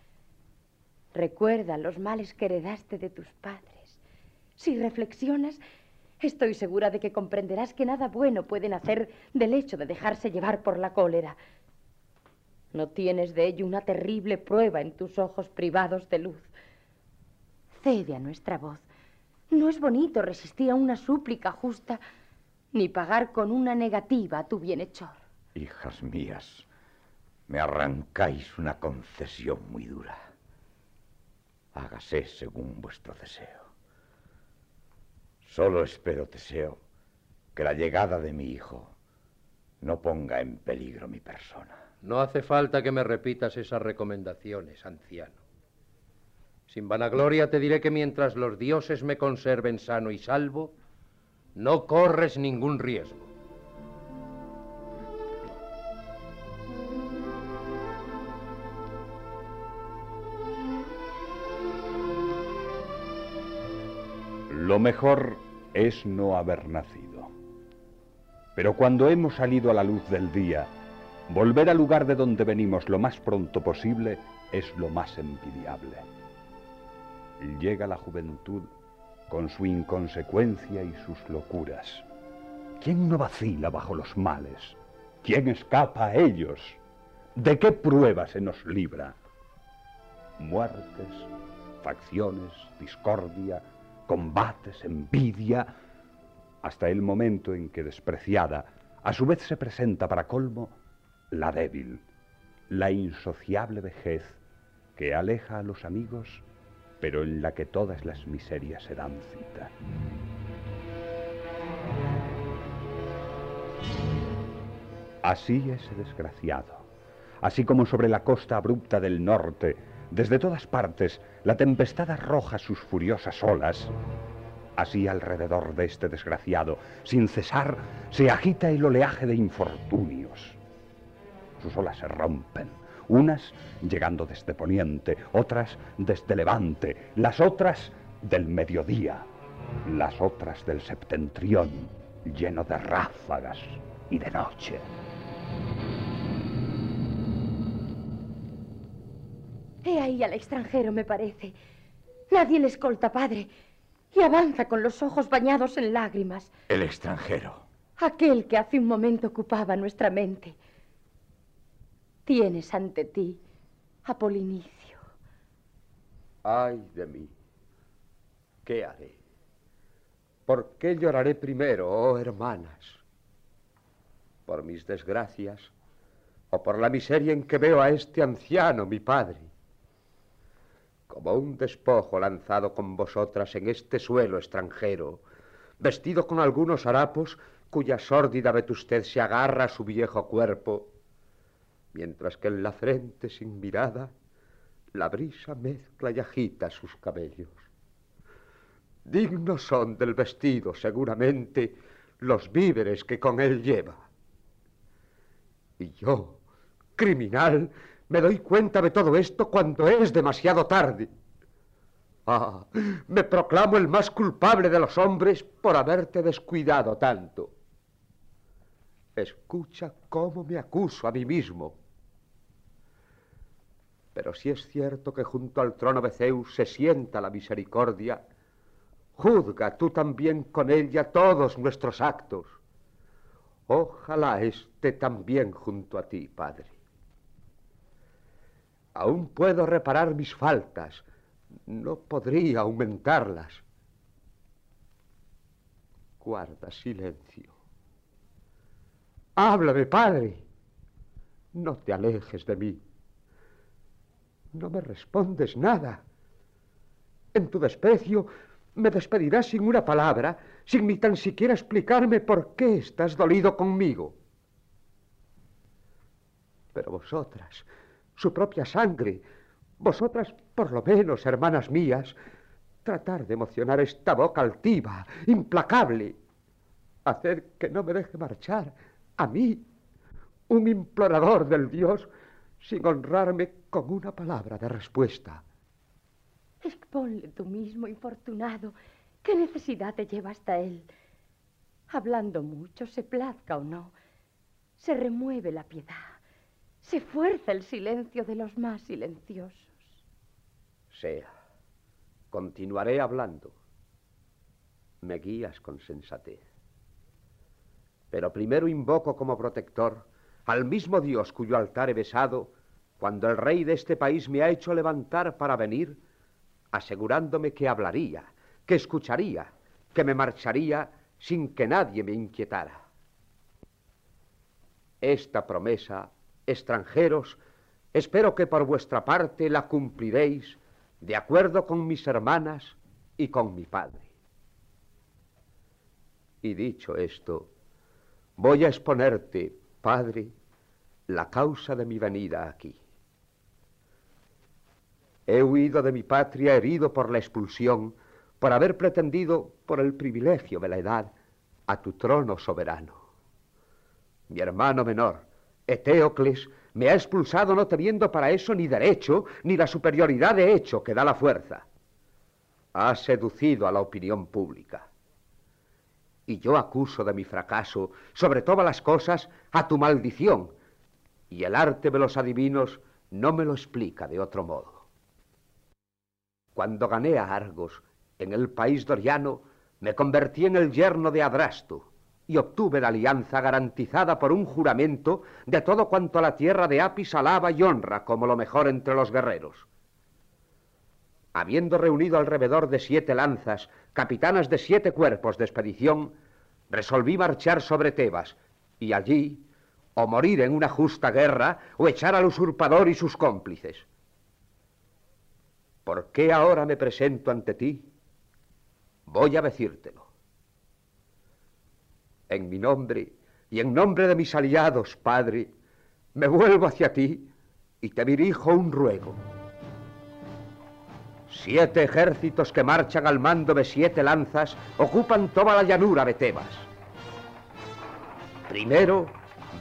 Recuerda 1.14 1.78
los 1.78 1.98
males 1.98 2.34
que 2.36 2.46
heredaste 2.46 3.00
de 3.00 3.10
tus 3.10 3.28
padres. 3.42 4.00
Si 4.56 4.78
reflexionas, 4.80 5.60
estoy 6.20 6.54
segura 6.54 6.92
de 6.92 7.00
que 7.00 7.12
comprenderás 7.12 7.74
que 7.74 7.86
nada 7.86 8.08
bueno 8.08 8.46
pueden 8.46 8.74
hacer 8.74 9.10
del 9.34 9.56
hecho 9.56 9.78
de 9.78 9.88
dejarse 9.88 10.30
llevar 10.30 10.62
por 10.62 10.78
la 10.78 10.94
cólera. 10.94 11.36
No 12.72 12.88
tienes 12.88 13.34
de 13.34 13.48
ello 13.48 13.66
una 13.66 13.82
terrible 13.82 14.38
prueba 14.38 14.80
en 14.80 14.92
tus 14.92 15.18
ojos 15.18 15.50
privados 15.50 16.08
de 16.10 16.20
luz. 16.20 16.42
Cede 17.82 18.16
a 18.16 18.20
nuestra 18.20 18.60
voz. 18.60 18.80
No 19.50 19.68
es 19.68 19.80
bonito 19.80 20.22
resistir 20.22 20.70
a 20.70 20.76
una 20.76 20.96
súplica 20.96 21.52
justa 21.52 22.00
ni 22.72 22.88
pagar 22.88 23.32
con 23.32 23.52
una 23.52 23.74
negativa 23.74 24.40
a 24.40 24.48
tu 24.48 24.60
bienhechor. 24.60 25.10
Hijas 25.56 26.02
mías, 26.04 26.66
me 27.52 27.60
arrancáis 27.60 28.57
una 28.57 28.80
concesión 28.80 29.60
muy 29.69 29.86
dura. 29.86 30.18
Hágase 31.73 32.26
según 32.26 32.80
vuestro 32.80 33.14
deseo. 33.14 33.65
Solo 35.48 35.84
espero, 35.84 36.28
Teseo, 36.28 36.78
que 37.53 37.65
la 37.65 37.73
llegada 37.73 38.19
de 38.19 38.32
mi 38.32 38.45
hijo 38.45 38.90
no 39.82 39.99
ponga 39.99 40.40
en 40.40 40.60
peligro 40.60 41.10
mi 41.10 41.19
persona. 41.19 41.76
No 42.03 42.22
hace 42.22 42.41
falta 42.41 42.82
que 42.82 42.91
me 42.94 43.03
repitas 43.03 43.57
esas 43.57 43.82
recomendaciones, 43.82 44.86
anciano. 44.86 45.41
Sin 46.68 46.88
vanagloria 46.88 47.49
te 47.49 47.60
diré 47.60 47.82
que 47.82 47.91
mientras 47.91 48.38
los 48.38 48.57
dioses 48.57 49.03
me 49.03 49.18
conserven 49.18 49.78
sano 49.78 50.11
y 50.11 50.19
salvo, 50.19 50.73
no 51.56 51.86
corres 51.86 52.38
ningún 52.38 52.80
riesgo. 52.80 53.31
Lo 64.72 64.80
mejor 64.80 65.35
es 65.73 66.06
no 66.06 66.38
haber 66.38 66.69
nacido. 66.69 67.27
Pero 68.56 68.73
cuando 68.77 69.10
hemos 69.10 69.35
salido 69.35 69.69
a 69.69 69.73
la 69.73 69.84
luz 69.84 70.02
del 70.10 70.31
día, 70.31 70.65
volver 71.27 71.69
al 71.69 71.76
lugar 71.76 72.06
de 72.06 72.15
donde 72.15 72.45
venimos 72.45 72.88
lo 72.88 72.98
más 72.98 73.19
pronto 73.19 73.60
posible 73.60 74.18
es 74.53 74.73
lo 74.77 74.88
más 74.88 75.18
envidiable. 75.18 75.98
Llega 77.60 77.85
la 77.85 77.98
juventud 77.98 78.61
con 79.27 79.49
su 79.49 79.65
inconsecuencia 79.65 80.81
y 80.81 80.93
sus 81.06 81.18
locuras. 81.27 82.06
¿Quién 82.81 83.10
no 83.10 83.18
vacila 83.18 83.69
bajo 83.69 83.93
los 83.93 84.15
males? 84.15 84.77
¿Quién 85.22 85.49
escapa 85.49 86.06
a 86.06 86.15
ellos? 86.15 86.61
¿De 87.35 87.60
qué 87.60 87.73
prueba 87.73 88.26
se 88.26 88.39
nos 88.39 88.65
libra? 88.65 89.15
Muertes, 90.39 91.27
facciones, 91.84 92.53
discordia, 92.80 93.61
combates, 94.12 94.84
envidia, 94.84 95.66
hasta 96.64 96.90
el 96.90 97.02
momento 97.02 97.56
en 97.56 97.70
que 97.70 97.82
despreciada, 97.82 98.66
a 99.02 99.14
su 99.14 99.26
vez 99.26 99.42
se 99.42 99.56
presenta 99.56 100.10
para 100.10 100.28
colmo 100.28 100.70
la 101.30 101.54
débil, 101.54 102.02
la 102.68 102.92
insociable 102.92 103.80
vejez 103.80 104.36
que 104.98 105.16
aleja 105.16 105.60
a 105.60 105.64
los 105.64 105.86
amigos 105.86 106.44
pero 107.00 107.24
en 107.24 107.42
la 107.42 107.54
que 107.54 107.66
todas 107.66 108.04
las 108.04 108.28
miserias 108.28 108.84
se 108.84 108.96
dan 108.96 109.18
cita. 109.32 109.70
Así 115.24 115.72
ese 115.72 115.96
desgraciado, 115.96 116.86
así 117.40 117.64
como 117.64 117.86
sobre 117.86 118.10
la 118.10 118.26
costa 118.26 118.58
abrupta 118.58 119.00
del 119.00 119.24
norte, 119.24 119.78
desde 120.12 120.40
todas 120.40 120.68
partes, 120.68 121.22
la 121.46 121.56
tempestad 121.56 122.12
arroja 122.12 122.58
sus 122.58 122.80
furiosas 122.80 123.42
olas. 123.44 123.90
Así 124.76 125.08
alrededor 125.08 125.74
de 125.74 125.86
este 125.86 126.10
desgraciado, 126.10 126.78
sin 127.04 127.30
cesar, 127.30 127.78
se 128.10 128.30
agita 128.30 128.70
el 128.70 128.84
oleaje 128.84 129.26
de 129.26 129.36
infortunios. 129.36 130.56
Sus 131.62 131.76
olas 131.78 131.98
se 131.98 132.10
rompen, 132.10 132.70
unas 133.08 133.54
llegando 133.82 134.26
desde 134.26 134.54
Poniente, 134.54 135.18
otras 135.32 135.78
desde 135.98 136.36
Levante, 136.36 137.12
las 137.16 137.40
otras 137.40 137.92
del 138.22 138.46
mediodía, 138.46 139.24
las 139.90 140.20
otras 140.20 140.66
del 140.66 140.82
septentrión, 140.82 141.70
lleno 142.26 142.66
de 142.66 142.78
ráfagas 142.78 143.60
y 144.10 144.20
de 144.20 144.32
noche. 144.32 144.80
He 149.84 149.99
ahí 149.99 150.24
al 150.24 150.34
extranjero, 150.34 150.91
me 150.91 151.03
parece. 151.03 151.53
Nadie 152.32 152.60
le 152.60 152.68
escolta, 152.68 153.12
padre, 153.12 153.48
y 154.16 154.22
avanza 154.22 154.68
con 154.68 154.84
los 154.84 155.02
ojos 155.02 155.30
bañados 155.30 155.78
en 155.78 155.94
lágrimas. 155.94 156.52
El 156.70 156.84
extranjero. 156.84 157.53
Aquel 157.98 158.45
que 158.45 158.58
hace 158.58 158.80
un 158.80 158.88
momento 158.88 159.28
ocupaba 159.28 159.76
nuestra 159.76 160.10
mente. 160.10 160.56
Tienes 162.26 162.74
ante 162.74 163.06
ti 163.06 163.40
a 164.06 164.18
Polinicio. 164.18 164.98
Ay 166.44 166.84
de 166.95 167.06
mí, 167.06 167.30
¿qué 168.66 168.84
haré? 168.86 169.16
¿Por 170.45 170.76
qué 170.80 170.95
lloraré 170.95 171.36
primero, 171.36 171.90
oh 171.90 172.18
hermanas? 172.18 172.98
¿Por 174.45 174.64
mis 174.64 174.86
desgracias 174.88 175.62
o 176.49 176.64
por 176.64 176.80
la 176.80 176.90
miseria 176.90 177.32
en 177.34 177.44
que 177.44 177.58
veo 177.58 177.80
a 177.82 177.90
este 177.90 178.24
anciano, 178.24 178.86
mi 178.86 178.99
padre? 178.99 179.51
Como 181.12 181.34
un 181.34 181.58
despojo 181.58 182.22
lanzado 182.22 182.74
con 182.74 182.96
vosotras 182.96 183.54
en 183.56 183.68
este 183.68 184.00
suelo 184.00 184.38
extranjero, 184.38 185.20
vestido 185.78 186.26
con 186.26 186.40
algunos 186.40 186.86
harapos 186.86 187.38
cuya 187.70 188.00
sórdida 188.00 188.54
vetustez 188.54 189.12
se 189.12 189.20
agarra 189.20 189.66
a 189.66 189.68
su 189.68 189.84
viejo 189.84 190.30
cuerpo, 190.30 190.88
mientras 191.92 192.38
que 192.38 192.48
en 192.48 192.64
la 192.64 192.72
frente 192.72 193.30
sin 193.30 193.60
mirada 193.60 194.10
la 194.94 195.10
brisa 195.10 195.54
mezcla 195.54 196.12
y 196.12 196.20
agita 196.20 196.70
sus 196.70 196.96
cabellos. 196.96 197.50
Dignos 199.04 199.68
son 199.68 199.98
del 199.98 200.14
vestido, 200.14 200.74
seguramente, 200.74 201.76
los 202.20 202.50
víveres 202.54 203.04
que 203.04 203.20
con 203.20 203.42
él 203.42 203.62
lleva. 203.62 203.98
Y 205.78 205.92
yo, 205.92 206.40
criminal, 206.96 207.70
me 208.12 208.20
doy 208.20 208.40
cuenta 208.40 208.82
de 208.82 208.92
todo 208.92 209.16
esto 209.16 209.50
cuando 209.50 209.88
es 209.88 210.12
demasiado 210.12 210.66
tarde. 210.66 211.08
Ah, 212.28 212.66
me 213.08 213.24
proclamo 213.24 213.78
el 213.78 213.88
más 213.88 214.12
culpable 214.12 214.70
de 214.70 214.80
los 214.80 214.98
hombres 214.98 215.44
por 215.44 215.78
haberte 215.78 216.22
descuidado 216.22 216.98
tanto. 216.98 217.52
Escucha 219.16 219.94
cómo 220.10 220.44
me 220.44 220.58
acuso 220.58 221.08
a 221.08 221.12
mí 221.14 221.26
mismo. 221.26 221.74
Pero 224.14 224.34
si 224.34 224.50
es 224.50 224.68
cierto 224.68 225.14
que 225.14 225.24
junto 225.24 225.62
al 225.62 225.76
trono 225.76 226.02
de 226.02 226.12
Zeus 226.12 226.54
se 226.54 226.66
sienta 226.66 227.22
la 227.22 227.30
misericordia, 227.30 228.28
juzga 229.14 229.78
tú 229.78 229.90
también 229.90 230.44
con 230.44 230.70
ella 230.70 231.14
todos 231.14 231.58
nuestros 231.58 232.02
actos. 232.02 232.46
Ojalá 233.68 234.42
esté 234.42 234.92
también 234.92 235.54
junto 235.54 235.98
a 235.98 236.10
ti, 236.10 236.28
Padre. 236.28 236.81
Aún 238.94 239.30
puedo 239.30 239.66
reparar 239.66 240.16
mis 240.16 240.36
faltas, 240.36 241.04
no 241.66 241.96
podría 241.96 242.62
aumentarlas. 242.62 243.54
Guarda 246.20 246.72
silencio. 246.72 247.52
Háblame, 249.36 249.86
Padre. 249.86 250.44
No 251.54 251.78
te 251.78 251.94
alejes 251.94 252.46
de 252.46 252.56
mí. 252.56 252.82
No 254.54 254.70
me 254.70 254.82
respondes 254.82 255.56
nada. 255.56 256.04
En 257.34 257.50
tu 257.50 257.60
desprecio 257.60 258.28
me 258.76 258.90
despedirás 258.90 259.48
sin 259.48 259.64
una 259.64 259.84
palabra, 259.84 260.38
sin 260.66 260.88
ni 260.88 260.98
tan 260.98 261.16
siquiera 261.16 261.54
explicarme 261.54 262.20
por 262.20 262.56
qué 262.56 262.78
estás 262.78 263.16
dolido 263.16 263.56
conmigo. 263.56 264.14
Pero 266.74 266.92
vosotras, 266.92 267.66
su 268.22 268.31
propia 268.31 268.64
sangre, 268.65 269.19
vosotras 269.80 270.31
por 270.53 270.72
lo 270.72 270.84
menos, 270.84 271.26
hermanas 271.26 271.72
mías, 271.72 272.15
tratar 272.84 273.26
de 273.26 273.34
emocionar 273.34 273.80
esta 273.80 274.14
boca 274.14 274.41
altiva, 274.41 275.03
implacable, 275.26 276.15
hacer 277.03 277.53
que 277.57 277.68
no 277.69 277.81
me 277.81 277.93
deje 277.93 278.15
marchar 278.19 278.72
a 279.18 279.26
mí, 279.26 279.60
un 280.49 280.68
implorador 280.68 281.48
del 281.48 281.72
Dios, 281.72 282.07
sin 282.60 282.85
honrarme 282.85 283.52
con 283.72 283.91
una 283.91 284.11
palabra 284.11 284.56
de 284.60 284.69
respuesta. 284.69 285.43
Ponle 286.91 287.30
tú 287.30 287.45
mismo, 287.45 287.88
infortunado. 287.88 288.73
¿Qué 289.23 289.34
necesidad 289.34 289.95
te 289.95 290.06
lleva 290.06 290.31
hasta 290.31 290.60
él? 290.60 290.84
Hablando 291.88 292.43
mucho, 292.43 292.85
se 292.85 293.02
plazca 293.02 293.57
o 293.57 293.64
no, 293.64 293.91
se 294.77 294.93
remueve 294.93 295.52
la 295.53 295.64
piedad, 295.64 296.11
se 296.82 296.99
fuerza 296.99 297.52
el 297.52 297.64
silencio 297.64 298.24
de 298.26 298.36
los 298.36 298.58
más 298.58 298.82
silenciosos. 298.82 299.53
Sea, 300.99 301.30
continuaré 302.30 302.99
hablando. 302.99 303.52
Me 305.02 305.16
guías 305.16 305.60
con 305.62 305.80
sensatez. 305.80 306.41
Pero 308.10 308.34
primero 308.34 308.68
invoco 308.68 309.16
como 309.16 309.38
protector 309.38 310.06
al 310.45 310.66
mismo 310.66 310.99
Dios 310.99 311.32
cuyo 311.32 311.56
altar 311.56 311.90
he 311.90 311.94
besado 311.94 312.52
cuando 312.99 313.30
el 313.30 313.38
rey 313.38 313.64
de 313.64 313.74
este 313.74 313.95
país 313.95 314.30
me 314.30 314.44
ha 314.44 314.49
hecho 314.49 314.74
levantar 314.74 315.38
para 315.38 315.56
venir, 315.56 315.98
asegurándome 316.72 317.53
que 317.53 317.68
hablaría, 317.68 318.26
que 318.66 318.76
escucharía, 318.76 319.52
que 319.94 320.03
me 320.03 320.14
marcharía 320.14 320.91
sin 321.18 321.56
que 321.56 321.68
nadie 321.68 322.03
me 322.03 322.12
inquietara. 322.12 322.80
Esta 324.99 325.48
promesa, 325.48 326.12
extranjeros, 326.46 327.38
espero 327.94 328.36
que 328.36 328.48
por 328.48 328.66
vuestra 328.66 329.06
parte 329.06 329.50
la 329.50 329.68
cumpliréis 329.68 330.58
de 331.00 331.16
acuerdo 331.16 331.66
con 331.66 331.88
mis 331.88 332.06
hermanas 332.08 332.78
y 333.18 333.30
con 333.30 333.56
mi 333.56 333.66
padre. 333.66 334.00
Y 336.42 336.54
dicho 336.54 336.96
esto, 336.96 337.50
voy 338.36 338.66
a 338.66 338.68
exponerte, 338.68 339.56
Padre, 339.82 340.30
la 341.08 341.30
causa 341.30 341.76
de 341.76 341.86
mi 341.86 341.98
venida 341.98 342.48
aquí. 342.48 342.76
He 345.26 345.42
huido 345.42 345.82
de 345.82 345.92
mi 345.92 346.04
patria 346.04 346.56
herido 346.56 346.94
por 346.94 347.10
la 347.10 347.18
expulsión, 347.18 347.96
por 348.40 348.54
haber 348.54 348.78
pretendido, 348.78 349.54
por 349.66 349.80
el 349.80 349.94
privilegio 349.94 350.60
de 350.60 350.68
la 350.68 350.78
edad, 350.78 351.12
a 351.68 351.82
tu 351.82 351.94
trono 351.94 352.38
soberano. 352.38 352.94
Mi 354.30 354.40
hermano 354.40 354.84
menor, 354.84 355.26
Eteocles, 355.73 356.49
me 356.73 356.89
ha 356.89 356.93
expulsado 356.93 357.56
no 357.56 357.68
teniendo 357.68 358.11
para 358.11 358.31
eso 358.31 358.56
ni 358.56 358.68
derecho, 358.68 359.26
ni 359.43 359.57
la 359.57 359.68
superioridad 359.68 360.35
de 360.35 360.53
hecho 360.53 360.84
que 360.84 360.93
da 360.93 361.03
la 361.03 361.15
fuerza. 361.15 361.65
Ha 362.73 362.95
seducido 362.95 363.68
a 363.68 363.72
la 363.72 363.81
opinión 363.81 364.27
pública. 364.27 364.88
Y 366.26 366.39
yo 366.39 366.56
acuso 366.56 367.03
de 367.03 367.14
mi 367.14 367.26
fracaso, 367.26 367.91
sobre 368.14 368.41
todas 368.41 368.65
las 368.65 368.81
cosas, 368.81 369.30
a 369.52 369.68
tu 369.68 369.77
maldición, 369.77 370.52
y 371.30 371.43
el 371.43 371.56
arte 371.56 371.91
de 371.91 371.99
los 371.99 372.15
adivinos 372.15 372.80
no 373.10 373.34
me 373.34 373.43
lo 373.43 373.53
explica 373.53 374.07
de 374.07 374.19
otro 374.19 374.43
modo. 374.43 374.85
Cuando 376.53 376.88
gané 376.88 377.18
a 377.18 377.34
Argos, 377.34 377.81
en 378.19 378.34
el 378.34 378.49
país 378.49 378.85
doriano, 378.85 379.41
me 379.80 379.95
convertí 379.95 380.45
en 380.45 380.56
el 380.56 380.72
yerno 380.72 381.11
de 381.11 381.23
Adrasto 381.23 381.91
y 382.32 382.38
obtuve 382.38 382.80
la 382.80 382.88
alianza 382.88 383.41
garantizada 383.41 384.18
por 384.18 384.32
un 384.32 384.45
juramento 384.45 385.24
de 385.45 385.60
todo 385.60 385.90
cuanto 385.90 386.22
la 386.22 386.38
tierra 386.38 386.70
de 386.70 386.80
Apis 386.80 387.14
alaba 387.14 387.52
y 387.52 387.62
honra 387.62 388.06
como 388.06 388.26
lo 388.26 388.38
mejor 388.38 388.70
entre 388.70 388.95
los 388.95 389.12
guerreros. 389.12 389.68
Habiendo 391.34 391.78
reunido 391.78 392.18
alrededor 392.18 392.70
de 392.70 392.80
siete 392.80 393.16
lanzas, 393.16 393.70
capitanas 393.91 394.49
de 394.49 394.60
siete 394.60 394.94
cuerpos 394.94 395.38
de 395.38 395.44
expedición, 395.44 396.14
resolví 396.70 397.18
marchar 397.18 397.62
sobre 397.62 397.91
Tebas 397.91 398.38
y 398.80 398.94
allí 398.94 399.45
o 399.94 400.08
morir 400.08 400.40
en 400.40 400.56
una 400.56 400.70
justa 400.70 401.12
guerra 401.12 401.60
o 401.76 401.90
echar 401.90 402.16
al 402.16 402.26
usurpador 402.26 402.88
y 402.88 402.94
sus 402.94 403.18
cómplices. 403.18 403.76
¿Por 405.84 406.14
qué 406.14 406.32
ahora 406.32 406.66
me 406.66 406.78
presento 406.78 407.30
ante 407.30 407.56
ti? 407.56 407.91
Voy 409.06 409.36
a 409.36 409.41
decírtelo. 409.41 410.01
En 412.32 412.48
mi 412.48 412.58
nombre 412.58 413.12
y 413.49 413.60
en 413.60 413.74
nombre 413.74 414.08
de 414.08 414.16
mis 414.16 414.34
aliados, 414.34 414.95
Padre, 414.95 415.49
me 416.14 416.28
vuelvo 416.28 416.66
hacia 416.66 416.94
ti 416.94 417.30
y 417.82 417.90
te 417.90 418.06
dirijo 418.06 418.52
un 418.52 418.72
ruego. 418.72 419.14
Siete 421.30 421.84
ejércitos 421.84 422.53
que 422.53 422.64
marchan 422.64 423.06
al 423.06 423.20
mando 423.20 423.53
de 423.53 423.66
siete 423.66 424.02
lanzas 424.02 424.56
ocupan 424.78 425.28
toda 425.28 425.56
la 425.56 425.64
llanura 425.64 426.06
de 426.06 426.14
Tebas. 426.14 426.48
Primero 428.48 429.08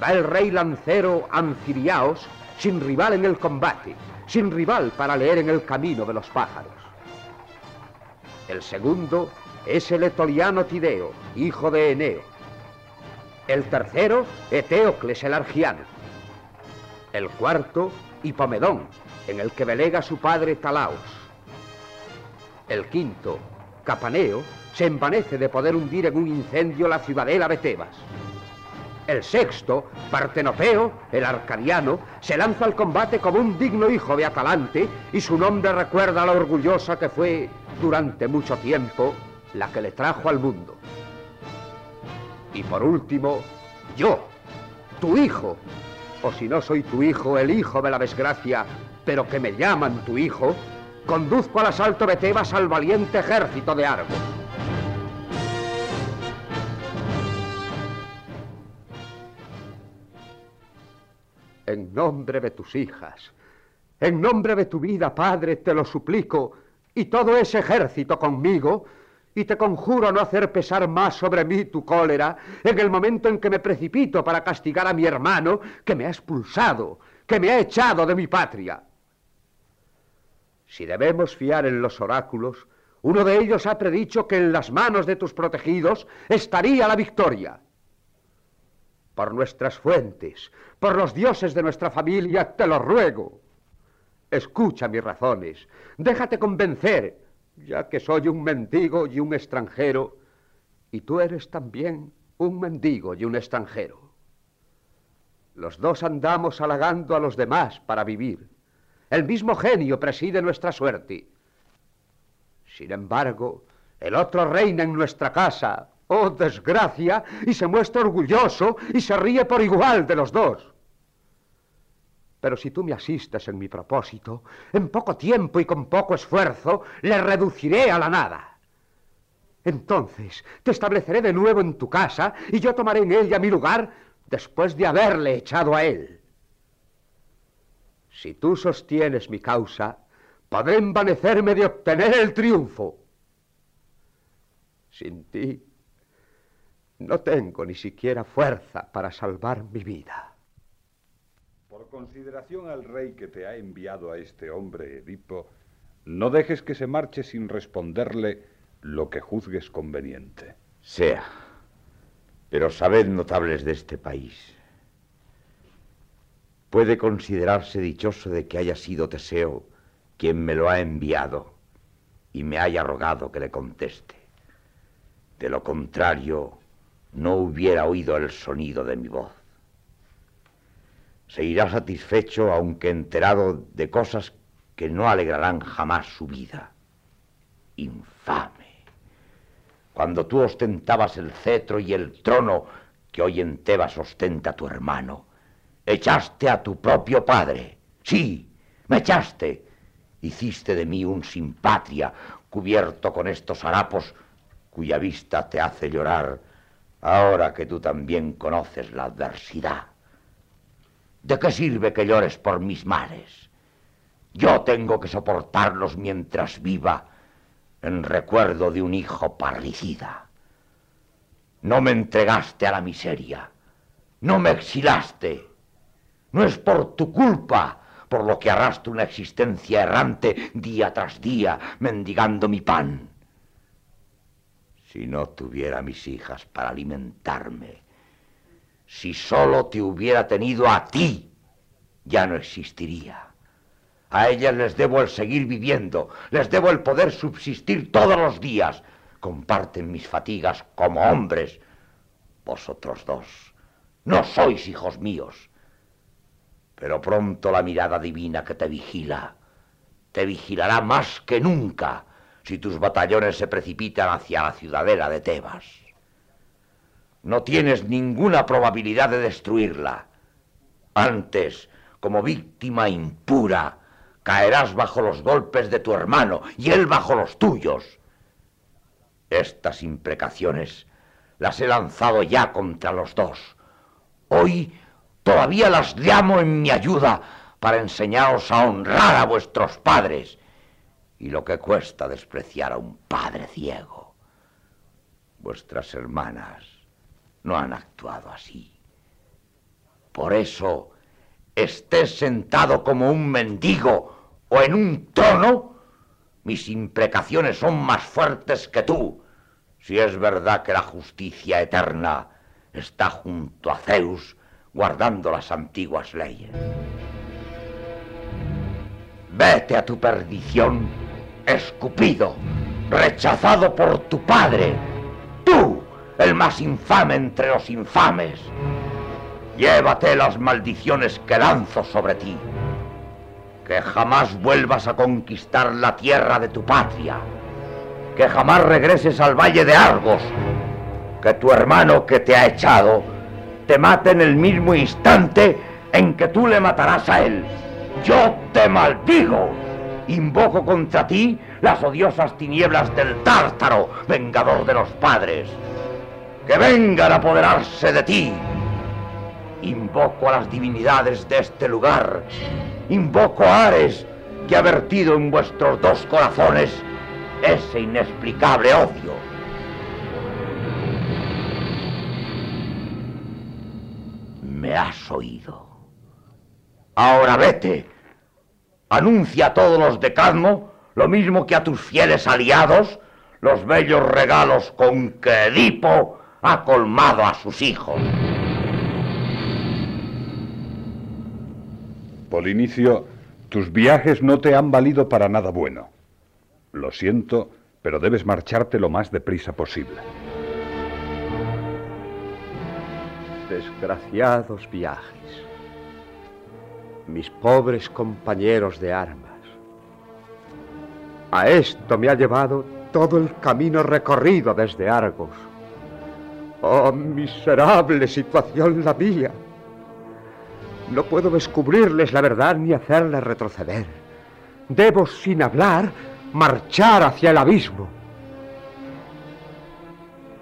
va 0.01 0.12
el 0.12 0.22
rey 0.22 0.52
lancero 0.52 1.26
Anciriaos, 1.32 2.24
sin 2.59 2.80
rival 2.80 3.14
en 3.14 3.24
el 3.24 3.36
combate, 3.36 3.97
sin 4.28 4.48
rival 4.48 4.92
para 4.97 5.16
leer 5.16 5.38
en 5.38 5.48
el 5.48 5.64
camino 5.64 6.05
de 6.05 6.14
los 6.14 6.28
pájaros. 6.28 6.72
El 8.47 8.62
segundo 8.62 9.28
es 9.66 9.90
el 9.90 10.05
etoliano 10.05 10.64
Tideo, 10.66 11.10
hijo 11.34 11.72
de 11.72 11.90
Eneo. 11.90 12.30
El 13.51 13.64
tercero, 13.64 14.27
Eteocles 14.52 15.24
el 15.24 15.35
argiano. 15.35 15.81
El 17.12 17.28
cuarto, 17.31 17.90
Hipomedón, 18.22 18.86
en 19.27 19.40
el 19.40 19.51
que 19.51 19.64
velega 19.64 20.02
su 20.02 20.18
padre 20.18 20.55
Talaos. 20.55 21.01
El 22.68 22.86
quinto, 22.86 23.40
Capaneo, 23.82 24.44
se 24.72 24.86
envanece 24.86 25.36
de 25.36 25.48
poder 25.48 25.74
hundir 25.74 26.06
en 26.06 26.16
un 26.16 26.28
incendio 26.28 26.86
la 26.86 27.01
ciudadela 27.01 27.48
de 27.48 27.56
Tebas. 27.56 27.97
El 29.09 29.24
sexto, 29.24 29.90
Partenopeo, 30.12 30.93
el 31.10 31.24
arcadiano, 31.24 31.98
se 32.20 32.36
lanza 32.36 32.66
al 32.66 32.77
combate 32.77 33.18
como 33.18 33.40
un 33.40 33.59
digno 33.59 33.90
hijo 33.90 34.16
de 34.16 34.27
Atalante 34.27 34.89
y 35.12 35.20
su 35.20 35.36
nombre 35.36 35.72
recuerda 35.72 36.22
a 36.22 36.27
la 36.27 36.32
orgullosa 36.32 37.01
que 37.01 37.09
fue, 37.09 37.51
durante 37.82 38.28
mucho 38.28 38.56
tiempo, 38.59 39.12
la 39.55 39.72
que 39.72 39.82
le 39.82 39.90
trajo 39.90 40.28
al 40.28 40.39
mundo. 40.39 40.77
Y 42.55 42.62
por 42.64 42.82
último, 42.82 43.40
yo, 43.97 44.27
tu 45.01 45.16
hijo, 45.16 45.56
o 46.22 46.32
si 46.32 46.48
no 46.48 46.60
soy 46.60 46.82
tu 46.82 47.02
hijo, 47.02 47.39
el 47.39 47.51
hijo 47.51 47.81
de 47.81 47.90
la 47.90 47.98
desgracia, 47.98 48.66
pero 49.05 49.28
que 49.28 49.40
me 49.40 49.52
llaman 49.52 50.05
tu 50.05 50.18
hijo, 50.18 50.55
conduzco 51.06 51.60
al 51.60 51.66
asalto 51.66 52.06
de 52.06 52.16
Tebas 52.16 52.52
al 52.52 52.68
valiente 52.68 53.18
ejército 53.18 53.74
de 53.74 53.86
Argos. 53.86 54.09
En 61.66 61.94
nombre 61.94 62.40
de 62.40 62.51
tus 62.51 62.74
hijas, 62.74 63.32
en 64.01 64.20
nombre 64.20 64.56
de 64.56 64.66
tu 64.66 64.81
vida, 64.81 65.14
Padre, 65.14 65.56
te 65.56 65.72
lo 65.72 65.85
suplico, 65.85 66.52
y 66.94 67.05
todo 67.05 67.36
ese 67.36 67.60
ejército 67.60 68.18
conmigo, 68.18 68.86
y 69.35 69.44
te 69.44 69.57
conjuro 69.57 70.11
no 70.11 70.20
hacer 70.20 70.51
pesar 70.51 70.89
más 70.89 71.15
sobre 71.15 71.44
mí 71.44 71.66
tu 71.66 71.85
cólera 71.85 72.36
en 72.65 72.78
el 72.78 72.90
momento 72.90 73.28
en 73.28 73.39
que 73.39 73.51
me 73.51 73.61
precipito 73.61 74.24
para 74.24 74.43
castigar 74.43 74.86
a 74.86 74.93
mi 74.93 75.07
hermano 75.07 75.61
que 75.85 75.94
me 75.94 76.07
ha 76.07 76.09
expulsado, 76.09 76.98
que 77.27 77.39
me 77.39 77.51
ha 77.51 77.61
echado 77.61 78.05
de 78.07 78.15
mi 78.15 78.27
patria. 78.27 78.82
Si 80.66 80.86
debemos 80.86 81.36
fiar 81.36 81.66
en 81.66 81.81
los 81.81 82.01
oráculos, 82.01 82.66
uno 83.02 83.24
de 83.24 83.39
ellos 83.39 83.66
ha 83.66 83.78
predicho 83.78 84.27
que 84.27 84.36
en 84.36 84.52
las 84.52 84.70
manos 84.70 85.07
de 85.07 85.16
tus 85.16 85.32
protegidos 85.32 86.07
estaría 86.28 86.86
la 86.86 86.97
victoria. 86.97 87.61
Por 89.15 89.35
nuestras 89.35 89.78
fuentes, 89.78 90.52
por 90.78 90.97
los 90.97 91.15
dioses 91.15 91.55
de 91.55 91.62
nuestra 91.62 91.90
familia, 91.90 92.57
te 92.57 92.66
lo 92.66 92.78
ruego. 92.78 93.40
Escucha 94.31 94.86
mis 94.86 95.02
razones, 95.02 95.66
déjate 95.98 96.39
convencer, 96.39 97.19
ya 97.66 97.88
que 97.88 98.00
soy 98.00 98.28
un 98.28 98.42
mendigo 98.42 99.06
y 99.06 99.20
un 99.20 99.34
extranjero, 99.34 100.16
y 100.90 101.02
tú 101.02 101.20
eres 101.20 101.50
también 101.50 102.12
un 102.38 102.58
mendigo 102.58 103.14
y 103.14 103.24
un 103.24 103.36
extranjero. 103.36 104.10
Los 105.54 105.78
dos 105.78 106.02
andamos 106.02 106.60
halagando 106.60 107.14
a 107.14 107.20
los 107.20 107.36
demás 107.36 107.80
para 107.80 108.04
vivir. 108.04 108.48
El 109.10 109.24
mismo 109.24 109.54
genio 109.54 110.00
preside 110.00 110.40
nuestra 110.40 110.72
suerte. 110.72 111.28
Sin 112.66 112.92
embargo, 112.92 113.64
el 113.98 114.14
otro 114.14 114.46
reina 114.46 114.84
en 114.84 114.92
nuestra 114.92 115.32
casa, 115.32 115.90
oh 116.06 116.30
desgracia, 116.30 117.22
y 117.46 117.52
se 117.52 117.66
muestra 117.66 118.02
orgulloso 118.02 118.76
y 118.94 119.00
se 119.00 119.16
ríe 119.16 119.44
por 119.44 119.60
igual 119.60 120.06
de 120.06 120.16
los 120.16 120.32
dos. 120.32 120.69
Pero 122.40 122.56
si 122.56 122.70
tú 122.70 122.82
me 122.82 122.92
asistes 122.92 123.48
en 123.48 123.58
mi 123.58 123.68
propósito, 123.68 124.42
en 124.72 124.88
poco 124.88 125.16
tiempo 125.16 125.60
y 125.60 125.64
con 125.64 125.86
poco 125.86 126.14
esfuerzo, 126.14 126.82
le 127.02 127.20
reduciré 127.20 127.90
a 127.90 127.98
la 127.98 128.08
nada. 128.08 128.58
Entonces 129.64 130.44
te 130.62 130.70
estableceré 130.70 131.20
de 131.20 131.32
nuevo 131.32 131.60
en 131.60 131.74
tu 131.76 131.90
casa 131.90 132.32
y 132.50 132.60
yo 132.60 132.74
tomaré 132.74 133.00
en 133.00 133.12
ella 133.12 133.38
mi 133.38 133.50
lugar 133.50 133.92
después 134.26 134.74
de 134.76 134.86
haberle 134.86 135.34
echado 135.34 135.74
a 135.74 135.84
él. 135.84 136.20
Si 138.10 138.34
tú 138.34 138.56
sostienes 138.56 139.28
mi 139.28 139.38
causa, 139.38 139.98
podré 140.48 140.76
envanecerme 140.76 141.54
de 141.54 141.66
obtener 141.66 142.14
el 142.14 142.32
triunfo. 142.32 142.98
Sin 144.90 145.24
ti, 145.24 145.62
no 146.98 147.20
tengo 147.20 147.64
ni 147.64 147.74
siquiera 147.74 148.24
fuerza 148.24 148.90
para 148.90 149.12
salvar 149.12 149.62
mi 149.64 149.84
vida. 149.84 150.30
Consideración 151.90 152.68
al 152.68 152.84
rey 152.84 153.14
que 153.14 153.26
te 153.26 153.46
ha 153.46 153.56
enviado 153.56 154.12
a 154.12 154.18
este 154.18 154.48
hombre, 154.48 154.98
Edipo, 154.98 155.48
No 156.04 156.30
dejes 156.30 156.62
que 156.62 156.76
se 156.76 156.86
marche 156.86 157.24
sin 157.24 157.48
responderle 157.48 158.44
lo 158.80 159.10
que 159.10 159.20
juzgues 159.20 159.70
conveniente. 159.70 160.54
Sea. 160.80 161.24
Pero 162.48 162.70
sabed, 162.70 163.08
notables 163.08 163.64
de 163.64 163.72
este 163.72 163.98
país, 163.98 164.54
puede 166.70 166.96
considerarse 166.96 167.80
dichoso 167.80 168.30
de 168.30 168.46
que 168.46 168.58
haya 168.58 168.76
sido 168.76 169.08
Teseo 169.08 169.64
quien 170.16 170.44
me 170.44 170.54
lo 170.54 170.70
ha 170.70 170.78
enviado 170.78 171.54
y 172.32 172.44
me 172.44 172.58
haya 172.58 172.84
rogado 172.84 173.32
que 173.32 173.40
le 173.40 173.50
conteste. 173.50 174.14
De 175.40 175.48
lo 175.48 175.64
contrario, 175.64 176.58
no 177.12 177.34
hubiera 177.34 177.86
oído 177.86 178.16
el 178.16 178.30
sonido 178.30 178.84
de 178.84 178.96
mi 178.96 179.08
voz. 179.08 179.39
Se 181.31 181.44
irá 181.44 181.70
satisfecho 181.70 182.52
aunque 182.52 182.90
enterado 182.90 183.65
de 183.73 183.89
cosas 183.89 184.32
que 184.74 184.89
no 184.90 185.09
alegrarán 185.09 185.61
jamás 185.61 186.09
su 186.09 186.27
vida. 186.27 186.73
Infame. 187.77 188.82
Cuando 189.94 190.27
tú 190.27 190.40
ostentabas 190.40 191.19
el 191.19 191.31
cetro 191.31 191.78
y 191.78 191.94
el 191.94 192.20
trono 192.23 192.66
que 193.12 193.23
hoy 193.23 193.40
en 193.40 193.59
Tebas 193.59 193.97
ostenta 193.97 194.55
tu 194.55 194.66
hermano, 194.66 195.27
echaste 195.86 196.51
a 196.51 196.61
tu 196.65 196.81
propio 196.81 197.24
padre. 197.24 197.78
Sí, 198.02 198.51
me 198.89 198.97
echaste. 198.97 199.65
Hiciste 200.23 200.74
de 200.74 200.85
mí 200.85 201.05
un 201.05 201.23
sin 201.23 201.55
patria, 201.55 202.12
cubierto 202.48 203.12
con 203.12 203.28
estos 203.28 203.65
harapos 203.65 204.16
cuya 204.69 204.98
vista 204.98 205.48
te 205.48 205.61
hace 205.61 205.90
llorar, 205.90 206.40
ahora 207.01 207.55
que 207.55 207.66
tú 207.66 207.78
también 207.78 208.32
conoces 208.32 208.90
la 208.93 209.05
adversidad. 209.05 209.89
¿De 211.22 211.38
qué 211.38 211.51
sirve 211.51 211.92
que 211.92 212.06
llores 212.06 212.38
por 212.38 212.60
mis 212.60 212.86
males? 212.86 213.51
Yo 214.32 214.62
tengo 214.62 215.01
que 215.01 215.09
soportarlos 215.09 215.97
mientras 215.97 216.62
viva 216.62 217.06
en 217.82 218.02
recuerdo 218.02 218.70
de 218.70 218.82
un 218.82 218.94
hijo 218.94 219.36
parricida. 219.36 220.26
No 221.62 221.80
me 221.80 221.90
entregaste 221.90 222.66
a 222.66 222.72
la 222.72 222.80
miseria, 222.80 223.51
no 224.20 224.38
me 224.38 224.51
exilaste. 224.51 225.47
No 226.32 226.44
es 226.44 226.59
por 226.59 226.94
tu 226.94 227.12
culpa 227.12 227.80
por 228.09 228.24
lo 228.24 228.38
que 228.38 228.51
arrastro 228.51 228.92
una 228.92 229.05
existencia 229.05 229.82
errante 229.82 230.51
día 230.55 230.92
tras 230.92 231.20
día, 231.20 231.59
mendigando 231.78 232.48
mi 232.48 232.60
pan. 232.60 233.09
Si 234.90 235.06
no 235.06 235.28
tuviera 235.28 235.80
mis 235.80 236.09
hijas 236.09 236.44
para 236.47 236.70
alimentarme, 236.70 237.82
si 238.92 239.14
solo 239.14 239.66
te 239.66 239.80
hubiera 239.80 240.26
tenido 240.26 240.68
a 240.68 240.84
ti, 240.84 241.30
ya 242.04 242.26
no 242.26 242.34
existiría. 242.34 243.28
A 244.10 244.28
ellas 244.28 244.52
les 244.52 244.76
debo 244.76 245.00
el 245.00 245.08
seguir 245.08 245.46
viviendo, 245.46 246.08
les 246.32 246.50
debo 246.50 246.70
el 246.70 246.80
poder 246.80 247.12
subsistir 247.12 247.92
todos 247.92 248.16
los 248.16 248.40
días. 248.40 248.82
Comparten 249.20 249.92
mis 249.92 250.08
fatigas 250.08 250.64
como 250.74 251.00
hombres. 251.02 251.60
Vosotros 252.44 253.04
dos 253.06 253.26
no 254.04 254.24
sois 254.24 254.66
hijos 254.66 254.98
míos. 254.98 255.48
Pero 256.74 257.00
pronto 257.00 257.52
la 257.52 257.62
mirada 257.62 258.00
divina 258.00 258.42
que 258.42 258.56
te 258.56 258.66
vigila 258.66 259.36
te 260.10 260.26
vigilará 260.26 260.80
más 260.80 261.20
que 261.20 261.40
nunca 261.40 262.06
si 262.42 262.58
tus 262.58 262.80
batallones 262.80 263.36
se 263.36 263.46
precipitan 263.46 264.08
hacia 264.08 264.42
la 264.42 264.52
ciudadela 264.52 265.08
de 265.08 265.20
Tebas. 265.20 265.80
No 267.22 267.42
tienes 267.42 267.84
ninguna 267.84 268.47
probabilidad 268.47 269.10
de 269.10 269.18
destruirla. 269.18 270.06
Antes, 270.94 271.68
como 272.01 272.22
víctima 272.22 272.88
impura, 272.88 273.78
caerás 274.22 274.74
bajo 274.74 275.02
los 275.02 275.22
golpes 275.22 275.70
de 275.70 275.80
tu 275.80 275.92
hermano 275.92 276.42
y 276.56 276.70
él 276.70 276.86
bajo 276.86 277.14
los 277.14 277.38
tuyos. 277.38 277.98
Estas 279.28 279.82
imprecaciones 279.82 280.86
las 281.38 281.60
he 281.60 281.66
lanzado 281.66 282.22
ya 282.22 282.52
contra 282.52 282.92
los 282.92 283.14
dos. 283.14 283.56
Hoy 284.28 284.72
todavía 285.22 285.68
las 285.68 285.97
llamo 285.97 286.40
en 286.40 286.62
mi 286.62 286.70
ayuda 286.70 287.20
para 287.60 287.78
enseñaros 287.78 288.51
a 288.51 288.64
honrar 288.64 289.16
a 289.16 289.26
vuestros 289.26 289.76
padres 289.78 290.38
y 291.18 291.28
lo 291.28 291.44
que 291.44 291.59
cuesta 291.59 292.09
despreciar 292.09 292.72
a 292.72 292.78
un 292.78 292.97
padre 292.97 293.47
ciego. 293.47 294.14
Vuestras 295.38 295.92
hermanas 295.94 296.69
no 297.42 297.56
han 297.56 297.72
actuado 297.72 298.30
así. 298.30 298.78
Por 300.12 300.32
eso 300.32 300.90
estés 301.54 302.18
sentado 302.18 302.82
como 302.84 303.10
un 303.10 303.28
mendigo 303.30 304.16
o 304.48 304.60
en 304.60 304.74
un 304.74 305.12
trono, 305.12 305.76
mis 306.44 306.68
imprecaciones 306.68 307.58
son 307.58 307.80
más 307.80 308.02
fuertes 308.02 308.68
que 308.68 308.82
tú, 308.82 309.22
si 309.78 309.98
es 309.98 310.18
verdad 310.18 310.62
que 310.62 310.72
la 310.72 310.82
justicia 310.82 311.60
eterna 311.60 312.28
está 312.72 313.10
junto 313.10 313.70
a 313.70 313.78
Zeus 313.78 314.36
guardando 314.72 315.30
las 315.30 315.50
antiguas 315.50 316.14
leyes. 316.14 316.50
Vete 319.32 319.76
a 319.76 319.84
tu 319.84 319.98
perdición, 319.98 320.88
escupido, 321.46 322.34
rechazado 322.90 323.74
por 323.74 323.98
tu 324.08 324.20
padre, 324.26 324.76
tú, 325.44 325.82
el 326.20 326.34
más 326.34 326.60
infame 326.60 327.14
entre 327.14 327.48
los 327.48 327.70
infames. 327.70 328.38
Llévate 329.56 330.14
las 330.14 330.38
maldiciones 330.38 331.18
que 331.26 331.38
lanzo 331.38 331.82
sobre 331.82 332.14
ti. 332.14 332.36
Que 333.66 333.80
jamás 333.80 334.40
vuelvas 334.40 334.86
a 334.86 334.94
conquistar 334.94 335.74
la 335.74 335.97
tierra 335.97 336.38
de 336.38 336.48
tu 336.48 336.62
patria. 336.62 337.16
Que 338.16 338.28
jamás 338.28 338.62
regreses 338.64 339.18
al 339.18 339.34
valle 339.34 339.64
de 339.64 339.74
Argos. 339.74 340.22
Que 341.22 341.34
tu 341.34 341.51
hermano 341.52 342.05
que 342.05 342.20
te 342.20 342.36
ha 342.36 342.47
echado 342.47 343.02
te 343.66 343.78
mate 343.78 344.10
en 344.10 344.20
el 344.20 344.36
mismo 344.36 344.74
instante 344.74 345.56
en 345.92 346.14
que 346.14 346.28
tú 346.28 346.47
le 346.47 346.60
matarás 346.60 347.09
a 347.09 347.22
él. 347.22 347.44
Yo 348.05 348.34
te 348.52 348.68
maldigo. 348.68 349.48
Invoco 350.09 350.64
contra 350.64 351.06
ti 351.06 351.38
las 351.60 351.82
odiosas 351.82 352.36
tinieblas 352.36 352.94
del 352.97 353.22
tártaro, 353.22 353.88
vengador 354.09 354.66
de 354.66 354.74
los 354.74 354.88
padres. 354.94 355.48
Que 356.51 356.59
vengan 356.59 357.12
a 357.12 357.14
apoderarse 357.22 357.93
de 357.93 358.02
ti. 358.02 358.32
Invoco 359.62 360.28
a 360.28 360.32
las 360.32 360.51
divinidades 360.51 361.28
de 361.28 361.39
este 361.39 361.68
lugar. 361.68 362.24
Invoco 362.89 363.44
a 363.44 363.68
Ares, 363.68 364.05
que 364.48 364.56
ha 364.56 364.60
vertido 364.60 365.14
en 365.14 365.31
vuestros 365.31 365.81
dos 365.81 366.05
corazones 366.06 366.74
ese 367.44 367.78
inexplicable 367.78 368.74
odio. 368.74 369.12
Me 374.43 374.77
has 374.77 375.09
oído. 375.09 375.68
Ahora 376.97 377.36
vete. 377.36 377.89
Anuncia 378.89 379.47
a 379.47 379.55
todos 379.55 379.78
los 379.78 380.01
de 380.01 380.12
Cadmo, 380.12 380.72
lo 380.97 381.06
mismo 381.06 381.47
que 381.47 381.55
a 381.55 381.62
tus 381.62 381.81
fieles 381.81 382.27
aliados, 382.27 382.98
los 383.40 383.64
bellos 383.64 384.02
regalos 384.02 384.72
con 384.72 385.10
que 385.20 385.44
Edipo 385.44 386.19
ha 386.42 386.64
colmado 386.64 387.22
a 387.22 387.34
sus 387.34 387.60
hijos. 387.62 388.00
Polinicio, 392.30 393.06
tus 393.48 393.72
viajes 393.72 394.22
no 394.22 394.38
te 394.38 394.54
han 394.54 394.70
valido 394.70 395.08
para 395.08 395.28
nada 395.28 395.50
bueno. 395.50 395.88
Lo 396.72 396.92
siento, 396.92 397.50
pero 397.82 397.98
debes 397.98 398.24
marcharte 398.24 398.78
lo 398.78 398.88
más 398.88 399.10
deprisa 399.10 399.52
posible. 399.52 400.00
Desgraciados 403.48 404.70
viajes. 404.70 405.44
Mis 407.08 407.28
pobres 407.28 407.90
compañeros 407.90 408.78
de 408.78 408.92
armas. 408.92 409.30
A 411.32 411.48
esto 411.48 411.98
me 411.98 412.08
ha 412.08 412.14
llevado 412.14 412.64
todo 412.92 413.18
el 413.18 413.34
camino 413.40 413.82
recorrido 413.82 414.54
desde 414.54 414.88
Argos. 414.88 415.30
Oh, 416.62 416.92
miserable 416.92 418.06
situación 418.06 418.84
la 418.84 418.94
mía. 418.94 419.30
No 420.90 421.04
puedo 421.04 421.30
descubrirles 421.30 422.12
la 422.12 422.20
verdad 422.20 422.56
ni 422.56 422.72
hacerles 422.72 423.22
retroceder. 423.22 423.86
Debo, 424.68 425.06
sin 425.06 425.42
hablar, 425.42 425.90
marchar 426.32 427.02
hacia 427.02 427.30
el 427.30 427.38
abismo. 427.38 427.88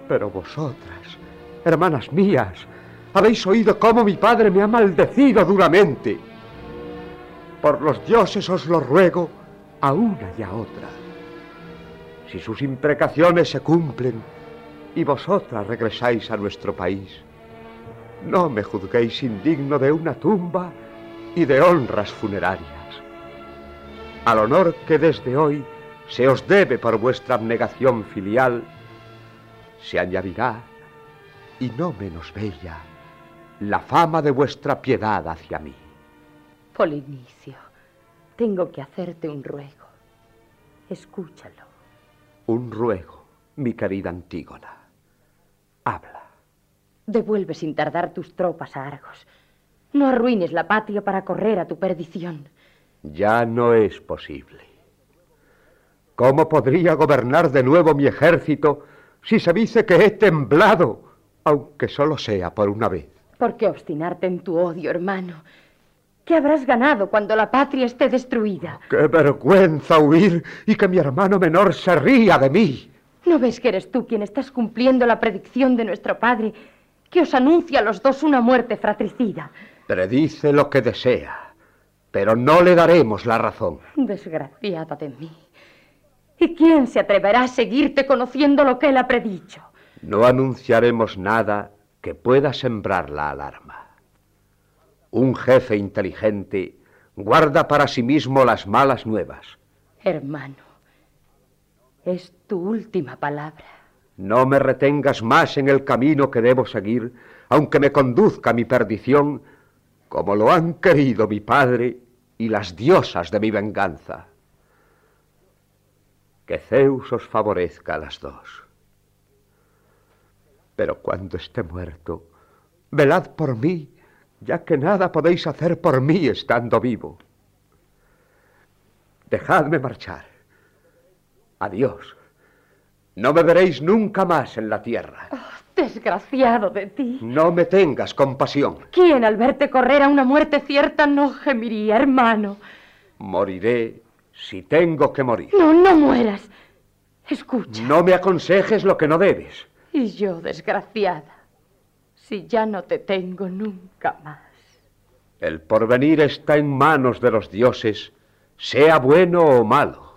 Pero 0.07 0.29
vosotras, 0.29 1.17
hermanas 1.63 2.11
mías, 2.11 2.65
habéis 3.13 3.45
oído 3.47 3.79
cómo 3.79 4.03
mi 4.03 4.15
padre 4.15 4.51
me 4.51 4.61
ha 4.61 4.67
maldecido 4.67 5.45
duramente. 5.45 6.17
Por 7.61 7.81
los 7.81 8.05
dioses 8.05 8.49
os 8.49 8.65
lo 8.65 8.79
ruego 8.79 9.29
a 9.81 9.93
una 9.93 10.31
y 10.37 10.41
a 10.41 10.51
otra. 10.51 10.89
Si 12.31 12.39
sus 12.39 12.61
imprecaciones 12.61 13.49
se 13.49 13.59
cumplen 13.59 14.21
y 14.95 15.03
vosotras 15.03 15.67
regresáis 15.67 16.29
a 16.31 16.37
nuestro 16.37 16.75
país, 16.75 17.21
no 18.25 18.49
me 18.49 18.63
juzguéis 18.63 19.23
indigno 19.23 19.79
de 19.79 19.91
una 19.91 20.13
tumba 20.13 20.71
y 21.35 21.45
de 21.45 21.61
honras 21.61 22.11
funerarias. 22.11 22.69
al 24.25 24.39
honor 24.39 24.75
que 24.87 24.99
desde 24.99 25.37
hoy 25.37 25.63
se 26.07 26.27
os 26.27 26.45
debe 26.47 26.77
por 26.77 26.97
vuestra 26.97 27.35
abnegación 27.35 28.03
filial, 28.03 28.63
se 29.81 29.99
añadirá, 29.99 30.61
y 31.59 31.69
no 31.71 31.93
menos 31.93 32.33
bella, 32.33 32.77
la 33.61 33.79
fama 33.79 34.21
de 34.21 34.31
vuestra 34.31 34.81
piedad 34.81 35.27
hacia 35.27 35.59
mí. 35.59 35.73
Polinicio, 36.75 37.55
tengo 38.35 38.71
que 38.71 38.81
hacerte 38.81 39.29
un 39.29 39.43
ruego. 39.43 39.87
Escúchalo. 40.89 41.63
Un 42.47 42.71
ruego, 42.71 43.25
mi 43.57 43.73
querida 43.73 44.09
Antígona. 44.09 44.78
Habla. 45.89 46.21
Devuelve 47.07 47.55
sin 47.55 47.73
tardar 47.73 48.13
tus 48.13 48.35
tropas 48.35 48.77
a 48.77 48.85
Argos. 48.85 49.25
No 49.93 50.07
arruines 50.07 50.51
la 50.51 50.67
patria 50.67 51.01
para 51.03 51.25
correr 51.25 51.57
a 51.59 51.67
tu 51.67 51.79
perdición. 51.79 52.47
Ya 53.01 53.45
no 53.45 53.73
es 53.73 53.99
posible. 53.99 54.61
¿Cómo 56.15 56.47
podría 56.47 56.93
gobernar 56.93 57.49
de 57.49 57.63
nuevo 57.63 57.95
mi 57.95 58.05
ejército 58.05 58.85
si 59.23 59.39
se 59.39 59.51
dice 59.51 59.85
que 59.85 59.95
he 59.95 60.11
temblado, 60.11 61.01
aunque 61.43 61.87
solo 61.87 62.17
sea 62.17 62.53
por 62.53 62.69
una 62.69 62.87
vez? 62.87 63.07
¿Por 63.39 63.57
qué 63.57 63.67
obstinarte 63.67 64.27
en 64.27 64.41
tu 64.41 64.59
odio, 64.59 64.91
hermano? 64.91 65.43
¿Qué 66.23 66.35
habrás 66.35 66.67
ganado 66.67 67.09
cuando 67.09 67.35
la 67.35 67.49
patria 67.49 67.87
esté 67.87 68.09
destruida? 68.09 68.79
¡Qué 68.89 69.07
vergüenza 69.07 69.97
huir 69.97 70.43
y 70.67 70.75
que 70.75 70.87
mi 70.87 70.99
hermano 70.99 71.39
menor 71.39 71.73
se 71.73 71.95
ría 71.95 72.37
de 72.37 72.49
mí! 72.51 72.91
¿No 73.25 73.39
ves 73.39 73.59
que 73.59 73.69
eres 73.69 73.91
tú 73.91 74.07
quien 74.07 74.21
estás 74.21 74.51
cumpliendo 74.51 75.05
la 75.05 75.19
predicción 75.19 75.75
de 75.75 75.85
nuestro 75.85 76.19
padre, 76.19 76.53
que 77.09 77.21
os 77.21 77.33
anuncia 77.33 77.79
a 77.79 77.83
los 77.83 78.01
dos 78.01 78.23
una 78.23 78.41
muerte 78.41 78.77
fratricida? 78.77 79.51
Predice 79.87 80.53
lo 80.53 80.69
que 80.69 80.81
desea, 80.81 81.53
pero 82.11 82.35
no 82.35 82.61
le 82.61 82.75
daremos 82.75 83.25
la 83.25 83.37
razón. 83.37 83.79
Desgraciada 83.95 84.95
de 84.95 85.09
mí. 85.09 85.31
¿Y 86.37 86.55
quién 86.55 86.87
se 86.87 86.99
atreverá 86.99 87.41
a 87.43 87.47
seguirte 87.47 88.05
conociendo 88.05 88.63
lo 88.63 88.79
que 88.79 88.89
él 88.89 88.97
ha 88.97 89.07
predicho? 89.07 89.61
No 90.01 90.25
anunciaremos 90.25 91.17
nada 91.17 91.71
que 92.01 92.15
pueda 92.15 92.53
sembrar 92.53 93.09
la 93.09 93.31
alarma. 93.31 93.89
Un 95.11 95.35
jefe 95.35 95.75
inteligente 95.75 96.77
guarda 97.15 97.67
para 97.67 97.87
sí 97.87 98.03
mismo 98.03 98.45
las 98.45 98.67
malas 98.67 99.05
nuevas. 99.05 99.45
Hermano, 100.03 100.68
es 102.11 102.33
tu 102.47 102.59
última 102.59 103.15
palabra. 103.15 103.65
No 104.17 104.45
me 104.45 104.59
retengas 104.59 105.23
más 105.23 105.57
en 105.57 105.69
el 105.69 105.83
camino 105.85 106.29
que 106.29 106.41
debo 106.41 106.65
seguir, 106.65 107.13
aunque 107.47 107.79
me 107.79 107.91
conduzca 107.91 108.49
a 108.49 108.53
mi 108.53 108.65
perdición, 108.65 109.41
como 110.09 110.35
lo 110.35 110.51
han 110.51 110.75
querido 110.75 111.27
mi 111.27 111.39
padre 111.39 111.99
y 112.37 112.49
las 112.49 112.75
diosas 112.75 113.31
de 113.31 113.39
mi 113.39 113.51
venganza. 113.51 114.27
Que 116.45 116.57
Zeus 116.57 117.11
os 117.13 117.27
favorezca 117.27 117.95
a 117.95 117.99
las 117.99 118.19
dos. 118.19 118.63
Pero 120.75 121.01
cuando 121.01 121.37
esté 121.37 121.63
muerto, 121.63 122.27
velad 122.91 123.27
por 123.35 123.55
mí, 123.55 123.93
ya 124.41 124.63
que 124.63 124.77
nada 124.77 125.11
podéis 125.11 125.45
hacer 125.45 125.79
por 125.79 126.01
mí 126.01 126.27
estando 126.27 126.79
vivo. 126.79 127.17
Dejadme 129.29 129.77
marchar. 129.79 130.28
Adiós. 131.59 132.15
No 133.15 133.33
me 133.33 133.43
veréis 133.43 133.81
nunca 133.81 134.23
más 134.25 134.57
en 134.57 134.69
la 134.69 134.81
tierra. 134.81 135.27
Oh, 135.31 135.37
desgraciado 135.75 136.69
de 136.69 136.87
ti. 136.87 137.19
No 137.21 137.51
me 137.51 137.65
tengas 137.65 138.13
compasión. 138.13 138.77
¿Quién 138.91 139.25
al 139.25 139.35
verte 139.35 139.69
correr 139.69 140.03
a 140.03 140.07
una 140.07 140.23
muerte 140.23 140.61
cierta 140.61 141.05
no 141.05 141.31
gemiría, 141.31 141.97
hermano? 141.97 142.57
Moriré 143.17 144.01
si 144.31 144.61
tengo 144.61 145.11
que 145.11 145.23
morir. 145.23 145.49
No, 145.53 145.73
no 145.73 145.95
mueras. 145.95 146.49
Escucha. 147.27 147.83
No 147.83 148.03
me 148.03 148.13
aconsejes 148.13 148.83
lo 148.83 148.97
que 148.97 149.07
no 149.07 149.17
debes. 149.17 149.67
Y 149.91 150.07
yo, 150.11 150.39
desgraciada, 150.39 151.35
si 152.15 152.47
ya 152.47 152.65
no 152.65 152.83
te 152.83 152.99
tengo 152.99 153.49
nunca 153.49 154.17
más. 154.23 154.39
El 155.39 155.61
porvenir 155.61 156.21
está 156.21 156.57
en 156.57 156.67
manos 156.67 157.19
de 157.19 157.31
los 157.31 157.51
dioses, 157.51 158.11
sea 158.57 158.97
bueno 158.99 159.41
o 159.41 159.63
malo. 159.63 160.08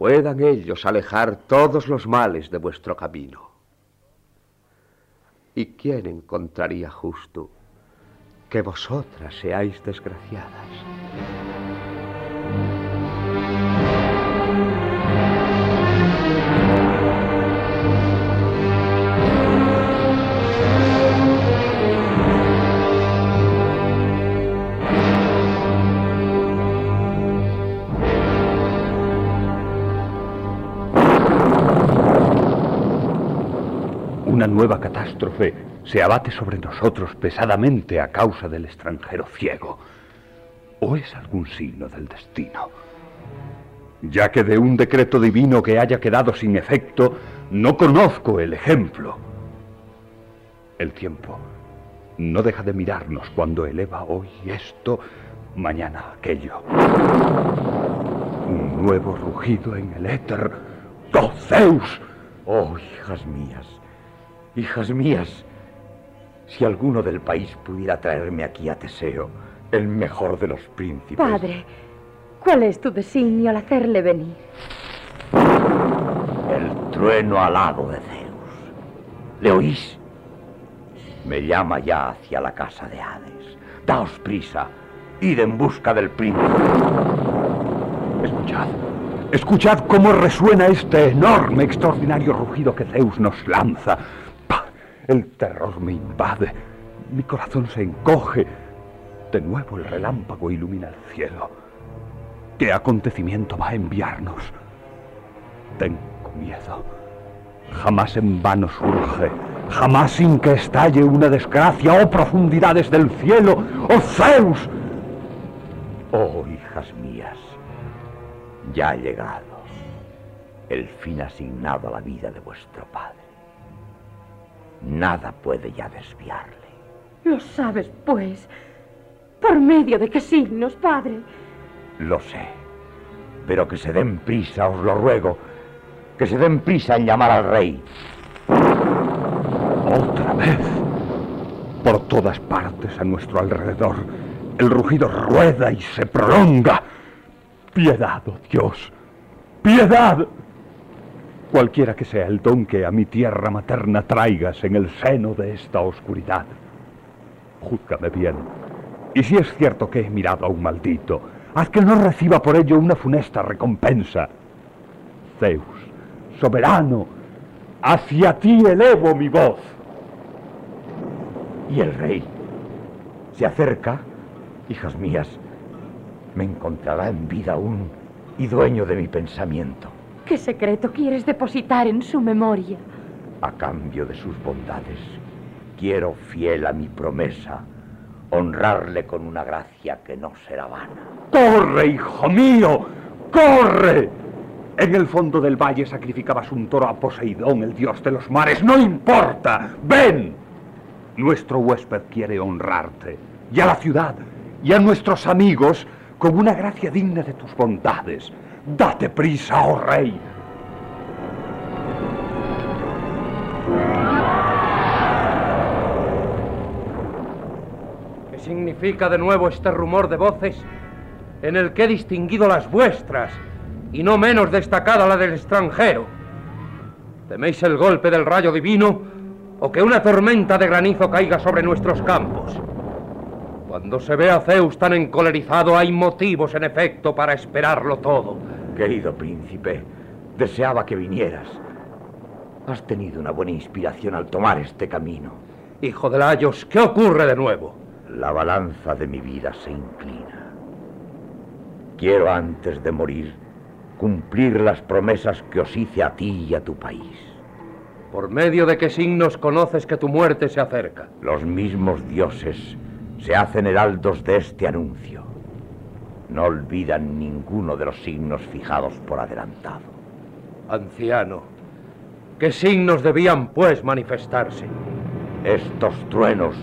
Puedan 0.00 0.42
ellos 0.42 0.86
alejar 0.86 1.36
todos 1.46 1.86
los 1.86 2.06
males 2.06 2.50
de 2.50 2.56
vuestro 2.56 2.96
camino. 2.96 3.50
¿Y 5.54 5.74
quién 5.74 6.06
encontraría 6.06 6.88
justo 6.88 7.50
que 8.48 8.62
vosotras 8.62 9.34
seáis 9.34 9.84
desgraciadas? 9.84 11.39
Una 34.40 34.46
nueva 34.46 34.80
catástrofe 34.80 35.52
se 35.84 36.02
abate 36.02 36.30
sobre 36.30 36.56
nosotros 36.56 37.14
pesadamente 37.16 38.00
a 38.00 38.08
causa 38.10 38.48
del 38.48 38.64
extranjero 38.64 39.26
ciego. 39.26 39.78
¿O 40.80 40.96
es 40.96 41.14
algún 41.14 41.46
signo 41.46 41.90
del 41.90 42.08
destino? 42.08 42.70
Ya 44.00 44.30
que 44.30 44.42
de 44.42 44.56
un 44.56 44.78
decreto 44.78 45.20
divino 45.20 45.62
que 45.62 45.78
haya 45.78 46.00
quedado 46.00 46.34
sin 46.34 46.56
efecto, 46.56 47.18
no 47.50 47.76
conozco 47.76 48.40
el 48.40 48.54
ejemplo. 48.54 49.18
El 50.78 50.94
tiempo 50.94 51.38
no 52.16 52.42
deja 52.42 52.62
de 52.62 52.72
mirarnos 52.72 53.28
cuando 53.36 53.66
eleva 53.66 54.04
hoy 54.04 54.30
esto, 54.46 55.00
mañana 55.54 56.14
aquello. 56.16 56.62
Un 58.48 58.86
nuevo 58.86 59.16
rugido 59.16 59.76
en 59.76 59.92
el 59.98 60.06
éter. 60.06 60.50
¡Oh, 61.12 61.30
Zeus! 61.46 62.00
Oh, 62.46 62.78
hijas 62.78 63.26
mías, 63.26 63.66
hijas 64.56 64.90
mías, 64.90 65.44
si 66.46 66.64
alguno 66.64 67.02
del 67.02 67.20
país 67.20 67.56
pudiera 67.64 68.00
traerme 68.00 68.44
aquí 68.44 68.68
a 68.68 68.74
Teseo, 68.76 69.30
el 69.70 69.86
mejor 69.86 70.38
de 70.38 70.48
los 70.48 70.60
príncipes. 70.74 71.16
Padre, 71.16 71.64
¿cuál 72.40 72.64
es 72.64 72.80
tu 72.80 72.90
designio 72.90 73.50
al 73.50 73.56
hacerle 73.56 74.02
venir? 74.02 74.34
El 75.32 76.90
trueno 76.90 77.40
alado 77.40 77.88
de 77.88 77.96
Zeus. 77.98 78.30
¿Le 79.40 79.52
oís? 79.52 79.98
Me 81.24 81.46
llama 81.46 81.78
ya 81.78 82.10
hacia 82.10 82.40
la 82.40 82.52
casa 82.52 82.88
de 82.88 83.00
Hades. 83.00 83.56
Daos 83.86 84.10
prisa, 84.18 84.66
id 85.20 85.38
en 85.38 85.56
busca 85.56 85.94
del 85.94 86.10
príncipe. 86.10 86.46
Escuchad, 88.24 88.66
escuchad 89.30 89.78
cómo 89.86 90.12
resuena 90.12 90.66
este 90.66 91.10
enorme, 91.10 91.64
extraordinario 91.64 92.32
rugido 92.32 92.74
que 92.74 92.84
Zeus 92.86 93.18
nos 93.20 93.46
lanza. 93.46 93.98
El 95.10 95.26
terror 95.32 95.80
me 95.80 95.90
invade, 95.90 96.52
mi 97.10 97.24
corazón 97.24 97.66
se 97.66 97.82
encoge. 97.82 98.46
De 99.32 99.40
nuevo 99.40 99.76
el 99.76 99.84
relámpago 99.86 100.52
ilumina 100.52 100.86
el 100.86 100.94
cielo. 101.12 101.50
¿Qué 102.56 102.72
acontecimiento 102.72 103.58
va 103.58 103.70
a 103.70 103.74
enviarnos? 103.74 104.40
Tengo 105.78 105.98
miedo. 106.38 106.84
Jamás 107.72 108.16
en 108.16 108.40
vano 108.40 108.68
surge, 108.68 109.32
jamás 109.68 110.12
sin 110.12 110.38
que 110.38 110.52
estalle 110.52 111.02
una 111.02 111.28
desgracia, 111.28 112.04
oh 112.04 112.08
profundidades 112.08 112.88
del 112.88 113.10
cielo, 113.10 113.64
oh 113.88 113.98
Zeus. 113.98 114.70
Oh, 116.12 116.44
hijas 116.46 116.86
mías, 117.02 117.36
ya 118.72 118.90
ha 118.90 118.94
llegado 118.94 119.64
el 120.68 120.86
fin 120.86 121.20
asignado 121.20 121.88
a 121.88 121.98
la 121.98 122.00
vida 122.00 122.30
de 122.30 122.38
vuestro 122.38 122.84
padre. 122.92 123.19
Nada 124.82 125.32
puede 125.32 125.72
ya 125.72 125.88
desviarle. 125.88 126.56
Lo 127.24 127.38
sabes, 127.40 127.90
pues. 128.04 128.48
¿Por 129.40 129.60
medio 129.60 129.98
de 129.98 130.08
qué 130.08 130.20
signos, 130.20 130.74
padre? 130.76 131.20
Lo 131.98 132.18
sé. 132.20 132.46
Pero 133.46 133.66
que 133.66 133.76
se 133.76 133.92
den 133.92 134.18
prisa, 134.18 134.68
os 134.68 134.82
lo 134.84 134.94
ruego. 134.94 135.38
Que 136.18 136.26
se 136.26 136.38
den 136.38 136.60
prisa 136.60 136.96
en 136.96 137.06
llamar 137.06 137.30
al 137.30 137.44
rey. 137.44 137.82
Otra 139.86 140.34
vez. 140.34 140.58
Por 141.82 142.06
todas 142.08 142.38
partes 142.40 142.98
a 142.98 143.04
nuestro 143.04 143.40
alrededor, 143.40 143.96
el 144.58 144.68
rugido 144.70 145.08
rueda 145.08 145.72
y 145.72 145.80
se 145.80 146.04
prolonga. 146.06 146.82
Piedad, 147.72 148.22
oh 148.26 148.36
Dios. 148.50 148.92
Piedad. 149.62 150.26
Cualquiera 151.50 151.94
que 151.94 152.04
sea 152.04 152.26
el 152.26 152.40
don 152.40 152.66
que 152.66 152.86
a 152.86 152.90
mi 152.90 153.06
tierra 153.06 153.50
materna 153.50 154.02
traigas 154.02 154.62
en 154.64 154.76
el 154.76 154.88
seno 154.90 155.34
de 155.34 155.54
esta 155.54 155.80
oscuridad. 155.80 156.46
Júzgame 157.60 158.08
bien. 158.10 158.36
Y 159.14 159.22
si 159.22 159.36
es 159.36 159.52
cierto 159.56 159.90
que 159.90 160.00
he 160.00 160.10
mirado 160.10 160.46
a 160.46 160.48
un 160.48 160.62
maldito, 160.62 161.20
Haz 161.54 161.68
que 161.70 161.80
no 161.80 161.96
reciba 161.96 162.40
por 162.40 162.56
ello 162.56 162.78
una 162.78 162.94
funesta 162.94 163.42
recompensa. 163.42 164.28
Zeus, 165.40 165.64
soberano, 166.40 167.06
hacia 167.82 168.38
ti 168.38 168.62
elevo 168.64 169.14
mi 169.16 169.28
voz. 169.28 169.58
¿Y 171.68 171.80
el 171.80 171.92
rey? 171.94 172.22
¿Se 173.32 173.46
acerca? 173.46 174.00
Hijas 174.68 174.96
mías, 174.96 175.28
me 176.36 176.44
encontrará 176.44 177.08
en 177.08 177.26
vida 177.26 177.54
aún 177.54 177.88
y 178.38 178.46
dueño 178.46 178.86
de 178.86 178.94
mi 178.94 179.08
pensamiento. 179.08 179.88
¿Qué 180.30 180.38
secreto 180.38 180.92
quieres 180.92 181.26
depositar 181.26 181.88
en 181.88 182.02
su 182.02 182.20
memoria? 182.20 182.78
A 183.42 183.50
cambio 183.50 184.06
de 184.06 184.14
sus 184.14 184.40
bondades, 184.44 185.00
quiero, 185.76 186.14
fiel 186.28 186.68
a 186.68 186.72
mi 186.72 186.86
promesa, 186.86 187.62
honrarle 188.30 189.06
con 189.06 189.26
una 189.26 189.42
gracia 189.42 189.98
que 190.04 190.16
no 190.16 190.30
será 190.46 190.68
vana. 190.68 191.00
¡Corre, 191.32 191.88
hijo 191.88 192.28
mío! 192.28 192.86
¡Corre! 193.32 194.08
En 194.76 194.94
el 194.94 195.08
fondo 195.08 195.40
del 195.40 195.56
valle 195.56 195.84
sacrificabas 195.84 196.52
un 196.52 196.68
toro 196.68 196.86
a 196.86 196.94
Poseidón, 196.94 197.64
el 197.64 197.74
dios 197.74 198.00
de 198.04 198.12
los 198.12 198.30
mares. 198.30 198.62
¡No 198.62 198.78
importa! 198.78 199.70
¡Ven! 199.82 200.32
Nuestro 201.16 201.58
huésped 201.58 202.02
quiere 202.08 202.38
honrarte. 202.38 203.18
Y 203.52 203.58
a 203.58 203.66
la 203.66 203.74
ciudad, 203.74 204.14
y 204.62 204.74
a 204.74 204.78
nuestros 204.78 205.26
amigos, 205.26 205.88
con 206.18 206.38
una 206.38 206.54
gracia 206.54 206.88
digna 206.88 207.24
de 207.24 207.32
tus 207.32 207.52
bondades. 207.56 208.32
Date 208.66 209.08
prisa, 209.08 209.64
oh 209.64 209.78
rey. 209.78 210.20
¿Qué 218.30 218.38
significa 218.38 219.08
de 219.08 219.16
nuevo 219.16 219.48
este 219.48 219.70
rumor 219.70 220.08
de 220.08 220.16
voces 220.16 220.62
en 221.40 221.56
el 221.56 221.72
que 221.72 221.84
he 221.84 221.88
distinguido 221.88 222.46
las 222.46 222.70
vuestras 222.70 223.32
y 223.92 224.02
no 224.02 224.18
menos 224.18 224.50
destacada 224.50 225.06
la 225.06 225.16
del 225.16 225.32
extranjero? 225.32 226.04
¿Teméis 227.28 227.62
el 227.62 227.78
golpe 227.78 228.10
del 228.10 228.26
rayo 228.26 228.52
divino 228.52 229.00
o 229.58 229.72
que 229.72 229.82
una 229.82 230.02
tormenta 230.02 230.58
de 230.58 230.66
granizo 230.66 231.10
caiga 231.10 231.38
sobre 231.38 231.62
nuestros 231.62 232.02
campos? 232.02 232.60
Cuando 233.70 234.00
se 234.00 234.16
ve 234.16 234.28
a 234.28 234.40
Zeus 234.40 234.76
tan 234.76 234.94
encolerizado 234.94 235.78
hay 235.78 235.92
motivos 235.92 236.56
en 236.56 236.64
efecto 236.64 237.14
para 237.14 237.34
esperarlo 237.34 237.98
todo. 237.98 238.36
Querido 238.76 239.14
príncipe, 239.14 239.84
deseaba 240.36 240.84
que 240.84 240.96
vinieras. 240.96 241.46
Has 242.66 242.84
tenido 242.84 243.20
una 243.20 243.30
buena 243.30 243.52
inspiración 243.52 244.16
al 244.16 244.26
tomar 244.26 244.58
este 244.58 244.88
camino. 244.88 245.34
Hijo 245.82 246.10
de 246.10 246.18
Layos, 246.18 246.64
¿qué 246.64 246.80
ocurre 246.80 247.26
de 247.26 247.36
nuevo? 247.36 247.76
La 248.08 248.32
balanza 248.32 248.96
de 248.96 249.06
mi 249.06 249.20
vida 249.20 249.52
se 249.52 249.70
inclina. 249.70 250.52
Quiero 251.96 252.28
antes 252.28 252.82
de 252.82 252.90
morir 252.90 253.36
cumplir 253.98 254.60
las 254.60 254.80
promesas 254.82 255.44
que 255.44 255.60
os 255.60 255.76
hice 255.76 256.02
a 256.02 256.16
ti 256.16 256.48
y 256.50 256.56
a 256.56 256.64
tu 256.64 256.74
país. 256.74 257.16
¿Por 258.10 258.30
medio 258.30 258.66
de 258.66 258.76
qué 258.76 258.90
signos 258.90 259.38
conoces 259.38 259.86
que 259.86 259.96
tu 259.96 260.08
muerte 260.08 260.48
se 260.48 260.58
acerca? 260.58 261.08
Los 261.22 261.44
mismos 261.44 262.04
dioses 262.08 262.76
se 263.22 263.36
hacen 263.36 263.66
heraldos 263.66 264.24
de 264.24 264.36
este 264.36 264.66
anuncio. 264.66 265.22
No 266.28 266.44
olvidan 266.44 267.18
ninguno 267.18 267.76
de 267.76 267.84
los 267.84 267.96
signos 268.02 268.40
fijados 268.52 268.94
por 269.06 269.20
adelantado. 269.20 269.80
Anciano, 270.68 271.42
¿qué 272.38 272.52
signos 272.52 273.02
debían 273.02 273.48
pues 273.48 273.82
manifestarse? 273.84 274.66
Estos 275.44 275.94
truenos, 276.08 276.54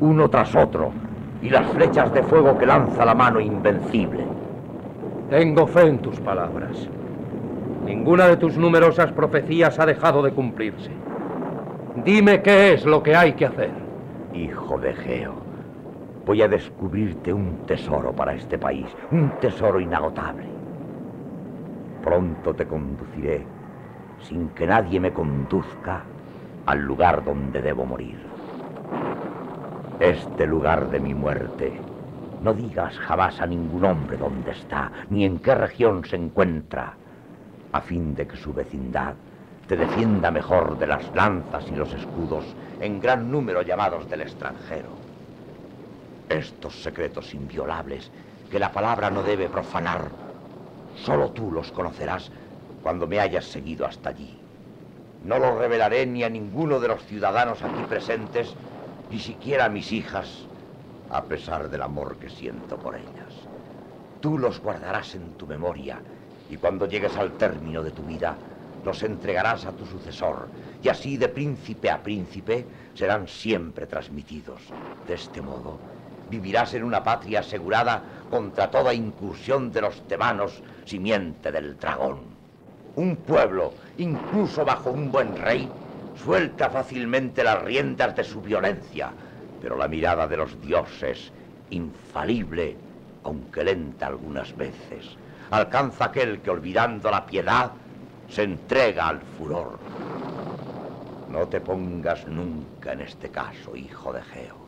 uno 0.00 0.28
tras 0.28 0.54
otro, 0.54 0.92
y 1.40 1.50
las 1.50 1.66
flechas 1.72 2.12
de 2.12 2.22
fuego 2.22 2.58
que 2.58 2.66
lanza 2.66 3.04
la 3.04 3.14
mano 3.14 3.40
invencible. 3.40 4.24
Tengo 5.30 5.66
fe 5.66 5.86
en 5.86 5.98
tus 5.98 6.18
palabras. 6.20 6.88
Ninguna 7.84 8.26
de 8.26 8.36
tus 8.36 8.56
numerosas 8.56 9.12
profecías 9.12 9.78
ha 9.78 9.86
dejado 9.86 10.22
de 10.22 10.32
cumplirse. 10.32 10.90
Dime 12.04 12.42
qué 12.42 12.72
es 12.72 12.84
lo 12.84 13.02
que 13.02 13.14
hay 13.14 13.34
que 13.34 13.46
hacer. 13.46 13.70
Hijo 14.32 14.78
de 14.78 14.94
Geo, 14.94 15.43
voy 16.26 16.40
a 16.42 16.48
descubrirte 16.48 17.32
un 17.32 17.66
tesoro 17.66 18.12
para 18.12 18.34
este 18.34 18.58
país, 18.58 18.86
un 19.10 19.30
tesoro 19.40 19.78
inagotable. 19.80 20.46
Pronto 22.02 22.54
te 22.54 22.66
conduciré, 22.66 23.44
sin 24.20 24.48
que 24.50 24.66
nadie 24.66 25.00
me 25.00 25.12
conduzca, 25.12 26.02
al 26.66 26.80
lugar 26.80 27.24
donde 27.24 27.60
debo 27.60 27.84
morir. 27.84 28.18
Este 30.00 30.46
lugar 30.46 30.90
de 30.90 30.98
mi 30.98 31.14
muerte, 31.14 31.72
no 32.42 32.54
digas 32.54 32.98
jamás 32.98 33.40
a 33.40 33.46
ningún 33.46 33.84
hombre 33.84 34.16
dónde 34.16 34.52
está, 34.52 34.90
ni 35.10 35.24
en 35.24 35.38
qué 35.38 35.54
región 35.54 36.04
se 36.04 36.16
encuentra, 36.16 36.94
a 37.72 37.80
fin 37.80 38.14
de 38.14 38.26
que 38.26 38.36
su 38.36 38.52
vecindad 38.52 39.14
te 39.66 39.76
defienda 39.76 40.30
mejor 40.30 40.78
de 40.78 40.86
las 40.86 41.14
lanzas 41.14 41.70
y 41.70 41.74
los 41.74 41.92
escudos 41.94 42.44
en 42.80 43.00
gran 43.00 43.30
número 43.30 43.62
llamados 43.62 44.08
del 44.08 44.22
extranjero. 44.22 45.03
Estos 46.34 46.82
secretos 46.82 47.32
inviolables 47.32 48.10
que 48.50 48.58
la 48.58 48.72
palabra 48.72 49.08
no 49.08 49.22
debe 49.22 49.48
profanar, 49.48 50.10
solo 51.04 51.30
tú 51.30 51.52
los 51.52 51.70
conocerás 51.70 52.32
cuando 52.82 53.06
me 53.06 53.20
hayas 53.20 53.44
seguido 53.44 53.86
hasta 53.86 54.08
allí. 54.08 54.36
No 55.22 55.38
los 55.38 55.56
revelaré 55.56 56.06
ni 56.06 56.24
a 56.24 56.28
ninguno 56.28 56.80
de 56.80 56.88
los 56.88 57.04
ciudadanos 57.04 57.62
aquí 57.62 57.84
presentes, 57.84 58.52
ni 59.10 59.20
siquiera 59.20 59.66
a 59.66 59.68
mis 59.68 59.92
hijas, 59.92 60.48
a 61.08 61.22
pesar 61.28 61.70
del 61.70 61.82
amor 61.82 62.16
que 62.18 62.28
siento 62.28 62.78
por 62.78 62.96
ellas. 62.96 63.32
Tú 64.20 64.36
los 64.36 64.60
guardarás 64.60 65.14
en 65.14 65.34
tu 65.34 65.46
memoria 65.46 66.02
y 66.48 66.56
cuando 66.56 66.86
llegues 66.86 67.16
al 67.16 67.34
término 67.34 67.84
de 67.84 67.92
tu 67.92 68.02
vida, 68.02 68.40
los 68.82 69.04
entregarás 69.04 69.66
a 69.66 69.72
tu 69.72 69.86
sucesor 69.86 70.50
y 70.82 70.88
así 70.88 71.16
de 71.16 71.28
príncipe 71.28 71.90
a 71.90 72.02
príncipe 72.02 72.66
serán 72.92 73.28
siempre 73.28 73.86
transmitidos. 73.86 74.74
De 75.06 75.14
este 75.14 75.40
modo, 75.40 75.80
vivirás 76.30 76.74
en 76.74 76.84
una 76.84 77.02
patria 77.02 77.40
asegurada 77.40 78.02
contra 78.30 78.70
toda 78.70 78.94
incursión 78.94 79.70
de 79.72 79.80
los 79.80 80.00
temanos, 80.08 80.62
simiente 80.84 81.52
del 81.52 81.78
dragón. 81.78 82.20
Un 82.96 83.16
pueblo, 83.16 83.72
incluso 83.98 84.64
bajo 84.64 84.90
un 84.90 85.10
buen 85.10 85.36
rey, 85.36 85.68
suelta 86.24 86.70
fácilmente 86.70 87.42
las 87.42 87.62
riendas 87.62 88.14
de 88.14 88.24
su 88.24 88.40
violencia, 88.40 89.10
pero 89.60 89.76
la 89.76 89.88
mirada 89.88 90.26
de 90.26 90.36
los 90.36 90.60
dioses, 90.60 91.32
infalible, 91.70 92.76
aunque 93.24 93.64
lenta 93.64 94.06
algunas 94.06 94.56
veces, 94.56 95.16
alcanza 95.50 96.06
aquel 96.06 96.40
que 96.40 96.50
olvidando 96.50 97.10
la 97.10 97.26
piedad, 97.26 97.72
se 98.28 98.42
entrega 98.42 99.08
al 99.08 99.20
furor. 99.20 99.78
No 101.30 101.46
te 101.48 101.60
pongas 101.60 102.26
nunca 102.28 102.92
en 102.92 103.00
este 103.00 103.28
caso, 103.30 103.74
hijo 103.74 104.12
de 104.12 104.22
Geo. 104.22 104.63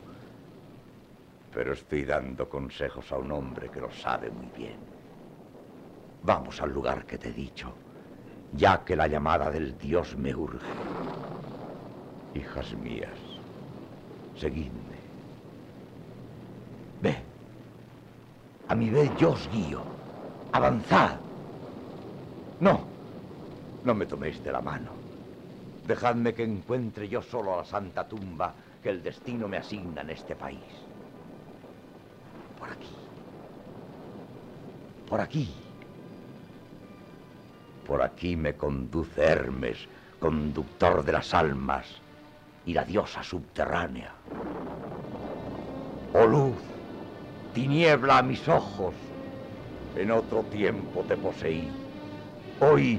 Pero 1.57 1.73
estoy 1.73 2.05
dando 2.05 2.47
consejos 2.51 3.11
a 3.13 3.17
un 3.17 3.33
hombre 3.33 3.71
que 3.71 3.81
lo 3.81 3.91
sabe 3.91 4.29
muy 4.29 4.47
bien. 4.55 4.77
Vamos 6.23 6.61
al 6.61 6.71
lugar 6.71 7.07
que 7.07 7.17
te 7.17 7.31
he 7.31 7.33
dicho, 7.33 7.73
ya 8.53 8.85
que 8.85 8.95
la 8.95 9.07
llamada 9.07 9.51
del 9.51 9.79
Dios 9.79 10.19
me 10.19 10.35
urge. 10.35 10.67
Hijas 12.35 12.75
mías, 12.75 13.19
seguidme. 14.39 14.99
Ve, 17.01 17.17
a 18.69 18.75
mi 18.75 18.91
vez 18.91 19.11
yo 19.19 19.31
os 19.31 19.49
guío. 19.51 19.81
Avanzad. 20.53 21.17
No, 22.61 22.81
no 23.83 23.95
me 23.95 24.05
toméis 24.05 24.45
de 24.45 24.53
la 24.53 24.61
mano. 24.61 24.91
Dejadme 25.87 26.35
que 26.35 26.45
encuentre 26.45 27.09
yo 27.09 27.23
solo 27.23 27.57
la 27.57 27.65
santa 27.65 28.07
tumba 28.07 28.53
que 28.83 28.91
el 28.91 29.03
destino 29.03 29.49
me 29.49 29.57
asigna 29.57 30.03
en 30.03 30.11
este 30.11 30.37
país. 30.37 30.86
Por 32.59 32.71
aquí. 32.71 32.95
Por 35.09 35.21
aquí. 35.21 35.55
Por 37.87 38.03
aquí 38.03 38.37
me 38.37 38.55
conduce 38.55 39.23
Hermes, 39.23 39.79
conductor 40.19 41.05
de 41.05 41.13
las 41.13 41.33
almas, 41.35 41.87
y 42.65 42.73
la 42.73 42.85
diosa 42.85 43.23
subterránea. 43.23 44.13
Oh 46.13 46.27
luz, 46.27 46.57
tiniebla 47.55 48.19
a 48.19 48.23
mis 48.23 48.49
ojos. 48.49 48.95
En 49.95 50.11
otro 50.11 50.43
tiempo 50.45 51.03
te 51.07 51.17
poseí. 51.17 51.71
Hoy, 52.61 52.99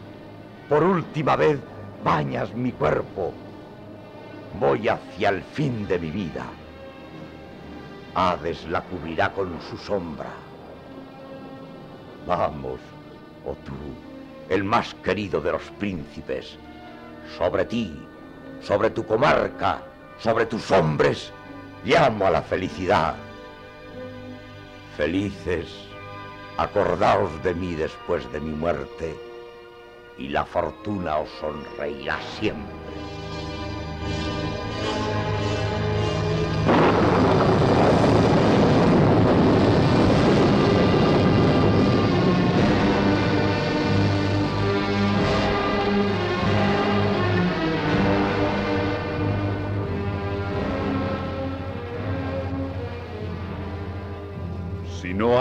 por 0.70 0.84
última 0.84 1.36
vez, 1.36 1.60
bañas 2.04 2.54
mi 2.54 2.72
cuerpo. 2.72 3.34
Voy 4.60 4.88
hacia 4.88 5.30
el 5.30 5.42
fin 5.42 5.88
de 5.88 6.00
mi 6.00 6.12
vida. 6.12 6.46
Hades 8.20 8.68
la 8.68 8.82
cubrirá 8.82 9.32
con 9.32 9.62
su 9.62 9.78
sombra. 9.78 10.32
Vamos, 12.26 12.80
oh 13.46 13.56
tú, 13.64 13.76
el 14.50 14.64
más 14.64 14.96
querido 14.96 15.40
de 15.40 15.52
los 15.52 15.62
príncipes, 15.78 16.58
sobre 17.38 17.66
ti, 17.66 17.96
sobre 18.60 18.90
tu 18.90 19.06
comarca, 19.06 19.84
sobre 20.18 20.48
tus 20.48 20.72
hombres, 20.72 21.32
llamo 21.86 22.26
a 22.26 22.32
la 22.32 22.42
felicidad. 22.42 23.14
Felices 24.98 25.68
Acordaos 26.58 27.44
de 27.44 27.54
mí 27.54 27.76
después 27.76 28.32
de 28.32 28.42
mi 28.42 28.50
muerte 28.50 29.16
y 30.18 30.30
la 30.30 30.44
fortuna 30.44 31.18
os 31.18 31.30
sonreirá 31.40 32.18
siempre. 32.40 33.17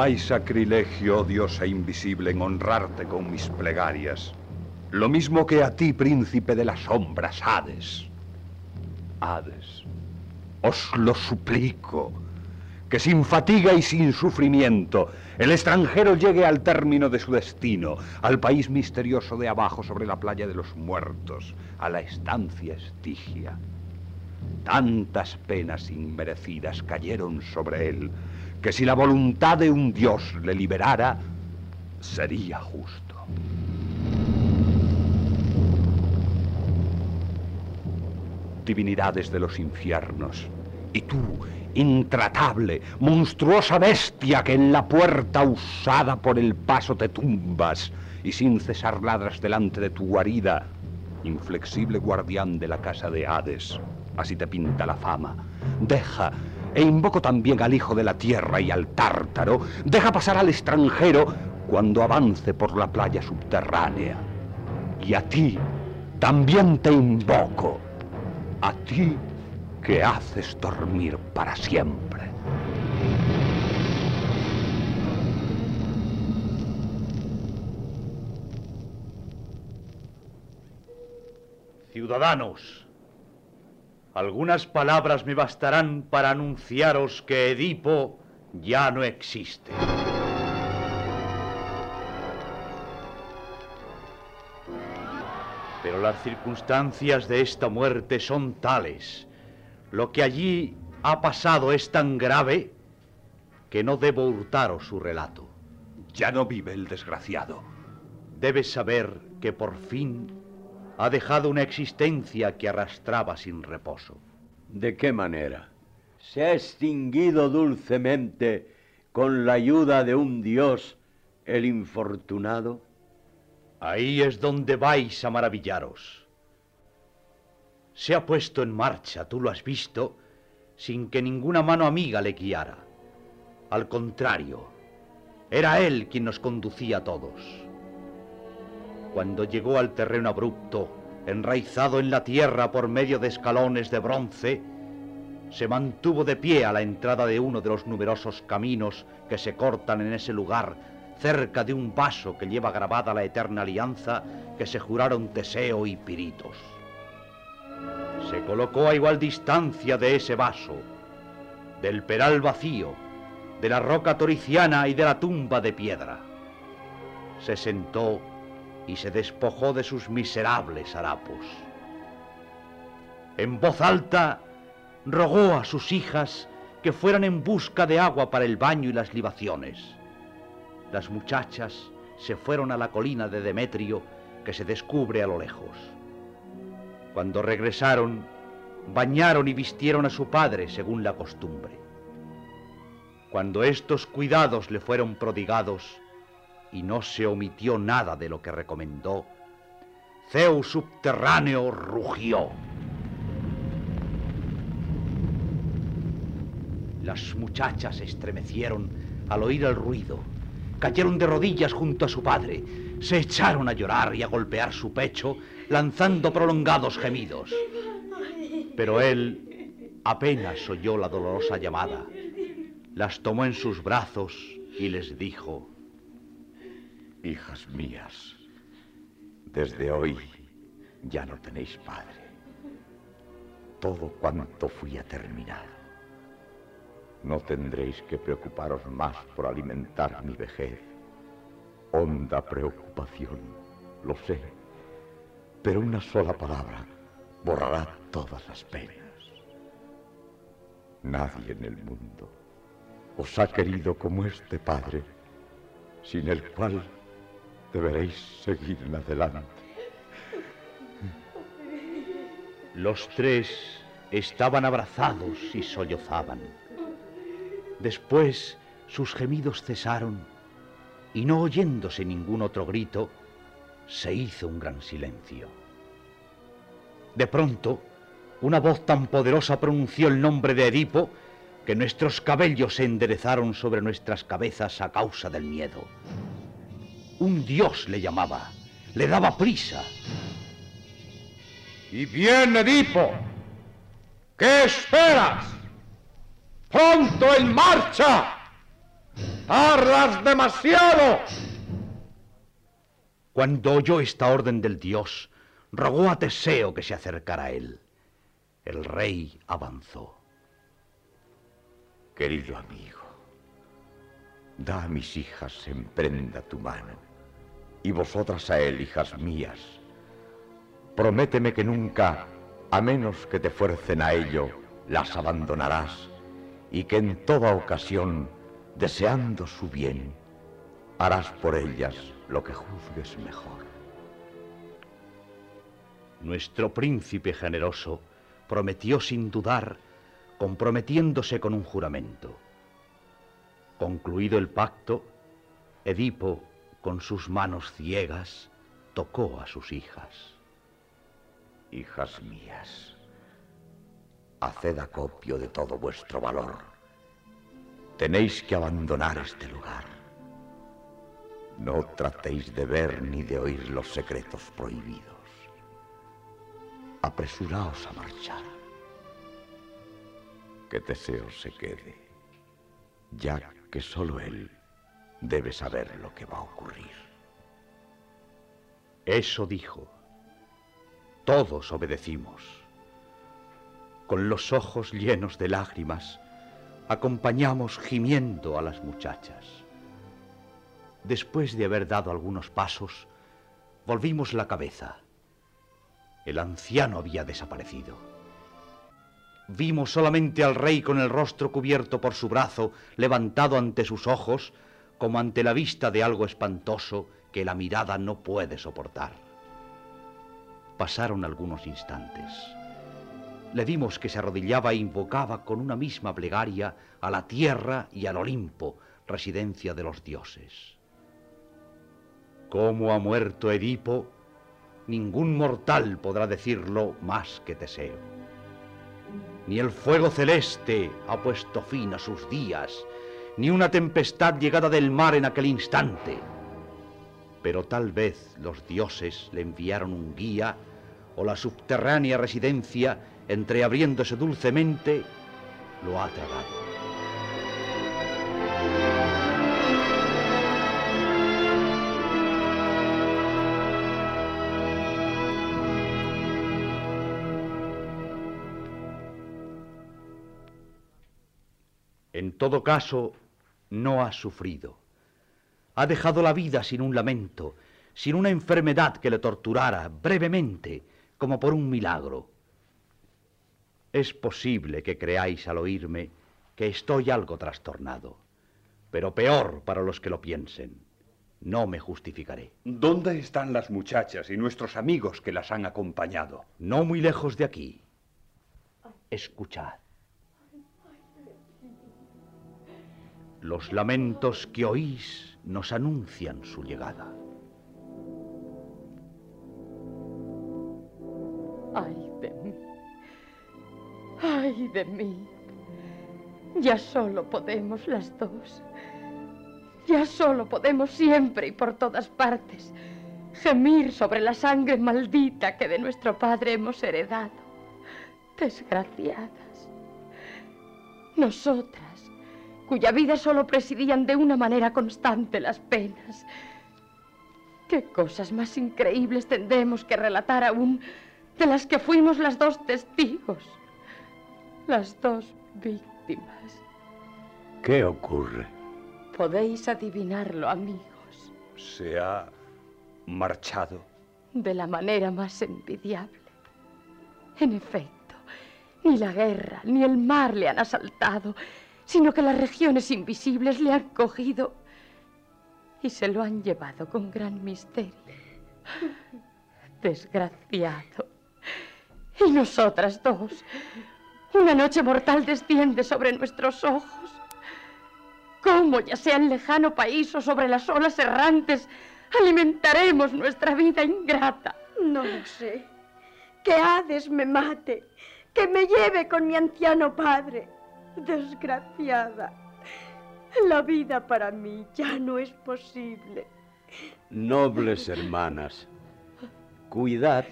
Hay 0.07 0.19
sacrilegio, 0.19 1.25
diosa 1.25 1.67
invisible, 1.67 2.31
en 2.31 2.41
honrarte 2.41 3.07
con 3.07 3.29
mis 3.29 3.49
plegarias, 3.49 4.33
lo 4.93 5.09
mismo 5.09 5.45
que 5.47 5.65
a 5.65 5.75
ti, 5.75 5.93
príncipe 5.93 6.55
de 6.55 6.65
las 6.65 6.79
sombras, 6.79 7.43
Hades. 7.45 8.07
Hades, 9.21 9.83
os 10.63 10.97
lo 10.97 11.13
suplico, 11.13 12.13
que 12.89 13.01
sin 13.01 13.25
fatiga 13.25 13.73
y 13.73 13.83
sin 13.83 14.13
sufrimiento 14.13 15.11
el 15.39 15.51
extranjero 15.51 16.15
llegue 16.15 16.47
al 16.47 16.61
término 16.61 17.09
de 17.09 17.19
su 17.19 17.33
destino, 17.33 17.97
al 18.23 18.39
país 18.39 18.71
misterioso 18.71 19.37
de 19.37 19.49
abajo 19.49 19.83
sobre 19.83 20.07
la 20.07 20.21
playa 20.21 20.47
de 20.47 20.55
los 20.55 20.77
muertos, 20.77 21.53
a 21.81 21.89
la 21.89 21.99
estancia 21.99 22.75
estigia. 22.75 23.59
Tantas 24.63 25.37
penas 25.49 25.91
inmerecidas 25.91 26.81
cayeron 26.85 27.43
sobre 27.43 27.89
él, 27.89 28.13
que 28.61 28.73
si 28.73 28.85
la 28.85 28.95
voluntad 28.95 29.59
de 29.59 29.71
un 29.71 29.93
dios 29.93 30.35
le 30.43 30.55
liberara, 30.55 31.19
sería 32.01 32.59
justo. 32.59 33.15
Divinidades 38.65 39.31
de 39.31 39.39
los 39.39 39.59
infiernos, 39.59 40.49
y 40.93 41.03
tú, 41.03 41.21
intratable, 41.75 42.83
monstruosa 43.01 43.79
bestia 43.79 44.43
que 44.43 44.55
en 44.55 44.73
la 44.73 44.89
puerta 44.89 45.43
usada 45.43 46.17
por 46.17 46.39
el 46.39 46.55
paso 46.55 46.97
te 46.97 47.09
tumbas 47.09 47.93
y 48.25 48.33
sin 48.33 48.59
cesar 48.59 49.03
ladras 49.03 49.41
delante 49.41 49.81
de 49.81 49.91
tu 49.91 50.07
guarida, 50.07 50.67
inflexible 51.23 51.99
guardián 51.99 52.59
de 52.59 52.69
la 52.69 52.79
casa 52.79 53.11
de 53.11 53.27
Hades, 53.27 53.79
así 54.17 54.35
te 54.35 54.47
pinta 54.47 54.87
la 54.87 54.95
fama. 54.95 55.37
Deja, 55.81 56.33
e 56.77 56.83
invoco 56.83 57.23
también 57.23 57.63
al 57.63 57.73
Hijo 57.73 57.95
de 57.95 58.05
la 58.05 58.19
Tierra 58.19 58.61
y 58.61 58.71
al 58.71 58.87
Tártaro, 58.89 59.63
deja 59.87 60.13
pasar 60.13 60.37
al 60.37 60.51
extranjero 60.51 61.27
cuando 61.67 62.03
avance 62.03 62.53
por 62.53 62.77
la 62.77 62.87
playa 62.87 63.23
subterránea. 63.23 64.19
Y 65.03 65.15
a 65.15 65.27
ti 65.27 65.59
también 66.21 66.77
te 66.79 66.93
invoco, 66.93 67.79
a 68.61 68.75
ti 68.75 69.17
que 69.83 70.03
haces 70.03 70.55
dormir 70.61 71.17
para 71.33 71.57
siempre. 71.57 72.25
Ciudadanos, 81.91 82.86
algunas 84.17 84.67
palabras 84.67 85.27
me 85.27 85.35
bastarán 85.35 86.01
para 86.09 86.31
anunciaros 86.31 87.21
que 87.21 87.51
Edipo 87.51 88.19
ya 88.55 88.91
no 88.91 89.05
existe. 89.05 89.73
Pero 95.83 96.01
las 96.01 96.23
circunstancias 96.23 97.29
de 97.29 97.43
esta 97.43 97.69
muerte 97.69 98.19
son 98.19 98.55
tales, 98.55 99.29
lo 99.91 100.13
que 100.13 100.23
allí 100.23 100.75
ha 101.03 101.21
pasado 101.21 101.71
es 101.73 101.93
tan 101.93 102.17
grave 102.17 102.73
que 103.69 103.85
no 103.85 103.99
debo 103.99 104.27
hurtaros 104.27 104.87
su 104.87 104.99
relato. 104.99 105.47
Ya 106.15 106.33
no 106.33 106.47
vive 106.47 106.73
el 106.73 106.89
desgraciado. 106.89 107.63
Debes 108.41 108.73
saber 108.73 109.21
que 109.43 109.53
por 109.53 109.77
fin 109.77 110.46
ha 110.99 111.11
dejado 111.11 111.51
una 111.51 111.63
existencia 111.63 112.57
que 112.57 112.69
arrastraba 112.69 113.37
sin 113.37 113.63
reposo. 113.63 114.17
¿De 114.69 114.97
qué 114.97 115.13
manera? 115.13 115.69
¿Se 116.19 116.43
ha 116.43 116.53
extinguido 116.55 117.49
dulcemente 117.49 118.75
con 119.13 119.47
la 119.47 119.55
ayuda 119.55 120.05
de 120.05 120.15
un 120.15 120.43
dios 120.43 120.97
el 121.45 121.65
infortunado? 121.65 122.81
Ahí 123.79 124.23
es 124.23 124.41
donde 124.41 124.77
vais 124.77 125.25
a 125.25 125.31
maravillaros. 125.31 126.27
Se 127.95 128.15
ha 128.15 128.27
puesto 128.27 128.63
en 128.63 128.73
marcha, 128.73 129.29
tú 129.29 129.41
lo 129.41 129.51
has 129.51 129.63
visto, 129.63 130.17
sin 130.77 131.09
que 131.09 131.23
ninguna 131.23 131.63
mano 131.63 131.87
amiga 131.87 132.21
le 132.21 132.33
guiara. 132.33 132.79
Al 133.71 133.89
contrario, 133.89 134.69
era 135.51 135.81
él 135.81 136.09
quien 136.09 136.25
nos 136.25 136.41
conducía 136.41 136.99
a 136.99 137.05
todos. 137.05 137.66
Cuando 139.17 139.45
llegó 139.45 139.79
al 139.79 139.95
terreno 139.95 140.29
abrupto, 140.29 140.91
enraizado 141.27 142.01
en 142.01 142.11
la 142.11 142.23
tierra 142.23 142.71
por 142.71 142.87
medio 142.87 143.19
de 143.19 143.29
escalones 143.29 143.91
de 143.91 143.99
bronce, 143.99 144.61
se 145.51 145.67
mantuvo 145.67 146.23
de 146.23 146.37
pie 146.37 146.67
a 146.67 146.73
la 146.75 146.83
entrada 146.83 147.25
de 147.25 147.41
uno 147.41 147.63
de 147.63 147.71
los 147.71 147.87
numerosos 147.87 148.45
caminos 148.47 149.07
que 149.27 149.39
se 149.39 149.57
cortan 149.57 150.03
en 150.03 150.13
ese 150.13 150.35
lugar, 150.35 150.77
cerca 151.19 151.65
de 151.65 151.73
un 151.73 151.95
vaso 151.95 152.37
que 152.37 152.45
lleva 152.45 152.71
grabada 152.71 153.15
la 153.15 153.25
eterna 153.25 153.63
alianza 153.63 154.23
que 154.59 154.67
se 154.67 154.79
juraron 154.79 155.29
Teseo 155.29 155.87
y 155.87 155.97
Piritos. 155.97 156.59
Se 158.31 158.45
colocó 158.45 158.87
a 158.87 158.95
igual 158.95 159.19
distancia 159.19 159.97
de 159.97 160.17
ese 160.17 160.35
vaso, 160.35 160.77
del 161.81 162.03
peral 162.03 162.43
vacío, 162.43 162.93
de 163.63 163.69
la 163.71 163.81
roca 163.81 164.19
toriciana 164.19 164.87
y 164.89 164.93
de 164.93 165.05
la 165.05 165.19
tumba 165.19 165.63
de 165.63 165.73
piedra. 165.73 166.19
Se 167.41 167.57
sentó 167.57 168.36
y 168.87 168.97
se 168.97 169.11
despojó 169.11 169.73
de 169.73 169.83
sus 169.83 170.09
miserables 170.09 170.95
harapos. 170.95 171.45
En 173.37 173.61
voz 173.61 173.81
alta 173.81 174.41
rogó 175.05 175.55
a 175.55 175.65
sus 175.65 175.93
hijas 175.93 176.49
que 176.83 176.93
fueran 176.93 177.25
en 177.25 177.43
busca 177.43 177.87
de 177.87 177.99
agua 177.99 178.31
para 178.31 178.45
el 178.45 178.57
baño 178.57 178.89
y 178.89 178.93
las 178.93 179.13
libaciones. 179.13 179.79
Las 180.93 181.11
muchachas 181.11 181.91
se 182.19 182.37
fueron 182.37 182.73
a 182.73 182.77
la 182.77 182.89
colina 182.89 183.29
de 183.29 183.41
Demetrio 183.41 184.03
que 184.45 184.53
se 184.53 184.65
descubre 184.65 185.23
a 185.23 185.27
lo 185.27 185.39
lejos. 185.39 185.77
Cuando 187.13 187.43
regresaron, 187.43 188.25
bañaron 188.95 189.49
y 189.49 189.55
vistieron 189.55 190.07
a 190.07 190.11
su 190.11 190.29
padre 190.29 190.69
según 190.69 191.03
la 191.03 191.15
costumbre. 191.15 191.79
Cuando 193.31 193.65
estos 193.65 194.07
cuidados 194.07 194.71
le 194.71 194.81
fueron 194.81 195.17
prodigados 195.17 196.01
y 196.73 196.83
no 196.83 197.03
se 197.03 197.27
omitió 197.27 197.79
nada 197.79 198.17
de 198.17 198.29
lo 198.29 198.43
que 198.43 198.51
recomendó, 198.51 199.27
Zeus 200.31 200.69
subterráneo 200.69 201.71
rugió. 201.71 202.51
Las 207.03 207.35
muchachas 207.37 207.97
se 207.97 208.05
estremecieron 208.05 208.91
al 209.29 209.43
oír 209.45 209.65
el 209.65 209.77
ruido, 209.77 210.19
cayeron 210.81 211.19
de 211.19 211.27
rodillas 211.27 211.73
junto 211.73 212.07
a 212.07 212.09
su 212.09 212.23
padre, 212.23 212.65
se 213.01 213.19
echaron 213.19 213.69
a 213.69 213.73
llorar 213.73 214.15
y 214.15 214.23
a 214.23 214.27
golpear 214.27 214.73
su 214.73 214.93
pecho, 214.93 215.37
lanzando 215.69 216.33
prolongados 216.33 216.99
gemidos. 216.99 217.55
Pero 218.77 219.01
él 219.01 220.01
apenas 220.05 220.69
oyó 220.69 220.97
la 220.97 221.09
dolorosa 221.09 221.57
llamada, 221.59 222.05
las 222.95 223.21
tomó 223.21 223.45
en 223.45 223.55
sus 223.55 223.83
brazos 223.83 224.37
y 224.79 224.89
les 224.89 225.17
dijo, 225.19 225.69
Hijas 227.27 227.67
mías, 227.71 228.37
desde 229.47 229.91
hoy 229.91 230.17
ya 231.03 231.27
no 231.27 231.37
tenéis 231.41 231.77
padre. 231.79 232.23
Todo 233.81 234.13
cuanto 234.21 234.69
fui 234.69 234.97
a 234.97 235.03
terminar. 235.03 235.67
No 237.25 237.41
tendréis 237.41 238.01
que 238.03 238.17
preocuparos 238.17 238.87
más 238.87 239.17
por 239.35 239.47
alimentar 239.47 240.25
mi 240.25 240.37
vejez. 240.37 240.81
Honda 241.91 242.45
preocupación, 242.45 243.41
lo 244.05 244.15
sé. 244.19 244.41
Pero 245.65 245.81
una 245.81 246.01
sola 246.01 246.33
palabra 246.33 246.87
borrará 247.43 247.99
todas 248.13 248.47
las 248.47 248.63
penas. 248.63 248.97
Nadie 251.03 251.55
en 251.55 251.65
el 251.65 251.77
mundo 251.79 252.31
os 253.17 253.37
ha 253.41 253.49
querido 253.49 253.99
como 253.99 254.25
este 254.25 254.61
padre, 254.61 255.03
sin 256.05 256.29
el 256.29 256.53
cual 256.53 256.89
deberéis 257.77 258.15
seguir 258.43 258.79
en 258.87 258.95
adelante. 258.95 259.41
Los 262.75 263.09
tres 263.11 263.49
estaban 264.11 264.65
abrazados 264.65 265.39
y 265.55 265.63
sollozaban. 265.63 266.41
Después 267.79 268.57
sus 268.87 269.15
gemidos 269.15 269.63
cesaron 269.63 270.25
y 271.13 271.25
no 271.27 271.41
oyéndose 271.41 272.05
ningún 272.05 272.43
otro 272.43 272.65
grito, 272.65 273.11
se 273.87 274.13
hizo 274.15 274.49
un 274.49 274.59
gran 274.59 274.81
silencio. 274.81 275.49
De 277.15 277.27
pronto, 277.27 277.81
una 278.41 278.61
voz 278.61 278.85
tan 278.85 279.07
poderosa 279.07 279.61
pronunció 279.61 280.09
el 280.09 280.21
nombre 280.21 280.55
de 280.55 280.67
Edipo 280.67 281.11
que 281.65 281.75
nuestros 281.75 282.21
cabellos 282.21 282.77
se 282.77 282.85
enderezaron 282.85 283.55
sobre 283.55 283.83
nuestras 283.83 284.25
cabezas 284.25 284.81
a 284.81 284.93
causa 284.93 285.29
del 285.29 285.45
miedo. 285.45 285.85
Un 287.19 287.45
dios 287.45 287.89
le 287.89 288.01
llamaba, 288.01 288.51
le 288.95 289.07
daba 289.07 289.37
prisa. 289.37 289.83
Y 291.91 292.05
bien, 292.07 292.57
Edipo, 292.57 293.13
¿qué 294.37 294.65
esperas? 294.65 295.47
¡Pronto 296.69 297.35
en 297.37 297.55
marcha! 297.55 298.35
¡Tardas 299.47 300.23
demasiado! 300.25 301.21
Cuando 303.33 303.75
oyó 303.75 304.01
esta 304.01 304.29
orden 304.29 304.61
del 304.61 304.79
dios, 304.79 305.31
rogó 305.73 306.11
a 306.11 306.19
Teseo 306.19 306.75
que 306.75 306.83
se 306.83 306.95
acercara 306.95 307.45
a 307.45 307.51
él. 307.51 307.81
El 308.65 308.85
rey 308.85 309.39
avanzó. 309.47 310.19
Querido 312.15 312.57
amigo, 312.57 313.01
da 314.57 314.85
a 314.85 314.89
mis 314.89 315.17
hijas 315.17 315.69
en 315.69 315.85
prenda 315.85 316.41
tu 316.43 316.59
mano, 316.59 316.99
y 317.87 317.93
vosotras 317.93 318.51
a 318.51 318.59
él, 318.59 318.81
hijas 318.81 319.17
mías. 319.17 319.61
Prométeme 320.97 321.55
que 321.55 321.63
nunca, 321.63 322.27
a 322.73 322.81
menos 322.81 323.29
que 323.29 323.39
te 323.39 323.49
fuercen 323.49 324.03
a 324.03 324.13
ello, 324.13 324.49
las 324.89 325.17
abandonarás, 325.17 326.09
y 326.73 326.83
que 326.83 326.97
en 326.97 327.25
toda 327.25 327.55
ocasión, 327.55 328.29
deseando 328.75 329.47
su 329.47 329.69
bien, 329.69 330.13
harás 330.99 331.31
por 331.41 331.55
ellas 331.55 331.95
lo 332.29 332.43
que 332.43 332.55
juzgues 332.55 333.17
mejor. 333.19 333.65
Nuestro 336.23 336.75
príncipe 336.75 337.33
generoso 337.33 338.01
prometió 338.49 338.99
sin 338.99 339.31
dudar, 339.31 339.77
comprometiéndose 340.39 341.39
con 341.39 341.55
un 341.55 341.63
juramento. 341.63 342.37
Concluido 343.79 344.39
el 344.39 344.49
pacto, 344.49 345.05
Edipo, 345.85 346.43
con 346.87 347.01
sus 347.01 347.29
manos 347.29 347.73
ciegas, 347.73 348.49
tocó 348.95 349.41
a 349.41 349.47
sus 349.49 349.73
hijas. 349.73 350.37
Hijas 351.73 352.23
mías, 352.23 352.97
haced 354.39 354.79
acopio 354.79 355.37
de 355.37 355.49
todo 355.49 355.79
vuestro 355.79 356.21
valor. 356.21 356.59
Tenéis 357.99 358.41
que 358.45 358.55
abandonar 358.55 359.19
este 359.19 359.49
lugar. 359.49 359.85
No 361.59 361.85
tratéis 361.97 362.55
de 362.55 362.65
ver 362.65 363.03
ni 363.03 363.25
de 363.25 363.41
oír 363.41 363.69
los 363.71 363.89
secretos 363.89 364.43
prohibidos. 364.57 365.27
Apresuraos 367.03 367.85
a 367.89 367.93
marchar. 367.95 368.45
Que 370.71 370.79
Teseo 370.79 371.29
se 371.31 371.51
quede, 371.51 371.97
ya 373.11 373.41
que 373.73 373.81
solo 373.81 374.21
él 374.21 374.56
debe 375.21 375.53
saber 375.53 375.97
lo 376.01 376.15
que 376.15 376.25
va 376.25 376.39
a 376.39 376.43
ocurrir. 376.43 376.91
Eso 379.05 379.47
dijo. 379.47 379.87
Todos 381.25 381.73
obedecimos. 381.73 382.43
Con 384.07 384.29
los 384.29 384.53
ojos 384.53 384.93
llenos 384.93 385.39
de 385.39 385.49
lágrimas, 385.49 386.21
acompañamos 386.89 387.79
gimiendo 387.79 388.59
a 388.59 388.63
las 388.63 388.83
muchachas. 388.83 389.45
Después 391.03 391.57
de 391.57 391.65
haber 391.65 391.87
dado 391.87 392.11
algunos 392.11 392.51
pasos, 392.51 393.07
volvimos 393.87 394.33
la 394.33 394.47
cabeza. 394.47 394.99
El 396.25 396.39
anciano 396.39 396.99
había 396.99 397.25
desaparecido. 397.25 397.97
Vimos 399.49 399.93
solamente 399.93 400.43
al 400.43 400.57
rey 400.57 400.83
con 400.83 400.99
el 400.99 401.09
rostro 401.09 401.53
cubierto 401.53 402.01
por 402.01 402.15
su 402.15 402.29
brazo, 402.29 402.73
levantado 402.97 403.57
ante 403.57 403.85
sus 403.85 404.09
ojos, 404.09 404.53
como 404.99 405.19
ante 405.19 405.43
la 405.43 405.53
vista 405.53 405.91
de 405.91 406.03
algo 406.03 406.25
espantoso 406.25 407.09
que 407.33 407.45
la 407.45 407.55
mirada 407.55 407.99
no 407.99 408.23
puede 408.23 408.59
soportar. 408.59 409.13
Pasaron 410.79 411.25
algunos 411.25 411.67
instantes. 411.67 412.33
Le 413.55 413.65
vimos 413.65 413.99
que 413.99 414.09
se 414.09 414.19
arrodillaba 414.19 414.73
e 414.73 414.77
invocaba 414.77 415.45
con 415.45 415.61
una 415.61 415.77
misma 415.77 416.15
plegaria 416.15 416.77
a 417.01 417.11
la 417.11 417.27
tierra 417.27 417.89
y 417.93 418.07
al 418.07 418.17
Olimpo, 418.17 418.77
residencia 419.07 419.75
de 419.75 419.83
los 419.83 420.03
dioses. 420.03 420.77
¿Cómo 422.51 422.93
ha 422.93 422.99
muerto 422.99 423.51
Edipo? 423.51 424.11
Ningún 424.87 425.37
mortal 425.37 425.99
podrá 425.99 426.27
decirlo 426.27 426.95
más 427.03 427.43
que 427.45 427.55
Teseo. 427.55 427.97
Ni 429.47 429.59
el 429.59 429.71
fuego 429.71 430.11
celeste 430.11 430.91
ha 431.09 431.23
puesto 431.23 431.63
fin 431.63 431.95
a 431.95 431.99
sus 431.99 432.29
días, 432.29 432.85
ni 433.37 433.51
una 433.51 433.71
tempestad 433.71 434.39
llegada 434.39 434.69
del 434.69 434.91
mar 434.91 435.15
en 435.15 435.25
aquel 435.25 435.47
instante. 435.47 436.19
Pero 437.43 437.65
tal 437.65 437.93
vez 437.93 438.35
los 438.41 438.67
dioses 438.67 439.29
le 439.33 439.43
enviaron 439.43 439.93
un 439.93 440.15
guía 440.17 440.57
o 441.17 441.25
la 441.25 441.37
subterránea 441.37 442.19
residencia, 442.19 442.99
entreabriéndose 443.29 444.17
dulcemente, 444.17 445.03
lo 445.85 446.01
ha 446.01 446.09
tragado. 446.09 446.67
En 462.13 462.33
todo 462.33 462.65
caso, 462.65 463.13
no 463.71 464.03
ha 464.05 464.13
sufrido. 464.13 464.79
Ha 465.75 465.87
dejado 465.87 466.23
la 466.23 466.33
vida 466.33 466.63
sin 466.63 466.81
un 466.81 466.95
lamento, 466.95 467.57
sin 467.95 468.15
una 468.15 468.31
enfermedad 468.31 468.97
que 468.97 469.11
le 469.11 469.19
torturara 469.19 469.89
brevemente, 469.89 470.85
como 471.19 471.41
por 471.41 471.55
un 471.55 471.69
milagro. 471.69 472.31
Es 473.93 474.13
posible 474.13 474.83
que 474.83 474.99
creáis 474.99 475.49
al 475.49 475.59
oírme 475.59 476.11
que 476.55 476.67
estoy 476.67 477.11
algo 477.11 477.39
trastornado, 477.39 478.19
pero 478.91 479.15
peor 479.15 479.63
para 479.65 479.83
los 479.83 480.01
que 480.01 480.11
lo 480.11 480.21
piensen. 480.21 480.87
No 481.41 481.67
me 481.67 481.79
justificaré. 481.79 482.53
¿Dónde 482.65 483.19
están 483.19 483.53
las 483.53 483.71
muchachas 483.71 484.31
y 484.31 484.37
nuestros 484.37 484.77
amigos 484.77 485.21
que 485.21 485.33
las 485.33 485.53
han 485.53 485.67
acompañado? 485.67 486.45
No 486.59 486.85
muy 486.85 487.01
lejos 487.01 487.37
de 487.37 487.45
aquí. 487.45 487.83
Escuchad. 489.11 489.75
Los 493.41 493.73
lamentos 493.73 494.47
que 494.49 494.65
oís 494.65 495.39
nos 495.45 495.73
anuncian 495.73 496.45
su 496.45 496.63
llegada. 496.63 497.07
Ay 501.75 502.11
de 502.21 502.31
mí. 502.43 502.55
Ay 504.23 504.69
de 504.69 504.85
mí. 504.85 505.29
Ya 506.61 506.79
solo 506.79 507.29
podemos 507.29 507.87
las 507.87 508.17
dos. 508.19 508.63
Ya 509.87 510.05
solo 510.07 510.49
podemos 510.49 510.91
siempre 510.91 511.49
y 511.49 511.53
por 511.53 511.75
todas 511.75 512.09
partes 512.09 512.73
gemir 513.35 513.93
sobre 513.93 514.21
la 514.21 514.35
sangre 514.35 514.79
maldita 514.79 515.57
que 515.57 515.69
de 515.69 515.79
nuestro 515.79 516.19
padre 516.19 516.55
hemos 516.55 516.83
heredado. 516.83 517.31
Desgraciadas. 518.39 519.69
Nosotras 521.17 522.06
cuya 522.69 522.93
vida 522.93 523.17
solo 523.17 523.47
presidían 523.47 524.07
de 524.07 524.17
una 524.17 524.37
manera 524.37 524.73
constante 524.73 525.41
las 525.41 525.59
penas. 525.59 526.27
¿Qué 527.69 527.85
cosas 527.85 528.33
más 528.33 528.57
increíbles 528.57 529.27
tendremos 529.27 529.85
que 529.85 529.97
relatar 529.97 530.45
aún 530.45 530.81
de 531.39 531.47
las 531.47 531.67
que 531.67 531.79
fuimos 531.79 532.19
las 532.19 532.39
dos 532.39 532.65
testigos? 532.67 533.43
Las 534.67 535.01
dos 535.01 535.35
víctimas. 535.55 536.63
¿Qué 537.63 537.85
ocurre? 537.85 538.47
Podéis 539.17 539.69
adivinarlo, 539.69 540.49
amigos. 540.49 541.33
Se 541.57 541.99
ha 541.99 542.29
marchado. 543.07 543.83
De 544.35 544.55
la 544.55 544.67
manera 544.67 545.11
más 545.11 545.41
envidiable. 545.43 546.21
En 547.41 547.53
efecto, 547.53 548.15
ni 548.85 548.97
la 548.99 549.13
guerra 549.13 549.61
ni 549.65 549.83
el 549.83 549.97
mar 549.97 550.35
le 550.35 550.49
han 550.49 550.59
asaltado, 550.59 551.35
sino 551.87 552.13
que 552.13 552.21
las 552.21 552.39
regiones 552.39 552.91
invisibles 552.91 553.61
le 553.61 553.73
han 553.73 553.89
cogido 553.91 554.53
y 555.81 555.89
se 555.89 556.09
lo 556.09 556.23
han 556.23 556.43
llevado 556.43 556.89
con 556.91 557.11
gran 557.11 557.43
misterio. 557.43 557.95
Desgraciado. 559.81 561.07
Y 562.27 562.31
nosotras 562.33 563.03
dos. 563.03 563.45
Una 564.35 564.55
noche 564.55 564.83
mortal 564.83 565.25
desciende 565.25 565.85
sobre 565.85 566.13
nuestros 566.13 566.65
ojos. 566.65 567.11
cómo, 568.43 568.81
ya 568.81 568.97
sea 568.97 569.17
en 569.17 569.29
lejano 569.29 569.75
país 569.75 570.15
o 570.15 570.21
sobre 570.21 570.49
las 570.49 570.69
olas 570.69 570.99
errantes, 570.99 571.69
alimentaremos 572.21 573.13
nuestra 573.13 573.55
vida 573.55 573.83
ingrata. 573.83 574.57
No 574.83 575.05
lo 575.05 575.25
sé. 575.25 575.65
Que 576.43 576.55
Hades 576.55 577.09
me 577.09 577.27
mate, 577.27 577.85
que 578.33 578.47
me 578.47 578.67
lleve 578.67 579.09
con 579.09 579.27
mi 579.27 579.37
anciano 579.37 579.95
padre. 579.95 580.49
Desgraciada. 580.97 582.33
La 583.49 583.63
vida 583.63 584.07
para 584.07 584.31
mí 584.31 584.67
ya 584.75 584.99
no 584.99 585.19
es 585.19 585.31
posible. 585.31 586.27
Nobles 587.11 587.89
hermanas, 587.89 588.69
cuidad, 589.69 590.25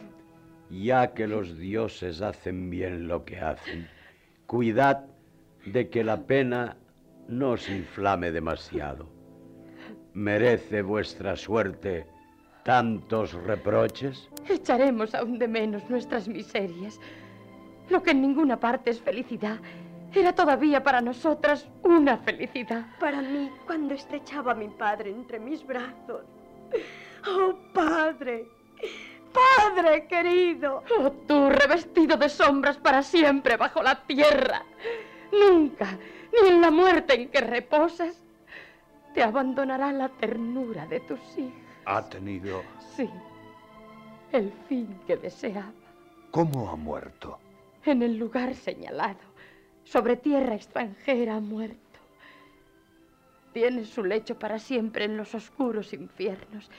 ya 0.70 1.12
que 1.12 1.26
los 1.26 1.58
dioses 1.58 2.22
hacen 2.22 2.70
bien 2.70 3.06
lo 3.06 3.24
que 3.24 3.38
hacen. 3.38 3.88
Cuidad 4.46 5.04
de 5.66 5.88
que 5.88 6.02
la 6.02 6.26
pena 6.26 6.76
no 7.28 7.50
os 7.50 7.68
inflame 7.68 8.32
demasiado. 8.32 9.08
¿Merece 10.14 10.82
vuestra 10.82 11.36
suerte 11.36 12.06
tantos 12.64 13.34
reproches? 13.34 14.28
Echaremos 14.48 15.14
aún 15.14 15.38
de 15.38 15.48
menos 15.48 15.88
nuestras 15.90 16.28
miserias. 16.28 17.00
Lo 17.90 18.02
que 18.02 18.12
en 18.12 18.22
ninguna 18.22 18.58
parte 18.58 18.90
es 18.90 19.00
felicidad, 19.00 19.58
era 20.20 20.32
todavía 20.32 20.82
para 20.82 21.00
nosotras 21.00 21.68
una 21.82 22.18
felicidad. 22.18 22.84
Para 23.00 23.20
mí, 23.20 23.50
cuando 23.66 23.94
estrechaba 23.94 24.52
a 24.52 24.54
mi 24.54 24.68
padre 24.68 25.10
entre 25.10 25.38
mis 25.38 25.66
brazos. 25.66 26.22
Oh, 27.26 27.54
padre, 27.72 28.48
padre 29.32 30.06
querido. 30.06 30.82
Oh, 30.98 31.10
tú, 31.10 31.48
revestido 31.48 32.16
de 32.16 32.28
sombras 32.28 32.76
para 32.78 33.02
siempre 33.02 33.56
bajo 33.56 33.82
la 33.82 34.04
tierra. 34.06 34.62
Nunca, 35.32 35.98
ni 36.32 36.48
en 36.48 36.60
la 36.60 36.70
muerte 36.70 37.14
en 37.14 37.28
que 37.28 37.40
reposas, 37.40 38.22
te 39.14 39.22
abandonará 39.22 39.92
la 39.92 40.08
ternura 40.08 40.86
de 40.86 41.00
tus 41.00 41.20
hijos. 41.38 41.52
¿Ha 41.86 42.08
tenido...? 42.08 42.62
Sí, 42.96 43.10
el 44.32 44.52
fin 44.68 45.00
que 45.06 45.16
deseaba. 45.16 45.72
¿Cómo 46.30 46.68
ha 46.68 46.76
muerto? 46.76 47.38
En 47.84 48.02
el 48.02 48.16
lugar 48.16 48.54
señalado, 48.54 49.20
sobre 49.84 50.16
tierra 50.16 50.54
extranjera 50.54 51.36
ha 51.36 51.40
muerto. 51.40 51.78
Tiene 53.52 53.84
su 53.84 54.04
lecho 54.04 54.38
para 54.38 54.58
siempre 54.58 55.04
en 55.04 55.16
los 55.16 55.34
oscuros 55.34 55.92
infiernos. 55.92 56.70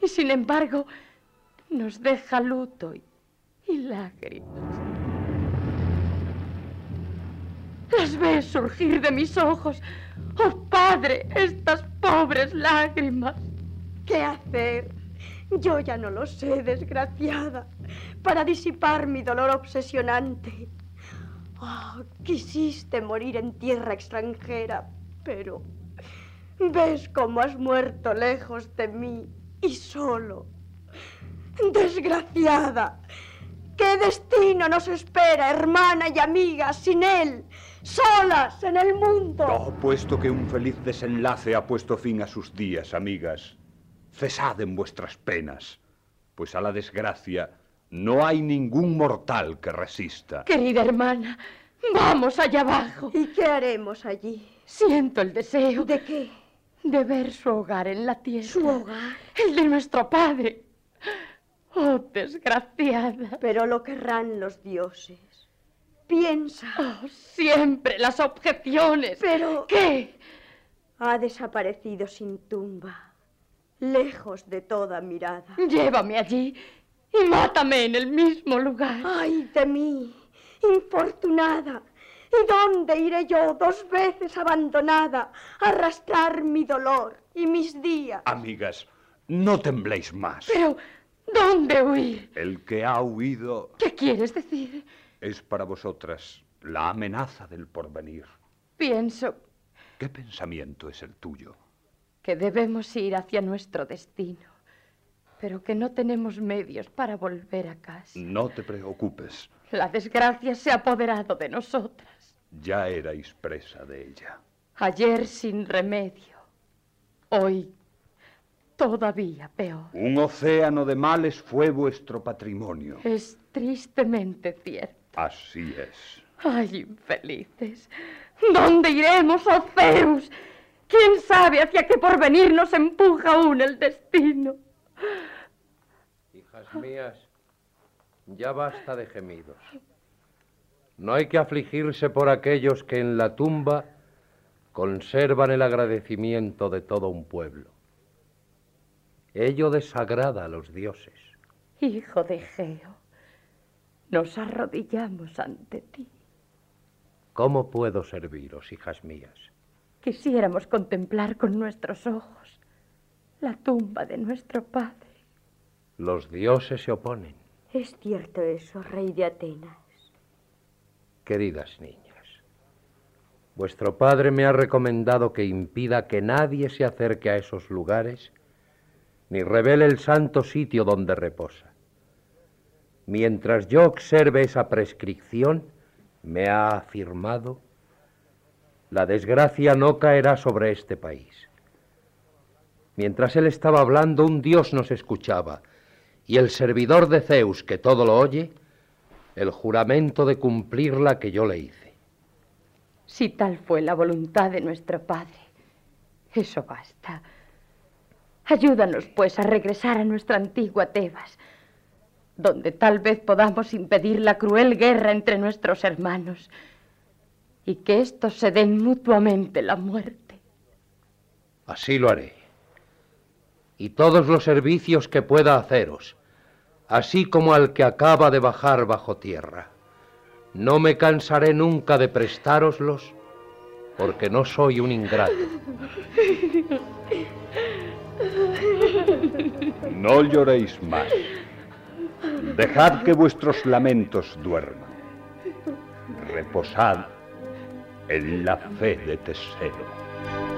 Y 0.00 0.08
sin 0.08 0.30
embargo, 0.30 0.86
nos 1.70 2.00
deja 2.00 2.40
luto 2.40 2.94
y, 2.94 3.02
y 3.66 3.78
lágrimas. 3.78 4.76
Las 7.98 8.16
ves 8.16 8.46
surgir 8.46 9.00
de 9.00 9.10
mis 9.10 9.36
ojos. 9.36 9.82
Oh, 10.38 10.64
Padre, 10.70 11.28
estas 11.34 11.84
pobres 12.00 12.54
lágrimas. 12.54 13.34
¿Qué 14.06 14.22
hacer? 14.22 14.90
Yo 15.58 15.78
ya 15.80 15.98
no 15.98 16.10
lo 16.10 16.26
sé, 16.26 16.62
desgraciada, 16.62 17.66
para 18.22 18.44
disipar 18.44 19.06
mi 19.06 19.22
dolor 19.22 19.50
obsesionante. 19.50 20.68
Oh, 21.64 22.02
quisiste 22.24 23.00
morir 23.00 23.36
en 23.36 23.52
tierra 23.56 23.94
extranjera, 23.94 24.90
pero 25.22 25.62
ves 26.58 27.08
cómo 27.10 27.38
has 27.40 27.56
muerto 27.56 28.12
lejos 28.14 28.74
de 28.74 28.88
mí 28.88 29.28
y 29.60 29.72
solo. 29.76 30.46
Desgraciada, 31.72 33.00
¿qué 33.76 33.96
destino 33.96 34.68
nos 34.68 34.88
espera, 34.88 35.50
hermana 35.50 36.06
y 36.12 36.18
amiga, 36.18 36.72
sin 36.72 37.04
él, 37.04 37.44
solas 37.82 38.60
en 38.64 38.76
el 38.76 38.96
mundo? 38.96 39.46
Oh, 39.48 39.70
puesto 39.70 40.18
que 40.18 40.32
un 40.32 40.48
feliz 40.48 40.74
desenlace 40.84 41.54
ha 41.54 41.64
puesto 41.64 41.96
fin 41.96 42.22
a 42.22 42.26
sus 42.26 42.52
días, 42.52 42.92
amigas, 42.92 43.56
cesad 44.10 44.60
en 44.60 44.74
vuestras 44.74 45.16
penas, 45.16 45.78
pues 46.34 46.56
a 46.56 46.60
la 46.60 46.72
desgracia 46.72 47.61
no 47.92 48.26
hay 48.26 48.40
ningún 48.40 48.96
mortal 48.96 49.60
que 49.60 49.70
resista. 49.70 50.44
Querida 50.44 50.82
hermana, 50.82 51.38
vamos 51.92 52.38
allá 52.38 52.62
abajo. 52.62 53.10
¿Y 53.12 53.26
qué 53.26 53.44
haremos 53.44 54.06
allí? 54.06 54.48
Siento 54.64 55.20
el 55.20 55.34
deseo. 55.34 55.84
¿De 55.84 56.02
qué? 56.02 56.30
De 56.82 57.04
ver 57.04 57.30
su 57.30 57.50
hogar 57.50 57.88
en 57.88 58.06
la 58.06 58.14
tierra. 58.14 58.48
¿Su 58.48 58.66
hogar? 58.66 59.12
El 59.34 59.54
de 59.54 59.64
nuestro 59.64 60.08
padre. 60.08 60.62
Oh, 61.74 61.98
desgraciada. 61.98 63.38
Pero 63.38 63.66
lo 63.66 63.82
querrán 63.82 64.40
los 64.40 64.62
dioses. 64.62 65.20
Piensa. 66.06 66.68
Oh, 66.78 67.08
siempre 67.08 67.98
las 67.98 68.20
objeciones. 68.20 69.18
Pero... 69.20 69.66
¿Qué? 69.66 70.18
Ha 70.98 71.18
desaparecido 71.18 72.06
sin 72.06 72.38
tumba, 72.48 73.12
lejos 73.80 74.48
de 74.48 74.62
toda 74.62 75.00
mirada. 75.00 75.56
Llévame 75.56 76.16
allí 76.16 76.54
y 77.12 77.28
mátame 77.28 77.84
en 77.86 77.94
el 77.94 78.06
mismo 78.08 78.58
lugar. 78.58 79.00
¡Ay 79.04 79.50
de 79.54 79.66
mí! 79.66 80.14
Infortunada. 80.62 81.82
¿Y 82.30 82.46
dónde 82.46 82.98
iré 82.98 83.26
yo, 83.26 83.54
dos 83.54 83.84
veces 83.90 84.36
abandonada, 84.38 85.30
a 85.60 85.68
arrastrar 85.68 86.42
mi 86.42 86.64
dolor 86.64 87.16
y 87.34 87.46
mis 87.46 87.80
días? 87.82 88.22
Amigas, 88.24 88.86
no 89.28 89.60
tembléis 89.60 90.14
más. 90.14 90.46
Pero, 90.50 90.76
¿dónde 91.34 91.82
huir? 91.82 92.30
El 92.34 92.64
que 92.64 92.84
ha 92.84 93.02
huido 93.02 93.72
¿Qué 93.78 93.94
quieres 93.94 94.32
decir? 94.34 94.84
es 95.20 95.42
para 95.42 95.64
vosotras 95.64 96.42
la 96.62 96.88
amenaza 96.90 97.46
del 97.46 97.66
porvenir. 97.66 98.24
Pienso 98.78 99.34
¿Qué 99.98 100.08
pensamiento 100.08 100.88
es 100.88 101.02
el 101.02 101.14
tuyo? 101.16 101.54
que 102.22 102.36
debemos 102.36 102.94
ir 102.96 103.16
hacia 103.16 103.40
nuestro 103.40 103.84
destino, 103.84 104.48
pero 105.42 105.60
que 105.64 105.74
no 105.74 105.90
tenemos 105.90 106.40
medios 106.40 106.88
para 106.88 107.16
volver 107.16 107.66
a 107.66 107.74
casa. 107.74 108.12
No 108.14 108.48
te 108.48 108.62
preocupes, 108.62 109.50
La 109.72 109.88
desgracia 109.88 110.54
se 110.54 110.70
ha 110.70 110.76
apoderado 110.76 111.34
de 111.34 111.48
nosotras. 111.48 112.36
ya 112.60 112.88
erais 112.88 113.34
presa 113.40 113.84
de 113.84 114.06
ella. 114.06 114.38
Ayer 114.76 115.26
sin 115.26 115.66
remedio, 115.66 116.36
hoy 117.30 117.74
todavía 118.76 119.50
peor. 119.56 119.86
Un 119.94 120.16
océano 120.18 120.84
de 120.84 120.94
males 120.94 121.42
fue 121.42 121.70
vuestro 121.70 122.22
patrimonio. 122.22 122.98
Es 123.02 123.36
tristemente 123.50 124.52
cierto. 124.52 124.94
Así 125.16 125.74
es. 125.76 126.22
Ay, 126.38 126.86
infelices. 126.88 127.90
¿Dónde 128.54 128.90
iremos, 128.90 129.44
oh 129.48 129.66
Zeus? 129.74 130.30
¿Quién 130.86 131.20
sabe 131.20 131.60
hacia 131.62 131.82
qué 131.84 131.98
porvenir 131.98 132.52
nos 132.54 132.72
empuja 132.72 133.32
aún 133.32 133.60
el 133.60 133.76
destino? 133.76 134.54
Hijas 136.52 136.74
mías, 136.74 137.28
ya 138.26 138.52
basta 138.52 138.94
de 138.94 139.06
gemidos. 139.06 139.56
No 140.98 141.14
hay 141.14 141.26
que 141.26 141.38
afligirse 141.38 142.10
por 142.10 142.28
aquellos 142.28 142.84
que 142.84 143.00
en 143.00 143.16
la 143.16 143.36
tumba 143.36 143.86
conservan 144.72 145.50
el 145.50 145.62
agradecimiento 145.62 146.68
de 146.68 146.82
todo 146.82 147.08
un 147.08 147.24
pueblo. 147.24 147.70
Ello 149.32 149.70
desagrada 149.70 150.44
a 150.44 150.48
los 150.48 150.74
dioses. 150.74 151.18
Hijo 151.80 152.22
de 152.22 152.40
Geo, 152.40 152.96
nos 154.10 154.36
arrodillamos 154.36 155.38
ante 155.38 155.80
ti. 155.80 156.06
¿Cómo 157.32 157.70
puedo 157.70 158.04
serviros, 158.04 158.70
hijas 158.72 159.02
mías? 159.04 159.38
Quisiéramos 160.02 160.66
contemplar 160.66 161.38
con 161.38 161.58
nuestros 161.58 162.06
ojos 162.06 162.60
la 163.40 163.54
tumba 163.54 164.04
de 164.04 164.18
nuestro 164.18 164.62
padre. 164.64 165.11
Los 165.98 166.30
dioses 166.30 166.82
se 166.82 166.92
oponen, 166.92 167.34
Es 167.72 167.96
cierto 168.00 168.42
eso, 168.42 168.82
rey 168.82 169.12
de 169.12 169.24
Atenas. 169.24 169.76
queridas 171.24 171.80
niñas. 171.80 172.02
Vuestro 173.54 173.96
padre 173.96 174.30
me 174.30 174.44
ha 174.44 174.52
recomendado 174.52 175.32
que 175.32 175.44
impida 175.44 176.08
que 176.08 176.20
nadie 176.22 176.68
se 176.70 176.84
acerque 176.84 177.30
a 177.30 177.36
esos 177.36 177.70
lugares 177.70 178.32
ni 179.30 179.42
revele 179.42 179.86
el 179.86 179.98
santo 179.98 180.42
sitio 180.42 180.84
donde 180.84 181.14
reposa. 181.14 181.72
Mientras 183.06 183.68
yo 183.68 183.84
observe 183.84 184.42
esa 184.42 184.68
prescripción, 184.68 185.64
me 186.22 186.48
ha 186.48 186.68
afirmado, 186.68 187.60
la 188.90 189.06
desgracia 189.06 189.74
no 189.74 189.98
caerá 189.98 190.36
sobre 190.36 190.70
este 190.72 190.96
país. 190.96 191.48
Mientras 192.96 193.36
él 193.36 193.46
estaba 193.46 193.80
hablando, 193.80 194.26
un 194.26 194.42
dios 194.42 194.74
nos 194.74 194.90
escuchaba, 194.90 195.62
y 196.26 196.36
el 196.38 196.50
servidor 196.50 197.08
de 197.08 197.20
Zeus, 197.20 197.64
que 197.64 197.78
todo 197.78 198.04
lo 198.04 198.16
oye, 198.16 198.52
el 199.34 199.50
juramento 199.50 200.24
de 200.24 200.36
cumplirla 200.36 201.18
que 201.18 201.32
yo 201.32 201.46
le 201.46 201.58
hice. 201.58 201.94
Si 203.06 203.30
tal 203.30 203.58
fue 203.58 203.82
la 203.82 203.94
voluntad 203.94 204.50
de 204.50 204.60
nuestro 204.60 205.00
padre, 205.02 205.34
eso 206.34 206.62
basta. 206.62 207.22
Ayúdanos, 208.44 209.06
pues, 209.06 209.38
a 209.38 209.42
regresar 209.42 209.98
a 209.98 210.04
nuestra 210.04 210.36
antigua 210.36 210.86
Tebas, 210.86 211.38
donde 212.36 212.72
tal 212.72 212.98
vez 212.98 213.20
podamos 213.20 213.74
impedir 213.74 214.20
la 214.20 214.38
cruel 214.38 214.78
guerra 214.78 215.12
entre 215.12 215.38
nuestros 215.38 215.84
hermanos 215.84 216.50
y 217.64 217.76
que 217.76 218.00
éstos 218.00 218.38
se 218.38 218.50
den 218.50 218.82
mutuamente 218.82 219.62
la 219.62 219.76
muerte. 219.76 220.40
Así 221.66 221.98
lo 221.98 222.08
haré. 222.08 222.41
Y 223.82 223.90
todos 223.90 224.28
los 224.28 224.44
servicios 224.44 225.08
que 225.08 225.22
pueda 225.22 225.56
haceros, 225.56 226.14
así 226.86 227.24
como 227.24 227.52
al 227.52 227.72
que 227.72 227.82
acaba 227.82 228.30
de 228.30 228.38
bajar 228.38 228.86
bajo 228.86 229.16
tierra. 229.16 229.70
No 230.54 230.78
me 230.78 230.96
cansaré 230.96 231.52
nunca 231.52 231.98
de 231.98 232.06
prestároslos, 232.06 233.12
porque 233.98 234.30
no 234.30 234.44
soy 234.44 234.78
un 234.78 234.92
ingrato. 234.92 235.32
No 239.90 240.22
lloréis 240.22 240.80
más. 240.84 241.08
Dejad 242.56 243.02
que 243.02 243.14
vuestros 243.14 243.66
lamentos 243.66 244.38
duerman. 244.44 244.92
Reposad 246.28 247.06
en 248.06 248.44
la 248.44 248.58
fe 248.58 248.94
de 248.98 249.16
Teseo. 249.16 250.51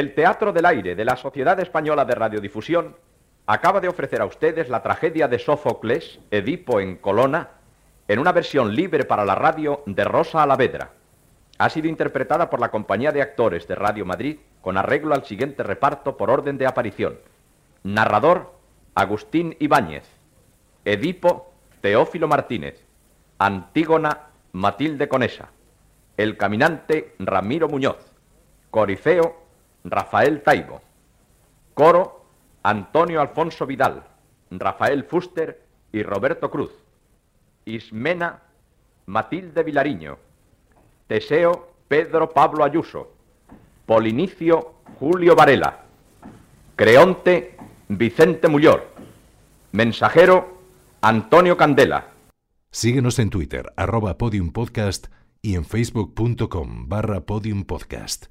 El 0.00 0.14
Teatro 0.14 0.50
del 0.54 0.64
Aire 0.64 0.94
de 0.94 1.04
la 1.04 1.14
Sociedad 1.14 1.60
Española 1.60 2.06
de 2.06 2.14
Radiodifusión 2.14 2.96
acaba 3.46 3.82
de 3.82 3.88
ofrecer 3.88 4.22
a 4.22 4.24
ustedes 4.24 4.70
la 4.70 4.82
tragedia 4.82 5.28
de 5.28 5.38
Sófocles, 5.38 6.20
Edipo 6.30 6.80
en 6.80 6.96
Colona, 6.96 7.50
en 8.08 8.18
una 8.18 8.32
versión 8.32 8.74
libre 8.74 9.04
para 9.04 9.26
la 9.26 9.34
radio 9.34 9.82
de 9.84 10.02
Rosa 10.04 10.42
Alavedra. 10.42 10.92
Ha 11.58 11.68
sido 11.68 11.86
interpretada 11.86 12.48
por 12.48 12.60
la 12.60 12.70
Compañía 12.70 13.12
de 13.12 13.20
Actores 13.20 13.68
de 13.68 13.74
Radio 13.74 14.06
Madrid 14.06 14.38
con 14.62 14.78
arreglo 14.78 15.14
al 15.14 15.26
siguiente 15.26 15.62
reparto 15.64 16.16
por 16.16 16.30
orden 16.30 16.56
de 16.56 16.66
aparición. 16.66 17.18
Narrador, 17.82 18.54
Agustín 18.94 19.54
Ibáñez. 19.58 20.08
Edipo, 20.86 21.52
Teófilo 21.82 22.26
Martínez. 22.26 22.86
Antígona, 23.36 24.28
Matilde 24.52 25.10
Conesa. 25.10 25.50
El 26.16 26.38
caminante, 26.38 27.14
Ramiro 27.18 27.68
Muñoz. 27.68 27.98
Corifeo, 28.70 29.49
Rafael 29.84 30.42
Taibo. 30.42 30.80
Coro, 31.74 32.24
Antonio 32.62 33.20
Alfonso 33.20 33.66
Vidal, 33.66 34.04
Rafael 34.50 35.04
Fuster 35.04 35.62
y 35.92 36.02
Roberto 36.02 36.50
Cruz. 36.50 36.70
Ismena, 37.64 38.42
Matilde 39.06 39.62
Vilariño. 39.62 40.18
Teseo, 41.06 41.72
Pedro 41.88 42.30
Pablo 42.30 42.64
Ayuso. 42.64 43.12
Polinicio, 43.86 44.74
Julio 44.98 45.34
Varela. 45.34 45.84
Creonte, 46.76 47.56
Vicente 47.88 48.48
Mullor. 48.48 48.88
Mensajero, 49.72 50.58
Antonio 51.00 51.56
Candela. 51.56 52.08
Síguenos 52.70 53.18
en 53.18 53.30
Twitter, 53.30 53.72
arroba 53.76 54.16
podiumpodcast 54.16 55.08
y 55.42 55.56
en 55.56 55.64
facebook.com 55.64 56.88
barra 56.88 57.22
podiumpodcast. 57.22 58.26